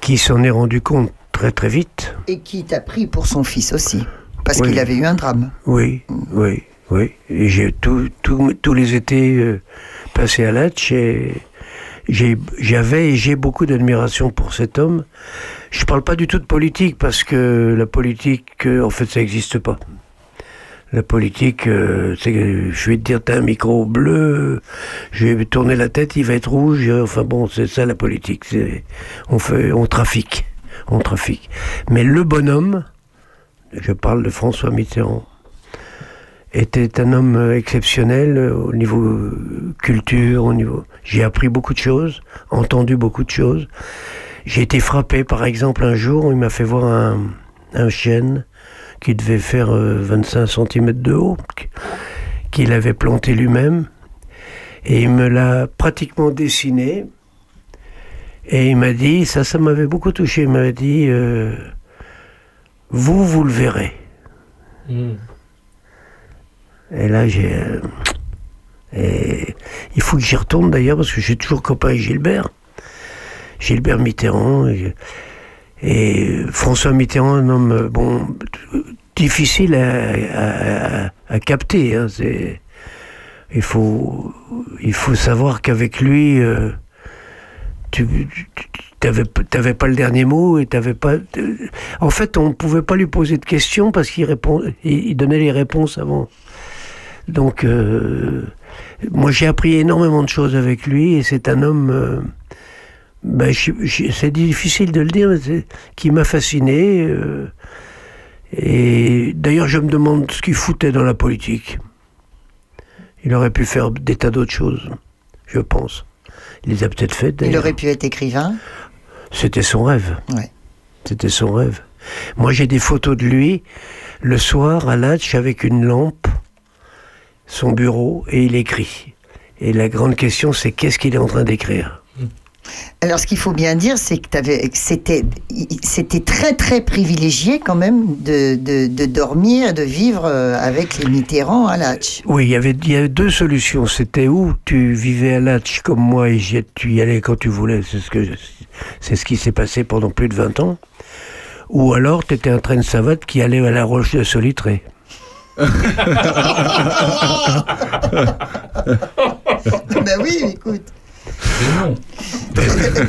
qui 0.00 0.16
s'en 0.18 0.42
est 0.44 0.50
rendu 0.50 0.80
compte 0.80 1.10
très 1.32 1.50
très 1.50 1.68
vite. 1.68 2.14
Et 2.28 2.38
qui 2.40 2.64
t'a 2.64 2.80
pris 2.80 3.06
pour 3.06 3.26
son 3.26 3.42
fils 3.42 3.72
aussi. 3.72 4.04
Parce 4.44 4.58
Oui. 4.60 4.68
qu'il 4.68 4.78
avait 4.78 4.94
eu 4.94 5.04
un 5.04 5.14
drame. 5.14 5.50
Oui, 5.66 6.02
oui, 6.32 6.62
oui. 6.90 7.12
Et 7.28 7.48
j'ai 7.48 7.72
tous 7.72 8.08
les 8.74 8.94
étés 8.94 9.34
euh, 9.36 9.60
passés 10.18 10.44
à 10.46 10.52
j'ai- 12.08 12.38
j'avais 12.58 13.10
et 13.10 13.16
j'ai 13.16 13.36
beaucoup 13.36 13.66
d'admiration 13.66 14.30
pour 14.30 14.52
cet 14.52 14.76
homme. 14.80 15.04
Je 15.70 15.84
parle 15.84 16.02
pas 16.02 16.16
du 16.16 16.26
tout 16.26 16.40
de 16.40 16.44
politique 16.44 16.98
parce 16.98 17.22
que 17.22 17.74
la 17.78 17.86
politique, 17.86 18.66
euh, 18.66 18.82
en 18.82 18.90
fait, 18.90 19.06
ça 19.06 19.20
n'existe 19.20 19.60
pas. 19.60 19.78
La 20.92 21.04
politique, 21.04 21.68
euh, 21.68 22.16
je 22.18 22.90
vais 22.90 22.96
te 22.96 23.02
dire, 23.02 23.22
t'as 23.22 23.36
un 23.36 23.42
micro 23.42 23.84
bleu, 23.84 24.60
je 25.12 25.28
vais 25.28 25.44
tourner 25.44 25.76
la 25.76 25.88
tête, 25.88 26.16
il 26.16 26.24
va 26.24 26.34
être 26.34 26.50
rouge. 26.50 26.88
euh, 26.88 27.04
Enfin 27.04 27.22
bon, 27.22 27.46
c'est 27.46 27.68
ça 27.68 27.86
la 27.86 27.94
politique. 27.94 28.44
On 29.28 29.38
fait, 29.38 29.70
on 29.70 29.86
trafique, 29.86 30.46
on 30.88 30.98
trafique. 30.98 31.48
Mais 31.90 32.02
le 32.02 32.24
bonhomme, 32.24 32.84
je 33.72 33.92
parle 33.92 34.24
de 34.24 34.30
François 34.30 34.70
Mitterrand, 34.70 35.24
était 36.52 37.00
un 37.00 37.12
homme 37.12 37.36
euh, 37.36 37.56
exceptionnel 37.56 38.36
euh, 38.36 38.54
au 38.54 38.72
niveau 38.72 39.02
euh, 39.02 39.74
culture, 39.82 40.44
au 40.44 40.54
niveau. 40.54 40.84
J'ai 41.04 41.22
appris 41.22 41.48
beaucoup 41.48 41.74
de 41.74 41.78
choses, 41.78 42.22
entendu 42.50 42.96
beaucoup 42.96 43.24
de 43.24 43.30
choses. 43.30 43.68
J'ai 44.46 44.62
été 44.62 44.80
frappé, 44.80 45.24
par 45.24 45.44
exemple, 45.44 45.84
un 45.84 45.94
jour, 45.94 46.32
il 46.32 46.36
m'a 46.38 46.48
fait 46.50 46.64
voir 46.64 46.84
un, 46.84 47.18
un 47.74 47.88
chêne 47.88 48.46
qui 49.00 49.14
devait 49.14 49.38
faire 49.38 49.70
euh, 49.70 49.98
25 50.00 50.46
cm 50.46 50.92
de 50.92 51.12
haut, 51.12 51.36
qu'il 52.50 52.72
avait 52.72 52.94
planté 52.94 53.34
lui-même, 53.34 53.86
et 54.84 55.02
il 55.02 55.10
me 55.10 55.28
l'a 55.28 55.66
pratiquement 55.66 56.30
dessiné. 56.30 57.06
Et 58.46 58.70
il 58.70 58.76
m'a 58.76 58.94
dit, 58.94 59.26
ça, 59.26 59.44
ça 59.44 59.58
m'avait 59.58 59.86
beaucoup 59.86 60.10
touché. 60.12 60.42
Il 60.42 60.48
m'a 60.48 60.72
dit, 60.72 61.10
vous, 62.88 63.22
vous 63.22 63.44
le 63.44 63.50
verrez. 63.50 63.92
hmm. 64.88 65.16
Et 66.94 67.08
là, 67.08 67.28
j'ai. 67.28 67.52
euh, 67.52 67.80
et 68.96 69.54
il 69.96 70.02
faut 70.02 70.16
que 70.16 70.22
j'y 70.22 70.36
retourne 70.36 70.70
d'ailleurs 70.70 70.96
parce 70.96 71.12
que 71.12 71.20
j'ai 71.20 71.36
toujours 71.36 71.62
copain 71.62 71.88
avec 71.88 72.00
Gilbert. 72.00 72.48
Gilbert 73.60 73.98
Mitterrand. 73.98 74.68
Et, 75.82 76.42
François 76.50 76.92
Mitterrand, 76.92 77.34
un 77.34 77.48
homme, 77.48 77.72
euh, 77.72 77.88
bon, 77.88 78.26
difficile 79.14 79.74
à, 79.74 81.38
capter. 81.40 81.94
hein, 81.94 82.06
il, 83.54 83.62
faut, 83.62 84.32
il 84.80 84.94
faut 84.94 85.14
savoir 85.14 85.60
qu'avec 85.60 86.00
lui, 86.00 86.40
euh, 86.40 86.70
tu 87.90 88.06
n'avais 89.04 89.74
pas 89.74 89.86
le 89.86 89.94
dernier 89.94 90.24
mot 90.24 90.58
et 90.58 90.66
t'avais 90.66 90.94
pas. 90.94 91.16
En 92.00 92.10
fait, 92.10 92.36
on 92.36 92.48
ne 92.48 92.54
pouvait 92.54 92.82
pas 92.82 92.96
lui 92.96 93.06
poser 93.06 93.36
de 93.36 93.44
questions 93.44 93.92
parce 93.92 94.10
qu'il 94.10 94.24
répond, 94.24 94.62
il 94.82 95.14
donnait 95.14 95.38
les 95.38 95.52
réponses 95.52 95.98
avant. 95.98 96.28
Donc, 97.28 97.64
euh, 97.64 98.42
moi, 99.12 99.30
j'ai 99.30 99.46
appris 99.46 99.74
énormément 99.76 100.22
de 100.22 100.28
choses 100.28 100.56
avec 100.56 100.86
lui 100.86 101.14
et 101.14 101.22
c'est 101.22 101.48
un 101.48 101.62
homme. 101.62 101.90
euh, 101.90 102.20
ben, 103.22 103.52
c'est 103.52 104.30
difficile 104.30 104.92
de 104.92 105.00
le 105.00 105.08
dire, 105.08 105.28
mais 105.28 105.64
qui 105.96 106.10
m'a 106.10 106.24
fasciné. 106.24 107.04
euh, 107.06 107.50
et 108.56 109.32
d'ailleurs, 109.34 109.68
je 109.68 109.78
me 109.78 109.88
demande 109.90 110.30
ce 110.30 110.40
qu'il 110.40 110.54
foutait 110.54 110.92
dans 110.92 111.02
la 111.02 111.14
politique. 111.14 111.78
Il 113.24 113.34
aurait 113.34 113.50
pu 113.50 113.66
faire 113.66 113.90
des 113.90 114.16
tas 114.16 114.30
d'autres 114.30 114.52
choses, 114.52 114.88
je 115.46 115.58
pense. 115.58 116.06
Il 116.64 116.70
les 116.70 116.84
a 116.84 116.88
peut-être 116.88 117.14
faites. 117.14 117.42
Il 117.44 117.56
aurait 117.58 117.74
pu 117.74 117.86
être 117.86 118.04
écrivain? 118.04 118.54
C'était 119.30 119.62
son 119.62 119.84
rêve. 119.84 120.16
Ouais. 120.34 120.50
C'était 121.04 121.28
son 121.28 121.52
rêve. 121.52 121.82
Moi, 122.36 122.52
j'ai 122.52 122.66
des 122.66 122.78
photos 122.78 123.16
de 123.16 123.24
lui 123.24 123.62
le 124.22 124.38
soir 124.38 124.88
à 124.88 124.96
Latch 124.96 125.34
avec 125.34 125.64
une 125.64 125.84
lampe 125.84 126.26
son 127.48 127.72
bureau 127.72 128.24
et 128.30 128.44
il 128.44 128.54
écrit. 128.54 129.14
Et 129.60 129.72
la 129.72 129.88
grande 129.88 130.14
question, 130.14 130.52
c'est 130.52 130.70
qu'est-ce 130.70 130.98
qu'il 131.00 131.14
est 131.14 131.18
en 131.18 131.26
train 131.26 131.42
d'écrire? 131.42 132.02
Alors, 133.00 133.18
ce 133.18 133.26
qu'il 133.26 133.38
faut 133.38 133.52
bien 133.52 133.76
dire, 133.76 133.96
c'est 133.96 134.18
que 134.18 134.28
c'était 134.74 135.24
c'était 135.82 136.20
très, 136.20 136.52
très 136.52 136.82
privilégié 136.82 137.60
quand 137.60 137.74
même 137.74 138.16
de, 138.20 138.56
de, 138.56 138.86
de 138.88 139.06
dormir, 139.06 139.72
de 139.72 139.82
vivre 139.82 140.26
euh, 140.26 140.54
avec 140.58 140.98
les 140.98 141.08
Mitterrand 141.08 141.66
à 141.66 141.78
Latch. 141.78 142.20
Oui, 142.26 142.44
il 142.44 142.50
y 142.50 142.56
avait, 142.56 142.72
il 142.72 142.92
y 142.92 142.96
avait 142.96 143.08
deux 143.08 143.30
solutions. 143.30 143.86
C'était 143.86 144.28
où 144.28 144.52
tu 144.66 144.92
vivais 144.92 145.34
à 145.34 145.40
Latch 145.40 145.80
comme 145.80 146.00
moi 146.00 146.28
et 146.28 146.40
tu 146.74 146.92
y 146.92 147.00
allais 147.00 147.22
quand 147.22 147.38
tu 147.38 147.48
voulais. 147.48 147.80
C'est 147.88 148.00
ce, 148.00 148.10
que, 148.10 148.26
c'est 149.00 149.16
ce 149.16 149.24
qui 149.24 149.36
s'est 149.36 149.52
passé 149.52 149.84
pendant 149.84 150.10
plus 150.10 150.28
de 150.28 150.34
20 150.34 150.60
ans. 150.60 150.76
Ou 151.70 151.94
alors 151.94 152.24
tu 152.24 152.34
étais 152.34 152.50
un 152.50 152.58
train 152.58 152.76
de 152.76 152.82
savate 152.82 153.24
qui 153.24 153.40
allait 153.40 153.66
à 153.66 153.70
la 153.70 153.84
roche 153.84 154.14
de 154.14 154.22
Solitré. 154.24 154.82
ben 160.04 160.20
oui, 160.22 160.54
écoute. 160.54 160.82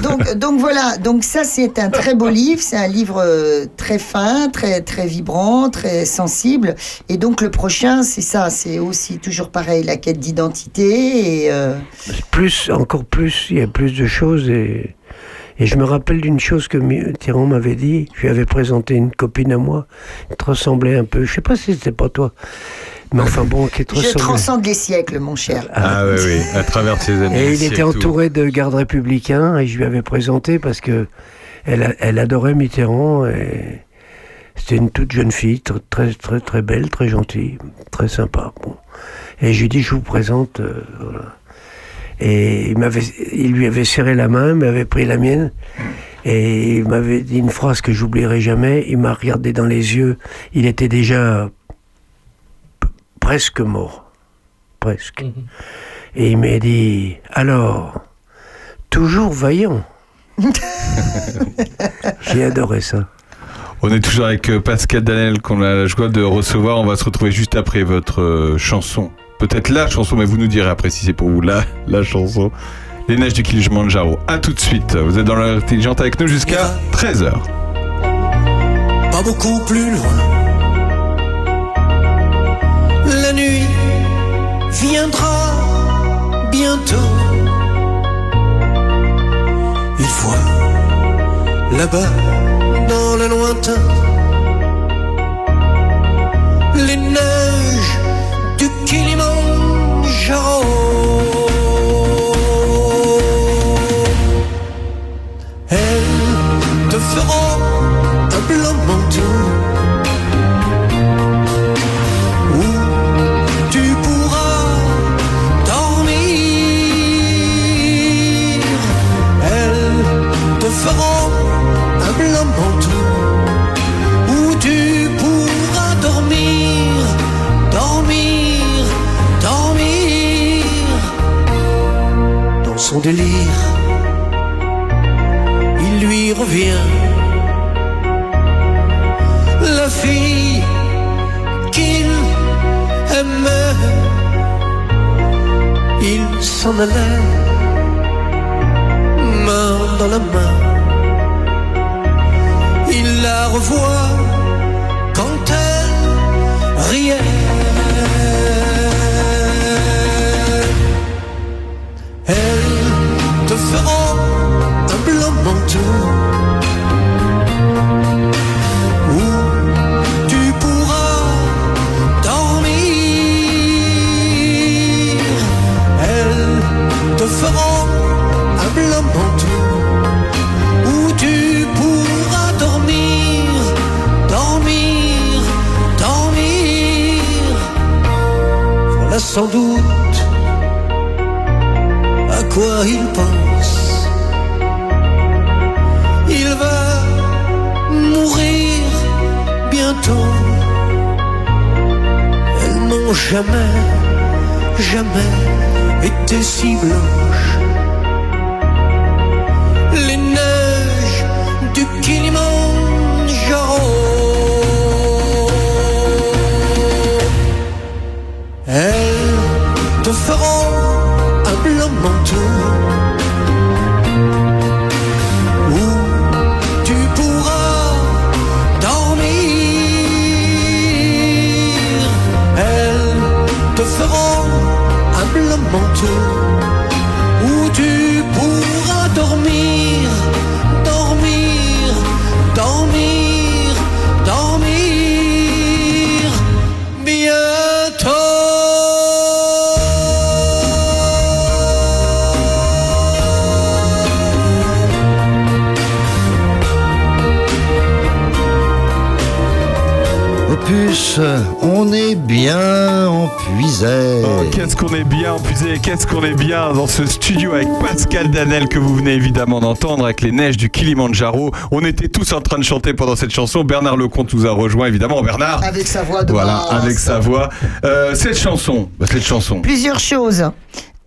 donc, 0.01 0.33
donc 0.35 0.59
voilà, 0.59 0.97
donc 0.97 1.23
ça 1.23 1.43
c'est 1.43 1.79
un 1.79 1.89
très 1.89 2.15
beau 2.15 2.29
livre, 2.29 2.61
c'est 2.61 2.77
un 2.77 2.87
livre 2.87 3.21
euh, 3.23 3.65
très 3.77 3.99
fin, 3.99 4.49
très 4.49 4.81
très 4.81 5.05
vibrant, 5.05 5.69
très 5.69 6.05
sensible. 6.05 6.75
Et 7.07 7.17
donc 7.17 7.41
le 7.41 7.51
prochain, 7.51 8.01
c'est 8.01 8.21
ça, 8.21 8.49
c'est 8.49 8.79
aussi 8.79 9.19
toujours 9.19 9.51
pareil, 9.51 9.83
la 9.83 9.97
quête 9.97 10.19
d'identité 10.19 11.43
et 11.43 11.51
euh, 11.51 11.75
Plus, 12.31 12.71
encore 12.71 13.05
plus, 13.05 13.47
il 13.51 13.57
y 13.57 13.61
a 13.61 13.67
plus 13.67 13.95
de 13.95 14.07
choses. 14.07 14.49
Et, 14.49 14.95
et 15.59 15.65
je 15.65 15.75
me 15.75 15.83
rappelle 15.83 16.21
d'une 16.21 16.39
chose 16.39 16.67
que 16.67 16.77
Thierry 17.13 17.45
m'avait 17.45 17.75
dit. 17.75 18.07
Je 18.15 18.21
lui 18.21 18.29
avais 18.29 18.45
présenté 18.45 18.95
une 18.95 19.11
copine 19.11 19.51
à 19.51 19.57
moi 19.57 19.85
qui 20.29 20.37
te 20.37 20.45
ressemblait 20.45 20.97
un 20.97 21.03
peu. 21.05 21.25
Je 21.25 21.33
sais 21.33 21.41
pas 21.41 21.55
si 21.57 21.73
c'était 21.73 21.91
pas 21.91 22.07
toi. 22.09 22.31
Mais 23.13 23.21
enfin 23.21 23.43
bon, 23.43 23.67
qui 23.67 23.85
te 23.85 23.93
je 23.95 23.99
ressemblait. 23.99 24.19
transcende 24.21 24.65
les 24.65 24.73
siècles, 24.73 25.19
mon 25.19 25.35
cher. 25.35 25.67
Ah 25.73 26.05
oui, 26.05 26.17
oui, 26.23 26.39
à 26.53 26.63
travers 26.63 27.01
ces 27.01 27.21
années. 27.21 27.43
Et 27.49 27.53
il 27.53 27.63
était 27.63 27.81
tout. 27.81 27.89
entouré 27.89 28.29
de 28.29 28.45
gardes 28.45 28.75
républicains 28.75 29.57
et 29.57 29.67
je 29.67 29.77
lui 29.77 29.83
avais 29.85 30.01
présenté 30.03 30.59
parce 30.59 30.79
que 30.79 31.07
elle, 31.65 31.83
a- 31.83 31.93
elle 31.99 32.19
adorait 32.19 32.53
Mitterrand 32.53 33.25
et 33.25 33.81
c'était 34.55 34.75
une 34.77 34.91
toute 34.91 35.11
jeune 35.11 35.31
fille, 35.31 35.61
tr- 35.65 35.79
très 35.89 36.13
très 36.13 36.39
très 36.39 36.61
belle, 36.61 36.89
très 36.89 37.09
gentille, 37.09 37.57
très 37.91 38.07
sympa. 38.07 38.53
Bon. 38.63 38.75
Et 39.41 39.53
je 39.53 39.61
lui 39.61 39.69
dis 39.69 39.81
je 39.81 39.95
vous 39.95 40.01
présente. 40.01 40.59
euh, 40.59 40.83
voilà. 41.01 41.25
Et 42.19 42.69
il, 42.71 42.77
m'avait, 42.77 43.01
il 43.31 43.53
lui 43.53 43.65
avait 43.65 43.85
serré 43.85 44.13
la 44.15 44.27
main, 44.27 44.53
m'avait 44.53 44.85
pris 44.85 45.05
la 45.05 45.17
mienne 45.17 45.51
et 46.25 46.75
il 46.77 46.85
m'avait 46.87 47.21
dit 47.21 47.37
une 47.37 47.49
phrase 47.49 47.79
que 47.79 47.93
j'oublierai 47.93 48.41
jamais. 48.41 48.85
Il 48.89 48.97
m'a 48.97 49.13
regardé 49.13 49.53
dans 49.53 49.65
les 49.65 49.95
yeux. 49.95 50.17
Il 50.53 50.65
était 50.65 50.89
déjà 50.89 51.49
p- 52.81 52.87
presque 53.21 53.61
mort, 53.61 54.11
presque. 54.81 55.23
Et 56.15 56.31
il 56.31 56.37
m'a 56.37 56.59
dit 56.59 57.15
Alors, 57.31 58.01
toujours 58.89 59.31
vaillant? 59.31 59.83
J'ai 62.33 62.43
adoré 62.43 62.81
ça. 62.81 63.07
On 63.81 63.89
est 63.93 64.01
toujours 64.01 64.25
avec 64.25 64.49
euh, 64.49 64.59
Pascal 64.59 65.01
Danel 65.03 65.41
qu'on 65.41 65.61
a 65.61 65.73
la 65.73 65.85
joie 65.87 66.09
de 66.09 66.21
recevoir. 66.21 66.79
On 66.79 66.85
va 66.85 66.97
se 66.97 67.05
retrouver 67.05 67.31
juste 67.31 67.55
après 67.55 67.83
votre 67.83 68.21
euh, 68.21 68.57
chanson. 68.57 69.09
Peut-être 69.39 69.69
la 69.69 69.87
chanson, 69.87 70.17
mais 70.17 70.25
vous 70.25 70.37
nous 70.37 70.47
direz 70.47 70.69
après 70.69 70.89
si 70.89 71.05
c'est 71.05 71.13
pour 71.13 71.29
vous 71.29 71.39
la, 71.39 71.63
la 71.87 72.03
chanson. 72.03 72.51
Les 73.07 73.15
neiges 73.15 73.33
du 73.33 73.41
Kilimanjaro. 73.41 74.19
A 74.27 74.37
tout 74.37 74.53
de 74.53 74.59
suite. 74.59 74.95
Vous 74.95 75.17
êtes 75.17 75.25
dans 75.25 75.35
l'intelligente 75.35 76.01
avec 76.01 76.19
nous 76.19 76.27
jusqu'à 76.27 76.77
13h. 76.91 77.31
pas 79.11 79.23
beaucoup 79.23 79.59
plus 79.65 79.91
loin. 79.91 80.13
La 83.23 83.33
nuit 83.33 83.65
viendra 84.71 86.49
bientôt. 86.51 86.95
Il 89.99 90.05
voit 90.05 91.77
là-bas 91.77 92.28
son 132.99 133.01
délire. 133.01 133.59
Il 135.85 136.07
lui 136.07 136.33
revient 136.33 136.83
la 139.77 139.87
fille 139.89 140.63
qu'il 141.71 142.09
aimait. 143.19 143.75
Il 146.01 146.43
s'en 146.43 146.75
allait, 146.85 147.21
main 149.45 149.75
dans 149.99 150.09
la 150.15 150.19
main. 150.33 150.55
Il 152.99 153.21
la 153.21 153.47
revoit 153.47 154.09
quand 155.17 155.45
elle 155.65 156.89
riait. 156.89 157.39
Sans 189.19 189.45
doute 189.45 190.17
à 192.31 192.43
quoi 192.53 192.83
il 192.87 193.05
pense. 193.13 193.78
Elles 202.61 202.81
n'ont 202.87 203.13
jamais, 203.13 203.75
jamais 204.79 205.33
été 206.03 206.41
si 206.41 206.75
blanches. 206.77 207.57
Les 210.07 210.17
neiges 210.17 211.25
du 211.73 211.85
Kilimanjaro. 212.01 213.81
Elles 218.67 220.03
te 220.03 220.11
feront 220.11 220.67
un 221.45 221.55
blanc 221.63 221.91
manteau 222.03 222.38
où 236.03 237.69
tu 237.73 238.23
pourras 238.33 239.09
dormir. 239.15 239.78
On 261.61 261.93
est 261.93 262.15
bien 262.15 263.07
empuisé. 263.07 264.23
Oh, 264.23 264.43
qu'est-ce 264.51 264.75
qu'on 264.75 264.93
est 264.95 265.03
bien 265.03 265.33
empuisé, 265.33 265.77
qu'est-ce 265.81 266.07
qu'on 266.07 266.23
est 266.23 266.33
bien 266.33 266.73
dans 266.73 266.87
ce 266.87 267.05
studio 267.05 267.53
avec 267.53 267.67
Pascal 267.79 268.31
Danel 268.31 268.67
que 268.67 268.79
vous 268.79 268.95
venez 268.95 269.13
évidemment 269.13 269.59
d'entendre 269.59 270.05
avec 270.05 270.21
les 270.21 270.31
neiges 270.31 270.57
du 270.57 270.71
Kilimandjaro. 270.71 271.51
On 271.69 271.85
était 271.85 272.07
tous 272.07 272.33
en 272.33 272.41
train 272.41 272.57
de 272.57 272.63
chanter 272.63 272.95
pendant 272.95 273.15
cette 273.15 273.29
chanson. 273.29 273.63
Bernard 273.63 273.97
Lecomte 273.97 274.33
nous 274.33 274.47
a 274.47 274.51
rejoint 274.51 274.87
évidemment. 274.87 275.21
Bernard. 275.21 275.63
Avec 275.63 275.87
sa 275.87 276.01
voix 276.01 276.23
de 276.23 276.31
Voilà, 276.31 276.57
avec 276.57 276.97
sa 276.97 277.19
voix. 277.19 277.49
Euh, 277.85 278.15
cette 278.15 278.39
chanson, 278.39 278.89
bah, 278.99 279.05
cette 279.07 279.25
chanson. 279.25 279.61
Plusieurs 279.61 279.99
choses. 279.99 280.43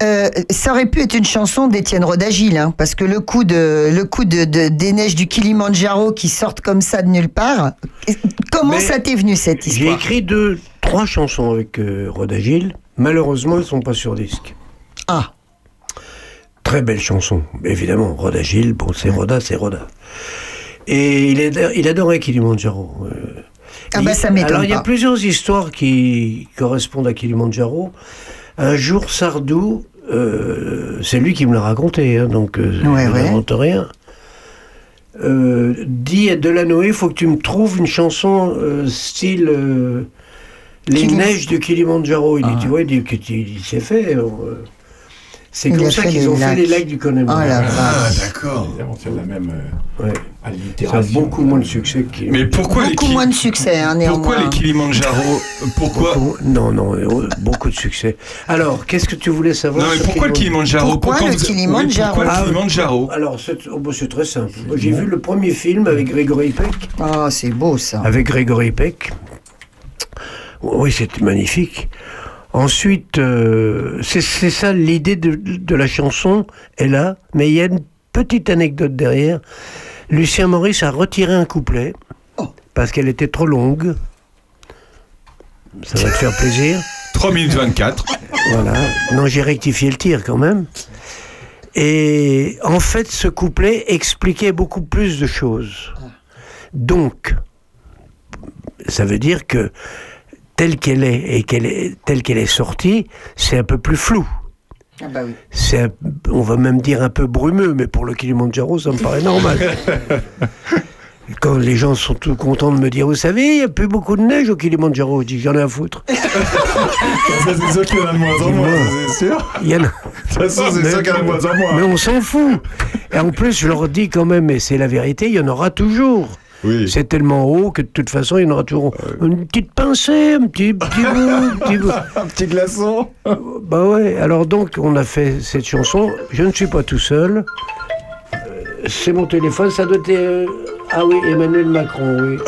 Euh, 0.03 0.29
ça 0.51 0.73
aurait 0.73 0.87
pu 0.87 1.01
être 1.01 1.15
une 1.15 1.25
chanson 1.25 1.69
d'Étienne 1.69 2.05
Rodagil, 2.05 2.57
hein, 2.59 2.75
parce 2.77 2.95
que 2.95 3.05
le 3.05 3.21
coup, 3.21 3.45
de, 3.45 3.89
le 3.95 4.05
coup 4.05 4.25
de, 4.25 4.45
de- 4.45 4.69
des 4.69 4.93
neiges 4.93 5.15
du 5.15 5.27
Kilimandjaro 5.29 6.13
qui 6.13 6.29
sortent 6.29 6.61
comme 6.61 6.81
ça 6.81 7.03
de 7.03 7.09
nulle 7.09 7.29
part, 7.29 7.73
comment 8.51 8.73
Mais 8.73 8.81
ça 8.81 8.99
t'est 8.99 9.15
venu 9.15 9.37
cette 9.37 9.63
J'ai 9.65 9.71
histoire? 9.71 9.95
écrit 9.97 10.23
deux, 10.23 10.59
trois 10.81 11.07
chansons 11.07 11.53
avec 11.53 11.79
euh, 11.79 12.09
Rodagil. 12.11 12.75
Malheureusement, 12.97 13.55
elles 13.55 13.61
ne 13.61 13.67
sont 13.67 13.81
pas 13.81 13.95
sur 13.95 14.15
disque. 14.15 14.55
Ah. 15.09 15.33
Très 16.65 16.83
belle 16.83 17.01
chanson, 17.01 17.43
évidemment. 17.65 18.15
Rodagil, 18.15 18.73
bon, 18.73 18.93
c'est 18.93 19.11
Roda, 19.11 19.41
c'est 19.41 19.57
Roda. 19.57 19.87
Et 20.87 21.31
il, 21.31 21.41
adore- 21.41 21.73
il 21.75 21.87
adorait 21.89 22.19
Kilimandjaro. 22.19 23.07
euh. 23.07 23.43
Ah 23.95 24.01
bah, 24.03 24.15
ça 24.15 24.31
m'étonne 24.31 24.51
Alors, 24.53 24.65
il 24.65 24.71
y 24.71 24.75
a 24.75 24.81
plusieurs 24.81 25.23
histoires 25.25 25.71
qui 25.71 26.49
correspondent 26.57 27.07
à 27.07 27.13
Kilimandjaro. 27.13 27.93
Un 28.59 28.77
jour, 28.77 29.11
Sardou, 29.11 29.85
euh, 30.13 30.99
c'est 31.03 31.19
lui 31.19 31.33
qui 31.35 31.47
me 31.47 31.55
l'a 31.55 31.61
raconté, 31.61 32.19
hein, 32.19 32.27
donc 32.27 32.59
euh, 32.59 32.83
Ouais, 32.85 33.07
je 33.07 33.13
ouais. 33.13 33.23
n'invente 33.25 33.51
rien. 33.53 33.89
Euh, 35.23 35.75
dit 35.87 36.31
à 36.31 36.37
Delanoë, 36.37 36.87
il 36.89 36.93
faut 36.93 37.09
que 37.09 37.15
tu 37.15 37.27
me 37.27 37.37
trouves 37.39 37.79
une 37.79 37.87
chanson 37.87 38.55
euh, 38.57 38.87
style 38.87 39.51
Les 40.89 40.95
Kilim- 41.07 41.17
neiges 41.17 41.47
de 41.47 41.57
Kilimandjaro. 41.59 42.39
Il 42.39 42.47
dit, 42.47 42.57
tu 42.63 42.69
vois, 42.69 42.81
il 42.81 42.87
dit 42.87 43.03
que 43.03 43.17
tu- 43.17 43.35
il 43.41 43.61
s'est 43.61 43.81
fait. 43.81 44.17
C'est 45.53 45.71
comme 45.71 45.91
ça 45.91 46.03
qu'ils 46.05 46.21
les 46.21 46.29
ont 46.29 46.37
fait 46.37 46.55
les 46.57 46.67
lacs 46.67 46.87
du 46.87 46.99
Connemara. 46.99 47.45
Oh 47.45 47.51
Ah, 47.53 47.63
vache. 48.09 48.21
d'accord. 48.21 48.69
C'est 49.01 49.15
la 49.15 49.23
même 49.23 49.51
euh, 49.51 50.03
Ouais. 50.05 50.13
Ça 50.91 50.97
a 50.97 51.03
beaucoup 51.03 51.43
moins 51.43 51.59
de 51.61 51.65
succès 51.65 52.03
que 52.05 52.25
Mais 52.31 52.47
pourquoi 52.47 52.85
les, 52.85 52.91
Beaucoup 52.95 53.07
Ki- 53.07 53.13
moins 53.13 53.27
de 53.27 53.35
succès, 53.35 53.79
hein, 53.79 53.95
néanmoins. 53.95 54.19
pourquoi 54.19 54.43
les 54.43 54.49
Kilimandjaro 54.51 55.41
Pourquoi 55.77 56.15
Beaucoup- 56.15 56.37
Non, 56.43 56.73
non, 56.73 56.95
euh, 56.97 57.29
beaucoup 57.41 57.69
de 57.71 57.75
succès. 57.77 58.17
Alors, 58.49 58.85
qu'est-ce 58.87 59.07
que 59.07 59.15
tu 59.15 59.31
voulais 59.31 59.55
savoir 59.55 59.87
Non, 59.87 59.93
mais 59.97 60.03
pourquoi 60.03 60.27
le 60.29 60.33
Kilimandjaro 60.33 60.97
Pourquoi 60.99 61.19
Pourquoi 61.19 61.31
le 61.31 61.37
oui, 61.37 61.95
Pourquoi 61.97 62.25
le 62.25 62.31
Ah, 62.33 62.41
Kilimandjaro 62.43 63.11
Alors, 63.13 63.39
c'est 63.39 63.59
oh, 63.71 63.79
bah, 63.79 63.93
c'est 63.95 64.09
très 64.09 64.25
simple. 64.25 64.53
J'ai 64.75 64.91
vu 64.91 65.05
le 65.07 65.19
premier 65.21 65.51
film 65.51 65.87
avec 65.87 66.09
Grégory 66.09 66.51
Peck. 66.51 66.89
Oh, 66.99 67.29
c'est 67.31 67.51
beau 67.51 67.77
ça. 67.79 68.01
Avec 68.05 68.27
Grégory 68.27 68.73
Peck. 68.73 69.13
Oui, 70.63 70.91
c'était 70.91 71.23
magnifique. 71.23 71.89
Ensuite, 72.53 73.19
euh, 73.19 74.01
c'est 74.03 74.21
ça 74.21 74.73
l'idée 74.73 75.17
de, 75.17 75.35
de 75.35 75.75
la 75.75 75.87
chanson 75.87 76.47
est 76.77 76.89
là, 76.89 77.17
mais 77.35 77.49
il 77.49 77.55
y 77.55 77.61
a 77.61 77.65
une 77.65 77.81
petite 78.13 78.51
anecdote 78.51 78.95
derrière. 78.95 79.41
Lucien 80.11 80.47
Maurice 80.47 80.83
a 80.83 80.91
retiré 80.91 81.33
un 81.35 81.47
couplet 81.47 81.95
parce 82.75 82.93
qu'elle 82.93 83.09
était 83.09 83.29
trop 83.29 83.47
longue. 83.47 83.95
Ça 85.83 85.99
va 85.99 86.11
te 86.11 86.17
faire 86.17 86.37
plaisir. 86.37 86.81
3 87.15 87.33
minutes 87.33 87.55
24. 87.55 88.05
Voilà. 88.53 88.73
Non, 89.13 89.27
j'ai 89.27 89.43
rectifié 89.43 89.91
le 89.91 89.97
tir 89.97 90.25
quand 90.25 90.39
même. 90.39 90.67
Et 91.75 92.59
en 92.63 92.81
fait, 92.81 93.11
ce 93.11 93.29
couplet 93.29 93.85
expliquait 93.89 94.53
beaucoup 94.53 94.83
plus 94.83 95.21
de 95.21 95.27
choses. 95.27 95.93
Donc, 96.75 97.35
ça 98.89 99.05
veut 99.05 99.19
dire 99.19 99.47
que 99.47 99.71
telle 100.63 100.77
qu'elle 100.77 101.03
est 101.03 101.39
et 101.39 101.43
qu'elle 101.43 101.67
est, 101.67 101.97
telle 102.05 102.23
qu'elle 102.23 102.39
est 102.39 102.47
sortie, 102.47 103.09
c'est 103.35 103.59
un 103.59 103.65
peu 103.65 103.79
plus 103.79 103.97
flou. 103.97 104.25
Ah 105.03 105.07
bah 105.13 105.23
oui. 105.27 105.33
C'est, 105.51 105.91
on 106.31 106.43
va 106.43 106.57
même 106.57 106.81
dire 106.81 107.03
un 107.03 107.09
peu 107.09 107.27
brumeux, 107.27 107.75
mais 107.75 107.89
pour 107.89 108.05
le 108.05 108.15
Kilimanjaro, 108.15 108.79
ça 108.79 108.93
me 108.93 108.97
paraît 108.97 109.23
normal. 109.23 109.59
Quand 111.41 111.59
les 111.59 111.75
gens 111.75 111.97
sont 111.97 112.15
tout 112.15 112.37
contents 112.37 112.71
de 112.71 112.79
me 112.79 112.91
dire, 112.91 113.09
vous 113.09 113.17
savez, 113.17 113.43
il 113.43 113.57
n'y 113.57 113.63
a 113.63 113.69
plus 113.69 113.89
beaucoup 113.89 114.15
de 114.17 114.23
neige 114.23 114.51
au 114.51 114.57
Kilimanjaro, 114.57 115.23
je 115.23 115.27
dis, 115.27 115.41
j'en 115.41 115.55
ai 115.55 115.63
à 115.63 115.67
foutre. 115.67 116.05
Ça, 116.09 116.15
c'est 117.45 117.73
sûr 117.73 117.85
qu'il 117.85 117.99
y 117.99 118.03
en 118.03 118.07
a 118.07 118.13
de 118.13 118.19
moins 118.19 118.41
en 118.41 118.51
moins, 118.53 118.69
c'est 119.09 119.27
sûr. 119.27 119.53
Il 119.63 119.69
y 119.69 119.75
en 119.75 119.83
a. 119.83 119.87
De 119.87 119.89
toute 119.89 120.43
façon, 120.43 120.63
c'est 120.71 120.91
sûr 120.91 121.03
qu'il 121.03 121.09
y 121.09 121.11
en 121.11 121.17
a 121.17 121.21
de 121.23 121.25
moins 121.25 121.45
en 121.45 121.57
moins. 121.57 121.73
Mais 121.75 121.83
on 121.83 121.97
s'en 121.97 122.21
fout. 122.21 122.63
Et 123.13 123.19
en 123.19 123.31
plus, 123.31 123.59
je 123.59 123.67
leur 123.67 123.89
dis 123.89 124.09
quand 124.09 124.27
même, 124.27 124.49
et 124.49 124.61
c'est 124.61 124.79
la 124.79 124.87
vérité, 124.87 125.27
il 125.27 125.35
y 125.35 125.41
en 125.41 125.49
aura 125.49 125.71
toujours. 125.71 126.29
C'est 126.87 127.09
tellement 127.09 127.45
haut 127.45 127.71
que 127.73 127.83
de 127.83 127.89
toute 127.89 128.09
façon, 128.11 128.39
il 128.39 128.45
y 128.45 128.47
en 128.47 128.51
aura 128.53 128.63
toujours 128.65 128.95
une 129.21 129.47
petite 129.47 129.73
pincée, 129.73 130.35
un 130.35 130.47
petit, 130.47 130.73
petit 130.75 131.01
bout, 131.01 131.31
un 131.31 131.57
petit 131.61 131.79
bout. 131.79 131.91
Un 132.17 132.27
petit 132.27 132.47
glaçon. 132.47 133.09
Bah 133.25 133.85
ouais, 133.89 134.17
alors 134.19 134.47
donc, 134.47 134.77
on 134.79 134.95
a 134.97 135.03
fait 135.05 135.41
cette 135.41 135.67
chanson. 135.67 136.11
Je 136.31 136.45
ne 136.45 136.53
suis 136.53 136.69
pas 136.69 136.83
tout 136.85 136.99
seul. 137.01 137.45
Euh, 138.35 138.39
C'est 138.87 139.13
mon 139.13 139.27
téléphone, 139.27 139.71
ça 139.71 139.85
doit 139.87 139.97
être. 139.97 140.09
euh, 140.11 140.47
Ah 140.93 141.05
oui, 141.05 141.17
Emmanuel 141.27 141.67
Macron, 141.67 142.17
oui. 142.21 142.39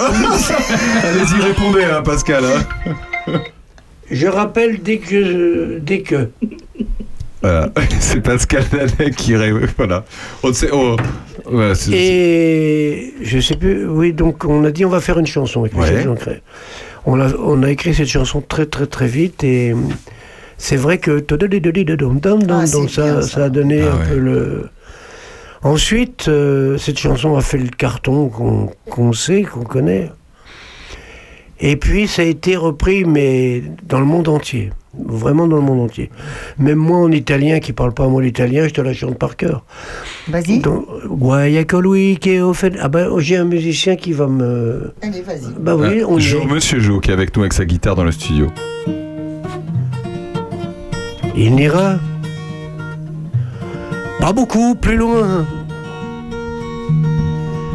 Allez-y, 1.03 1.41
répondez, 1.43 1.85
hein, 1.85 2.03
Pascal. 2.03 2.45
hein. 2.45 3.33
Je 4.11 4.27
rappelle 4.27 4.83
dès 4.83 4.99
que. 4.99 5.25
je- 5.25 5.79
Dès 5.79 6.03
que. 6.03 6.29
Voilà. 7.43 7.71
C'est 7.99 8.21
Pascal 8.21 8.65
Danet 8.71 9.11
qui. 9.13 9.35
Voilà. 9.77 10.05
On 10.43 10.53
sait- 10.53 10.71
Et 11.95 13.15
je 13.23 13.39
sais 13.39 13.57
plus, 13.57 13.87
oui, 13.87 14.13
donc 14.13 14.45
on 14.45 14.65
a 14.65 14.71
dit 14.71 14.85
on 14.85 14.89
va 14.91 15.01
faire 15.01 15.19
une 15.19 15.27
chanson 15.27 15.61
avec 15.61 15.75
Michel 15.75 15.97
Ouais. 15.97 16.03
Jeancret. 16.05 16.43
On 17.07 17.21
a, 17.21 17.29
on 17.37 17.63
a 17.63 17.71
écrit 17.71 17.95
cette 17.95 18.09
chanson 18.09 18.41
très 18.47 18.67
très 18.67 18.87
très 18.87 19.07
vite 19.07 19.45
et 19.45 19.75
c'est 20.57 20.77
vrai 20.77 20.99
que 20.99 21.21
Ah, 22.51 22.67
donc 22.67 22.89
ça, 22.91 23.03
bien, 23.03 23.23
ça. 23.23 23.29
ça 23.29 23.45
a 23.45 23.49
donné 23.51 23.83
Ah 23.83 23.95
un 23.95 23.99
ouais. 23.99 24.09
peu 24.09 24.19
le. 24.19 24.69
Ensuite, 25.63 26.27
euh, 26.29 26.77
cette 26.79 26.99
chanson 26.99 27.37
a 27.37 27.41
fait 27.41 27.59
le 27.59 27.69
carton 27.69 28.29
qu'on 28.29 28.71
qu'on 28.91 29.13
sait, 29.13 29.43
qu'on 29.43 29.65
connaît. 29.65 30.11
Et 31.67 31.77
puis 31.77 32.07
ça 32.07 32.21
a 32.21 32.27
été 32.27 32.57
repris, 32.57 33.05
mais 33.07 33.63
dans 33.89 33.99
le 33.99 34.05
monde 34.05 34.29
entier. 34.29 34.71
Vraiment 35.07 35.47
dans 35.49 35.57
le 35.57 35.63
monde 35.63 35.81
entier. 35.81 36.11
Même 36.59 36.77
moi 36.79 36.99
en 36.99 37.11
italien 37.11 37.59
qui 37.59 37.73
parle 37.73 37.95
pas 37.95 38.05
un 38.05 38.09
mot 38.09 38.21
d'italien, 38.21 38.69
je 38.69 38.75
te 38.75 38.81
la 38.83 38.93
chante 38.93 39.19
par 39.19 39.35
cœur. 39.37 39.65
Vas-y. 40.29 40.59
Donc, 40.61 40.85
Guaya 41.09 41.65
colui 41.65 42.19
che 42.21 42.41
offende- 42.43 42.77
Ah 42.81 42.89
ben, 42.89 43.09
j'ai 43.19 43.37
un 43.39 43.45
musicien 43.47 43.97
qui 43.97 44.13
va 44.13 44.27
me. 44.29 44.93
Allez, 45.03 45.23
vas-y. 45.23 45.53
Bah 45.59 45.75
oui, 45.75 46.01
Ah, 46.03 46.07
on 46.09 46.19
y 46.19 46.21
Jo, 46.21 46.43
est. 46.43 46.47
Monsieur 46.47 46.81
Jo 46.81 47.01
qui 47.01 47.11
est 47.11 47.15
avec 47.15 47.35
nous 47.35 47.43
avec 47.43 47.55
sa 47.55 47.65
guitare 47.65 47.97
dans 47.97 48.05
le 48.05 48.13
studio. 48.13 48.49
Il 51.35 51.55
n'ira 51.57 51.97
pas 54.21 54.33
beaucoup 54.33 54.75
plus 54.77 54.97
loin. 54.97 55.45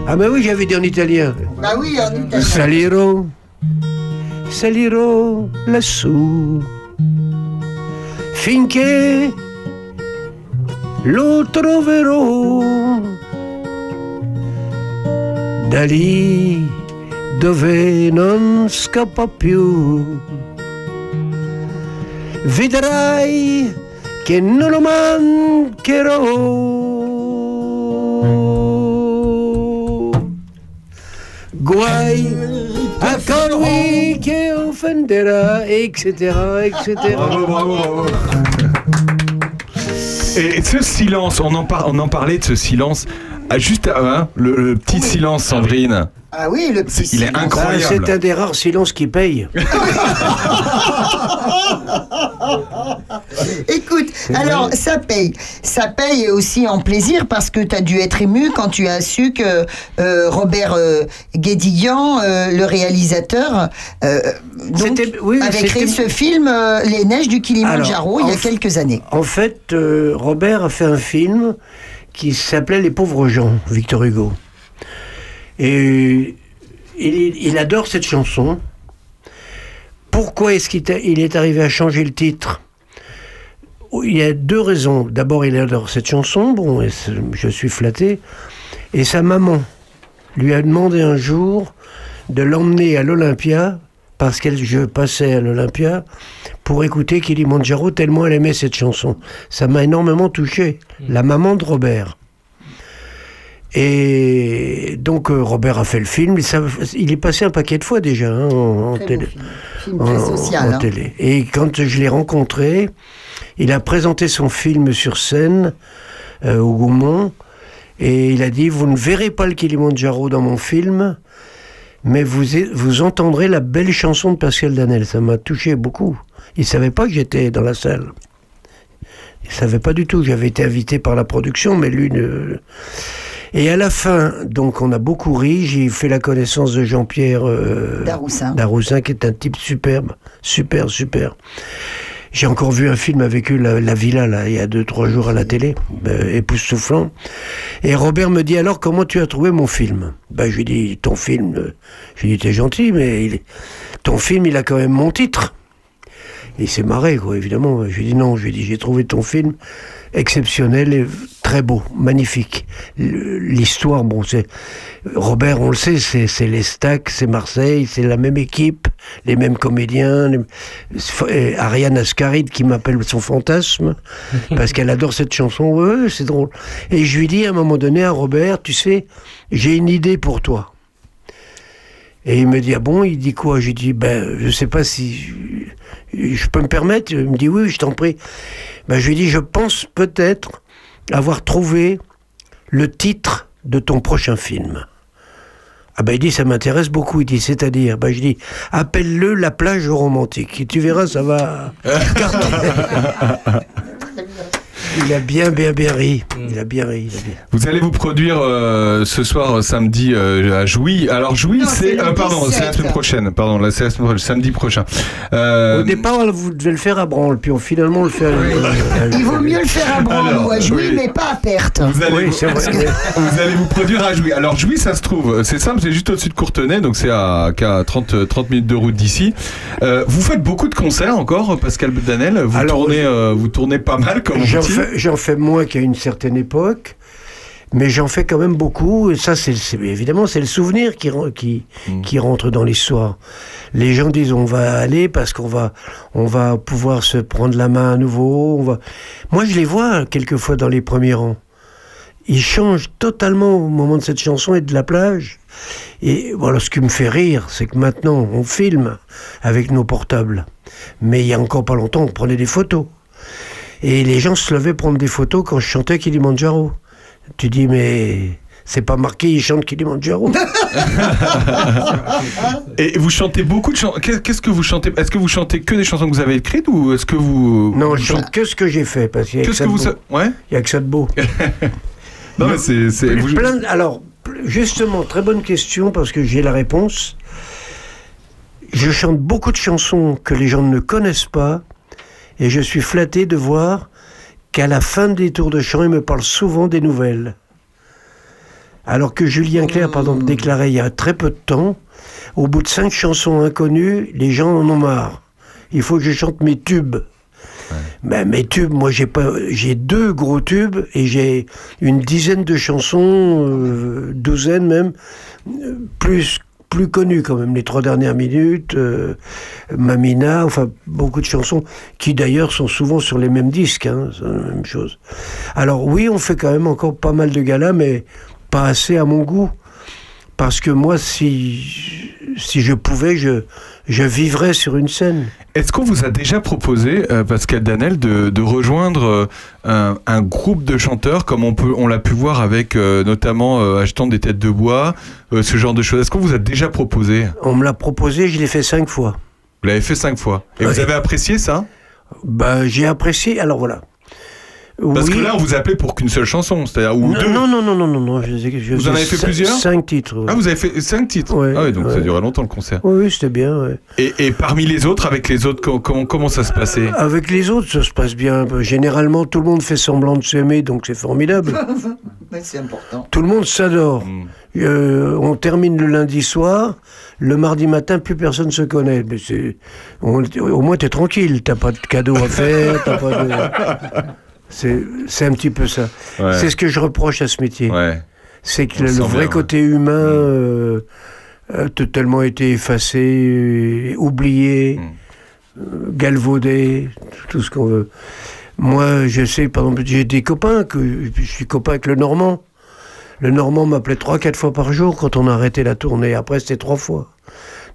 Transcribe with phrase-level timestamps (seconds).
[0.07, 1.35] Ah ben oui, j'avais dit en italien.
[1.61, 2.41] Bah oui, en italien.
[2.45, 3.25] Salirò,
[4.47, 6.61] salirò lassù
[8.33, 9.33] finché
[11.03, 12.59] lo troverò
[15.69, 16.67] da lì
[17.39, 20.19] dove non scappa più.
[22.43, 23.73] Vedrai
[24.23, 26.19] che non lo mancherò.
[31.51, 32.48] Guai
[33.01, 36.05] a colui che offenderà, etc.,
[36.63, 37.13] etc.
[37.15, 38.05] Bravo, bravo, bravo.
[40.37, 43.05] Et, et ce silence, on en, par- on en parlait de ce silence.
[43.49, 46.09] Ah, juste hein, le, le petit silence, Sandrine.
[46.31, 47.43] Ah oui, le petit Il est silence.
[47.43, 47.83] incroyable.
[47.83, 49.47] Ah, c'est un des rares silences qui paye.
[53.67, 55.33] Écoute, alors ça paye.
[55.63, 59.01] Ça paye aussi en plaisir parce que tu as dû être ému quand tu as
[59.01, 59.65] su que
[59.99, 61.03] euh, Robert euh,
[61.35, 63.69] Guédiguian, euh, le réalisateur,
[64.03, 64.19] euh,
[64.69, 68.39] donc, oui, avait créé ce film euh, Les Neiges du Kilimandjaro Alors, il y a
[68.39, 69.01] quelques années.
[69.11, 71.55] En fait, euh, Robert a fait un film
[72.13, 74.31] qui s'appelait Les pauvres gens, Victor Hugo.
[75.59, 76.35] Et
[76.97, 78.59] il, il adore cette chanson.
[80.11, 82.61] Pourquoi est-ce qu'il il est arrivé à changer le titre?
[84.03, 85.07] Il y a deux raisons.
[85.09, 86.89] D'abord, il adore cette chanson, bon, et
[87.33, 88.19] je suis flatté.
[88.93, 89.61] Et sa maman
[90.35, 91.73] lui a demandé un jour
[92.29, 93.79] de l'emmener à l'Olympia,
[94.19, 96.05] parce que je passais à l'Olympia,
[96.63, 99.17] pour écouter Kilimanjaro, tellement elle aimait cette chanson.
[99.49, 100.77] Ça m'a énormément touché.
[101.07, 102.18] La maman de Robert.
[103.75, 106.35] Et donc euh, Robert a fait le film.
[106.37, 106.63] Il, ça-
[106.95, 109.25] il est passé un paquet de fois déjà hein, en, télé.
[109.27, 109.43] film.
[109.83, 110.77] Film En- social, en hein.
[110.79, 111.13] télé.
[111.19, 112.89] Et quand je l'ai rencontré,
[113.57, 115.73] il a présenté son film sur scène
[116.45, 117.31] euh, au Gaumont.
[117.99, 121.17] Et il a dit Vous ne verrez pas le Kilimanjaro dans mon film,
[122.03, 122.43] mais vous,
[122.73, 125.05] vous entendrez la belle chanson de Pascal Danel.
[125.05, 126.19] Ça m'a touché beaucoup.
[126.57, 128.07] Il ne savait pas que j'étais dans la salle.
[129.43, 130.23] Il ne savait pas du tout.
[130.23, 132.57] J'avais été invité par la production, mais lui ne.
[133.53, 135.65] Et à la fin, donc on a beaucoup ri.
[135.65, 138.53] J'ai fait la connaissance de Jean-Pierre euh, Daroussin.
[138.53, 141.35] Daroussin, qui est un type superbe, super, super.
[142.31, 144.85] J'ai encore vu un film avec eux, la, La Villa, là, il y a deux,
[144.85, 145.73] trois jours à la télé,
[146.07, 147.09] euh, époustouflant.
[147.81, 150.13] Et Robert me dit alors comment tu as trouvé mon film?
[150.29, 151.73] Ben je lui dis ton film, euh,
[152.15, 153.39] je lui dis t'es gentil, mais il-
[154.03, 155.55] ton film il a quand même mon titre.
[156.59, 157.87] Il s'est marré, quoi, évidemment.
[157.87, 159.53] Je lui dis non, je lui dis j'ai trouvé ton film
[160.13, 161.05] exceptionnel et
[161.43, 162.65] très beau, magnifique.
[162.97, 164.45] L'histoire, bon, c'est.
[165.15, 168.87] Robert, on le sait, c'est les Stacks, c'est Marseille, c'est la même équipe,
[169.25, 170.29] les mêmes comédiens.
[170.29, 173.95] les- Ariane Ascaride qui m'appelle son fantasme,
[174.55, 175.65] parce qu'elle adore cette chanson.
[175.65, 176.49] Ouais, c'est drôle.
[176.91, 179.07] Et je lui dis à un moment donné à Robert, tu sais,
[179.51, 180.73] j'ai une idée pour toi.
[182.25, 183.59] Et il me dit, ah bon, il dit quoi?
[183.59, 185.33] J'ai dit, ben, je sais pas si je,
[186.13, 187.11] je peux me permettre.
[187.11, 188.17] Il me dit, oui, je t'en prie.
[188.87, 190.61] Ben, je lui dis, je pense peut-être
[191.11, 191.99] avoir trouvé
[192.69, 194.85] le titre de ton prochain film.
[195.95, 197.21] Ah ben, il dit, ça m'intéresse beaucoup.
[197.21, 198.37] Il dit, c'est-à-dire, ben, je dis,
[198.71, 200.61] appelle-le la plage romantique.
[200.61, 201.73] Et tu verras, ça va
[202.15, 202.69] cartonner.
[205.05, 206.23] Il a bien, bien, bien ri.
[206.49, 207.07] Il a bien ri.
[207.11, 211.09] il a bien- Vous allez vous produire euh, ce soir euh, samedi euh, à Jouy.
[211.09, 212.73] Alors Jouy, c'est euh, pardon, c'est la 17.
[212.75, 213.31] semaine prochaine.
[213.31, 214.85] Pardon, là c'est la semaine prochaine, samedi prochain.
[215.33, 218.25] Euh, Au départ, vous devez le faire à Branle, puis on, finalement on le fait
[218.25, 218.31] à...
[219.11, 220.93] Il vaut mieux le faire à Branle ou à Jouy, oui.
[220.95, 221.81] mais pas à perte.
[221.81, 222.85] Vous allez, Oui, vous, c'est vrai.
[223.15, 224.31] vous allez vous produire à Jouy.
[224.33, 227.51] Alors Jouy, ça se trouve, c'est simple, c'est juste au-dessus de Courtenay, donc c'est à,
[227.55, 229.33] qu'à 30, 30 minutes de route d'ici.
[229.81, 232.39] Euh, vous faites beaucoup de concerts encore, Pascal Danel?
[232.45, 234.71] Vous Alors, tournez, euh, vous tournez pas mal, comme on dit.
[234.71, 236.95] fais, j'en fais moins qu'à une certaine époque,
[237.73, 239.11] mais j'en fais quand même beaucoup.
[239.11, 242.01] Et ça, c'est évidemment, c'est le souvenir qui, ren- qui, Mm.
[242.01, 243.17] qui rentre dans l'histoire.
[243.73, 245.73] Les gens disent on va aller parce qu'on va,
[246.15, 248.57] on va pouvoir se prendre la main à nouveau.
[248.59, 248.79] On va...
[249.31, 251.37] Moi, je les vois quelquefois dans les premiers rangs.
[252.27, 255.39] Ils changent totalement au moment de cette chanson et de la plage.
[256.03, 258.97] Et voilà, ce qui me fait rire, c'est que maintenant, on filme
[259.41, 260.45] avec nos portables.
[261.01, 262.85] Mais il y a encore pas longtemps, on prenait des photos.
[263.81, 266.73] Et les gens se levaient prendre des photos quand je chantais Kilimanjaro.
[267.37, 270.31] Tu dis, mais c'est pas marqué, ils chantent Kilimanjaro.
[272.77, 273.99] Et vous chantez beaucoup de chansons.
[273.99, 276.35] Qu'est- Qu'est-ce que vous chantez Est-ce que vous chantez que des chansons que vous avez
[276.35, 279.07] écrites ou est-ce que vous non, je chante que ce que j'ai fait.
[279.07, 279.91] Parce qu'il y a Qu'est-ce ça que de vous beau.
[280.09, 280.31] sa- Ouais.
[280.51, 281.07] Il y a que ça de beau.
[282.39, 282.89] Non, mais c'est.
[282.89, 284.01] c'est- vous- de- alors,
[284.45, 287.17] justement, très bonne question parce que j'ai la réponse.
[288.71, 291.63] Je chante beaucoup de chansons que les gens ne connaissent pas
[292.39, 293.89] et je suis flatté de voir
[294.51, 297.35] qu'à la fin des tours de chant, ils me parlent souvent des nouvelles.
[298.85, 301.77] Alors que Julien Clerc, par exemple, déclarait il y a très peu de temps,
[302.35, 305.21] au bout de cinq chansons inconnues, les gens en ont marre.
[305.71, 306.97] Il faut que je chante mes tubes.
[308.01, 311.45] Ben, mes tubes, moi j'ai pas, j'ai deux gros tubes et j'ai
[311.81, 314.93] une dizaine de chansons, euh, douzaine même,
[315.47, 316.39] euh, plus
[316.69, 317.55] plus connues quand même.
[317.55, 319.15] Les trois dernières minutes, euh,
[319.75, 321.63] Mamina, enfin beaucoup de chansons
[321.97, 324.99] qui d'ailleurs sont souvent sur les mêmes disques, hein, c'est la même chose.
[325.55, 328.05] Alors oui, on fait quand même encore pas mal de galas, mais
[328.51, 329.49] pas assez à mon goût.
[330.37, 333.43] Parce que moi, si, si je pouvais, je,
[333.87, 335.27] je vivrais sur une scène.
[335.59, 339.25] Est-ce qu'on vous a déjà proposé, euh, Pascal Danel, de, de rejoindre euh,
[339.65, 343.59] un, un groupe de chanteurs comme on peut, on l'a pu voir avec euh, notamment
[343.77, 344.95] achetant des têtes de bois,
[345.33, 345.99] ce genre de choses.
[345.99, 347.27] Est-ce qu'on vous a déjà proposé?
[347.43, 349.17] On me l'a proposé, je l'ai fait cinq fois.
[349.61, 350.43] Vous l'avez fait cinq fois.
[350.61, 350.71] Et Ouais.
[350.71, 351.65] vous avez apprécié ça?
[352.23, 353.41] Bah, j'ai apprécié.
[353.41, 353.81] Alors voilà.
[354.93, 355.13] Parce Oui.
[355.15, 357.27] que là, on vous appelait pour qu'une seule chanson, c'est-à-dire ou non, deux.
[357.29, 360.17] non, non, non, non, non, non, je Vous en avez fait plusieurs Cinq titres.
[360.17, 360.25] ouais.
[360.29, 361.35] Ah, vous avez fait cinq titres.
[361.35, 362.01] Ouais, ah oui, donc ça ouais.
[362.01, 362.79] durait longtemps le concert.
[362.83, 363.57] Oui, oui, c'était bien.
[363.61, 363.79] ouais.
[363.97, 366.89] Et, et parmi les autres, avec les autres, co- comment, comment ça se passait?
[366.95, 368.45] Avec les autres, ça se passe bien.
[368.59, 371.53] Généralement, tout le monde fait semblant de s'aimer, donc c'est formidable.
[372.31, 373.07] Mais c'est important.
[373.09, 374.05] tout le monde s'adore.
[374.05, 374.27] Mm.
[374.57, 376.75] euh, on termine le lundi soir,
[377.17, 379.03] le mardi matin, plus personne se connaît.
[379.03, 379.57] Mais c'est,
[380.01, 383.29] on- au moins, tu es tranquille, t'as pas de cadeau à faire, t'as pas de...
[384.49, 385.89] C'est, c'est un petit peu ça.
[386.19, 386.33] Ouais.
[386.33, 387.71] C'est ce que je reproche à ce métier.
[388.41, 389.27] C'est que On le, vrai bien, ouais.
[389.27, 390.81] côté humain euh,
[391.53, 395.61] a totalement été effacé, oublié, Mm.
[395.61, 396.89] euh, galvaudé,
[397.27, 397.89] tout ce qu'on veut.
[398.57, 400.79] Moi, je sais, par exemple, j'ai des copains, que
[401.15, 402.41] je suis copain avec le Normand.
[403.19, 406.13] Le Normand m'appelait trois, quatre fois par jour quand on a arrêté la tournée.
[406.13, 407.09] Après, c'était trois fois,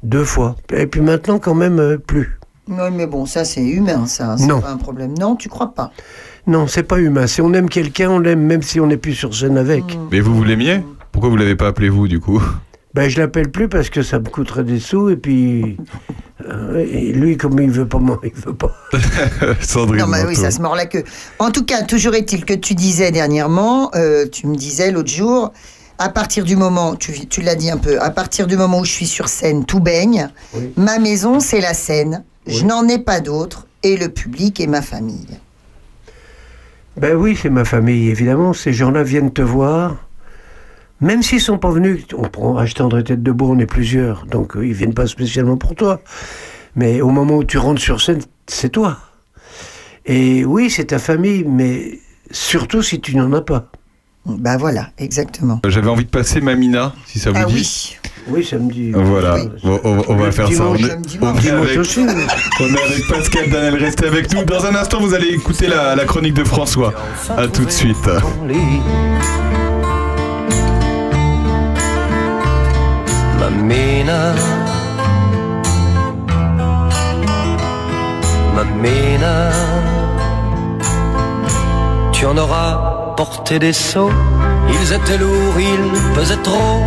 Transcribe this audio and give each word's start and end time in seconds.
deux 0.03 0.25
fois. 0.25 0.57
Et 0.73 0.87
puis 0.87 1.01
maintenant, 1.03 1.39
quand 1.39 1.55
même, 1.55 1.79
euh, 1.79 1.99
plus. 1.99 2.39
Oui, 2.69 2.91
mais 2.93 3.07
bon, 3.07 3.27
ça 3.27 3.45
c'est 3.45 3.63
humain, 3.65 4.07
ça. 4.07 4.37
C'est 4.39 4.47
Non. 4.47 4.61
pas 4.63 4.71
un 4.71 4.79
problème. 4.79 5.13
Non, 5.19 5.37
tu 5.37 5.49
crois 5.51 5.75
pas 5.75 5.93
Non, 6.47 6.67
c'est 6.67 6.83
pas 6.83 6.99
humain. 6.99 7.27
Si 7.27 7.41
on 7.41 7.53
aime 7.55 7.69
quelqu'un, 7.69 8.11
on 8.11 8.19
l'aime 8.19 8.43
même 8.43 8.63
si 8.63 8.81
on 8.81 8.87
n'est 8.87 8.97
plus 8.97 9.15
sur 9.15 9.35
scène 9.35 9.57
avec. 9.57 9.85
Mais 10.11 10.21
vous, 10.21 10.35
vous 10.35 10.45
l'aimiez? 10.45 10.81
Pourquoi 11.11 11.31
vous 11.31 11.37
l'avez 11.37 11.57
pas 11.57 11.69
appelé 11.69 11.89
vous, 11.89 12.09
du 12.09 12.21
coup? 12.21 12.43
Ben, 12.95 13.09
je 13.09 13.19
l'appelle 13.19 13.51
plus 13.51 13.69
parce 13.69 13.91
que 13.91 14.03
ça 14.03 14.21
me 14.21 14.29
coûterait 14.29 14.63
des 14.63 14.79
sous 14.79 15.11
et 15.11 15.17
puis 15.17 15.77
euh, 16.49 16.79
et 16.79 17.13
lui 17.13 17.37
comme 17.37 17.59
il 17.59 17.71
veut 17.71 17.89
pas 17.89 17.99
moi, 17.99 18.21
il 18.23 18.33
veut 18.33 18.55
pas. 18.55 18.73
Sandrine 19.61 20.01
Non, 20.01 20.07
mais 20.07 20.25
oui, 20.25 20.37
ça 20.37 20.53
se 20.53 20.61
mord 20.61 20.77
la 20.77 20.87
queue. 20.87 21.03
En 21.41 21.51
tout 21.51 21.65
cas, 21.65 21.83
toujours 21.83 22.15
est-il 22.15 22.45
que 22.45 22.55
tu 22.55 22.75
disais 22.75 23.11
dernièrement, 23.11 23.91
euh, 23.97 24.27
tu 24.31 24.47
me 24.47 24.55
disais 24.55 24.93
l'autre 24.93 25.11
jour, 25.11 25.53
à 25.99 26.09
partir 26.09 26.45
du 26.45 26.55
moment, 26.55 26.95
tu, 26.95 27.27
tu 27.27 27.41
l'as 27.41 27.57
dit 27.57 27.71
un 27.71 27.79
peu, 27.79 28.01
à 28.01 28.11
partir 28.11 28.47
du 28.47 28.57
moment 28.57 28.79
où 28.79 28.85
je 28.85 28.93
suis 28.93 29.07
sur 29.07 29.29
scène, 29.29 29.65
tout 29.65 29.81
baigne. 29.81 30.29
Ma 30.77 31.01
maison, 31.01 31.41
c'est 31.41 31.61
la 31.61 31.75
scène. 31.75 32.23
Je 32.47 32.65
n'en 32.65 32.87
ai 32.87 32.99
pas 32.99 33.21
d'autre. 33.21 33.67
Et 33.83 33.99
le 33.99 34.09
public 34.09 34.61
et 34.61 34.67
ma 34.67 34.81
famille. 34.81 35.39
Ben 36.97 37.17
oui, 37.17 37.37
c'est 37.41 37.51
ma 37.51 37.65
famille 37.65 38.09
évidemment. 38.09 38.53
Ces 38.53 38.73
gens-là 38.73 39.03
viennent 39.03 39.33
te 39.33 39.43
voir. 39.43 39.97
Même 41.01 41.23
s'ils 41.23 41.41
sont 41.41 41.59
pas 41.59 41.71
venus, 41.71 42.07
on 42.17 42.29
prend 42.29 42.57
acheter 42.57 42.83
André 42.83 43.03
Tête 43.03 43.23
de 43.23 43.33
Bois, 43.33 43.49
on 43.49 43.59
est 43.59 43.67
plusieurs, 43.67 44.27
donc 44.27 44.57
euh, 44.57 44.65
ils 44.65 44.73
viennent 44.73 44.95
pas 44.95 45.09
spécialement 45.09 45.57
pour 45.57 45.75
toi. 45.75 46.01
Mais 46.77 47.01
au 47.01 47.11
moment 47.11 47.37
où 47.39 47.45
tu 47.45 47.59
rentres 47.59 47.81
sur 47.81 48.01
scène, 48.01 48.21
c'est 48.47 48.71
toi. 48.71 48.99
Et 50.07 50.45
oui, 50.45 50.71
c'est 50.71 50.87
ta 50.87 51.01
famille, 51.01 51.45
mais 51.45 51.99
surtout 52.31 52.81
si 52.81 53.01
tu 53.01 53.17
n'en 53.17 53.33
as 53.33 53.43
pas. 53.43 53.71
Ben 54.27 54.57
voilà, 54.57 54.89
exactement. 54.99 55.61
J'avais 55.67 55.89
envie 55.91 56.05
de 56.05 56.11
passer 56.11 56.41
Mamina, 56.41 56.95
si 57.07 57.19
ça 57.19 57.31
vous 57.31 57.37
Ah 57.41 57.45
dit. 57.45 57.55
oui. 57.55 57.97
Oui, 58.27 58.43
ça 58.43 58.57
me 58.57 58.73
dit. 58.73 58.91
Voilà, 58.95 59.37
on, 59.65 60.03
on 60.09 60.17
va 60.17 60.25
Le 60.27 60.31
faire 60.31 60.51
ça. 60.51 60.63
On 60.65 60.71
on 60.71 60.75
est 60.77 60.97
dimanche 61.03 61.47
avec, 61.47 61.79
on 62.59 62.65
est 62.65 62.83
avec 62.83 63.07
Pascal 63.09 63.51
Danel, 63.51 63.75
restez 63.75 64.07
avec 64.07 64.33
nous. 64.33 64.45
Dans 64.45 64.65
un 64.65 64.75
instant, 64.77 64.99
vous 65.01 65.13
allez 65.13 65.29
écouter 65.29 65.67
la, 65.67 65.95
la 65.95 66.05
chronique 66.07 66.33
de 66.35 66.45
François. 66.45 66.95
A 67.37 67.49
tout 67.49 67.67
de 67.67 67.71
suite. 67.71 67.99
Mamina 73.39 74.35
Mamina 78.55 79.51
Tu 82.13 82.27
en 82.27 82.37
auras 82.39 83.04
porté 83.17 83.59
des 83.59 83.73
seaux. 83.73 84.11
Ils 84.69 84.93
étaient 84.93 85.19
lourds, 85.19 85.59
ils 85.59 86.15
pesaient 86.15 86.43
trop. 86.43 86.83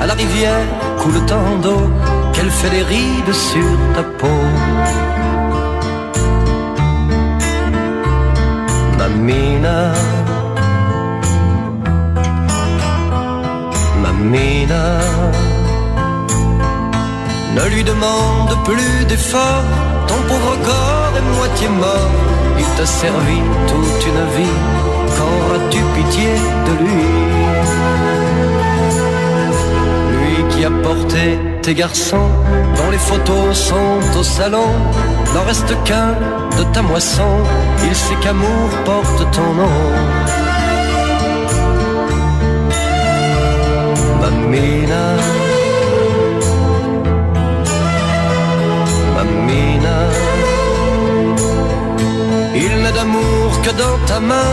À 0.00 0.06
la 0.06 0.14
rivière 0.14 0.66
coule 0.98 1.20
tant 1.26 1.56
d'eau 1.62 1.82
Qu'elle 2.32 2.50
fait 2.50 2.70
des 2.70 2.82
rides 2.82 3.32
sur 3.32 3.70
ta 3.94 4.02
peau. 4.02 4.40
Mamina 8.98 9.92
Mamina 14.02 14.84
Ne 17.56 17.64
lui 17.74 17.82
demande 17.84 18.52
plus 18.64 19.04
d'efforts, 19.06 19.64
ton 20.06 20.20
pauvre 20.28 20.56
corps 20.64 21.12
est 21.18 21.36
moitié 21.36 21.68
mort. 21.68 22.12
Il 22.58 22.64
t'a 22.76 22.86
servi 22.86 23.38
toute 23.68 24.06
une 24.10 24.24
vie, 24.36 24.58
qu'auras-tu 25.20 25.80
pitié 25.94 26.30
de 26.66 26.72
lui? 26.82 27.02
Lui 30.18 30.36
qui 30.50 30.64
a 30.64 30.70
porté 30.70 31.38
tes 31.62 31.74
garçons, 31.74 32.30
dont 32.76 32.90
les 32.90 32.98
photos 33.10 33.56
sont 33.56 34.18
au 34.18 34.22
salon, 34.22 34.70
n'en 35.34 35.44
reste 35.46 35.74
qu'un 35.84 36.14
de 36.58 36.64
ta 36.72 36.82
moisson, 36.82 37.32
il 37.88 37.94
sait 37.94 38.18
qu'amour 38.22 38.68
porte 38.84 39.30
ton 39.32 39.52
nom. 39.54 39.78
Que 53.62 53.70
dans 53.70 53.98
ta 54.06 54.20
main 54.20 54.52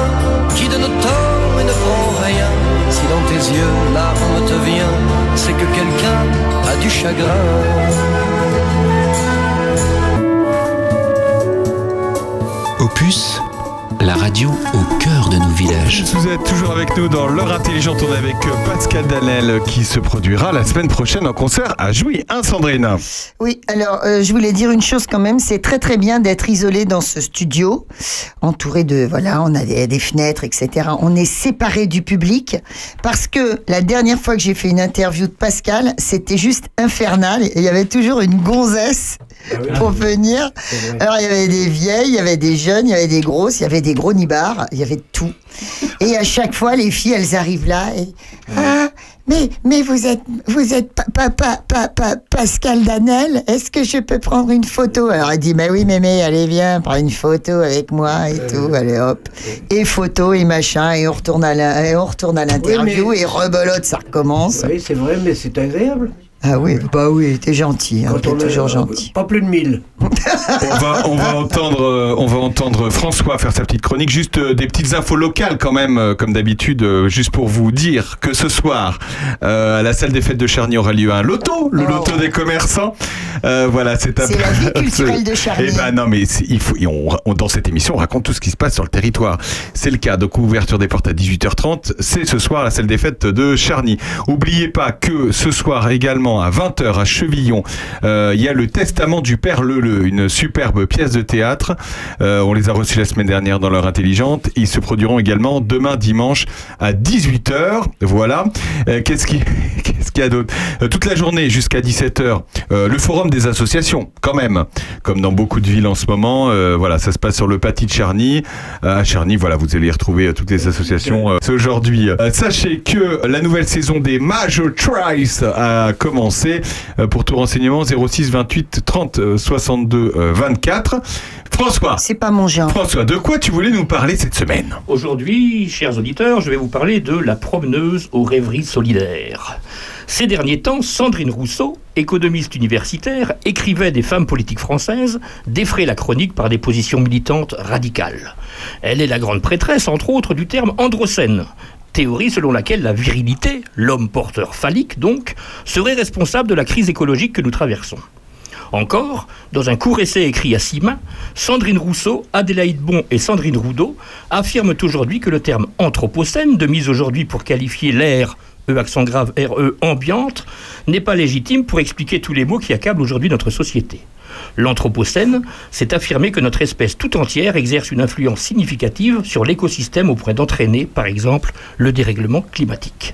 Qui 0.55 0.67
donne 0.67 0.81
temps 0.81 1.59
et 1.59 1.63
ne 1.63 1.71
prend 1.83 2.25
rien. 2.25 2.51
Si 2.89 3.01
dans 3.13 3.23
tes 3.29 3.41
yeux 3.55 3.73
l'arme 3.93 4.45
te 4.47 4.53
vient 4.69 4.97
C'est 5.35 5.53
que 5.53 5.67
quelqu'un 5.77 6.21
a 6.71 6.75
du 6.81 6.89
chagrin. 6.89 7.43
Opus, 12.79 13.41
la 14.01 14.15
radio 14.15 14.49
au 14.73 14.97
cœur 14.99 15.29
de 15.29 15.37
nos 15.37 15.49
villages. 15.49 16.03
Vous 16.13 16.27
êtes 16.27 16.43
toujours 16.43 16.71
avec 16.71 16.95
nous 16.97 17.07
dans 17.07 17.27
L'heure 17.27 17.51
intelligente. 17.51 17.97
On 18.07 18.13
est 18.13 18.17
avec 18.17 18.35
euh, 18.45 18.65
Pascal 18.65 19.05
Danel 19.07 19.61
qui 19.65 19.83
se 19.83 19.99
produira 19.99 20.51
la 20.51 20.63
semaine 20.63 20.87
prochaine 20.87 21.25
en 21.27 21.33
concert 21.33 21.75
à 21.77 21.91
Jouy, 21.91 22.23
hein, 22.29 22.41
Sandrine? 22.43 22.87
Oui, 23.39 23.61
alors 23.67 24.01
euh, 24.05 24.21
je 24.23 24.31
voulais 24.33 24.53
dire 24.53 24.71
une 24.71 24.81
chose 24.81 25.05
quand 25.07 25.19
même, 25.19 25.39
c'est 25.39 25.59
très 25.59 25.79
très 25.79 25.97
bien 25.97 26.19
d'être 26.19 26.49
isolé 26.49 26.85
dans 26.85 27.01
ce 27.01 27.21
studio, 27.21 27.87
entouré 28.41 28.83
de, 28.83 29.07
voilà, 29.09 29.41
on 29.41 29.55
a 29.55 29.65
des, 29.65 29.87
des 29.87 29.99
fenêtres, 29.99 30.43
etc. 30.43 30.89
On 30.99 31.15
est 31.15 31.25
séparé 31.25 31.87
du 31.87 32.01
public, 32.01 32.57
parce 33.03 33.27
que 33.27 33.61
la 33.67 33.81
dernière 33.81 34.19
fois 34.19 34.35
que 34.35 34.41
j'ai 34.41 34.53
fait 34.53 34.69
une 34.69 34.79
interview 34.79 35.27
de 35.27 35.31
Pascal, 35.31 35.93
c'était 35.97 36.37
juste 36.37 36.65
infernal, 36.77 37.43
et 37.43 37.53
il 37.55 37.63
y 37.63 37.69
avait 37.69 37.85
toujours 37.85 38.21
une 38.21 38.37
gonzesse 38.41 39.17
pour 39.77 39.91
venir. 39.91 40.51
Alors 40.99 41.15
il 41.19 41.23
y 41.23 41.25
avait 41.25 41.47
des 41.47 41.67
vieilles, 41.67 42.09
il 42.09 42.15
y 42.15 42.19
avait 42.19 42.37
des 42.37 42.55
jeunes, 42.57 42.87
il 42.87 42.91
y 42.91 42.93
avait 42.93 43.07
des 43.07 43.21
grosses, 43.21 43.59
il 43.59 43.63
y 43.63 43.65
avait 43.65 43.81
des 43.81 43.86
gros 43.93 44.13
nibards, 44.13 44.65
il 44.71 44.79
y 44.79 44.83
avait 44.83 45.01
tout. 45.11 45.31
Et 46.01 46.15
à 46.17 46.23
chaque 46.23 46.53
fois, 46.53 46.75
les 46.75 46.91
filles, 46.91 47.13
elles 47.13 47.35
arrivent 47.35 47.67
là 47.67 47.85
et 47.95 48.07
ah, 48.55 48.89
mais 49.27 49.49
mais 49.65 49.81
vous 49.81 50.05
êtes 50.07 50.21
vous 50.47 50.73
êtes 50.73 50.93
pa- 50.93 51.03
pa- 51.13 51.29
pa- 51.29 51.61
pa- 51.67 51.87
pa- 51.89 52.15
Pascal 52.29 52.83
Danel. 52.85 53.43
Est-ce 53.47 53.69
que 53.71 53.83
je 53.83 53.97
peux 53.97 54.19
prendre 54.19 54.51
une 54.51 54.63
photo? 54.63 55.09
Alors 55.09 55.31
elle 55.31 55.39
dit 55.39 55.53
mais 55.53 55.69
oui 55.69 55.83
mémé, 55.83 56.21
allez 56.23 56.47
viens, 56.47 56.79
prends 56.79 56.95
une 56.95 57.09
photo 57.09 57.51
avec 57.53 57.91
moi 57.91 58.29
et 58.29 58.37
tout. 58.47 58.73
Allez 58.73 58.97
hop 58.99 59.27
et 59.69 59.83
photo 59.83 60.33
et 60.33 60.45
machin 60.45 60.93
et 60.93 61.07
on 61.07 61.13
retourne 61.13 61.43
à 61.43 61.53
la- 61.53 61.89
et 61.89 61.95
on 61.95 62.05
retourne 62.05 62.37
à 62.37 62.45
l'interview 62.45 63.09
mais- 63.09 63.19
et 63.19 63.25
rebelote, 63.25 63.83
ça 63.83 63.97
recommence. 63.97 64.63
Oui, 64.69 64.81
c'est 64.85 64.93
vrai, 64.93 65.17
mais 65.23 65.35
c'est 65.35 65.57
agréable. 65.57 66.11
Ah 66.43 66.59
oui, 66.59 66.75
bah 66.93 67.09
oui, 67.09 67.39
t'es 67.39 67.53
gentil, 67.53 68.05
hein, 68.05 68.13
a- 68.15 68.19
toujours 68.19 68.67
gentil. 68.67 69.11
Pas 69.11 69.23
plus 69.23 69.41
de 69.41 69.47
1000. 69.47 69.81
on 69.99 70.75
va, 70.77 71.07
on 71.07 71.15
va 71.15 71.35
entendre, 71.35 71.81
euh, 71.83 72.15
on 72.17 72.27
va 72.27 72.37
entendre 72.37 72.89
François 72.91 73.37
faire 73.39 73.51
sa 73.51 73.63
petite 73.63 73.81
chronique. 73.81 74.09
Juste 74.09 74.37
euh, 74.37 74.53
des 74.53 74.67
petites 74.67 74.93
infos 74.93 75.15
locales 75.15 75.57
quand 75.57 75.71
même, 75.71 75.97
euh, 75.97 76.13
comme 76.13 76.33
d'habitude, 76.33 76.83
euh, 76.83 77.09
juste 77.09 77.31
pour 77.31 77.47
vous 77.47 77.71
dire 77.71 78.19
que 78.21 78.33
ce 78.33 78.49
soir, 78.49 78.99
euh, 79.43 79.79
à 79.79 79.83
la 79.83 79.93
salle 79.93 80.11
des 80.11 80.21
fêtes 80.21 80.37
de 80.37 80.45
Charny 80.47 80.77
aura 80.77 80.93
lieu 80.93 81.11
un 81.11 81.23
loto, 81.23 81.69
le 81.71 81.83
loto 81.85 82.15
des 82.17 82.29
commerçants. 82.29 82.95
Euh, 83.43 83.67
voilà, 83.69 83.97
c'est 83.97 84.17
C'est 84.19 84.37
la 84.39 84.51
vie 84.51 84.71
culturelle 84.75 85.23
de 85.23 85.33
Charny. 85.35 85.65
Eh 85.69 85.75
ben 85.75 85.91
non, 85.91 86.05
mais 86.07 86.21
il 86.21 86.59
faut, 86.59 86.75
et 86.77 86.85
on, 86.87 87.09
on- 87.25 87.33
dans 87.33 87.47
cette 87.49 87.67
émission, 87.67 87.95
on 87.95 87.97
raconte 87.97 88.23
tout 88.23 88.33
ce 88.33 88.39
qui 88.41 88.51
se 88.51 88.57
passe 88.57 88.75
sur 88.75 88.83
le 88.83 88.89
territoire. 88.89 89.37
C'est 89.73 89.89
le 89.91 89.97
cas. 89.97 90.17
Donc 90.17 90.37
ouverture 90.37 90.77
des 90.77 90.87
portes 90.87 91.07
à 91.07 91.13
18h30. 91.13 91.93
C'est 91.99 92.25
ce 92.25 92.37
soir 92.39 92.61
à 92.61 92.65
la 92.65 92.71
salle 92.71 92.87
des 92.87 92.97
fêtes 92.99 93.25
de 93.25 93.55
Charny. 93.55 93.97
Oubliez 94.27 94.67
pas 94.69 94.91
que 94.91 95.31
ce 95.31 95.49
soir 95.51 95.89
également 95.89 96.26
à 96.27 96.49
20h 96.49 96.99
à 96.99 97.05
Chevillon, 97.05 97.63
euh, 98.03 98.33
il 98.35 98.41
y 98.41 98.49
a 98.49 98.53
le 98.53 98.67
Testament 98.67 99.21
du 99.21 99.37
Père 99.37 99.63
Leleu, 99.63 100.05
une 100.05 100.27
superbe 100.27 100.85
pièce 100.85 101.11
de 101.11 101.21
théâtre. 101.21 101.75
Euh, 102.21 102.41
on 102.41 102.53
les 102.53 102.69
a 102.69 102.73
reçus 102.73 102.99
la 102.99 103.05
semaine 103.05 103.27
dernière 103.27 103.59
dans 103.59 103.69
l'heure 103.69 103.87
intelligente. 103.87 104.49
Ils 104.55 104.67
se 104.67 104.79
produiront 104.79 105.19
également 105.19 105.61
demain 105.61 105.95
dimanche 105.95 106.45
à 106.79 106.91
18h. 106.91 107.85
Voilà. 108.01 108.45
Euh, 108.89 109.01
Qu'est-ce 109.01 109.25
qui 109.25 109.39
Qu'est-ce 109.83 110.11
qu'il 110.11 110.23
y 110.23 110.25
a 110.25 110.29
d'autre? 110.29 110.53
Toute 110.91 111.05
la 111.05 111.15
journée 111.15 111.49
jusqu'à 111.49 111.79
17h, 111.79 112.41
le 112.71 112.97
forum 112.97 113.29
des 113.29 113.47
associations, 113.47 114.11
quand 114.21 114.33
même. 114.33 114.65
Comme 115.03 115.21
dans 115.21 115.31
beaucoup 115.31 115.61
de 115.61 115.67
villes 115.67 115.87
en 115.87 115.95
ce 115.95 116.05
moment. 116.07 116.51
voilà, 116.77 116.99
ça 116.99 117.11
se 117.11 117.19
passe 117.19 117.35
sur 117.35 117.47
le 117.47 117.57
Paty 117.57 117.85
de 117.85 117.91
Charny. 117.91 118.43
À 118.81 119.03
Charny, 119.03 119.37
voilà, 119.37 119.55
vous 119.55 119.75
allez 119.75 119.87
y 119.87 119.91
retrouver 119.91 120.33
toutes 120.33 120.51
les 120.51 120.67
associations 120.67 121.37
aujourd'hui. 121.49 122.09
Sachez 122.33 122.79
que 122.79 123.25
la 123.25 123.41
nouvelle 123.41 123.67
saison 123.67 123.99
des 123.99 124.19
Major 124.19 124.67
Trice 124.75 125.43
a 125.43 125.93
commencé. 125.97 126.16
Euh, 126.17 127.07
pour 127.07 127.25
tout 127.25 127.35
renseignement, 127.35 127.83
06 127.83 128.31
28 128.31 128.81
30 128.85 129.19
euh, 129.19 129.37
62 129.37 130.13
euh, 130.15 130.33
24. 130.33 131.01
François. 131.51 131.97
C'est 131.97 132.15
pas 132.15 132.31
mon 132.31 132.47
genre. 132.47 132.69
François, 132.69 133.03
de 133.03 133.15
quoi 133.15 133.39
tu 133.39 133.51
voulais 133.51 133.69
nous 133.69 133.85
parler 133.85 134.15
cette 134.15 134.33
semaine? 134.33 134.75
Aujourd'hui, 134.87 135.69
chers 135.69 135.97
auditeurs, 135.97 136.41
je 136.41 136.49
vais 136.49 136.55
vous 136.55 136.67
parler 136.67 136.99
de 136.99 137.15
la 137.15 137.35
promeneuse 137.35 138.09
aux 138.11 138.23
rêveries 138.23 138.63
solidaires. 138.63 139.59
Ces 140.07 140.25
derniers 140.25 140.61
temps, 140.61 140.81
Sandrine 140.81 141.29
Rousseau, 141.29 141.77
économiste 141.95 142.55
universitaire, 142.55 143.33
écrivait 143.43 143.91
des 143.91 144.01
femmes 144.01 144.25
politiques 144.25 144.59
françaises, 144.59 145.19
défrait 145.47 145.85
la 145.85 145.95
chronique 145.95 146.33
par 146.33 146.47
des 146.47 146.57
positions 146.57 147.01
militantes 147.01 147.55
radicales. 147.57 148.35
Elle 148.81 149.01
est 149.01 149.07
la 149.07 149.19
grande 149.19 149.41
prêtresse, 149.41 149.87
entre 149.87 150.09
autres, 150.09 150.33
du 150.33 150.47
terme 150.47 150.73
androcène, 150.77 151.45
théorie 151.97 152.29
selon 152.29 152.51
laquelle 152.51 152.83
la 152.83 152.93
virilité, 152.93 153.63
l'homme 153.75 154.07
porteur 154.07 154.53
phallique 154.53 154.99
donc, 154.99 155.33
serait 155.65 155.95
responsable 155.95 156.47
de 156.47 156.53
la 156.53 156.63
crise 156.63 156.89
écologique 156.89 157.33
que 157.33 157.41
nous 157.41 157.49
traversons. 157.49 157.97
Encore, 158.71 159.27
dans 159.51 159.71
un 159.71 159.77
court 159.77 159.99
essai 159.99 160.25
écrit 160.25 160.53
à 160.53 160.59
six 160.59 160.79
mains, 160.79 160.99
Sandrine 161.33 161.79
Rousseau, 161.79 162.23
Adélaïde 162.33 162.79
Bon 162.79 163.03
et 163.09 163.17
Sandrine 163.17 163.57
Roudot 163.57 163.97
affirment 164.29 164.75
aujourd'hui 164.83 165.19
que 165.19 165.31
le 165.31 165.39
terme 165.39 165.65
anthropocène, 165.79 166.55
de 166.55 166.67
mise 166.67 166.87
aujourd'hui 166.87 167.25
pour 167.25 167.43
qualifier 167.43 167.91
l'ère, 167.91 168.37
E 168.69 168.77
accent 168.77 169.03
grave, 169.03 169.33
RE, 169.35 169.75
ambiante, 169.81 170.45
n'est 170.85 171.01
pas 171.01 171.15
légitime 171.15 171.65
pour 171.65 171.79
expliquer 171.79 172.21
tous 172.21 172.33
les 172.33 172.45
mots 172.45 172.59
qui 172.59 172.73
accablent 172.73 173.01
aujourd'hui 173.01 173.29
notre 173.29 173.49
société. 173.49 174.01
L'Anthropocène, 174.57 175.43
c'est 175.69 175.93
affirmer 175.93 176.31
que 176.31 176.39
notre 176.39 176.63
espèce 176.63 176.97
tout 176.97 177.15
entière 177.15 177.55
exerce 177.55 177.91
une 177.91 178.01
influence 178.01 178.41
significative 178.41 179.21
sur 179.23 179.45
l'écosystème 179.45 180.09
au 180.09 180.15
point 180.15 180.33
d'entraîner, 180.33 180.85
par 180.85 181.05
exemple, 181.05 181.53
le 181.77 181.91
dérèglement 181.91 182.41
climatique. 182.41 183.13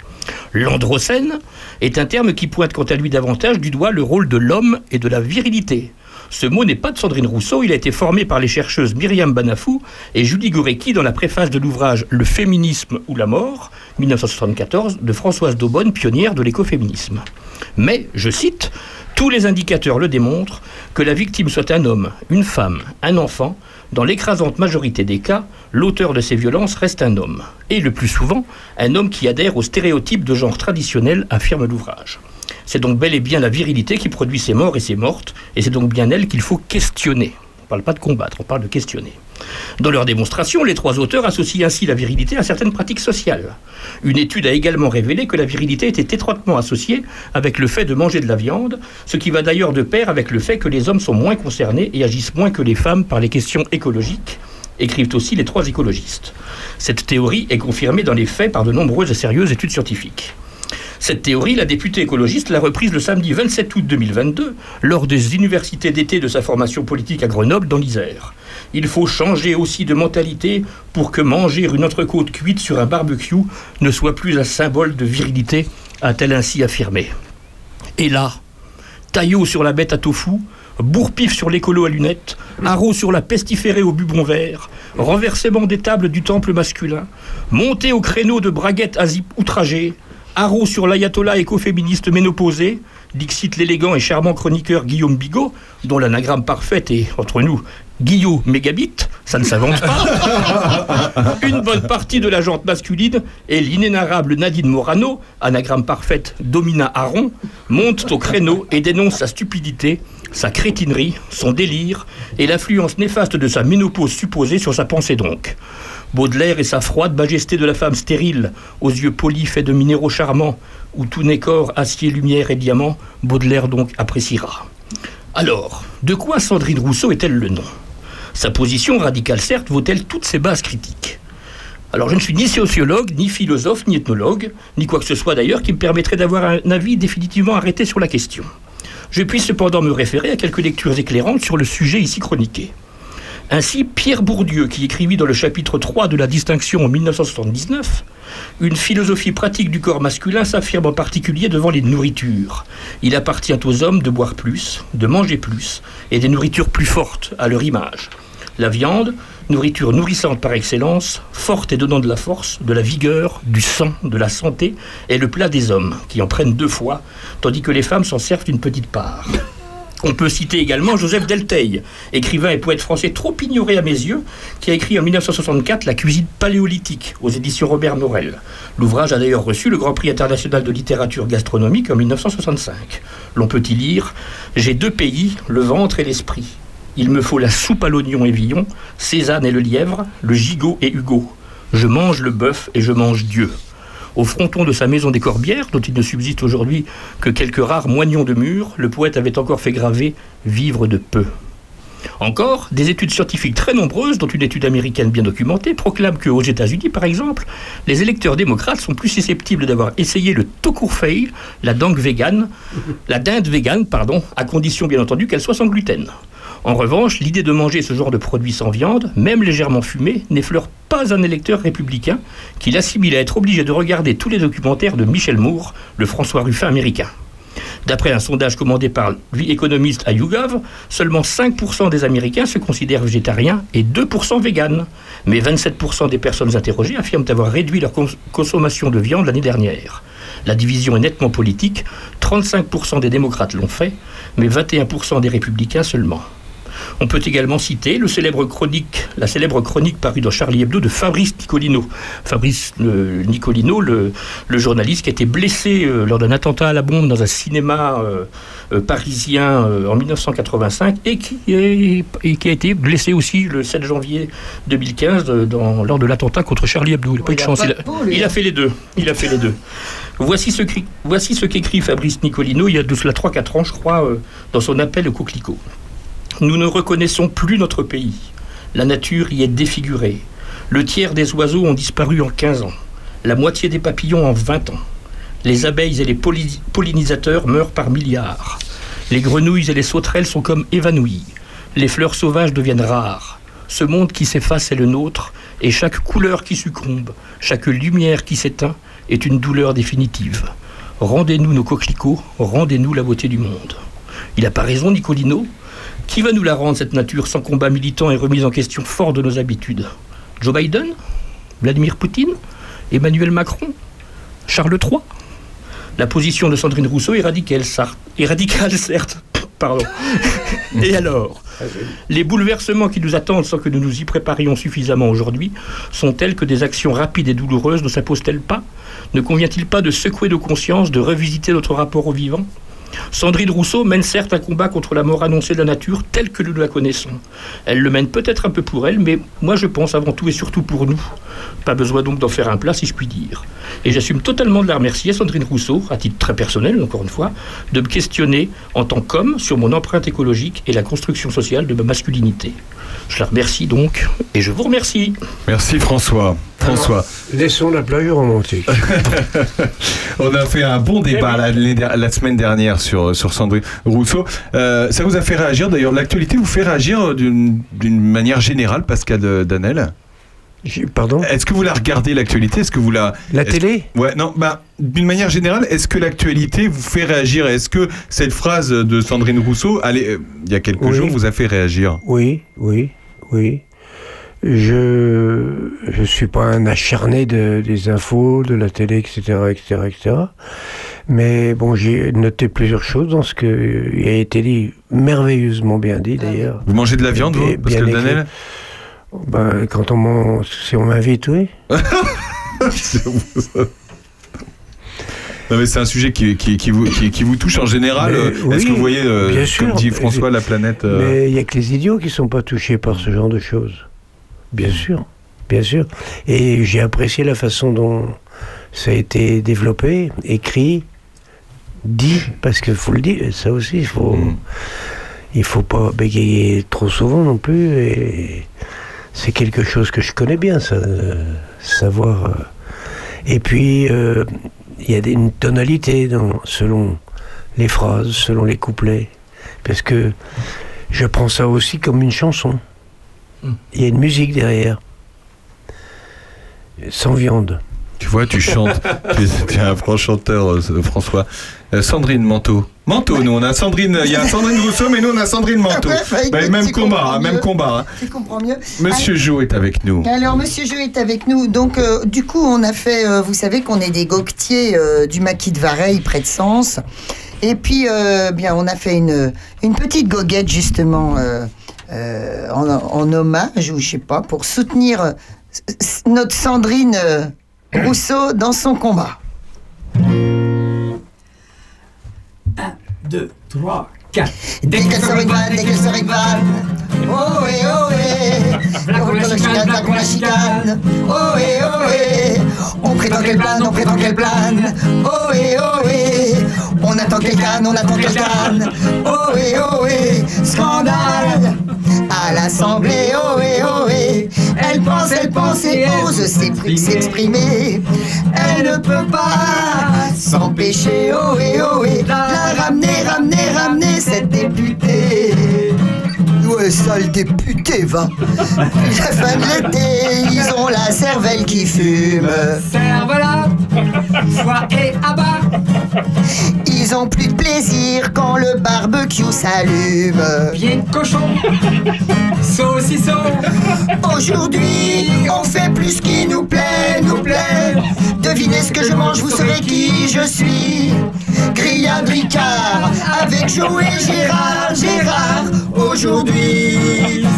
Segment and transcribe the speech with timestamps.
[0.54, 1.40] L'Androcène
[1.82, 4.80] est un terme qui pointe quant à lui davantage du doigt le rôle de l'homme
[4.92, 5.92] et de la virilité.
[6.30, 9.34] Ce mot n'est pas de Sandrine Rousseau, il a été formé par les chercheuses Myriam
[9.34, 9.82] Banafou
[10.16, 15.14] et Julie Gorecki dans la préface de l'ouvrage Le féminisme ou la mort, 1974, de
[15.14, 17.22] Françoise Daubonne, pionnière de l'écoféminisme.
[17.78, 18.72] Mais, je cite,
[19.16, 20.62] tous les indicateurs le démontrent,
[20.94, 23.58] que la victime soit un homme, une femme, un enfant,
[23.92, 27.44] dans l'écrasante majorité des cas, l'auteur de ces violences reste un homme.
[27.70, 28.46] Et le plus souvent,
[28.78, 32.20] un homme qui adhère aux stéréotypes de genre traditionnel, affirme l'ouvrage.
[32.66, 35.62] C'est donc bel et bien la virilité qui produit ces morts et ces mortes, et
[35.62, 37.34] c'est donc bien elle qu'il faut questionner.
[37.60, 39.14] On ne parle pas de combattre, on parle de questionner.
[39.80, 43.56] Dans leur démonstration, les trois auteurs associent ainsi la virilité à certaines pratiques sociales.
[44.04, 47.04] Une étude a également révélé que la virilité était étroitement associée
[47.34, 50.32] avec le fait de manger de la viande, ce qui va d'ailleurs de pair avec
[50.32, 53.20] le fait que les hommes sont moins concernés et agissent moins que les femmes par
[53.20, 54.40] les questions écologiques,
[54.80, 56.34] écrivent aussi les trois écologistes.
[56.78, 60.34] Cette théorie est confirmée dans les faits par de nombreuses et sérieuses études scientifiques.
[61.06, 65.92] Cette théorie, la députée écologiste l'a reprise le samedi 27 août 2022 lors des universités
[65.92, 68.34] d'été de sa formation politique à Grenoble dans l'Isère.
[68.74, 70.64] Il faut changer aussi de mentalité
[70.94, 73.44] pour que manger une entrecôte cuite sur un barbecue
[73.82, 75.68] ne soit plus un symbole de virilité,
[76.02, 77.12] a-t-elle ainsi affirmé.
[77.98, 78.36] Et là,
[79.12, 80.40] taillot sur la bête à tofu,
[80.80, 86.08] bourre-pif sur l'écolo à lunettes, haro sur la pestiférée au bubon vert, renversement des tables
[86.08, 87.08] du temple masculin,
[87.52, 89.04] montée au créneau de braguettes à
[89.36, 89.96] outragées,
[90.36, 92.82] haro sur l'ayatollah écoféministe ménopausé,
[93.16, 95.54] dixit l'élégant et charmant chroniqueur Guillaume Bigot,
[95.84, 97.62] dont l'anagramme parfaite est, entre nous,
[98.02, 98.94] Guillaume Mégabit,
[99.24, 101.38] ça ne s'invente pas.
[101.44, 107.32] Une bonne partie de la jante masculine et l'inénarrable Nadine Morano, anagramme parfaite Domina Aron,
[107.70, 110.02] montent au créneau et dénoncent sa stupidité,
[110.32, 112.08] sa crétinerie, son délire
[112.40, 115.56] et l'influence néfaste de sa ménopause supposée sur sa pensée donc.
[116.14, 120.10] Baudelaire et sa froide majesté de la femme stérile, aux yeux polis faits de minéraux
[120.10, 120.60] charmants,
[120.96, 124.68] où tout n'est corps, acier, lumière et diamant, Baudelaire donc appréciera.
[125.34, 127.64] Alors, de quoi Sandrine Rousseau est-elle le nom?
[128.36, 131.20] Sa position radicale, certes, vaut-elle toutes ses bases critiques?
[131.94, 135.36] Alors je ne suis ni sociologue, ni philosophe, ni ethnologue, ni quoi que ce soit
[135.36, 138.44] d'ailleurs qui me permettrait d'avoir un avis définitivement arrêté sur la question.
[139.12, 142.72] Je puis cependant me référer à quelques lectures éclairantes sur le sujet ici chroniqué.
[143.54, 148.04] Ainsi, Pierre Bourdieu, qui écrivit dans le chapitre 3 de la distinction en 1979,
[148.62, 152.66] Une philosophie pratique du corps masculin s'affirme en particulier devant les nourritures.
[153.04, 157.36] Il appartient aux hommes de boire plus, de manger plus, et des nourritures plus fortes
[157.38, 158.10] à leur image.
[158.58, 159.14] La viande,
[159.52, 163.94] nourriture nourrissante par excellence, forte et donnant de la force, de la vigueur, du sang,
[164.02, 164.74] de la santé,
[165.10, 167.04] est le plat des hommes, qui en prennent deux fois,
[167.40, 169.28] tandis que les femmes s'en servent une petite part.
[170.06, 171.82] On peut citer également Joseph Delteil,
[172.12, 174.22] écrivain et poète français trop ignoré à mes yeux,
[174.60, 178.42] qui a écrit en 1964 La cuisine paléolithique aux éditions Robert Morel.
[178.78, 182.76] L'ouvrage a d'ailleurs reçu le Grand Prix international de littérature gastronomique en 1965.
[183.36, 184.14] L'on peut y lire
[184.58, 186.58] J'ai deux pays, le ventre et l'esprit.
[186.98, 188.66] Il me faut la soupe à l'oignon et Villon,
[188.98, 191.32] Cézanne et le lièvre, le gigot et Hugo.
[191.72, 193.50] Je mange le bœuf et je mange Dieu.
[194.16, 196.86] Au fronton de sa maison des Corbières, dont il ne subsiste aujourd'hui
[197.20, 200.14] que quelques rares moignons de mur, le poète avait encore fait graver
[200.46, 201.26] Vivre de peu.
[202.20, 206.90] Encore, des études scientifiques très nombreuses, dont une étude américaine bien documentée, proclament qu'aux États-Unis,
[206.90, 207.46] par exemple,
[207.88, 211.30] les électeurs démocrates sont plus susceptibles d'avoir essayé le tokurfei,
[211.64, 212.50] la dinde végane,
[213.08, 216.08] la dinde végane, pardon, à condition bien entendu qu'elle soit sans gluten.
[216.66, 220.70] En revanche, l'idée de manger ce genre de produit sans viande, même légèrement fumé, n'effleure
[220.88, 222.20] pas un électeur républicain
[222.60, 226.42] qu'il assimile à être obligé de regarder tous les documentaires de Michel Moore, le François
[226.44, 227.08] Ruffin américain.
[227.86, 233.04] D'après un sondage commandé par lui économiste à YouGov, seulement 5% des Américains se considèrent
[233.04, 234.86] végétariens et 2% véganes.
[235.26, 240.02] Mais 27% des personnes interrogées affirment avoir réduit leur cons- consommation de viande l'année dernière.
[240.46, 241.84] La division est nettement politique.
[242.22, 243.92] 35% des démocrates l'ont fait,
[244.38, 246.22] mais 21% des républicains seulement.
[247.00, 250.90] On peut également citer le célèbre chronique, la célèbre chronique parue dans Charlie Hebdo de
[250.90, 251.88] Fabrice Nicolino.
[252.26, 254.12] Fabrice euh, Nicolino, le,
[254.48, 257.26] le journaliste qui a été blessé euh, lors d'un attentat à la bombe dans un
[257.28, 258.02] cinéma
[258.72, 263.84] euh, parisien en 1985 et qui, est- et qui a été blessé aussi le 7
[263.84, 264.30] janvier
[264.68, 267.14] 2015 euh, dans- lors de l'attentat contre Charlie Hebdo.
[267.16, 267.60] Il n'a pas eu de il a chance.
[267.60, 268.72] pas Il de a, peau, lui, il a fait les deux.
[268.98, 269.54] Il a fait les deux.
[270.20, 270.64] Voici ce,
[271.04, 274.08] voici ce qu'écrit Fabrice Nicolino il y a de cela 3-4 ans, je crois,
[274.54, 275.58] dans son appel au coquelicot.
[276.42, 278.16] Nous ne reconnaissons plus notre pays.
[278.76, 280.20] La nature y est défigurée.
[280.70, 282.72] Le tiers des oiseaux ont disparu en 15 ans.
[283.24, 284.80] La moitié des papillons en 20 ans.
[285.46, 288.60] Les abeilles et les polli- pollinisateurs meurent par milliards.
[289.12, 291.24] Les grenouilles et les sauterelles sont comme évanouies.
[291.76, 293.40] Les fleurs sauvages deviennent rares.
[293.68, 298.36] Ce monde qui s'efface est le nôtre, et chaque couleur qui succombe, chaque lumière qui
[298.36, 298.76] s'éteint,
[299.10, 300.50] est une douleur définitive.
[301.00, 303.76] Rendez-nous nos coquelicots, rendez-nous la beauté du monde.
[304.38, 305.46] Il n'a pas raison, Nicolino
[306.08, 309.14] Qui va nous la rendre, cette nature, sans combat militant et remise en question fort
[309.14, 309.86] de nos habitudes?
[310.42, 310.88] Joe Biden?
[311.62, 312.34] Vladimir Poutine?
[312.92, 313.74] Emmanuel Macron?
[314.46, 315.00] Charles III
[315.98, 319.24] La position de Sandrine Rousseau est radicale, sar- est radicale certes.
[319.60, 319.86] Pardon.
[320.84, 321.42] Et alors?
[322.10, 325.52] Les bouleversements qui nous attendent sans que nous nous y préparions suffisamment aujourd'hui
[325.92, 328.62] sont tels que des actions rapides et douloureuses ne s'imposent-elles pas?
[329.14, 332.46] Ne convient-il pas de secouer nos consciences, de revisiter notre rapport au vivant?
[333.12, 336.44] Sandrine Rousseau mène certes un combat contre la mort annoncée de la nature telle que
[336.44, 337.10] nous la connaissons.
[337.66, 340.32] Elle le mène peut-être un peu pour elle, mais moi je pense avant tout et
[340.32, 341.02] surtout pour nous.
[341.66, 343.44] Pas besoin donc d'en faire un plat si je puis dire.
[343.86, 347.32] Et j'assume totalement de la remercier, Sandrine Rousseau, à titre très personnel encore une fois,
[347.72, 351.74] de me questionner en tant qu'homme sur mon empreinte écologique et la construction sociale de
[351.74, 352.52] ma masculinité.
[353.10, 355.14] Je la remercie donc, et je vous remercie.
[355.48, 356.38] Merci François.
[356.60, 357.06] François.
[357.34, 358.66] Laissons la plage romantique.
[360.20, 363.64] On a fait un bon débat la, l'année der- la semaine dernière sur, sur Sandrine
[363.86, 364.26] Rousseau.
[364.54, 365.92] Euh, ça vous a fait réagir d'ailleurs.
[365.92, 367.64] L'actualité vous fait réagir d'une
[368.00, 369.94] manière générale, Pascal euh, Danel?
[370.96, 371.22] Pardon?
[371.24, 372.62] Est-ce que vous la regardez l'actualité?
[372.62, 373.84] Est-ce que vous la La télé?
[373.98, 377.48] Ouais, non, bah d'une manière générale, est-ce que l'actualité vous fait réagir?
[377.48, 380.94] Est-ce que cette phrase de Sandrine Rousseau, allez, euh, il y a quelques Oui.
[380.94, 382.00] jours, vous a fait réagir?
[382.06, 382.92] Oui, oui,
[383.32, 383.62] oui.
[384.42, 390.16] Je je suis pas un acharné de, des infos, de la télé, etc., etc., etc.
[391.10, 396.16] Mais bon, j'ai noté plusieurs choses dans ce qui a été dit, merveilleusement bien dit
[396.18, 396.64] d'ailleurs.
[396.66, 398.10] Vous mangez de la viande, vous, Bien- Pascal bien écrit.
[398.10, 398.26] Danel
[399.28, 401.48] Ben, quand on mange, si on m'invite, oui.
[405.52, 408.14] Non mais c'est un sujet qui, qui, qui vous, qui, qui vous touche en général.
[408.14, 409.74] Mais Euh, Est-ce oui, que vous voyez, euh, bien comme sûr.
[409.76, 412.42] dit François, la planète euh, Mais il n'y a que les idiots qui sont pas
[412.42, 413.74] touchés par ce genre de choses.
[414.54, 415.06] Bien sûr,
[415.50, 415.86] bien sûr.
[416.28, 418.08] Et j'ai apprécié la façon dont
[418.72, 420.86] ça a été développé, écrit,
[421.86, 424.18] dit, parce qu'il faut le dire, ça aussi, il faut,
[425.36, 427.68] il faut pas bégayer trop souvent non plus.
[427.78, 428.48] Et
[429.14, 432.26] c'est quelque chose que je connais bien, ça, euh, savoir.
[432.26, 432.34] euh.
[433.26, 434.26] Et puis, euh,
[434.80, 436.98] il y a des- une tonalité dans, selon
[437.58, 439.10] les phrases, selon les couplets.
[439.64, 440.12] Parce que
[440.90, 442.60] je prends ça aussi comme une chanson.
[443.74, 444.80] Il y a une musique derrière.
[446.90, 447.60] Sans viande.
[448.00, 448.82] Tu vois, tu chantes.
[449.16, 451.26] tu, es, tu es un franc chanteur, François.
[451.74, 452.66] Euh, Sandrine Manteau.
[452.86, 453.98] Manteau, nous, on a Sandrine.
[454.06, 455.90] Il y a Sandrine Rousseau, mais nous, on a Sandrine Manteau.
[455.90, 457.80] Ouais, bah, Bah, même combat, hein, même combat.
[457.90, 457.94] hein.
[458.00, 460.04] Tu comprends mieux Monsieur Jo est avec nous.
[460.06, 461.48] Alors, Monsieur Jo est avec nous.
[461.48, 463.08] Donc, euh, du coup, on a fait.
[463.08, 466.80] euh, vous savez qu'on est des goquetiers euh, du maquis de Vareille, près de Sens.
[467.42, 467.88] Et puis,
[468.36, 469.34] bien, on a fait une,
[469.64, 471.16] une petite goguette, justement,
[471.92, 475.14] en, en hommage, ou je sais pas, pour soutenir
[476.08, 476.98] notre Sandrine
[477.74, 479.20] Rousseau dans son combat.
[483.10, 484.32] 2, 3, 4.
[484.64, 486.40] Dès qu'elle se rivale, dès qu'elle se rivale.
[487.10, 490.80] Oh et oh et La qu'on la chicane, la qu'on la chicane.
[491.10, 492.40] Oh et oh et
[492.84, 494.74] On prétend qu'elle plane, on prétend qu'elle plane.
[495.04, 496.34] Oh et oh et
[496.82, 498.72] On attend qu'elle canne, on attend qu'elle canne.
[499.06, 501.58] Oh et oh et Scandale
[502.10, 503.83] à l'Assemblée, oh et oh
[504.58, 507.82] Elle pense, elle pense et ose s'exprimer.
[508.34, 515.63] Elle ne peut pas s'empêcher, oh et oh et La ramener, ramener, ramener cette députée.
[516.46, 518.08] Ouais, sale député, va.
[518.58, 519.80] La fin de l'été,
[520.32, 522.30] ils ont la cervelle qui fume.
[522.72, 523.48] Serve-la,
[524.44, 525.42] foie et abat.
[526.68, 530.24] Ils ont plus de plaisir quand le barbecue s'allume.
[530.54, 531.30] Pied de cochon,
[532.42, 533.22] saucisson.
[534.16, 537.76] Aujourd'hui, on fait plus qui nous plaît, nous plaît.
[538.20, 540.94] Devinez ce que je mange, vous saurez qui je suis.
[541.56, 542.92] Grillade Ricard
[543.22, 545.44] avec Joe et Gérard, Gérard.
[545.76, 546.33] Aujourd'hui,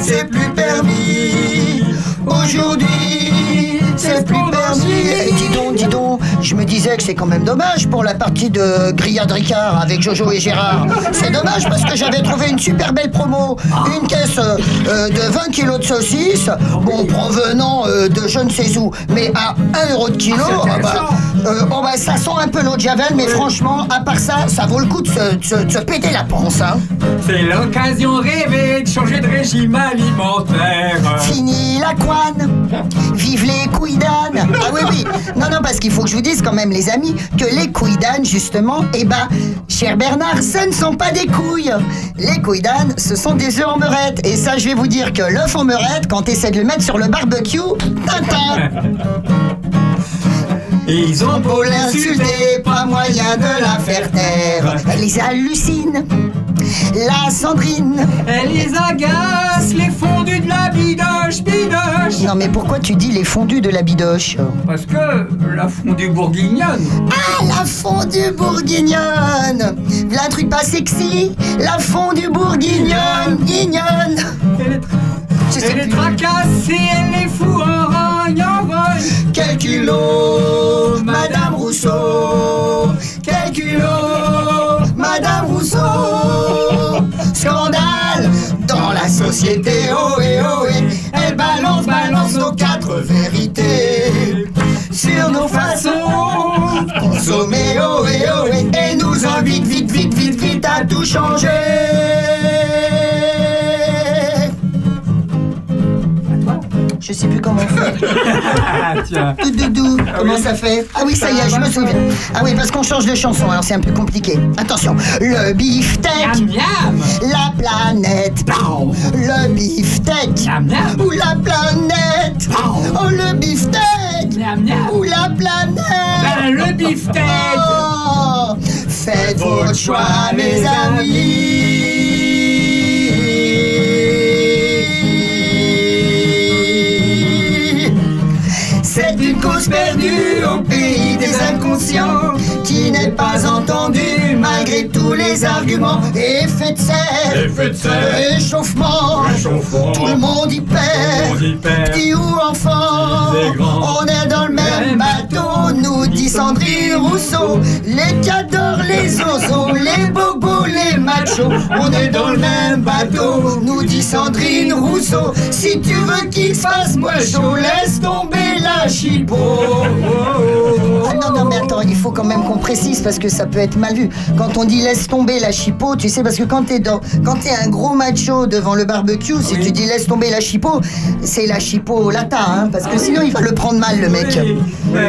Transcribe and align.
c'est 0.02 0.30
plus 0.30 0.50
permis. 0.56 1.84
Aujourd'hui, 2.26 3.80
c'est 3.98 4.26
plus 4.26 4.36
permis. 4.52 5.10
Et 5.28 5.32
dis 5.32 5.50
donc, 5.50 5.76
dis 5.76 5.86
donc, 5.88 6.22
je 6.46 6.56
me 6.56 6.64
disais 6.64 6.96
que 6.96 7.04
c'est 7.04 7.16
quand 7.16 7.26
même 7.26 7.44
dommage 7.44 7.88
pour 7.90 8.04
la 8.04 8.14
partie 8.14 8.50
de 8.50 8.92
Grillade 8.92 9.32
Ricard 9.32 9.82
avec 9.82 10.02
Jojo 10.02 10.32
et 10.32 10.40
Gérard. 10.40 10.86
C'est 11.12 11.32
dommage 11.32 11.68
parce 11.68 11.84
que 11.84 11.96
j'avais 11.96 12.22
trouvé 12.22 12.50
une 12.50 12.60
super 12.60 12.94
belle 12.94 13.10
promo. 13.12 13.58
Une 14.00 14.08
caisse 14.08 14.38
euh, 14.38 15.10
de 15.10 15.32
20 15.32 15.52
kilos 15.52 15.80
de 15.80 15.84
saucisses, 15.86 16.50
bon, 16.84 17.06
provenant 17.06 17.88
euh, 17.88 18.08
de 18.10 18.28
je 18.28 18.40
ne 18.40 18.50
sais 18.50 18.78
où, 18.78 18.92
mais 19.10 19.32
à 19.36 19.56
1 19.90 19.94
euro 19.94 20.10
de 20.10 20.18
kilo. 20.18 20.38
ah 20.70 20.78
bah, 20.82 21.10
euh, 21.48 21.64
bon, 21.66 21.82
bah, 21.82 21.98
ça 21.98 22.16
sent 22.18 22.30
un 22.40 22.48
peu 22.48 22.62
l'eau 22.64 22.76
de 22.76 22.82
Javel, 22.82 23.14
mais 23.16 23.28
franchement, 23.28 23.88
à 23.90 24.00
part 24.02 24.20
ça, 24.20 24.46
ça 24.48 24.66
vaut 24.68 24.80
le 24.80 24.86
coup 24.86 25.02
de 25.02 25.08
se, 25.08 25.36
de 25.36 25.44
se- 25.44 25.64
de 25.66 25.72
se 25.72 25.80
péter 25.80 26.12
la 26.12 26.24
panse. 26.24 26.62
Hein. 26.62 26.78
C'est 27.26 27.42
l'occasion 27.42 28.16
rêvée 28.18 28.84
de 28.84 28.88
changer 28.88 29.20
de 29.20 29.28
régime 29.28 29.76
alimentaire. 29.76 30.98
Fini 31.22 31.80
la 31.80 31.94
couane, 31.94 32.50
vive 33.14 33.46
les 33.46 33.68
couilles 33.78 33.98
d'âne. 33.98 34.48
Ah 34.56 34.70
oui, 34.74 34.82
oui. 34.90 35.06
Non, 35.36 35.48
non, 35.50 35.60
parce 35.62 35.80
qu'il 35.80 35.92
faut 35.92 36.04
que 36.04 36.10
je 36.10 36.16
vous 36.16 36.22
dise 36.22 36.35
quand 36.42 36.54
même, 36.54 36.72
les 36.72 36.90
amis, 36.90 37.16
que 37.38 37.46
les 37.46 37.72
couilles 37.72 37.98
d'âne, 37.98 38.26
justement, 38.26 38.86
eh 38.94 39.06
ben, 39.06 39.28
cher 39.68 39.98
Bernard, 39.98 40.42
ce 40.42 40.68
ne 40.68 40.72
sont 40.72 40.96
pas 40.96 41.12
des 41.12 41.28
couilles. 41.28 41.74
Les 42.18 42.42
couilles 42.42 42.62
d'âne, 42.62 42.94
ce 42.98 43.16
sont 43.16 43.36
des 43.36 43.60
œufs 43.60 43.68
en 43.68 43.78
meurette. 43.78 44.26
Et 44.26 44.36
ça, 44.36 44.58
je 44.58 44.68
vais 44.68 44.74
vous 44.74 44.88
dire 44.88 45.14
que 45.14 45.22
l'œuf 45.22 45.56
en 45.56 45.64
meurette, 45.64 46.08
quand 46.10 46.24
tu 46.24 46.32
essaies 46.32 46.52
de 46.52 46.60
le 46.60 46.66
mettre 46.66 46.84
sur 46.84 46.98
le 46.98 47.08
barbecue, 47.08 47.60
tintin. 48.06 48.70
Ils 50.88 51.26
ont 51.26 51.42
Pour 51.42 51.64
l'insulter, 51.64 52.62
pas 52.64 52.86
moyen 52.86 53.38
de 53.38 53.62
la 53.62 53.80
faire 53.80 54.12
taire. 54.12 54.76
Elle 54.92 55.02
les 55.02 55.20
hallucine. 55.20 56.06
La 56.96 57.30
Sandrine. 57.30 58.06
Elle 58.28 58.50
les 58.54 58.70
agace, 58.76 59.74
les 59.74 59.90
fondus 59.90 60.40
de 60.40 60.48
la 60.50 60.70
bidoche, 60.70 61.44
bidoche. 61.44 62.22
Non 62.26 62.36
mais 62.36 62.48
pourquoi 62.50 62.80
tu 62.80 62.96
dis 62.96 63.12
les 63.12 63.24
fondus 63.24 63.62
de 63.62 63.70
la 63.70 63.82
bidoche 63.82 64.38
Parce 64.66 64.86
que 64.86 65.28
la 65.56 65.68
fondue 65.68 66.10
bourguignonne. 66.10 66.86
Ah, 67.12 67.44
la 67.48 67.66
fondue 67.66 68.32
bourguignonne 68.38 69.76
V'là 70.10 70.24
un 70.26 70.30
truc 70.30 70.50
pas 70.50 70.64
sexy 70.64 71.36
La 71.60 71.78
fondue 71.80 72.30
bourguignonne 72.30 73.38
Guignonne 73.42 74.18
Je 75.50 75.60
sais 75.60 75.72
Elle 75.72 75.80
est 75.80 75.82
plus. 75.84 75.90
tracassée, 75.92 76.80
elle 76.92 77.24
est 77.26 77.30
fou 77.30 77.46
en 77.62 77.86
rogne, 78.26 78.44
en 78.44 78.62
rogne. 78.62 79.04
Quel 79.34 79.58
culot, 79.58 81.00
Madame 81.04 81.56
Rousseau 81.56 82.90
Quel 83.24 83.52
culot, 83.52 84.35
Madame 85.16 85.46
Rousseau. 85.46 85.78
Scandale 87.34 88.30
dans 88.68 88.92
la 88.92 89.08
société, 89.08 89.72
oh 89.92 90.20
et 90.20 90.42
oh 90.42 90.66
et 90.66 90.84
Elle 91.14 91.36
balance, 91.36 91.86
balance 91.86 92.34
nos 92.34 92.52
quatre 92.52 92.96
vérités 92.96 94.46
Sur 94.92 95.32
nos 95.32 95.48
façons 95.48 96.86
consommer, 97.00 97.78
oh 97.80 98.06
et 98.06 98.26
oh 98.28 98.48
et 98.48 98.92
Et 98.92 98.96
nous 98.98 99.26
invite 99.26 99.66
vite, 99.66 99.92
vite, 99.92 100.14
vite, 100.14 100.42
vite 100.42 100.66
à 100.66 100.84
tout 100.84 101.06
changer 101.06 101.48
Je 107.08 107.14
sais 107.14 107.28
plus 107.28 107.40
comment 107.40 107.62
on 107.62 107.68
fait. 107.78 109.04
Tiens. 109.06 109.36
Doudou, 109.56 109.98
comment 110.18 110.38
ça 110.40 110.56
fait 110.56 110.88
Ah 110.96 111.02
oui, 111.06 111.16
ça 111.16 111.30
y 111.30 111.38
est, 111.38 111.50
je 111.52 111.60
me 111.60 111.66
souviens. 111.66 111.94
Ah 112.34 112.40
oui, 112.44 112.54
parce 112.56 112.72
qu'on 112.72 112.82
change 112.82 113.06
de 113.06 113.14
chanson, 113.14 113.48
alors 113.52 113.64
c'est 113.64 113.76
un 113.76 113.80
peu 113.80 113.92
compliqué. 113.92 114.40
Attention, 114.58 114.96
le 115.22 115.54
beefsteak, 115.54 116.40
Miam, 116.40 116.48
miam. 116.48 117.00
la 117.22 117.54
planète, 117.60 118.44
le 119.14 119.54
beefsteak, 119.54 120.48
Miam, 120.48 120.66
miam. 120.66 121.00
ou 121.06 121.12
la 121.12 121.36
planète, 121.44 122.50
oh 122.58 123.10
le 123.12 123.34
beefsteak, 123.38 124.36
Miam, 124.36 124.64
miam. 124.64 124.90
ou 124.96 125.04
la 125.04 125.30
planète. 125.38 125.76
Ben, 126.24 126.52
le 126.56 126.74
beefsteak. 126.74 127.22
Oh, 127.56 128.56
faites 128.90 129.38
votre 129.38 129.76
choix, 129.76 130.32
mes 130.36 130.64
amis. 130.66 131.75
C'est 139.68 139.96
une 139.96 140.44
cause 140.44 141.05
inconscients 141.42 142.34
qui 142.64 142.92
n'est 142.92 143.12
pas 143.12 143.46
entendue 143.46 144.36
malgré 144.40 144.88
tous 144.88 145.14
les 145.14 145.44
arguments. 145.46 146.02
Effet 146.16 146.74
de 146.74 146.80
serre, 146.80 147.46
Effet 147.46 147.70
de 147.70 147.74
serre. 147.74 147.92
réchauffement, 148.34 149.22
Réchauffement. 149.28 149.92
tout 149.94 150.08
le 150.08 150.16
monde 150.18 150.52
y 150.52 150.62
perd. 150.62 150.82
Petit 151.62 152.14
ou 152.14 152.20
enfant, 152.50 153.32
on 154.02 154.06
est 154.06 154.28
dans 154.28 154.46
le 154.48 154.54
même 154.54 154.98
bateau, 154.98 155.72
nous 155.82 156.08
dit 156.08 156.30
Sandrine 156.30 156.96
Rousseau. 156.96 157.60
Les 157.86 158.16
cadors, 158.26 158.80
les 158.88 159.20
oiseaux, 159.22 159.72
les 159.74 160.08
bobos, 160.08 160.66
les 160.66 160.98
machos, 160.98 161.50
on 161.80 161.92
est 161.92 162.10
dans 162.10 162.30
le 162.30 162.38
même 162.38 162.82
bateau, 162.82 163.60
nous 163.62 163.84
dit 163.84 164.02
Sandrine 164.04 164.74
Rousseau. 164.74 165.34
Si 165.52 165.80
tu 165.82 165.94
veux 165.94 166.28
qu'il 166.30 166.56
se 166.56 166.62
fasse 166.62 166.96
moins 166.96 167.20
chaud, 167.20 167.56
laisse 167.56 168.00
tomber 168.00 168.60
la 168.62 168.88
chipot. 168.88 169.36
Ah 171.22 171.25
non, 171.30 171.44
non, 171.44 171.46
mais 171.46 171.58
attends, 171.58 171.82
il 171.82 171.96
faut 171.96 172.12
quand 172.12 172.24
même 172.24 172.44
qu'on 172.44 172.58
précise 172.58 173.02
parce 173.02 173.20
que 173.20 173.30
ça 173.30 173.46
peut 173.46 173.60
être 173.60 173.78
mal 173.78 173.96
vu. 173.96 174.10
Quand 174.38 174.58
on 174.58 174.66
dit 174.66 174.82
laisse 174.82 175.08
tomber 175.08 175.40
la 175.40 175.52
chipot, 175.52 175.96
tu 175.96 176.10
sais, 176.10 176.24
parce 176.24 176.36
que 176.36 176.44
quand 176.44 176.64
t'es 176.64 176.80
dans, 176.80 177.00
quand 177.24 177.36
t'es 177.36 177.52
un 177.52 177.70
gros 177.70 177.94
macho 177.94 178.46
devant 178.48 178.76
le 178.76 178.86
barbecue, 178.86 179.42
si 179.42 179.60
tu 179.60 179.72
dis 179.72 179.86
laisse 179.86 180.08
tomber 180.08 180.30
la 180.30 180.40
chipot, 180.40 180.82
c'est 181.22 181.48
la 181.48 181.60
chipot 181.60 182.12
lata, 182.12 182.40
hein, 182.40 182.70
parce 182.72 182.86
que 182.88 182.98
sinon 182.98 183.22
il 183.24 183.32
va 183.32 183.42
le 183.42 183.54
prendre 183.54 183.80
mal, 183.80 184.00
le 184.00 184.10
mec. 184.10 184.40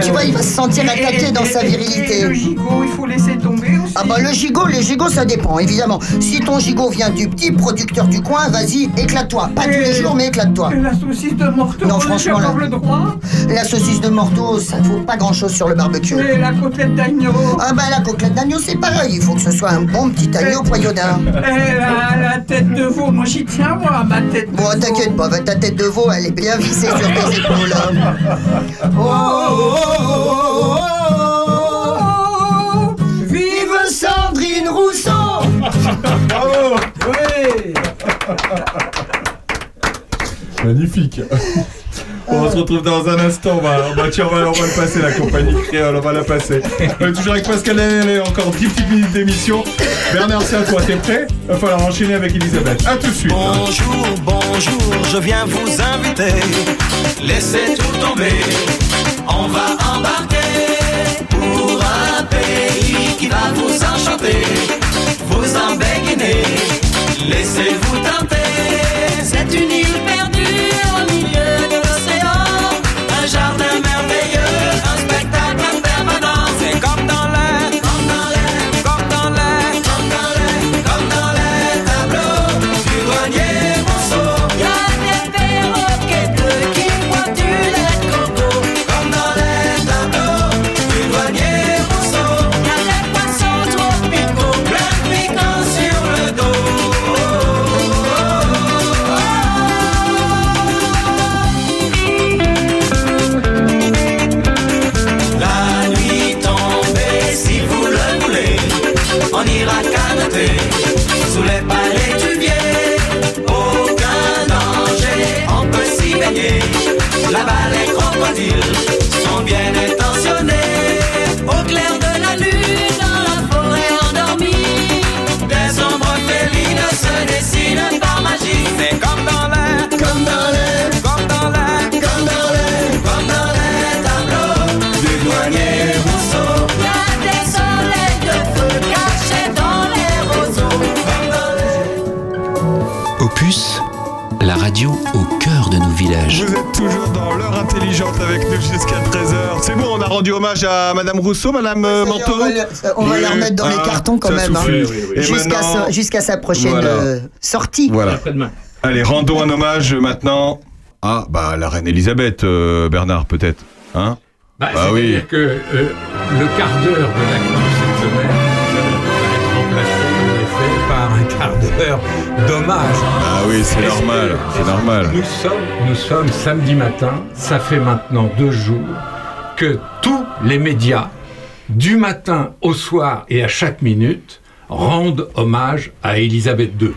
Tu 0.02 0.10
vois, 0.10 0.24
il 0.24 0.32
va 0.32 0.42
se 0.42 0.52
sentir 0.52 0.84
attaqué 0.84 1.30
dans 1.32 1.44
sa 1.44 1.62
virilité. 1.62 2.22
le 2.22 2.32
gigot, 2.34 2.84
il 2.84 2.88
faut 2.90 3.06
laisser 3.06 3.36
tomber 3.36 3.78
aussi. 3.82 3.92
Ah 3.94 4.04
bah 4.08 4.16
le 4.18 4.32
gigot, 4.32 4.66
le 4.66 4.80
gigot 4.80 5.08
ça 5.08 5.24
dépend 5.24 5.58
évidemment. 5.58 6.00
Si 6.20 6.40
ton 6.40 6.58
gigot 6.58 6.90
vient 6.90 7.10
du 7.10 7.28
petit 7.28 7.52
producteur 7.52 8.06
du 8.06 8.22
coin, 8.22 8.48
vas-y, 8.48 8.88
éclate-toi. 8.96 9.50
Pas 9.54 9.64
tous 9.64 9.70
les 9.70 9.92
jours 9.94 10.14
mais 10.14 10.28
éclate-toi. 10.28 10.70
Et 10.74 10.80
la 10.80 10.94
saucisse 10.94 11.36
de 11.36 11.48
morteau, 11.48 11.86
Non, 11.86 12.00
franchement, 12.00 12.38
le 12.56 12.68
droit. 12.68 13.16
La 13.48 13.64
saucisse 13.64 14.00
de 14.00 14.08
morteau, 14.08 14.58
ça 14.60 14.76
vaut 14.80 15.00
pas 15.00 15.16
grand 15.16 15.32
chose 15.32 15.52
sur 15.52 15.68
le 15.68 15.74
barbecue. 15.74 16.05
Et 16.14 16.38
la 16.38 16.52
côtelette 16.52 16.94
d'agneau. 16.94 17.32
Ah 17.60 17.72
bah 17.72 17.84
la 17.90 18.00
côtelette 18.00 18.34
d'agneau 18.34 18.58
c'est 18.58 18.76
pareil, 18.76 19.14
il 19.16 19.22
faut 19.22 19.34
que 19.34 19.40
ce 19.40 19.50
soit 19.50 19.70
un 19.70 19.82
bon 19.82 20.10
petit 20.10 20.30
agneau 20.36 20.62
poyodin. 20.62 21.18
Et 21.26 21.74
la, 21.74 22.16
la 22.20 22.38
tête 22.40 22.72
de 22.72 22.84
veau, 22.84 23.10
moi 23.10 23.24
j'y 23.24 23.44
tiens 23.44 23.74
moi, 23.76 24.04
ma 24.04 24.20
tête 24.22 24.50
de 24.52 24.56
Bon 24.56 24.64
veau. 24.64 24.78
t'inquiète 24.78 25.16
pas, 25.16 25.28
ta 25.28 25.54
tête 25.56 25.76
de 25.76 25.84
veau 25.84 26.08
elle 26.16 26.26
est 26.26 26.30
bien 26.30 26.56
vissée 26.58 26.86
sur 26.86 26.96
tes 26.98 27.38
épaules. 27.38 27.74
Oh, 28.98 29.00
oh, 29.00 29.76
oh, 29.98 30.76
oh, 31.08 31.96
oh. 31.98 32.96
Vive 33.26 33.76
Sandrine 33.90 34.68
Rousseau 34.68 35.10
Bravo 36.28 36.76
Oui. 37.08 37.74
Magnifique. 40.64 41.20
On 42.28 42.50
se 42.50 42.56
retrouve 42.56 42.82
dans 42.82 43.08
un 43.08 43.18
instant. 43.18 43.58
On 43.58 43.62
va, 43.62 43.76
on 43.90 43.94
va, 43.94 44.08
va, 44.08 44.50
va 44.50 44.66
le 44.66 44.80
passer, 44.80 45.00
la 45.00 45.12
compagnie 45.12 45.54
créole. 45.62 45.96
On 45.96 46.00
va 46.00 46.12
la 46.12 46.24
passer. 46.24 46.60
On 47.00 47.06
est 47.06 47.12
toujours 47.12 47.32
avec 47.32 47.46
Pascal 47.46 47.76
Lanel, 47.76 48.22
encore 48.22 48.50
10 48.50 48.66
petites 48.66 48.90
minutes 48.90 49.12
d'émission. 49.12 49.62
Bernard, 50.12 50.42
c'est 50.42 50.56
à 50.56 50.62
toi. 50.62 50.82
T'es 50.82 50.96
prêt? 50.96 51.26
Il 51.42 51.48
va 51.48 51.56
falloir 51.56 51.82
enchaîner 51.82 52.14
avec 52.14 52.34
Elisabeth. 52.34 52.82
A 52.86 52.96
tout 52.96 53.08
de 53.08 53.12
suite. 53.12 53.32
Bonjour, 53.32 54.06
bonjour, 54.24 54.92
je 55.12 55.18
viens 55.18 55.44
vous 55.46 55.68
inviter. 55.80 56.34
Laissez 57.22 57.74
tout 57.78 57.96
tomber, 58.04 58.34
on 59.28 59.48
va 59.48 59.76
embarquer 59.96 61.24
pour 61.30 61.80
un 61.80 62.24
pays 62.24 63.16
qui 63.18 63.28
va 63.28 63.52
vous 63.54 63.74
enchanter, 63.84 64.42
vous 65.28 65.56
embéguiner. 65.56 66.42
Laissez-vous 67.28 67.96
tenter, 67.98 68.36
c'est 69.24 69.54
une 69.54 69.70
île 69.70 70.00
perdue 70.06 70.72
ira 109.48 109.80
canoter 109.94 110.56
sous 111.32 111.42
les 111.42 111.62
palétuviers. 111.72 112.96
Aucun 113.46 114.46
danger, 114.48 115.46
on 115.48 115.66
peut 115.66 115.88
s'y 115.98 116.14
baigner. 116.14 116.60
Là-bas, 117.32 117.66
les 117.72 117.92
crocodiles 117.92 118.72
sont 119.24 119.42
bien 119.42 119.72
intentionnés. 119.88 120.98
Au 121.46 121.64
clair 121.64 121.92
de 121.98 122.12
la 122.24 122.36
lune, 122.36 122.94
dans 123.02 123.22
la 123.28 123.38
forêt 123.50 123.92
endormie, 124.08 125.02
des 125.48 125.68
ombres 125.82 126.16
félines 126.28 126.88
se 127.02 127.14
dessinent 127.26 127.55
Vous 146.38 146.52
êtes 146.54 146.72
toujours 146.72 147.08
dans 147.14 147.34
l'heure 147.34 147.58
intelligente 147.58 148.14
avec 148.20 148.42
nous 148.48 148.56
jusqu'à 148.56 148.96
13h. 149.10 149.62
C'est 149.62 149.74
bon, 149.74 149.86
on 149.96 150.00
a 150.00 150.06
rendu 150.06 150.32
hommage 150.32 150.64
à 150.64 150.92
Madame 150.94 151.18
Rousseau, 151.20 151.50
Madame 151.52 151.84
euh, 151.84 152.04
Manteau 152.04 152.34
On 152.34 152.38
va, 152.38 152.48
le- 152.50 152.60
on 152.98 153.06
va 153.06 153.18
la 153.20 153.30
remettre 153.30 153.56
dans 153.56 153.68
les 153.68 153.76
Ah, 153.78 153.86
cartons 153.86 154.18
quand 154.18 154.30
même. 154.32 154.54
hein. 154.54 154.60
Jusqu'à 155.16 155.48
maintenant- 155.60 155.84
sa, 155.86 155.90
jusqu'à 155.90 156.20
sa 156.20 156.36
prochaine 156.36 156.70
Voilà. 156.72 156.88
euh, 156.88 157.20
sortie. 157.40 157.88
Voilà. 157.92 158.18
Allez, 158.82 159.02
rendons 159.02 159.40
un 159.42 159.48
hommage 159.48 159.94
maintenant 159.94 160.60
à 161.02 161.24
bah, 161.30 161.56
la 161.56 161.68
reine 161.70 161.88
Elisabeth, 161.88 162.44
euh, 162.44 162.88
Bernard, 162.90 163.24
peut-être. 163.26 163.64
Hein? 163.94 164.18
Bah, 164.58 164.68
Bah 164.74 164.80
oui. 164.92 165.18
Que 165.28 165.36
euh, 165.36 165.58
le 166.38 166.46
quart 166.58 166.68
d'heure 166.84 167.08
de 167.08 167.32
l'accord 167.32 167.85
d'hommage. 172.48 172.96
Ah 173.02 173.42
oui, 173.46 173.60
c'est 173.62 173.86
normal, 173.86 174.36
c'est 174.54 174.66
normal. 174.66 175.10
Nous 175.14 175.22
sommes, 175.22 175.52
nous 175.88 175.94
sommes 175.94 176.28
samedi 176.28 176.74
matin, 176.74 177.22
ça 177.34 177.58
fait 177.58 177.78
maintenant 177.78 178.30
deux 178.38 178.50
jours 178.50 178.78
que 179.56 179.78
tous 180.00 180.24
les 180.44 180.58
médias, 180.58 181.10
du 181.68 181.96
matin 181.96 182.52
au 182.62 182.72
soir 182.72 183.26
et 183.28 183.42
à 183.42 183.48
chaque 183.48 183.82
minute, 183.82 184.40
rendent 184.68 185.28
hommage 185.34 185.92
à 186.02 186.18
Élisabeth 186.18 186.72
II. 186.80 186.92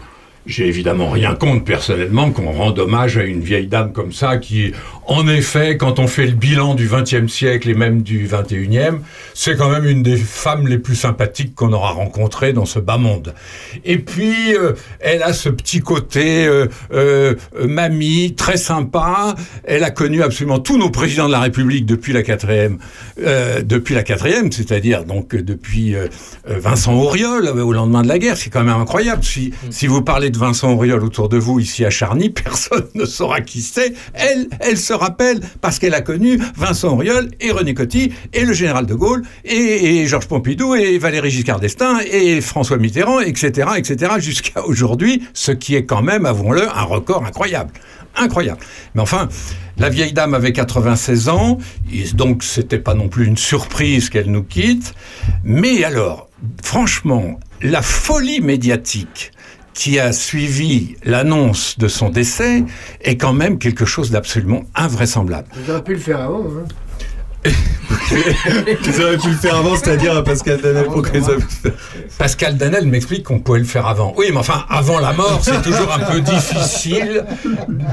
J'ai 0.46 0.68
évidemment 0.68 1.10
rien 1.10 1.36
contre 1.36 1.66
personnellement 1.66 2.32
qu'on 2.32 2.52
rende 2.52 2.80
hommage 2.80 3.18
à 3.18 3.24
une 3.24 3.42
vieille 3.42 3.68
dame 3.68 3.92
comme 3.92 4.14
ça 4.14 4.38
qui, 4.38 4.74
en 5.10 5.28
effet, 5.28 5.76
quand 5.76 5.98
on 5.98 6.06
fait 6.06 6.28
le 6.28 6.34
bilan 6.34 6.76
du 6.76 6.88
XXe 6.88 7.34
siècle 7.34 7.68
et 7.68 7.74
même 7.74 8.04
du 8.04 8.30
XXIe, 8.32 9.00
c'est 9.34 9.58
quand 9.58 9.70
même 9.70 9.86
une 9.86 10.04
des 10.04 10.18
femmes 10.18 10.68
les 10.68 10.78
plus 10.78 10.96
sympathiques 10.96 11.56
qu'on 11.56 11.74
aura 11.74 11.90
rencontrées 11.90 12.54
dans 12.54 12.68
ce 12.68 12.78
bas 12.78 13.00
monde. 13.00 13.34
Et 13.86 13.98
puis, 13.98 14.56
euh, 14.56 14.74
elle 15.00 15.24
a 15.24 15.34
ce 15.34 15.50
petit 15.50 15.80
côté 15.80 16.46
euh, 16.46 16.68
euh, 16.94 17.34
mamie, 17.68 18.36
très 18.36 18.58
sympa. 18.58 19.34
Elle 19.64 19.84
a 19.84 19.90
connu 19.90 20.22
absolument 20.22 20.60
tous 20.60 20.78
nos 20.78 20.92
présidents 20.92 21.26
de 21.26 21.32
la 21.32 21.40
République 21.40 21.88
depuis 21.88 22.14
la 22.14 22.22
quatrième, 22.22 22.78
depuis 23.18 23.96
la 23.96 24.04
quatrième, 24.04 24.52
c'est-à-dire 24.52 25.06
donc 25.06 25.36
depuis 25.36 25.96
Vincent 26.46 26.94
Auriol 26.94 27.48
au 27.48 27.74
lendemain 27.74 28.04
de 28.04 28.08
la 28.08 28.20
guerre. 28.20 28.38
C'est 28.38 28.52
quand 28.52 28.64
même 28.64 28.80
incroyable. 28.80 29.24
Si, 29.24 29.54
si 29.72 29.88
vous 29.88 30.04
parlez 30.04 30.30
de 30.30 30.38
Vincent 30.38 30.72
Auriol 30.72 31.04
autour 31.04 31.30
de 31.30 31.38
vous 31.38 31.60
ici 31.60 31.84
à 31.84 31.90
Charny, 31.90 32.30
personne 32.30 32.86
ne 32.94 33.06
saura 33.06 33.42
qui 33.42 33.62
c'est. 33.62 33.94
Elle, 34.14 34.48
elle 34.60 34.78
se 34.78 34.99
rappelle 35.00 35.40
parce 35.62 35.80
qu'elle 35.80 35.94
a 35.96 36.02
connu 36.02 36.40
Vincent 36.56 36.90
Auriol 36.90 37.30
et 37.40 37.52
René 37.52 37.74
Coty 37.74 38.14
et 38.34 38.46
le 38.46 38.54
général 38.54 38.86
de 38.86 38.94
Gaulle 38.94 39.24
et, 39.44 40.06
Georges 40.06 40.28
Pompidou 40.28 40.76
et 40.76 40.98
Valéry 40.98 41.32
Giscard 41.32 41.60
d'Estaing 41.60 42.00
et 42.12 42.42
François 42.42 42.78
Mitterrand, 42.78 43.20
etc., 43.20 43.70
etc., 43.78 44.14
jusqu'à 44.20 44.66
aujourd'hui, 44.66 45.24
ce 45.34 45.52
qui 45.52 45.76
est 45.76 45.86
quand 45.86 46.02
même, 46.02 46.26
avouons-le, 46.26 46.68
un 46.70 46.84
record 46.84 47.26
incroyable. 47.26 47.72
Incroyable. 48.16 48.60
Mais 48.96 49.02
enfin, 49.02 49.30
la 49.78 49.90
vieille 49.90 50.14
dame 50.14 50.34
avait 50.34 50.52
96 50.52 51.30
ans, 51.30 51.58
donc 52.14 52.44
c'était 52.44 52.80
pas 52.80 52.94
non 52.94 53.08
plus 53.08 53.26
une 53.26 53.38
surprise 53.38 54.10
qu'elle 54.10 54.30
nous 54.30 54.44
quitte. 54.44 54.94
Mais 55.44 55.84
alors, 55.84 56.30
franchement, 56.64 57.40
la 57.62 57.82
folie 57.82 58.42
médiatique 58.42 59.32
qui 59.80 59.98
a 59.98 60.12
suivi 60.12 60.96
l'annonce 61.06 61.80
de 61.80 61.88
son 61.88 62.10
décès 62.10 62.66
est 63.02 63.16
quand 63.16 63.32
même 63.32 63.58
quelque 63.58 63.86
chose 63.86 64.12
d'absolument 64.12 64.64
invraisemblable. 64.76 65.48
Vous 65.56 65.72
auriez 65.72 65.84
pu 65.84 65.94
le 65.94 66.00
faire 66.00 66.20
avant. 66.20 66.44
Hein. 66.44 66.68
Vous 68.84 69.02
auriez 69.02 69.18
pu 69.18 69.30
le 69.30 69.36
faire 69.38 69.56
avant, 69.56 69.78
c'est-à-dire 69.78 70.18
à 70.18 70.22
Pascal 70.22 70.60
Danel 70.60 70.86
Pascal 72.18 72.58
Danel 72.58 72.88
m'explique 72.88 73.24
qu'on 73.24 73.40
pouvait 73.40 73.60
le 73.60 73.64
faire 73.66 73.88
avant. 73.88 74.14
Oui, 74.18 74.26
mais 74.32 74.38
enfin, 74.40 74.66
avant 74.70 75.00
la 75.00 75.14
mort, 75.14 75.40
c'est 75.42 75.62
toujours 75.62 75.94
un 75.94 76.12
peu 76.12 76.20
difficile 76.20 77.24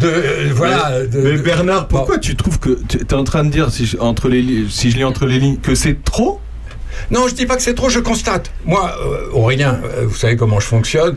de. 0.01 0.09
euh, 0.09 0.51
voilà. 0.57 0.91
Mais, 1.03 1.07
de- 1.07 1.19
mais 1.21 1.33
de- 1.37 1.43
Bernard, 1.43 1.87
pourquoi 1.87 2.19
tu 2.19 2.35
trouves 2.35 2.59
que 2.59 2.81
tu 2.89 2.99
es 2.99 3.15
en 3.15 3.23
train 3.23 3.45
de 3.45 3.51
dire, 3.51 3.71
si 3.71 3.87
je, 3.87 3.97
entre 3.99 4.29
les, 4.29 4.67
si 4.69 4.91
je 4.91 4.97
lis 4.97 5.05
entre 5.05 5.27
les 5.27 5.39
lignes, 5.39 5.59
que 5.59 5.77
c'est 5.77 6.03
trop? 6.03 6.41
Non, 7.13 7.29
je 7.29 7.35
dis 7.35 7.47
pas 7.47 7.55
que 7.55 7.63
c'est 7.63 7.75
trop, 7.75 7.89
je 7.91 8.01
constate. 8.01 8.51
Moi, 8.65 8.91
euh, 9.07 9.31
Aurélien, 9.33 9.79
euh, 9.85 10.07
vous 10.09 10.17
savez 10.17 10.35
comment 10.37 10.59
je 10.59 10.67
fonctionne. 10.67 11.17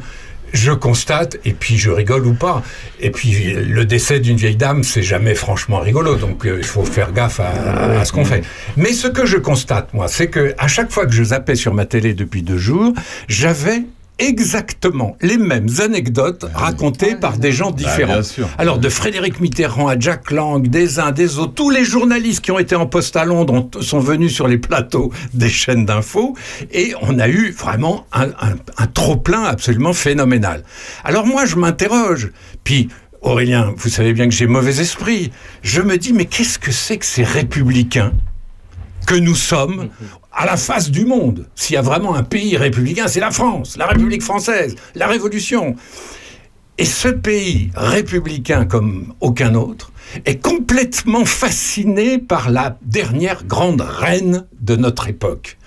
Je 0.53 0.71
constate 0.71 1.37
et 1.45 1.53
puis 1.53 1.77
je 1.77 1.89
rigole 1.91 2.25
ou 2.27 2.33
pas. 2.33 2.63
Et 2.99 3.11
puis 3.11 3.53
le 3.53 3.85
décès 3.85 4.19
d'une 4.19 4.37
vieille 4.37 4.55
dame, 4.55 4.83
c'est 4.83 5.03
jamais 5.03 5.35
franchement 5.35 5.79
rigolo. 5.79 6.15
Donc 6.15 6.45
euh, 6.45 6.55
il 6.57 6.65
faut 6.65 6.83
faire 6.83 7.11
gaffe 7.11 7.39
à, 7.39 7.47
à- 7.49 7.99
à 7.99 8.05
ce 8.05 8.11
qu'on 8.11 8.25
fait. 8.25 8.43
Mais 8.77 8.93
ce 8.93 9.07
que 9.07 9.25
je 9.25 9.37
constate, 9.37 9.93
moi, 9.93 10.07
c'est 10.07 10.27
que 10.27 10.53
à 10.57 10.67
chaque 10.67 10.91
fois 10.91 11.05
que 11.05 11.11
je 11.13 11.23
zappais 11.23 11.55
sur 11.55 11.73
ma 11.73 11.85
télé 11.85 12.13
depuis 12.13 12.41
deux 12.41 12.57
jours, 12.57 12.93
j'avais 13.27 13.83
exactement 14.19 15.15
les 15.21 15.37
mêmes 15.37 15.67
anecdotes 15.83 16.45
racontées 16.53 17.15
par 17.15 17.37
des 17.37 17.51
gens 17.51 17.71
différents. 17.71 18.13
bien 18.13 18.23
sûr. 18.23 18.47
Alors 18.57 18.77
de 18.77 18.89
Frédéric 18.89 19.39
Mitterrand 19.39 19.87
à 19.87 19.99
Jack 19.99 20.31
Lang, 20.31 20.67
des 20.67 20.99
uns, 20.99 21.11
des 21.11 21.37
autres, 21.39 21.53
tous 21.53 21.69
les 21.69 21.83
journalistes 21.83 22.41
qui 22.41 22.51
ont 22.51 22.59
été 22.59 22.75
en 22.75 22.85
poste 22.85 23.15
à 23.15 23.25
Londres 23.25 23.53
ont- 23.53 23.81
sont 23.81 23.99
venus 23.99 24.33
sur 24.33 24.47
les 24.47 24.57
plateaux 24.57 25.11
des 25.33 25.49
chaînes 25.49 25.85
d'infos 25.85 26.35
et 26.71 26.93
on 27.01 27.19
a 27.19 27.27
eu 27.27 27.51
vraiment 27.51 28.05
un, 28.13 28.29
un- 28.41 28.55
un 28.77 28.87
trop-plein 28.87 29.43
absolument 29.43 29.93
phénoménal. 29.93 30.63
Alors 31.03 31.25
moi 31.25 31.45
je 31.45 31.55
m'interroge, 31.55 32.31
puis 32.63 32.89
Aurélien, 33.21 33.73
vous 33.75 33.89
savez 33.89 34.13
bien 34.13 34.29
que 34.29 34.33
j'ai 34.33 34.47
mauvais 34.47 34.79
esprit, 34.79 35.31
je 35.61 35.81
me 35.81 35.97
dis 35.97 36.13
mais 36.13 36.25
qu'est-ce 36.25 36.57
que 36.59 36.71
c'est 36.71 36.97
que 36.97 37.05
ces 37.05 37.23
républicains 37.23 38.13
que 39.05 39.15
nous 39.15 39.35
sommes 39.35 39.89
à 40.31 40.45
la 40.45 40.57
face 40.57 40.89
du 40.89 41.05
monde. 41.05 41.47
S'il 41.55 41.75
y 41.75 41.77
a 41.77 41.81
vraiment 41.81 42.15
un 42.15 42.23
pays 42.23 42.57
républicain, 42.57 43.07
c'est 43.07 43.19
la 43.19 43.31
France, 43.31 43.77
la 43.77 43.87
République 43.87 44.23
française, 44.23 44.75
la 44.95 45.07
Révolution. 45.07 45.75
Et 46.77 46.85
ce 46.85 47.09
pays 47.09 47.71
républicain 47.75 48.65
comme 48.65 49.13
aucun 49.19 49.53
autre 49.53 49.91
est 50.25 50.41
complètement 50.41 51.25
fasciné 51.25 52.17
par 52.17 52.49
la 52.49 52.77
dernière 52.81 53.43
grande 53.43 53.81
reine 53.81 54.45
de 54.61 54.77
notre 54.77 55.09
époque. 55.09 55.57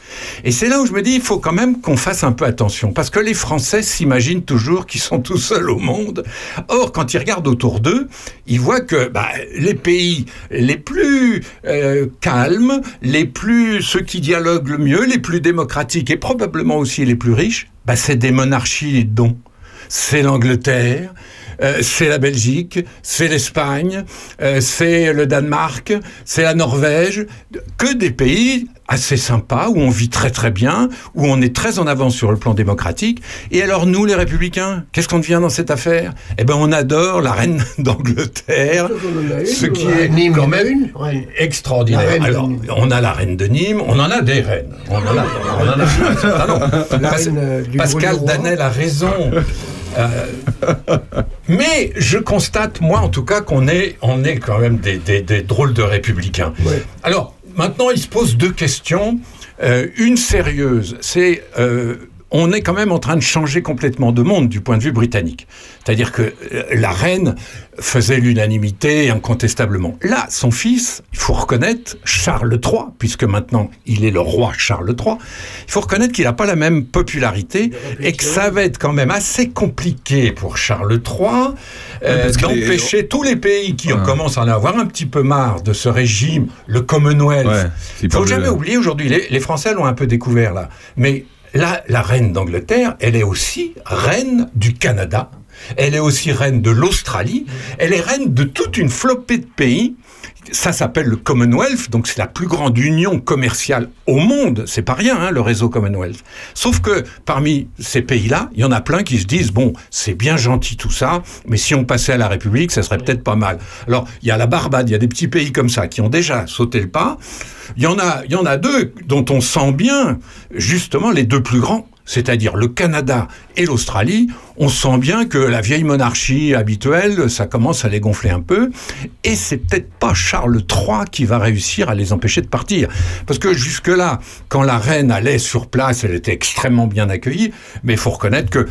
Et 0.45 0.53
c'est 0.53 0.69
là 0.69 0.81
où 0.81 0.87
je 0.87 0.93
me 0.93 1.03
dis, 1.03 1.15
il 1.15 1.21
faut 1.21 1.39
quand 1.39 1.53
même 1.53 1.81
qu'on 1.81 1.97
fasse 1.97 2.25
un 2.25 2.33
peu 2.33 2.45
attention, 2.45 2.93
parce 2.93 3.11
que 3.11 3.21
les 3.21 3.35
Français 3.35 3.83
s'imaginent 3.83 4.43
toujours 4.43 4.87
qu'ils 4.87 5.01
sont 5.01 5.21
tout 5.21 5.39
seuls 5.39 5.71
au 5.71 5.79
monde. 5.79 6.25
Or, 6.69 6.93
quand 6.93 7.15
ils 7.15 7.19
regardent 7.19 7.49
autour 7.49 7.81
d'eux, 7.81 8.09
ils 8.47 8.61
voient 8.61 8.81
que 8.81 9.09
bah, 9.09 9.29
les 9.57 9.75
pays 9.75 10.27
les 10.51 10.77
plus 10.77 11.43
euh, 11.67 12.07
calmes, 12.21 12.81
les 13.03 13.25
plus 13.25 13.83
ceux 13.83 14.01
qui 14.01 14.21
dialoguent 14.21 14.69
le 14.69 14.79
mieux, 14.79 15.05
les 15.07 15.19
plus 15.19 15.41
démocratiques 15.41 16.11
et 16.11 16.17
probablement 16.17 16.77
aussi 16.77 17.05
les 17.05 17.15
plus 17.15 17.33
riches, 17.33 17.69
bah, 17.87 17.97
c'est 17.97 18.17
des 18.17 18.33
monarchies 18.33 19.05
dont 19.05 19.37
c'est 19.89 20.23
l'Angleterre, 20.23 21.13
euh, 21.63 21.79
c'est 21.83 22.09
la 22.09 22.19
Belgique, 22.19 22.85
c'est 23.03 23.29
l'Espagne, 23.29 24.05
euh, 24.41 24.61
c'est 24.61 25.13
le 25.13 25.27
Danemark, 25.27 25.93
c'est 26.25 26.43
la 26.43 26.55
Norvège, 26.55 27.27
que 27.79 27.95
des 27.95 28.11
pays 28.11 28.67
assez 28.89 29.17
sympas 29.17 29.69
où 29.69 29.79
on 29.79 29.89
vit 29.91 30.09
très 30.09 30.31
très 30.31 30.51
bien, 30.51 30.89
où 31.15 31.27
on 31.27 31.41
est 31.41 31.55
très 31.55 31.79
en 31.79 31.87
avance 31.87 32.15
sur 32.15 32.31
le 32.31 32.37
plan 32.37 32.53
démocratique. 32.53 33.23
Et 33.51 33.63
alors 33.63 33.87
nous, 33.87 34.05
les 34.05 34.15
républicains, 34.15 34.85
qu'est-ce 34.93 35.09
qu'on 35.09 35.19
devient 35.19 35.39
dans 35.41 35.49
cette 35.49 35.71
affaire? 35.71 36.13
Eh 36.37 36.45
ben, 36.45 36.55
on 36.59 36.73
adore 36.73 37.23
la 37.23 37.33
reine 37.33 37.65
d'Angleterre, 37.79 38.89
ce 39.47 39.67
qui 39.67 39.87
est 39.87 40.09
Nîmes, 40.09 40.35
quand 40.35 40.49
même 40.49 40.67
une, 40.67 40.91
ouais. 41.01 41.29
extraordinaire. 41.39 42.23
Alors, 42.23 42.51
on 42.77 42.91
a 42.91 43.01
la 43.01 43.13
reine 43.13 43.37
de 43.37 43.47
Nîmes, 43.47 43.81
on 43.87 43.99
en 43.99 44.11
a 44.11 44.21
des 44.21 44.41
reines. 44.41 44.75
On 44.91 44.97
en 44.97 45.19
a, 45.19 45.27
on 45.59 45.69
en 45.69 45.81
a 45.81 47.19
euh, 47.29 47.65
Pascal. 47.77 48.25
Danel 48.25 48.61
a 48.61 48.69
raison. 48.69 49.31
Euh, 49.99 50.27
mais 51.49 51.93
je 51.97 52.19
constate, 52.19 52.81
moi 52.81 53.01
en 53.01 53.09
tout 53.09 53.25
cas, 53.25 53.41
qu'on 53.41 53.69
est, 53.69 53.97
on 54.03 54.25
est 54.25 54.37
quand 54.37 54.59
même 54.59 54.79
des, 54.79 54.99
des- 54.99 55.23
des 55.23 55.43
drôles 55.43 55.75
de 55.75 55.83
républicains. 55.83 56.53
Alors, 57.03 57.35
maintenant, 57.57 57.91
il 57.91 57.99
se 57.99 58.09
pose 58.09 58.37
deux 58.37 58.53
questions. 58.53 59.19
Euh, 59.63 59.87
une 59.97 60.17
sérieuse, 60.17 60.97
c'est 61.01 61.45
euh, 61.59 61.97
on 62.35 62.51
est 62.53 62.63
quand 62.63 62.73
même 62.73 62.93
en 62.93 62.99
train 62.99 63.15
de 63.17 63.21
changer 63.23 63.63
complètement 63.63 64.11
de 64.11 64.23
monde 64.23 64.49
du 64.49 64.61
point 64.61 64.79
de 64.79 64.83
vue 64.83 64.93
britannique. 64.93 65.47
C'est-à-dire 65.85 66.13
que 66.13 66.23
euh, 66.53 66.63
la 66.73 66.91
reine 66.91 67.35
faisait 67.79 68.19
l'unanimité 68.19 69.11
incontestablement. 69.11 69.97
Là, 70.03 70.27
son 70.31 70.51
fils, 70.51 71.03
il 71.13 71.19
faut 71.19 71.33
reconnaître, 71.33 71.97
Charles 72.05 72.59
III, 72.65 72.81
puisque 72.99 73.25
maintenant 73.25 73.71
il 73.87 74.05
est 74.05 74.11
le 74.11 74.21
roi 74.21 74.53
Charles 74.57 74.95
III, 74.99 75.17
il 75.67 75.71
faut 75.71 75.81
reconnaître 75.81 76.13
qu'il 76.13 76.25
n'a 76.25 76.33
pas 76.33 76.47
la 76.47 76.57
même 76.57 76.85
popularité 76.85 77.71
et 78.01 78.13
que 78.13 78.25
ça 78.25 78.51
va 78.51 78.63
être 78.65 78.79
quand 78.79 78.93
même 78.93 79.11
assez 79.11 79.49
compliqué 79.51 80.33
pour 80.33 80.57
Charles 80.57 81.01
III 81.07 81.55
euh, 82.05 82.27
les- 82.27 82.33
d'empêcher 82.33 83.07
tous 83.09 83.23
les 83.23 83.37
pays 83.37 83.75
qui 83.77 83.93
Ouais. 83.93 84.03
commencent 84.05 84.39
à 84.39 84.43
en 84.43 84.49
avoir 84.49 84.79
un 84.79 84.87
petit 84.87 85.07
peu 85.07 85.23
marre 85.23 85.63
de 85.63 85.73
ce 85.73 85.89
régime, 85.89 86.47
le 86.67 86.81
Commonwealth. 86.81 87.47
Ouais, 87.47 87.65
Il 88.03 88.09
pas 88.09 88.19
faut 88.19 88.27
jamais 88.27 88.49
oublier 88.49 88.77
aujourd'hui, 88.79 89.09
les, 89.09 89.27
les 89.29 89.41
Français 89.41 89.75
l'ont 89.75 89.85
un 89.85 89.93
peu 89.93 90.07
découvert 90.07 90.55
là, 90.55 90.69
mais 90.97 91.25
la, 91.55 92.03
reine 92.03 92.33
d'Angleterre, 92.33 92.97
elle 93.01 93.17
est 93.17 93.23
aussi 93.23 93.75
reine 93.85 94.49
du 94.55 94.75
Canada, 94.75 95.31
elle 95.77 95.95
est 95.95 96.01
aussi 96.01 96.33
reine 96.33 96.63
de 96.63 96.71
l'Australie, 96.71 97.47
elle 97.79 97.93
est 97.93 98.01
reine 98.01 98.33
de 98.33 98.45
toute 98.45 98.79
une 98.79 98.89
flopée 98.89 99.39
de 99.39 99.47
pays. 99.47 99.97
Ça 100.51 100.73
s'appelle 100.73 101.07
le 101.07 101.17
Commonwealth, 101.17 101.91
donc 101.91 102.07
c'est 102.07 102.19
la 102.19 102.27
plus 102.27 102.47
grande 102.47 102.77
union 102.77 103.21
commerciale 103.21 103.89
au 104.07 104.19
monde. 104.19 104.65
C'est 104.67 104.83
pas 104.83 104.95
rien, 104.95 105.17
hein, 105.19 105.31
le 105.31 105.41
réseau 105.41 105.69
Commonwealth. 105.69 106.23
Sauf 106.55 106.81
que 106.81 107.05
parmi 107.25 107.69
ces 107.79 108.03
pays-là, 108.03 108.51
il 108.55 108.61
y 108.61 108.65
en 108.65 108.73
a 108.73 108.81
plein 108.81 109.03
qui 109.03 109.19
se 109.19 109.27
disent 109.27 109.53
bon, 109.53 109.73
c'est 109.91 110.15
bien 110.15 110.37
gentil 110.37 110.77
tout 110.77 110.91
ça, 110.91 111.23
mais 111.47 111.57
si 111.57 111.75
on 111.75 111.85
passait 111.85 112.13
à 112.13 112.17
la 112.17 112.29
République, 112.29 112.73
ça 112.73 112.83
serait 112.83 112.99
peut-être 112.99 113.23
pas 113.23 113.37
mal. 113.37 113.59
Alors, 113.87 114.07
il 114.23 114.29
y 114.29 114.31
a 114.31 114.37
la 114.37 114.47
Barbade, 114.47 114.89
il 114.89 114.93
y 114.93 114.97
a 114.97 114.99
des 114.99 115.09
petits 115.09 115.29
pays 115.29 115.53
comme 115.53 115.69
ça 115.69 115.87
qui 115.87 116.01
ont 116.01 116.09
déjà 116.09 116.47
sauté 116.47 116.81
le 116.81 116.89
pas. 116.89 117.19
Il 117.77 117.83
y 117.83 117.87
en 117.87 117.99
a, 117.99 118.23
il 118.25 118.33
y 118.33 118.37
en 118.37 118.45
a 118.45 118.57
deux 118.57 118.93
dont 119.07 119.25
on 119.31 119.41
sent 119.41 119.73
bien, 119.73 120.19
justement, 120.53 121.11
les 121.11 121.25
deux 121.25 121.43
plus 121.43 121.61
grands, 121.61 121.87
c'est-à-dire 122.05 122.57
le 122.57 122.69
Canada 122.69 123.29
et 123.57 123.67
l'Australie. 123.67 124.29
On 124.57 124.69
sent 124.69 124.99
bien 124.99 125.25
que 125.25 125.39
la 125.39 125.61
vieille 125.61 125.85
monarchie 125.85 126.55
habituelle, 126.55 127.31
ça 127.31 127.47
commence 127.47 127.85
à 127.85 127.89
les 127.89 128.01
gonfler 128.01 128.31
un 128.31 128.41
peu. 128.41 128.71
Et 129.25 129.35
c'est 129.35 129.57
peut-être 129.57 129.91
pas 129.95 130.15
Charles 130.15 130.63
III 130.71 131.05
qui 131.11 131.25
va 131.25 131.39
réussir 131.39 131.89
à 131.89 131.95
les 131.95 132.13
empêcher 132.13 132.41
de 132.41 132.47
partir. 132.47 132.89
Parce 133.27 133.39
que 133.39 133.55
jusque-là, 133.55 134.21
quand 134.49 134.63
la 134.63 134.79
reine 134.79 135.11
allait 135.11 135.39
sur 135.39 135.69
place, 135.69 136.05
elle 136.05 136.15
était 136.15 136.33
extrêmement 136.33 136.87
bien 136.87 137.09
accueillie. 137.09 137.53
Mais 137.83 137.95
il 137.95 137.99
faut 137.99 138.11
reconnaître 138.11 138.51
que, 138.51 138.69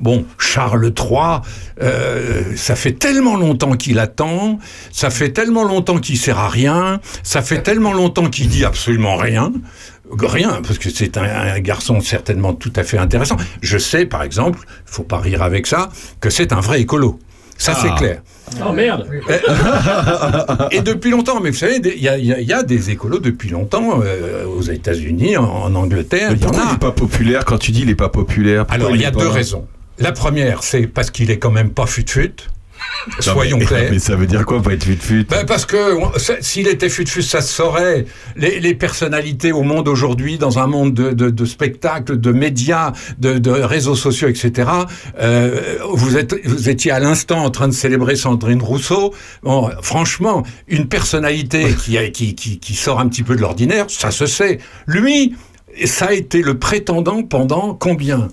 bon, 0.00 0.24
Charles 0.38 0.92
III, 0.98 1.40
euh, 1.82 2.42
ça 2.56 2.74
fait 2.74 2.92
tellement 2.92 3.36
longtemps 3.36 3.72
qu'il 3.72 3.98
attend, 3.98 4.58
ça 4.92 5.10
fait 5.10 5.30
tellement 5.30 5.64
longtemps 5.64 5.98
qu'il 5.98 6.18
sert 6.18 6.38
à 6.38 6.48
rien, 6.48 7.00
ça 7.22 7.42
fait 7.42 7.62
tellement 7.62 7.92
longtemps 7.92 8.28
qu'il 8.28 8.48
dit 8.48 8.64
absolument 8.64 9.16
rien. 9.16 9.52
Rien, 10.20 10.60
parce 10.62 10.78
que 10.78 10.90
c'est 10.90 11.16
un, 11.16 11.22
un 11.22 11.60
garçon 11.60 12.00
certainement 12.00 12.52
tout 12.54 12.72
à 12.76 12.82
fait 12.84 12.98
intéressant. 12.98 13.36
Je 13.62 13.78
sais, 13.78 14.04
par 14.06 14.22
exemple, 14.22 14.60
faut 14.84 15.04
pas 15.04 15.18
rire 15.18 15.42
avec 15.42 15.66
ça, 15.66 15.88
que 16.20 16.28
c'est 16.30 16.52
un 16.52 16.60
vrai 16.60 16.80
écolo. 16.82 17.18
Ça, 17.58 17.74
c'est 17.80 17.88
Ah. 17.90 17.96
clair. 17.98 18.22
Oh 18.66 18.72
merde 18.72 19.06
Et 20.70 20.80
depuis 20.80 21.10
longtemps, 21.10 21.40
mais 21.40 21.50
vous 21.50 21.56
savez, 21.56 21.76
il 21.82 21.86
y, 21.96 22.00
y 22.04 22.08
a- 22.08 22.18
il 22.18 22.46
y 22.46 22.52
a 22.52 22.62
des 22.62 22.90
écolos 22.90 23.18
depuis 23.20 23.50
longtemps 23.50 24.00
euh, 24.04 24.44
aux 24.46 24.62
États-Unis, 24.62 25.36
en, 25.36 25.44
en 25.44 25.74
Angleterre. 25.74 26.30
Mais 26.30 26.36
il 26.36 26.42
y 26.42 26.44
en 26.44 26.48
pourquoi 26.48 26.64
a. 26.64 26.68
il 26.68 26.72
n'est 26.72 26.78
pas 26.78 26.92
populaire 26.92 27.44
quand 27.44 27.58
tu 27.58 27.70
dis 27.72 27.80
il 27.82 27.86
n'est 27.86 27.94
pas 27.94 28.08
populaire? 28.08 28.66
Alors, 28.68 28.90
il 28.94 29.00
y 29.00 29.04
a 29.04 29.10
deux 29.10 29.28
raisons. 29.28 29.66
La 29.98 30.12
première, 30.12 30.62
c'est 30.62 30.86
parce 30.86 31.10
qu'il 31.10 31.30
est 31.30 31.38
quand 31.38 31.50
même 31.50 31.70
pas 31.70 31.86
fut-fut. 31.86 32.34
Soyons 33.20 33.58
mais- 33.58 33.64
clairs. 33.66 33.88
Mais 33.90 33.98
ça 33.98 34.14
veut 34.16 34.26
dire 34.26 34.46
quoi, 34.46 34.62
pas 34.62 34.72
être 34.74 34.84
fut-fut 34.84 35.24
Ben, 35.24 35.44
parce 35.44 35.66
que 35.66 35.76
s'il 36.40 36.68
était 36.68 36.88
fut-fut, 36.88 37.22
ça 37.22 37.40
se 37.40 37.52
saurait. 37.52 38.06
Les, 38.36 38.60
les 38.60 38.74
personnalités 38.74 39.50
au 39.52 39.62
monde 39.62 39.88
aujourd'hui, 39.88 40.38
dans 40.38 40.58
un 40.58 40.66
monde 40.66 40.94
de, 40.94 41.10
de, 41.10 41.30
de 41.30 41.44
spectacles, 41.44 42.18
de 42.20 42.32
médias, 42.32 42.92
de, 43.18 43.38
de 43.38 43.50
réseaux 43.50 43.96
sociaux, 43.96 44.28
etc. 44.28 44.68
euh, 45.20 45.78
vous, 45.92 46.16
êtes, 46.16 46.34
vous 46.46 46.68
étiez 46.68 46.92
à 46.92 47.00
l'instant 47.00 47.44
en 47.44 47.50
train 47.50 47.68
de 47.68 47.72
célébrer 47.72 48.14
Sandrine 48.16 48.62
Rousseau. 48.62 49.12
Bon, 49.42 49.70
franchement, 49.82 50.44
une 50.68 50.86
personnalité 50.88 51.74
qui, 51.74 51.98
a- 51.98 52.08
qui, 52.08 52.34
qui, 52.34 52.58
qui 52.60 52.74
sort 52.74 53.00
un 53.00 53.08
petit 53.08 53.22
peu 53.24 53.34
de 53.36 53.40
l'ordinaire, 53.40 53.86
ça 53.88 54.10
se 54.10 54.26
sait. 54.26 54.58
Lui, 54.86 55.34
ça 55.86 56.06
a 56.06 56.12
été 56.12 56.40
le 56.42 56.58
prétendant 56.58 57.22
pendant 57.22 57.74
combien? 57.74 58.28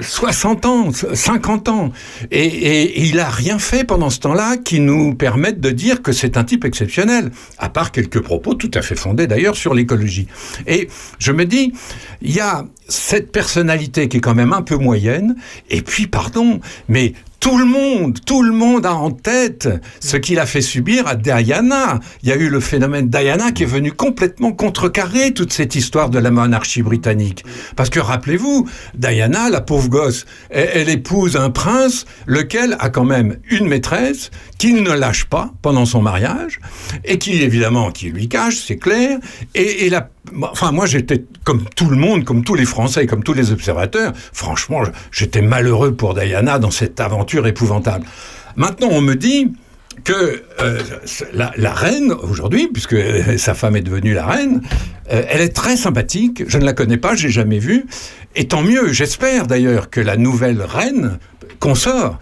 60 0.00 0.66
ans, 0.66 0.90
50 0.92 1.68
ans. 1.68 1.92
Et, 2.30 3.02
il 3.04 3.18
a 3.18 3.28
rien 3.28 3.58
fait 3.58 3.84
pendant 3.84 4.10
ce 4.10 4.20
temps-là 4.20 4.56
qui 4.56 4.80
nous 4.80 5.14
permette 5.14 5.60
de 5.60 5.70
dire 5.70 6.02
que 6.02 6.12
c'est 6.12 6.36
un 6.36 6.44
type 6.44 6.64
exceptionnel, 6.64 7.30
à 7.58 7.68
part 7.68 7.90
quelques 7.90 8.20
propos 8.20 8.54
tout 8.54 8.70
à 8.74 8.82
fait 8.82 8.94
fondés 8.94 9.26
d'ailleurs 9.26 9.56
sur 9.56 9.74
l'écologie. 9.74 10.28
Et 10.66 10.88
je 11.18 11.32
me 11.32 11.44
dis, 11.44 11.72
il 12.20 12.32
y 12.32 12.40
a 12.40 12.64
cette 12.88 13.32
personnalité 13.32 14.08
qui 14.08 14.18
est 14.18 14.20
quand 14.20 14.34
même 14.34 14.52
un 14.52 14.62
peu 14.62 14.76
moyenne, 14.76 15.36
et 15.70 15.82
puis, 15.82 16.06
pardon, 16.06 16.60
mais 16.88 17.14
tout 17.42 17.58
le 17.58 17.64
monde, 17.64 18.20
tout 18.24 18.40
le 18.40 18.52
monde 18.52 18.86
a 18.86 18.94
en 18.94 19.10
tête 19.10 19.68
ce 19.98 20.16
qu'il 20.16 20.38
a 20.38 20.46
fait 20.46 20.60
subir 20.60 21.08
à 21.08 21.16
Diana. 21.16 21.98
Il 22.22 22.28
y 22.28 22.32
a 22.32 22.36
eu 22.36 22.48
le 22.48 22.60
phénomène 22.60 23.08
Diana 23.08 23.50
qui 23.50 23.64
est 23.64 23.66
venu 23.66 23.90
complètement 23.90 24.52
contrecarrer 24.52 25.34
toute 25.34 25.52
cette 25.52 25.74
histoire 25.74 26.08
de 26.08 26.20
la 26.20 26.30
monarchie 26.30 26.82
britannique. 26.82 27.44
Parce 27.74 27.90
que 27.90 27.98
rappelez-vous, 27.98 28.68
Diana, 28.94 29.50
la 29.50 29.60
pauvre 29.60 29.88
gosse, 29.88 30.24
elle, 30.50 30.88
épouse 30.88 31.36
un 31.36 31.50
prince, 31.50 32.06
lequel 32.26 32.76
a 32.78 32.90
quand 32.90 33.04
même 33.04 33.38
une 33.50 33.66
maîtresse 33.66 34.30
qu'il 34.58 34.84
ne 34.84 34.92
lâche 34.92 35.24
pas 35.24 35.52
pendant 35.62 35.84
son 35.84 36.00
mariage 36.00 36.60
et 37.04 37.18
qui 37.18 37.42
évidemment 37.42 37.90
qui 37.90 38.10
lui 38.10 38.28
cache, 38.28 38.58
c'est 38.58 38.78
clair. 38.78 39.18
Et, 39.56 39.86
et 39.86 39.90
la, 39.90 40.08
enfin 40.42 40.72
moi 40.72 40.86
j'étais 40.86 41.24
comme 41.44 41.64
tout 41.76 41.88
le 41.88 41.96
monde, 41.96 42.24
comme 42.24 42.44
tous 42.44 42.54
les 42.54 42.64
Français, 42.64 43.06
comme 43.06 43.22
tous 43.22 43.34
les 43.34 43.52
observateurs. 43.52 44.12
Franchement, 44.32 44.82
j'étais 45.10 45.42
malheureux 45.42 45.94
pour 45.94 46.14
Diana 46.14 46.58
dans 46.58 46.70
cette 46.70 47.00
aventure 47.00 47.46
épouvantable. 47.46 48.04
Maintenant, 48.56 48.88
on 48.90 49.00
me 49.00 49.14
dit 49.14 49.52
que 50.04 50.42
euh, 50.60 50.80
la, 51.32 51.72
reine, 51.72 52.12
aujourd'hui, 52.12 52.68
puisque 52.68 52.94
euh, 52.94 53.36
sa 53.38 53.54
femme 53.54 53.76
est 53.76 53.82
devenue 53.82 54.14
la 54.14 54.26
reine, 54.26 54.62
euh, 55.12 55.22
elle 55.28 55.40
est 55.40 55.54
très 55.54 55.76
sympathique, 55.76 56.44
je 56.48 56.58
ne 56.58 56.64
la 56.64 56.72
connais 56.72 56.96
pas, 56.96 57.14
j'ai 57.14 57.28
jamais 57.28 57.58
vu, 57.58 57.86
et 58.34 58.48
tant 58.48 58.62
mieux, 58.62 58.92
j'espère 58.92 59.46
d'ailleurs 59.46 59.90
que 59.90 60.00
la 60.00 60.16
nouvelle 60.16 60.62
reine, 60.62 61.18
consort, 61.60 62.18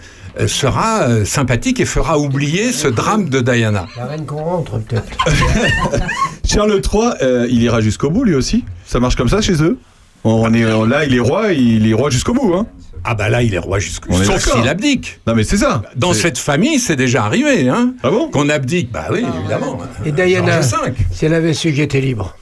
sera 0.46 1.02
euh, 1.02 1.24
sympathique 1.24 1.80
et 1.80 1.84
fera 1.84 2.18
oublier 2.18 2.72
ce 2.72 2.88
drame 2.88 3.28
de 3.28 3.40
Diana. 3.40 3.86
La 3.96 4.06
reine 4.06 4.26
qu'on 4.26 4.42
rentre, 4.42 4.78
peut-être. 4.78 5.08
Charles 6.44 6.80
III, 6.92 7.10
euh, 7.22 7.46
il 7.50 7.62
ira 7.62 7.80
jusqu'au 7.80 8.10
bout 8.10 8.24
lui 8.24 8.34
aussi 8.34 8.64
Ça 8.86 9.00
marche 9.00 9.16
comme 9.16 9.28
ça 9.28 9.40
chez 9.40 9.62
eux? 9.62 9.78
On 10.24 10.52
est, 10.52 10.64
on- 10.70 10.84
Là, 10.84 11.04
il 11.04 11.14
est 11.14 11.20
roi, 11.20 11.52
il 11.52 11.88
est 11.88 11.94
roi 11.94 12.10
jusqu'au 12.10 12.34
bout. 12.34 12.52
Hein 12.54 12.66
Ah 13.04 13.14
bah 13.14 13.28
là, 13.28 13.42
il 13.42 13.54
est 13.54 13.58
roi 13.58 13.78
jusqu'au 13.78 14.12
est 14.12 14.24
Sauf 14.24 14.44
s'il 14.44 14.68
abdique. 14.68 15.20
Non 15.26 15.34
mais 15.34 15.44
c'est 15.44 15.56
ça. 15.56 15.82
Dans 15.96 16.12
cette 16.12 16.38
famille, 16.38 16.78
c'est 16.78 16.96
déjà 16.96 17.24
arrivé, 17.24 17.68
hein 17.68 17.94
Ah 18.02 18.10
bon? 18.10 18.28
Qu'on 18.30 18.48
abdique. 18.48 18.90
Bah 18.92 19.06
oui, 19.10 19.24
évidemment. 19.40 19.78
Et 20.04 20.12
Diana, 20.12 20.60
si 20.62 21.24
elle 21.24 21.34
avait 21.34 21.54
su 21.54 21.70
que 21.70 21.76
j'étais 21.76 22.00
libre. 22.00 22.36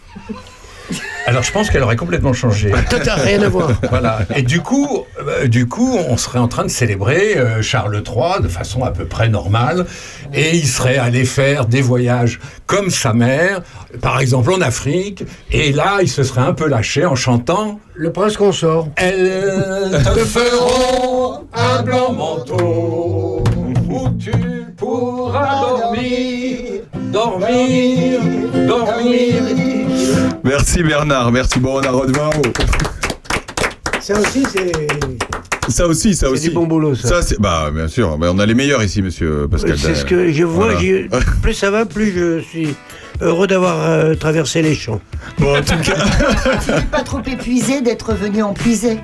Alors 1.29 1.43
je 1.43 1.53
pense 1.53 1.69
qu'elle 1.69 1.83
aurait 1.83 1.97
complètement 1.97 2.33
changé. 2.33 2.73
Tout 2.89 2.97
a 3.07 3.15
rien 3.17 3.43
à 3.43 3.51
voir. 3.51 3.73
Voilà. 3.91 4.21
Et 4.35 4.41
du 4.41 4.61
coup, 4.63 5.05
euh, 5.27 5.47
du 5.47 5.69
coup, 5.69 5.99
on 6.09 6.17
serait 6.17 6.39
en 6.39 6.49
train 6.49 6.65
de 6.65 6.71
célébrer 6.71 7.37
euh, 7.37 7.61
Charles 7.61 8.03
III 8.03 8.43
de 8.43 8.49
façon 8.49 8.83
à 8.83 8.93
peu 8.93 9.05
près 9.05 9.29
normale, 9.29 9.85
et 10.33 10.57
il 10.57 10.67
serait 10.67 10.97
allé 10.97 11.27
faire 11.27 11.67
des 11.67 11.83
voyages 11.83 12.41
comme 12.65 12.89
sa 12.89 13.13
mère, 13.13 13.61
par 14.01 14.21
exemple 14.21 14.53
en 14.53 14.63
Afrique, 14.63 15.25
et 15.53 15.71
là, 15.73 15.99
il 16.01 16.09
se 16.09 16.23
serait 16.23 16.41
un 16.41 16.55
peu 16.55 16.67
lâché 16.67 17.05
en 17.05 17.15
chantant. 17.15 17.79
Le 17.95 18.11
prince 18.11 18.39
consort. 18.39 18.89
Elles 18.97 20.03
te 20.03 20.21
feront 20.21 21.45
un 21.53 21.83
blanc 21.83 22.13
manteau 22.13 23.45
où 23.91 24.09
tu 24.19 24.33
pourras 24.79 25.61
dormir, 25.61 26.81
dormir, 27.13 28.21
dormir. 28.67 29.68
Merci 30.44 30.82
Bernard, 30.82 31.31
merci. 31.32 31.59
Bon, 31.60 31.78
on 31.78 31.82
a 31.82 31.90
Rodin. 31.90 32.31
Ça 34.01 34.19
aussi, 34.20 34.44
c'est. 34.51 34.73
Ça 35.69 35.86
aussi, 35.86 36.15
ça 36.15 36.27
C'est 36.27 36.32
aussi. 36.32 36.48
du 36.48 36.55
bon 36.55 36.66
boulot, 36.66 36.94
ça. 36.94 37.20
c'est 37.20 37.39
bah 37.40 37.70
bien 37.73 37.89
sûr. 37.89 38.16
Bah, 38.16 38.28
on 38.32 38.39
a 38.39 38.47
les 38.47 38.55
meilleurs 38.55 38.82
ici, 38.82 39.02
monsieur 39.02 39.47
Pascal. 39.51 39.77
C'est 39.78 39.94
ce 39.94 40.05
que 40.05 40.32
je 40.32 40.44
vois. 40.44 40.73
Voilà. 40.74 41.24
Plus 41.43 41.52
ça 41.52 41.70
va, 41.70 41.85
plus 41.85 42.12
je 42.12 42.40
suis 42.40 42.74
heureux 43.20 43.47
d'avoir 43.47 43.85
euh, 43.90 44.15
traversé 44.15 44.62
les 44.62 44.74
champs. 44.74 45.01
Bon, 45.39 45.56
en 45.59 45.62
tout 45.62 45.77
cas. 45.82 45.97
Tu 46.65 46.70
n'es 46.73 46.81
pas 46.90 47.02
trop 47.02 47.20
épuisé 47.27 47.82
d'être 47.82 48.15
venu 48.15 48.43
en 48.43 48.55
puiser. 48.55 48.98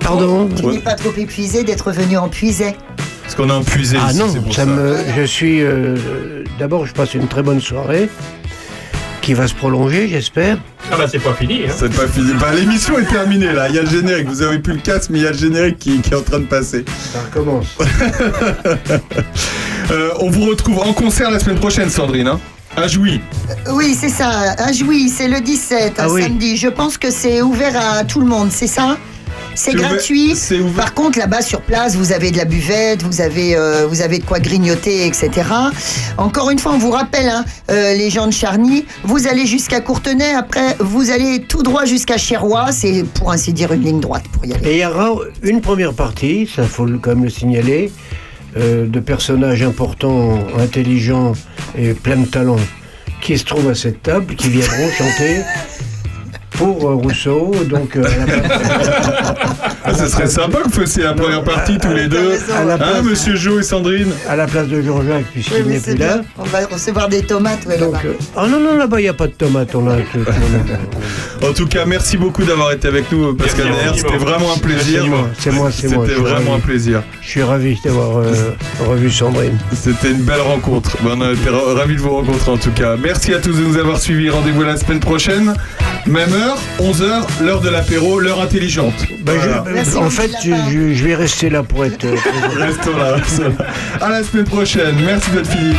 Pardon 0.00 0.48
Tu 0.56 0.66
n'es 0.66 0.78
pas 0.78 0.94
trop 0.94 1.12
épuisé 1.16 1.62
d'être 1.62 1.92
venu 1.92 2.16
en 2.16 2.28
puiser. 2.28 2.74
Parce 3.22 3.34
qu'on 3.36 3.50
a 3.50 3.54
un 3.54 3.62
puisé 3.62 3.96
Ah 4.00 4.10
ici, 4.10 4.18
non, 4.18 4.26
c'est 4.32 4.40
pour 4.42 4.52
ça 4.54 4.62
ça. 4.64 4.66
me, 4.66 4.96
je 5.16 5.22
suis. 5.22 5.60
euh, 5.62 6.42
D'abord, 6.58 6.86
je 6.86 6.92
passe 6.94 7.14
une 7.14 7.28
très 7.28 7.44
bonne 7.44 7.60
soirée 7.60 8.08
qui 9.30 9.34
va 9.34 9.46
se 9.46 9.54
prolonger, 9.54 10.08
j'espère. 10.08 10.58
Ah 10.90 10.96
bah 10.98 11.04
c'est 11.08 11.20
pas 11.20 11.34
fini. 11.34 11.60
Hein. 11.64 11.72
C'est 11.76 11.94
pas 11.94 12.08
fini. 12.08 12.32
Bah, 12.40 12.48
l'émission 12.52 12.98
est 12.98 13.04
terminée 13.04 13.52
là. 13.52 13.68
Il 13.68 13.76
y 13.76 13.78
a 13.78 13.82
le 13.82 13.88
générique. 13.88 14.26
Vous 14.26 14.42
avez 14.42 14.58
plus 14.58 14.72
le 14.72 14.80
casque, 14.80 15.10
mais 15.10 15.20
il 15.20 15.22
y 15.22 15.26
a 15.28 15.30
le 15.30 15.38
générique 15.38 15.78
qui, 15.78 16.00
qui 16.00 16.10
est 16.12 16.16
en 16.16 16.22
train 16.22 16.40
de 16.40 16.46
passer. 16.46 16.84
Ça 17.12 17.20
recommence. 17.20 17.66
Euh, 19.92 20.10
on 20.20 20.30
vous 20.30 20.44
retrouve 20.46 20.78
en 20.78 20.92
concert 20.92 21.32
la 21.32 21.40
semaine 21.40 21.58
prochaine, 21.58 21.90
Sandrine. 21.90 22.28
Hein 22.28 22.38
à 22.76 22.86
Jouy. 22.86 23.20
Oui, 23.72 23.96
c'est 23.98 24.08
ça. 24.08 24.28
À 24.56 24.70
Jouy, 24.72 25.08
c'est 25.08 25.26
le 25.26 25.40
17, 25.40 25.98
un 25.98 26.04
Ah 26.04 26.08
oui. 26.08 26.22
samedi. 26.22 26.56
Je 26.56 26.68
pense 26.68 26.96
que 26.96 27.10
c'est 27.10 27.42
ouvert 27.42 27.76
à 27.76 28.04
tout 28.04 28.20
le 28.20 28.26
monde, 28.26 28.50
c'est 28.52 28.68
ça? 28.68 28.96
C'est 29.54 29.74
gratuit. 29.74 30.34
c'est 30.34 30.58
ouvert. 30.58 30.84
Par 30.84 30.94
contre, 30.94 31.18
là-bas 31.18 31.42
sur 31.42 31.60
place, 31.60 31.96
vous 31.96 32.12
avez 32.12 32.30
de 32.30 32.36
la 32.36 32.44
buvette, 32.44 33.02
vous 33.02 33.20
avez, 33.20 33.56
euh, 33.56 33.86
vous 33.86 34.00
avez 34.00 34.18
de 34.18 34.24
quoi 34.24 34.40
grignoter, 34.40 35.06
etc. 35.06 35.30
Encore 36.16 36.50
une 36.50 36.58
fois, 36.58 36.72
on 36.72 36.78
vous 36.78 36.90
rappelle, 36.90 37.28
hein, 37.28 37.44
euh, 37.70 37.94
les 37.94 38.10
gens 38.10 38.26
de 38.26 38.32
Charny, 38.32 38.84
vous 39.04 39.26
allez 39.26 39.46
jusqu'à 39.46 39.80
Courtenay, 39.80 40.32
après 40.32 40.76
vous 40.78 41.10
allez 41.10 41.42
tout 41.42 41.62
droit 41.62 41.84
jusqu'à 41.84 42.16
Chérois. 42.16 42.72
C'est 42.72 43.04
pour 43.14 43.32
ainsi 43.32 43.52
dire 43.52 43.72
une 43.72 43.82
ligne 43.82 44.00
droite 44.00 44.24
pour 44.32 44.44
y 44.44 44.52
aller. 44.52 44.68
Et 44.68 44.76
il 44.76 44.80
y 44.80 44.86
aura 44.86 45.14
une 45.42 45.60
première 45.60 45.94
partie, 45.94 46.48
ça 46.54 46.64
faut 46.64 46.86
quand 47.00 47.10
même 47.10 47.24
le 47.24 47.30
signaler, 47.30 47.92
euh, 48.56 48.86
de 48.86 49.00
personnages 49.00 49.62
importants, 49.62 50.38
intelligents 50.58 51.32
et 51.76 51.94
pleins 51.94 52.16
de 52.16 52.26
talent 52.26 52.56
qui 53.20 53.36
se 53.36 53.44
trouvent 53.44 53.68
à 53.68 53.74
cette 53.74 54.02
table, 54.02 54.34
qui 54.34 54.48
viendront 54.48 54.90
chanter 54.96 55.42
pour 56.60 56.90
euh, 56.90 56.94
Rousseau. 56.94 57.52
Donc, 57.68 57.96
euh, 57.96 58.04
Ah, 59.82 59.94
ce 59.94 60.06
serait 60.08 60.26
sympa 60.28 60.58
que 60.58 60.64
vous 60.64 60.80
fassiez 60.80 61.02
la 61.02 61.14
première 61.14 61.42
partie 61.42 61.78
tous 61.78 61.92
les 61.92 62.06
deux. 62.06 62.32
À 62.54 62.64
la 62.64 62.74
Hein, 62.74 62.78
place- 62.78 63.02
monsieur 63.02 63.34
Jo 63.34 63.58
et 63.58 63.62
Sandrine 63.62 64.12
à 64.28 64.36
la 64.36 64.46
place 64.46 64.68
de 64.68 64.82
Jean-Jacques, 64.82 65.24
puisqu'il 65.32 65.62
Oui, 65.64 65.72
n'est 65.72 65.80
plus 65.80 65.96
là. 65.96 66.20
On 66.38 66.44
va 66.44 66.58
recevoir 66.70 67.08
des 67.08 67.22
tomates, 67.22 67.64
ouais, 67.66 67.78
Donc, 67.78 67.94
là-bas. 67.94 68.04
euh, 68.08 68.12
ah 68.36 68.46
non, 68.46 68.60
non, 68.60 68.76
là-bas, 68.76 69.00
il 69.00 69.04
n'y 69.04 69.08
a 69.08 69.14
pas 69.14 69.26
de 69.26 69.32
tomates. 69.32 69.74
On 69.74 69.88
a 69.88 69.96
En 71.48 71.52
tout 71.54 71.66
cas, 71.66 71.86
merci 71.86 72.18
beaucoup 72.18 72.44
d'avoir 72.44 72.72
été 72.72 72.88
avec 72.88 73.10
nous, 73.10 73.34
Pascal. 73.34 73.68
C'était 73.96 74.16
vraiment 74.18 74.52
un 74.54 74.58
plaisir. 74.58 75.04
C'est 75.38 75.50
moi, 75.50 75.70
c'est 75.72 75.88
moi. 75.88 76.04
C'était 76.06 76.20
vraiment 76.20 76.56
un 76.56 76.60
plaisir. 76.60 77.02
Je 77.22 77.28
suis 77.30 77.42
ravi 77.42 77.78
d'avoir 77.82 78.18
euh, 78.18 78.32
revu 78.86 79.10
Sandrine. 79.10 79.58
C'était 79.74 80.10
une 80.10 80.22
belle 80.22 80.42
rencontre. 80.42 80.96
Ben, 81.02 81.12
on 81.16 81.20
a 81.22 81.32
été 81.32 81.48
ra- 81.48 81.74
ravis 81.74 81.96
de 81.96 82.00
vous 82.00 82.10
rencontrer 82.10 82.50
en 82.50 82.58
tout 82.58 82.70
cas. 82.72 82.96
Merci 83.02 83.32
à 83.34 83.38
tous 83.38 83.52
de 83.54 83.62
nous 83.62 83.78
avoir 83.78 83.98
suivis. 83.98 84.28
Rendez-vous 84.28 84.62
la 84.62 84.76
semaine 84.76 85.00
prochaine. 85.00 85.54
Même 86.06 86.32
heure, 86.32 86.58
11h, 86.80 87.44
l'heure 87.44 87.60
de 87.60 87.68
l'apéro, 87.68 88.18
l'heure 88.20 88.40
intelligente. 88.40 88.94
Ben, 89.22 89.34
je-. 89.40 89.70
Merci, 89.72 89.96
en 89.96 90.10
fait, 90.10 90.30
je, 90.42 90.50
là-bas. 90.50 90.62
je- 90.70 90.94
je 90.94 91.04
vais 91.04 91.14
rester 91.14 91.50
là 91.50 91.62
pour 91.62 91.84
être. 91.84 92.04
euh, 92.04 92.16
Restons 92.58 92.96
là, 92.96 93.16
restons 93.16 93.44
là. 93.58 93.66
À 94.00 94.08
la 94.08 94.22
semaine 94.24 94.44
prochaine. 94.46 94.96
Merci 95.04 95.30
de 95.30 95.36
votre 95.36 95.50
fidélité. 95.50 95.78